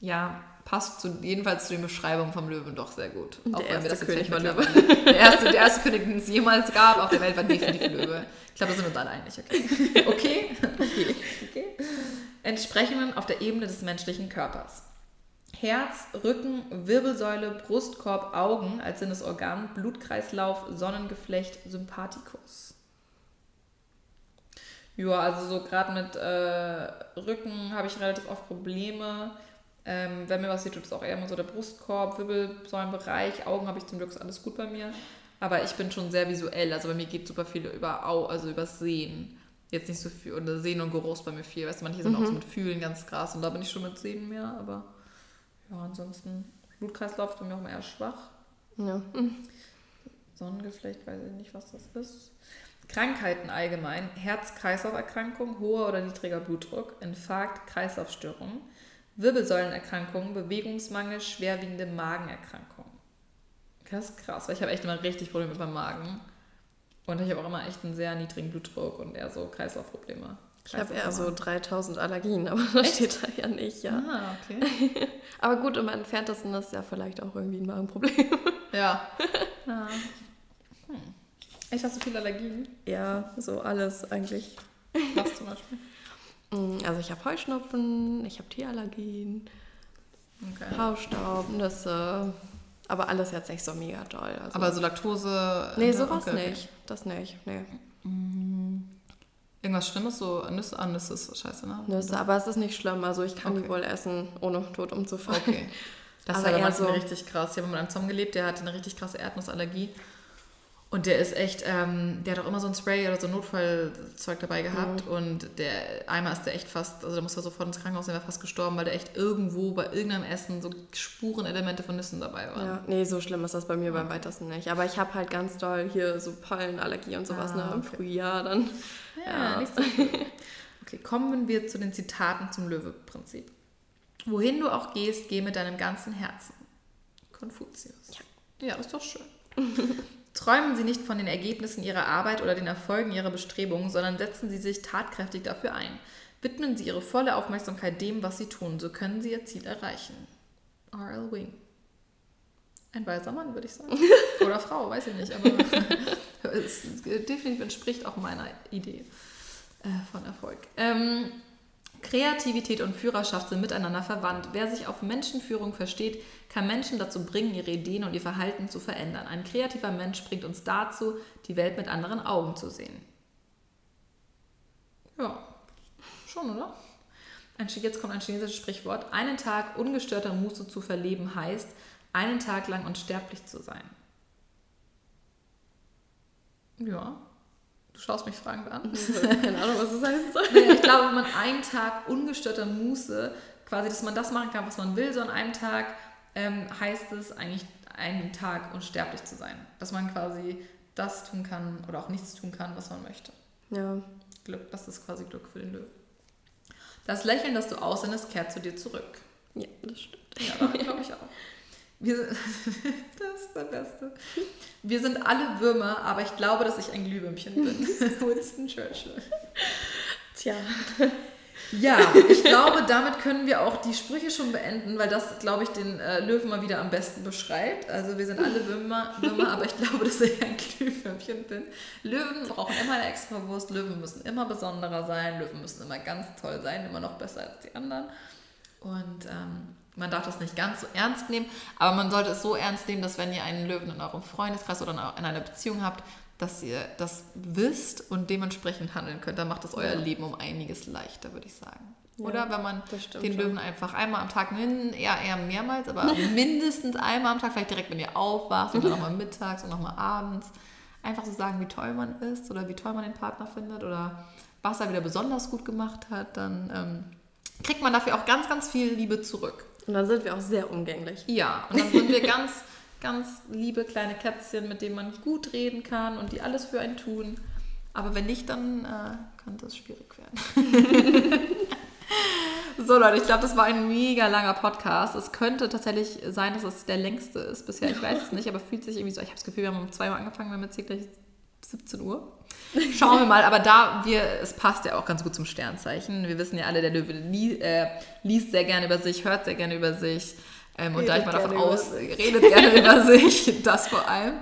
[0.00, 3.38] ja, passt zu, jedenfalls zu den Beschreibungen vom Löwen doch sehr gut.
[3.46, 6.70] Der wenn wir das König war mittlerweile- Der erste, der erste König, den es jemals
[6.74, 8.26] gab auf der Welt, war definitiv Löwe.
[8.48, 9.34] Ich glaube, da sind wir uns alle einig.
[9.38, 10.06] Okay.
[10.06, 10.56] Okay.
[10.74, 11.16] okay.
[11.50, 11.64] okay.
[12.42, 14.82] Entsprechenden auf der Ebene des menschlichen Körpers.
[15.58, 22.74] Herz, Rücken, Wirbelsäule, Brustkorb, Augen als Sinnesorgan, Blutkreislauf, Sonnengeflecht, Sympathikus.
[24.96, 29.30] Ja, also so gerade mit äh, Rücken habe ich relativ oft Probleme.
[29.88, 33.46] Ähm, wenn mir was sieht, tut es auch eher immer so der Brustkorb, Wirbelsäulenbereich.
[33.46, 34.92] Augen habe ich zum Glück ist alles gut bei mir.
[35.38, 36.72] Aber ich bin schon sehr visuell.
[36.72, 39.38] Also bei mir geht super viel über Au, also übers Sehen.
[39.70, 40.32] Jetzt nicht so viel.
[40.32, 41.68] Und Sehen und Geruch bei mir viel.
[41.68, 42.22] Weißt du, manche sind mhm.
[42.22, 43.36] auch so mit Fühlen ganz krass.
[43.36, 44.56] Und da bin ich schon mit Sehen mehr.
[44.58, 44.84] Aber
[45.70, 46.50] ja, ansonsten
[46.80, 48.30] Blutkreislauf ist bei mir auch eher schwach.
[48.76, 49.02] Ja.
[50.34, 52.32] Sonnengeflecht, weiß ich nicht, was das ist.
[52.88, 58.60] Krankheiten allgemein, Herz-Kreislauf-Erkrankung, hoher oder niedriger Blutdruck, Infarkt, Kreislaufstörung,
[59.16, 62.90] Wirbelsäulenerkrankungen, Bewegungsmangel, schwerwiegende Magenerkrankungen.
[63.90, 66.20] Das ist krass, weil ich habe echt immer richtig Probleme mit meinem Magen.
[67.06, 70.36] Und ich habe auch immer echt einen sehr niedrigen Blutdruck und eher so Kreislaufprobleme.
[70.66, 74.02] Ich habe eher so 3000 Allergien, aber das steht da ja nicht, ja.
[74.08, 75.08] Ah, okay.
[75.38, 78.12] aber gut, im entferntesten ist ja vielleicht auch irgendwie ein Magenproblem.
[78.72, 79.08] Ja.
[79.66, 79.88] ja.
[80.86, 81.00] Hm.
[81.70, 82.68] Echt, hast du viele Allergien?
[82.84, 84.54] Ja, so alles eigentlich.
[85.14, 85.78] Was zum Beispiel?
[86.50, 89.48] Mm, also ich habe Heuschnupfen, ich habe Tierallergien,
[90.42, 90.78] okay.
[90.78, 92.32] Hausstaub, Nüsse,
[92.88, 94.30] aber alles jetzt nicht so mega toll.
[94.42, 95.72] Also aber so Laktose?
[95.76, 96.68] Nee, sowas okay, nicht.
[96.86, 97.64] Das nicht, nee.
[98.04, 98.84] Mm.
[99.62, 101.82] Irgendwas Schlimmes, so Nüsse, ah, Nüsse ist scheiße, ne?
[101.88, 103.02] Nüsse, aber es ist nicht schlimm.
[103.02, 103.62] Also ich kann okay.
[103.62, 105.42] die wohl essen, ohne tot umzufallen.
[105.44, 105.68] Okay.
[106.24, 107.52] Das aber ist aber so richtig krass.
[107.52, 109.88] Ich habe mit einem zusammen gelebt, der hatte eine richtig krasse Erdnussallergie.
[110.96, 113.34] Und der ist echt, ähm, der hat auch immer so ein Spray oder so ein
[113.34, 115.04] Notfallzeug dabei gehabt.
[115.04, 115.12] Mhm.
[115.12, 118.14] Und der einmal ist der echt fast, also da muss er sofort ins Krankenhaus, der
[118.14, 122.48] war fast gestorben, weil der echt irgendwo bei irgendeinem Essen so Spurenelemente von Nüssen dabei
[122.48, 122.66] waren.
[122.66, 123.98] Ja, nee, so schlimm ist das bei mir okay.
[123.98, 124.68] beim weitesten nicht.
[124.68, 127.70] Aber ich habe halt ganz doll hier so Pollenallergie und sowas, ah, ne?
[127.74, 127.96] Im okay.
[127.96, 128.70] Frühjahr dann.
[129.26, 129.60] Ja, ja.
[129.60, 130.08] nicht so cool.
[130.80, 133.52] Okay, kommen wir zu den Zitaten zum Löwe-Prinzip.
[134.24, 136.54] Wohin du auch gehst, geh mit deinem ganzen Herzen.
[137.32, 138.12] Konfuzius.
[138.62, 139.26] Ja, ja das ist doch schön.
[140.36, 144.50] Träumen Sie nicht von den Ergebnissen Ihrer Arbeit oder den Erfolgen Ihrer Bestrebungen, sondern setzen
[144.50, 145.98] Sie sich tatkräftig dafür ein.
[146.42, 150.14] Widmen Sie Ihre volle Aufmerksamkeit dem, was Sie tun, so können Sie Ihr Ziel erreichen.
[150.92, 151.32] R.L.
[151.32, 151.54] Wing.
[152.92, 153.98] Ein weiser Mann, würde ich sagen.
[154.44, 155.50] Oder Frau, weiß ich nicht, aber
[156.52, 159.04] es definitiv entspricht auch meiner Idee
[159.84, 160.58] äh, von Erfolg.
[160.76, 161.32] Ähm,
[162.06, 164.50] Kreativität und Führerschaft sind miteinander verwandt.
[164.52, 168.78] Wer sich auf Menschenführung versteht, kann Menschen dazu bringen, ihre Ideen und ihr Verhalten zu
[168.78, 169.26] verändern.
[169.26, 171.14] Ein kreativer Mensch bringt uns dazu,
[171.48, 172.94] die Welt mit anderen Augen zu sehen.
[175.18, 175.36] Ja,
[176.26, 176.74] schon, oder?
[177.58, 179.12] jetzt kommt ein chinesisches Sprichwort.
[179.12, 181.68] Einen Tag ungestörter Muße zu verleben heißt,
[182.12, 183.82] einen Tag lang unsterblich zu sein.
[186.78, 187.16] Ja,
[187.96, 188.92] Du schaust mich fragend an.
[189.22, 190.52] Keine Ahnung, was das heißt.
[190.52, 193.32] Nee, ich glaube, wenn man einen Tag ungestörter Muße,
[193.64, 195.86] quasi, dass man das machen kann, was man will, so an einem Tag,
[196.34, 197.64] ähm, heißt es eigentlich,
[197.96, 199.56] einen Tag unsterblich zu sein.
[199.78, 200.58] Dass man quasi
[200.94, 203.32] das tun kann oder auch nichts tun kann, was man möchte.
[203.70, 203.96] Ja.
[204.44, 205.86] Glück, das ist quasi Glück für den Löwen.
[207.06, 209.18] Das Lächeln, das du aussendest, kehrt zu dir zurück.
[209.54, 210.22] Ja, das stimmt.
[210.38, 211.18] Ja, glaube ich auch.
[211.98, 212.28] Wir sind,
[213.18, 214.12] das ist der Beste.
[214.82, 217.88] Wir sind alle Würmer, aber ich glaube, dass ich ein Glühwürmchen bin.
[218.20, 219.20] Winston Churchill.
[220.34, 220.54] Tja.
[221.72, 221.98] Ja,
[222.28, 225.98] ich glaube, damit können wir auch die Sprüche schon beenden, weil das, glaube ich, den
[225.98, 227.90] äh, Löwen mal wieder am besten beschreibt.
[227.90, 231.64] Also wir sind alle Würmer, Würmer aber ich glaube, dass ich ein Glühwürmchen bin.
[232.04, 236.26] Löwen brauchen immer eine extra Wurst, Löwen müssen immer besonderer sein, Löwen müssen immer ganz
[236.40, 238.04] toll sein, immer noch besser als die anderen.
[238.80, 241.46] Und ähm, man darf das nicht ganz so ernst nehmen,
[241.78, 244.82] aber man sollte es so ernst nehmen, dass wenn ihr einen Löwen in eurem Freundeskreis
[244.82, 246.04] oder in einer Beziehung habt,
[246.38, 249.38] dass ihr das wisst und dementsprechend handeln könnt.
[249.38, 249.98] Dann macht das euer ja.
[249.98, 251.94] Leben um einiges leichter, würde ich sagen.
[252.18, 252.82] Ja, oder wenn man
[253.22, 253.58] den Löwen schon.
[253.58, 257.98] einfach einmal am Tag, eher, eher mehrmals, aber mindestens einmal am Tag, vielleicht direkt, wenn
[257.98, 260.50] ihr aufwacht dann nochmal mittags und nochmal abends,
[261.02, 264.24] einfach so sagen, wie toll man ist oder wie toll man den Partner findet oder
[264.62, 267.04] was er wieder besonders gut gemacht hat, dann ähm,
[267.62, 269.64] kriegt man dafür auch ganz, ganz viel Liebe zurück.
[269.86, 271.24] Und dann sind wir auch sehr umgänglich.
[271.26, 272.52] Ja, und dann sind wir ganz,
[273.00, 276.96] ganz liebe kleine Kätzchen, mit denen man gut reden kann und die alles für einen
[276.96, 277.36] tun.
[277.94, 281.38] Aber wenn nicht, dann äh, könnte es schwierig werden.
[282.86, 285.14] so Leute, ich glaube, das war ein mega langer Podcast.
[285.14, 287.90] Es könnte tatsächlich sein, dass es der längste ist bisher.
[287.90, 289.20] Ich weiß es nicht, aber fühlt sich irgendwie so.
[289.20, 291.02] Ich habe das Gefühl, wir haben um zwei Uhr angefangen, wir haben jetzt hier gleich
[291.70, 292.32] 17 Uhr.
[292.98, 296.26] Schauen wir mal, aber da wir, es passt ja auch ganz gut zum Sternzeichen.
[296.28, 297.86] Wir wissen ja alle, der Löwe li, äh,
[298.22, 300.34] liest sehr gerne über sich, hört sehr gerne über sich.
[300.78, 304.34] Ähm, und da ich mal davon aus, redet gerne über sich, das vor allem.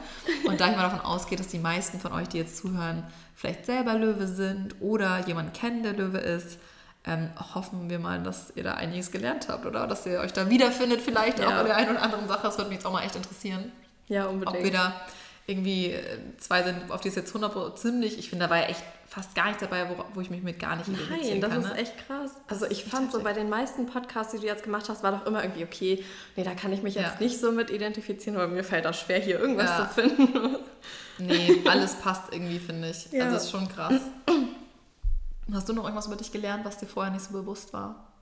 [0.45, 3.05] Und da ich mal davon ausgehe, dass die meisten von euch, die jetzt zuhören,
[3.37, 6.59] vielleicht selber Löwe sind oder jemanden kennen, der Löwe ist,
[7.07, 9.87] ähm, hoffen wir mal, dass ihr da einiges gelernt habt, oder?
[9.87, 11.49] Dass ihr euch da wiederfindet, vielleicht Ja.
[11.49, 12.41] auch bei der einen oder anderen Sache.
[12.45, 13.71] Das würde mich jetzt auch mal echt interessieren.
[14.09, 14.65] Ja, Ob unbedingt.
[14.65, 15.01] wir da
[15.47, 18.65] irgendwie äh, zwei sind, auf die es jetzt 100% ziemlich, ich finde, da war ja
[18.69, 21.51] echt fast gar nichts dabei, wo, wo ich mich mit gar nicht Nein, identifizieren das
[21.51, 21.62] kann.
[21.62, 21.77] ist ne?
[21.77, 22.31] echt krass.
[22.49, 25.27] Also ich fand so bei den meisten Podcasts, die du jetzt gemacht hast, war doch
[25.27, 26.03] immer irgendwie okay,
[26.37, 27.21] nee, da kann ich mich jetzt Ja.
[27.21, 29.89] nicht so mit identifizieren, weil mir fällt das schwer, hier irgendwas Ja.
[29.89, 30.57] zu finden.
[31.19, 33.12] Nee, alles passt irgendwie, finde ich.
[33.12, 33.25] Ja.
[33.25, 34.01] Also das ist schon krass.
[35.53, 38.14] Hast du noch irgendwas über dich gelernt, was dir vorher nicht so bewusst war?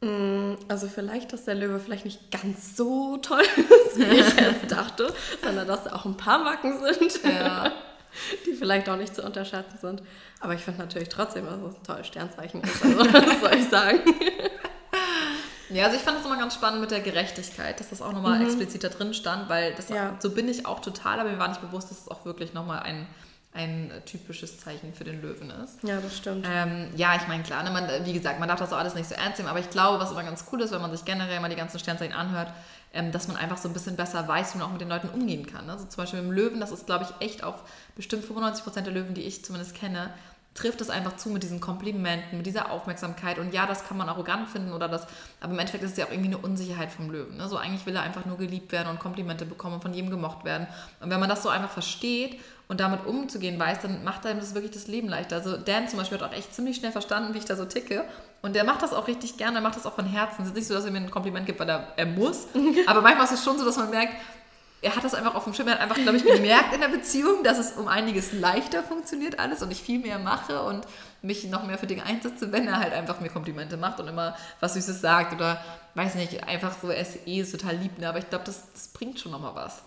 [0.00, 3.42] Mm, Also vielleicht, dass der Löwe vielleicht nicht ganz so toll
[3.86, 5.12] ist, wie ich jetzt dachte,
[5.42, 7.72] sondern dass da auch ein paar Macken sind, Ja.
[8.46, 10.02] die vielleicht auch nicht zu unterschätzen sind.
[10.40, 12.82] Aber ich finde natürlich trotzdem, dass es ein tolles Sternzeichen ist.
[12.84, 14.00] Also, was soll ich sagen?
[15.70, 18.40] Ja, also ich fand es immer ganz spannend mit der Gerechtigkeit, dass das auch nochmal
[18.40, 20.16] explizit da drin stand, weil das, Ja.
[20.20, 22.80] so bin ich auch total, aber mir war nicht bewusst, dass es auch wirklich nochmal
[22.80, 23.06] ein,
[23.58, 25.82] ein typisches Zeichen für den Löwen ist.
[25.82, 26.46] Ja, das stimmt.
[26.48, 29.08] Ähm, ja, ich meine, klar, ne, man, wie gesagt, man darf das auch alles nicht
[29.08, 31.40] so ernst nehmen, aber ich glaube, was immer ganz cool ist, wenn man sich generell
[31.40, 32.52] mal die ganzen Sternzeichen anhört,
[32.94, 35.08] ähm, dass man einfach so ein bisschen besser weiß, wie man auch mit den Leuten
[35.08, 35.68] umgehen kann.
[35.68, 37.56] Also zum Beispiel mit dem Löwen, das ist, glaube ich, echt auf
[37.96, 40.10] bestimmt 95% der Löwen, die ich zumindest kenne,
[40.54, 43.38] trifft es einfach zu mit diesen Komplimenten, mit dieser Aufmerksamkeit.
[43.38, 45.06] Und ja, das kann man arrogant finden oder das,
[45.40, 47.36] aber im Endeffekt ist es ja auch irgendwie eine Unsicherheit vom Löwen.
[47.36, 47.48] Ne?
[47.48, 50.44] So eigentlich will er einfach nur geliebt werden und Komplimente bekommen und von jedem gemocht
[50.44, 50.66] werden.
[51.00, 54.54] Und wenn man das so einfach versteht und damit umzugehen weiß, dann macht einem das
[54.54, 55.36] wirklich das Leben leichter.
[55.36, 58.04] Also Dan zum Beispiel hat auch echt ziemlich schnell verstanden, wie ich da so ticke.
[58.42, 60.42] Und der macht das auch richtig gerne, er macht das auch von Herzen.
[60.42, 62.46] Es ist nicht so, dass er mir ein Kompliment gibt, weil er, er muss.
[62.86, 64.14] Aber manchmal ist es schon so, dass man merkt,
[64.80, 65.68] er hat das einfach auf dem Schirm.
[65.68, 69.38] Er hat einfach, glaube ich, gemerkt in der Beziehung, dass es um einiges leichter funktioniert
[69.38, 70.86] alles und ich viel mehr mache und
[71.20, 74.36] mich noch mehr für Dinge einsetze, wenn er halt einfach mir Komplimente macht und immer
[74.60, 75.60] was Süßes sagt oder
[75.94, 77.98] weiß nicht, einfach so, er ist eh total lieb.
[77.98, 78.08] Ne?
[78.08, 79.82] Aber ich glaube, das, das bringt schon nochmal was.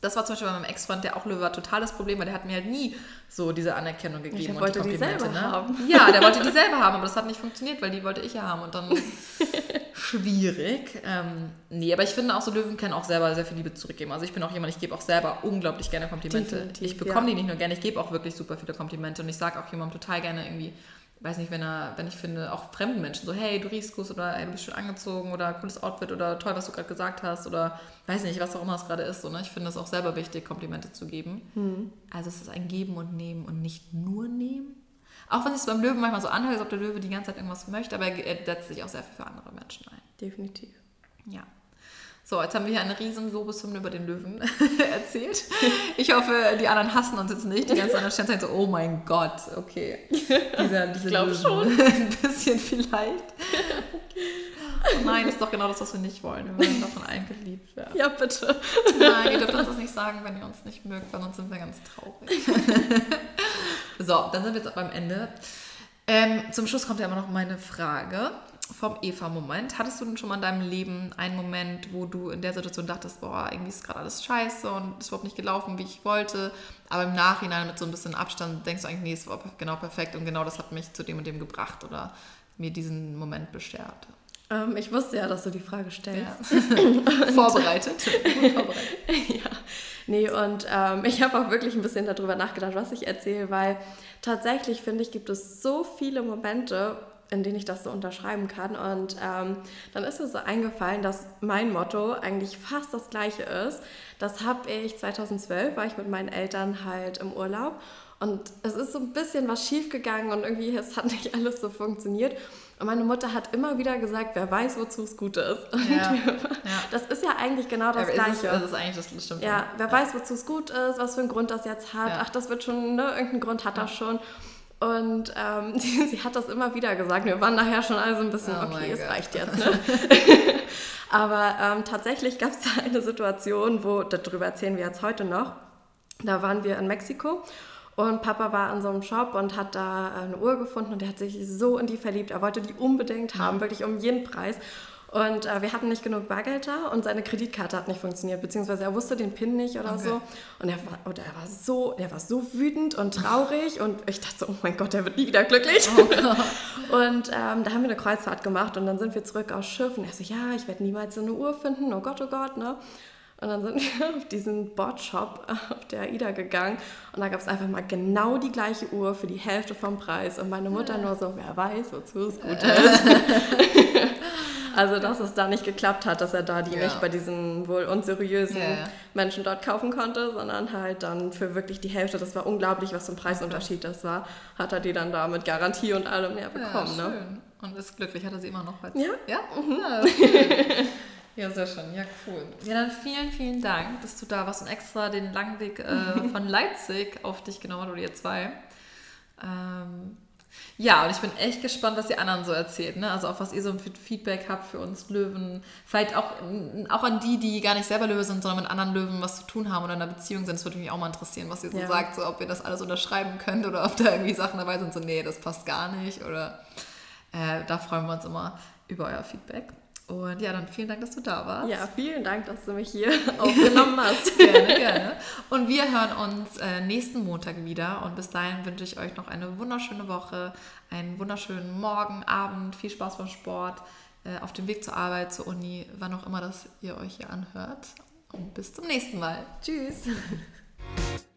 [0.00, 2.34] Das war zum Beispiel bei meinem Ex-Freund, der auch Löwe war, totales Problem, weil der
[2.34, 2.94] hat mir halt nie
[3.28, 4.44] so diese Anerkennung gegeben.
[4.44, 5.40] der und wollte die Komplimente, selber ne?
[5.40, 5.76] haben.
[5.88, 8.34] Ja, der wollte die selber haben, aber das hat nicht funktioniert, weil die wollte ich
[8.34, 8.90] ja haben und dann
[10.08, 11.02] schwierig.
[11.04, 14.12] Ähm, nee, aber ich finde auch so Löwen können auch selber sehr viel Liebe zurückgeben.
[14.12, 16.56] Also ich bin auch jemand, ich gebe auch selber unglaublich gerne Komplimente.
[16.56, 17.34] Definitiv, ich bekomme ja.
[17.34, 19.70] die nicht nur gerne, ich gebe auch wirklich super viele Komplimente und ich sage auch
[19.70, 20.72] jemandem total gerne irgendwie,
[21.20, 24.10] weiß nicht, wenn er, wenn ich finde, auch fremden Menschen so, hey, du riechst gut
[24.10, 27.46] oder du bist schön angezogen oder cooles Outfit oder toll, was du gerade gesagt hast
[27.46, 29.22] oder weiß nicht, was auch immer es gerade ist.
[29.22, 29.40] So, ne?
[29.42, 31.42] Ich finde es auch selber wichtig, Komplimente zu geben.
[31.54, 31.92] Hm.
[32.10, 34.76] Also es ist ein Geben und Nehmen und nicht nur Nehmen.
[35.30, 37.36] Auch wenn es beim Löwen manchmal so anhört, als ob der Löwe die ganze Zeit
[37.36, 40.00] irgendwas möchte, aber er setzt sich auch sehr viel für andere Menschen ein.
[40.20, 40.70] Definitiv.
[41.26, 41.42] Ja.
[42.24, 44.38] So, jetzt haben wir hier eine riesen Lobeshymne über den Löwen
[44.92, 45.44] erzählt.
[45.96, 47.70] Ich hoffe, die anderen hassen uns jetzt nicht.
[47.70, 50.00] Die ganzen anderen Sternzeichen so, oh mein Gott, okay.
[50.10, 51.40] Dieser, diese glaub Löwen.
[51.40, 51.80] schon.
[51.80, 53.24] Ein bisschen vielleicht.
[53.94, 54.67] Oh
[55.04, 56.46] nein, ist doch genau das, was wir nicht wollen.
[56.46, 57.96] Wir wollen davon allen geliebt werden.
[57.96, 58.60] Ja, bitte.
[58.98, 61.50] Nein, ihr dürft uns das nicht sagen, wenn ihr uns nicht mögt, weil sonst sind
[61.50, 62.44] wir ganz traurig.
[63.98, 65.28] so, dann sind wir jetzt beim Ende.
[66.06, 68.30] Ähm, zum Schluss kommt ja immer noch meine Frage
[68.72, 69.78] vom Eva-Moment.
[69.78, 72.86] Hattest du denn schon mal in deinem Leben einen Moment, wo du in der Situation
[72.86, 76.52] dachtest, boah, irgendwie ist gerade alles scheiße und ist überhaupt nicht gelaufen, wie ich wollte,
[76.88, 79.76] aber im Nachhinein mit so ein bisschen Abstand denkst du eigentlich, nee, es war genau
[79.76, 82.12] perfekt und genau das hat mich zu dem und dem gebracht oder
[82.56, 84.06] mir diesen Moment beschert.
[84.50, 86.44] Ähm, ich wusste ja, dass du die Frage stellst.
[87.34, 88.04] Vorbereitet.
[88.04, 88.82] Gut vorbereitet.
[89.28, 89.50] ja.
[90.06, 93.76] Nee, und ähm, ich habe auch wirklich ein bisschen darüber nachgedacht, was ich erzähle, weil
[94.22, 96.96] tatsächlich finde ich, gibt es so viele Momente,
[97.30, 98.74] in denen ich das so unterschreiben kann.
[98.74, 99.58] Und ähm,
[99.92, 103.82] dann ist mir so eingefallen, dass mein Motto eigentlich fast das gleiche ist.
[104.18, 107.78] Das habe ich 2012, war ich mit meinen Eltern halt im Urlaub.
[108.20, 111.68] Und es ist so ein bisschen was schiefgegangen und irgendwie es hat nicht alles so
[111.68, 112.34] funktioniert.
[112.78, 115.58] Und meine Mutter hat immer wieder gesagt, wer weiß, wozu es gut ist.
[115.90, 116.38] Ja, ja.
[116.92, 118.46] Das ist ja eigentlich genau das Aber Gleiche.
[118.46, 119.42] Es, das ist eigentlich das, das stimmt.
[119.42, 122.08] Ja, wer weiß, wozu es gut ist, was für einen Grund das jetzt hat.
[122.08, 122.18] Ja.
[122.22, 124.20] Ach, das wird schon, ne, irgendeinen Grund hat das schon.
[124.80, 127.24] Und ähm, sie, sie hat das immer wieder gesagt.
[127.24, 129.10] Wir waren nachher schon alle so ein bisschen, Oh okay, es Gott.
[129.10, 129.58] reicht jetzt.
[129.58, 129.72] Ne?
[131.10, 135.52] Aber ähm, tatsächlich gab es da eine Situation, wo, darüber erzählen wir jetzt heute noch,
[136.22, 137.42] da waren wir in Mexiko
[137.98, 141.08] und Papa war in so einem Shop und hat da eine Uhr gefunden und er
[141.08, 142.30] hat sich so in die verliebt.
[142.30, 144.56] Er wollte die unbedingt haben, wirklich um jeden Preis.
[145.10, 148.84] Und äh, wir hatten nicht genug Bargeld da und seine Kreditkarte hat nicht funktioniert, beziehungsweise
[148.84, 150.02] er wusste den PIN nicht oder Okay.
[150.10, 150.20] so.
[150.60, 154.20] Und er war, und er war so, er war so wütend und traurig und ich
[154.20, 155.88] dachte so, oh mein Gott, der wird nie wieder glücklich.
[156.90, 159.98] Und ähm, da haben wir eine Kreuzfahrt gemacht und dann sind wir zurück aufs Schiff
[159.98, 162.56] und er so, ja, ich werde niemals so eine Uhr finden, oh Gott, oh Gott,
[162.56, 162.76] ne?
[163.40, 166.76] Und dann sind wir auf diesen Bot-Shop auf der AIDA gegangen
[167.12, 170.38] und da gab es einfach mal genau die gleiche Uhr für die Hälfte vom Preis.
[170.40, 173.02] Und meine Mutter nur so, wer weiß, wozu es gut ist.
[174.76, 176.84] also, dass es da nicht geklappt hat, dass er da die Ja.
[176.84, 178.88] nicht bei diesen wohl unseriösen Ja.
[179.14, 183.06] Menschen dort kaufen konnte, sondern halt dann für wirklich die Hälfte, das war unglaublich, was
[183.06, 184.26] für ein Preisunterschied das war,
[184.58, 186.92] hat er die dann da mit Garantie und allem mehr bekommen.
[186.98, 187.12] ja, ne?
[187.12, 187.38] schön.
[187.70, 188.74] Und ist glücklich, hat er sie immer noch?
[188.94, 189.06] Ja.
[189.26, 189.38] Ja?
[189.60, 189.78] Mhm.
[189.80, 190.02] Ja,
[191.50, 191.94] sehr schön.
[191.94, 192.44] Ja, cool.
[192.64, 196.28] Ja, dann vielen, vielen Dank, dass du da warst und extra den langen Weg äh,
[196.32, 198.52] von Leipzig auf dich genommen hast, oder ihr zwei.
[199.42, 200.16] Ähm,
[200.76, 202.96] ja, und ich bin echt gespannt, was die anderen so erzählt.
[202.96, 203.10] Ne?
[203.10, 205.62] Also auch was ihr so für Feedback habt für uns Löwen.
[205.86, 206.32] Vielleicht auch,
[206.88, 209.46] auch an die, die gar nicht selber Löwe sind, sondern mit anderen Löwen was zu
[209.46, 210.56] tun haben oder in einer Beziehung sind.
[210.56, 211.86] Das würde mich auch mal interessieren, was ihr so Ja.
[211.86, 214.92] sagt, so ob ihr das alles unterschreiben könnt oder ob da irgendwie Sachen dabei sind,
[214.92, 216.24] so nee, das passt gar nicht.
[216.24, 216.60] Oder
[217.32, 218.58] äh, da freuen wir uns immer
[218.88, 219.64] über euer Feedback.
[220.08, 221.70] Und ja, dann vielen Dank, dass du da warst.
[221.70, 224.38] Ja, vielen Dank, dass du mich hier aufgenommen hast.
[224.38, 225.16] Gerne, gerne.
[225.50, 228.02] Und wir hören uns äh, nächsten Montag wieder.
[228.04, 230.54] Und bis dahin wünsche ich euch noch eine wunderschöne Woche,
[230.90, 233.82] einen wunderschönen Morgen, Abend, viel Spaß beim Sport,
[234.24, 237.28] äh, auf dem Weg zur Arbeit, zur Uni, wann auch immer das ihr euch hier
[237.28, 237.88] anhört.
[238.32, 239.44] Und bis zum nächsten Mal.
[239.60, 240.04] Tschüss.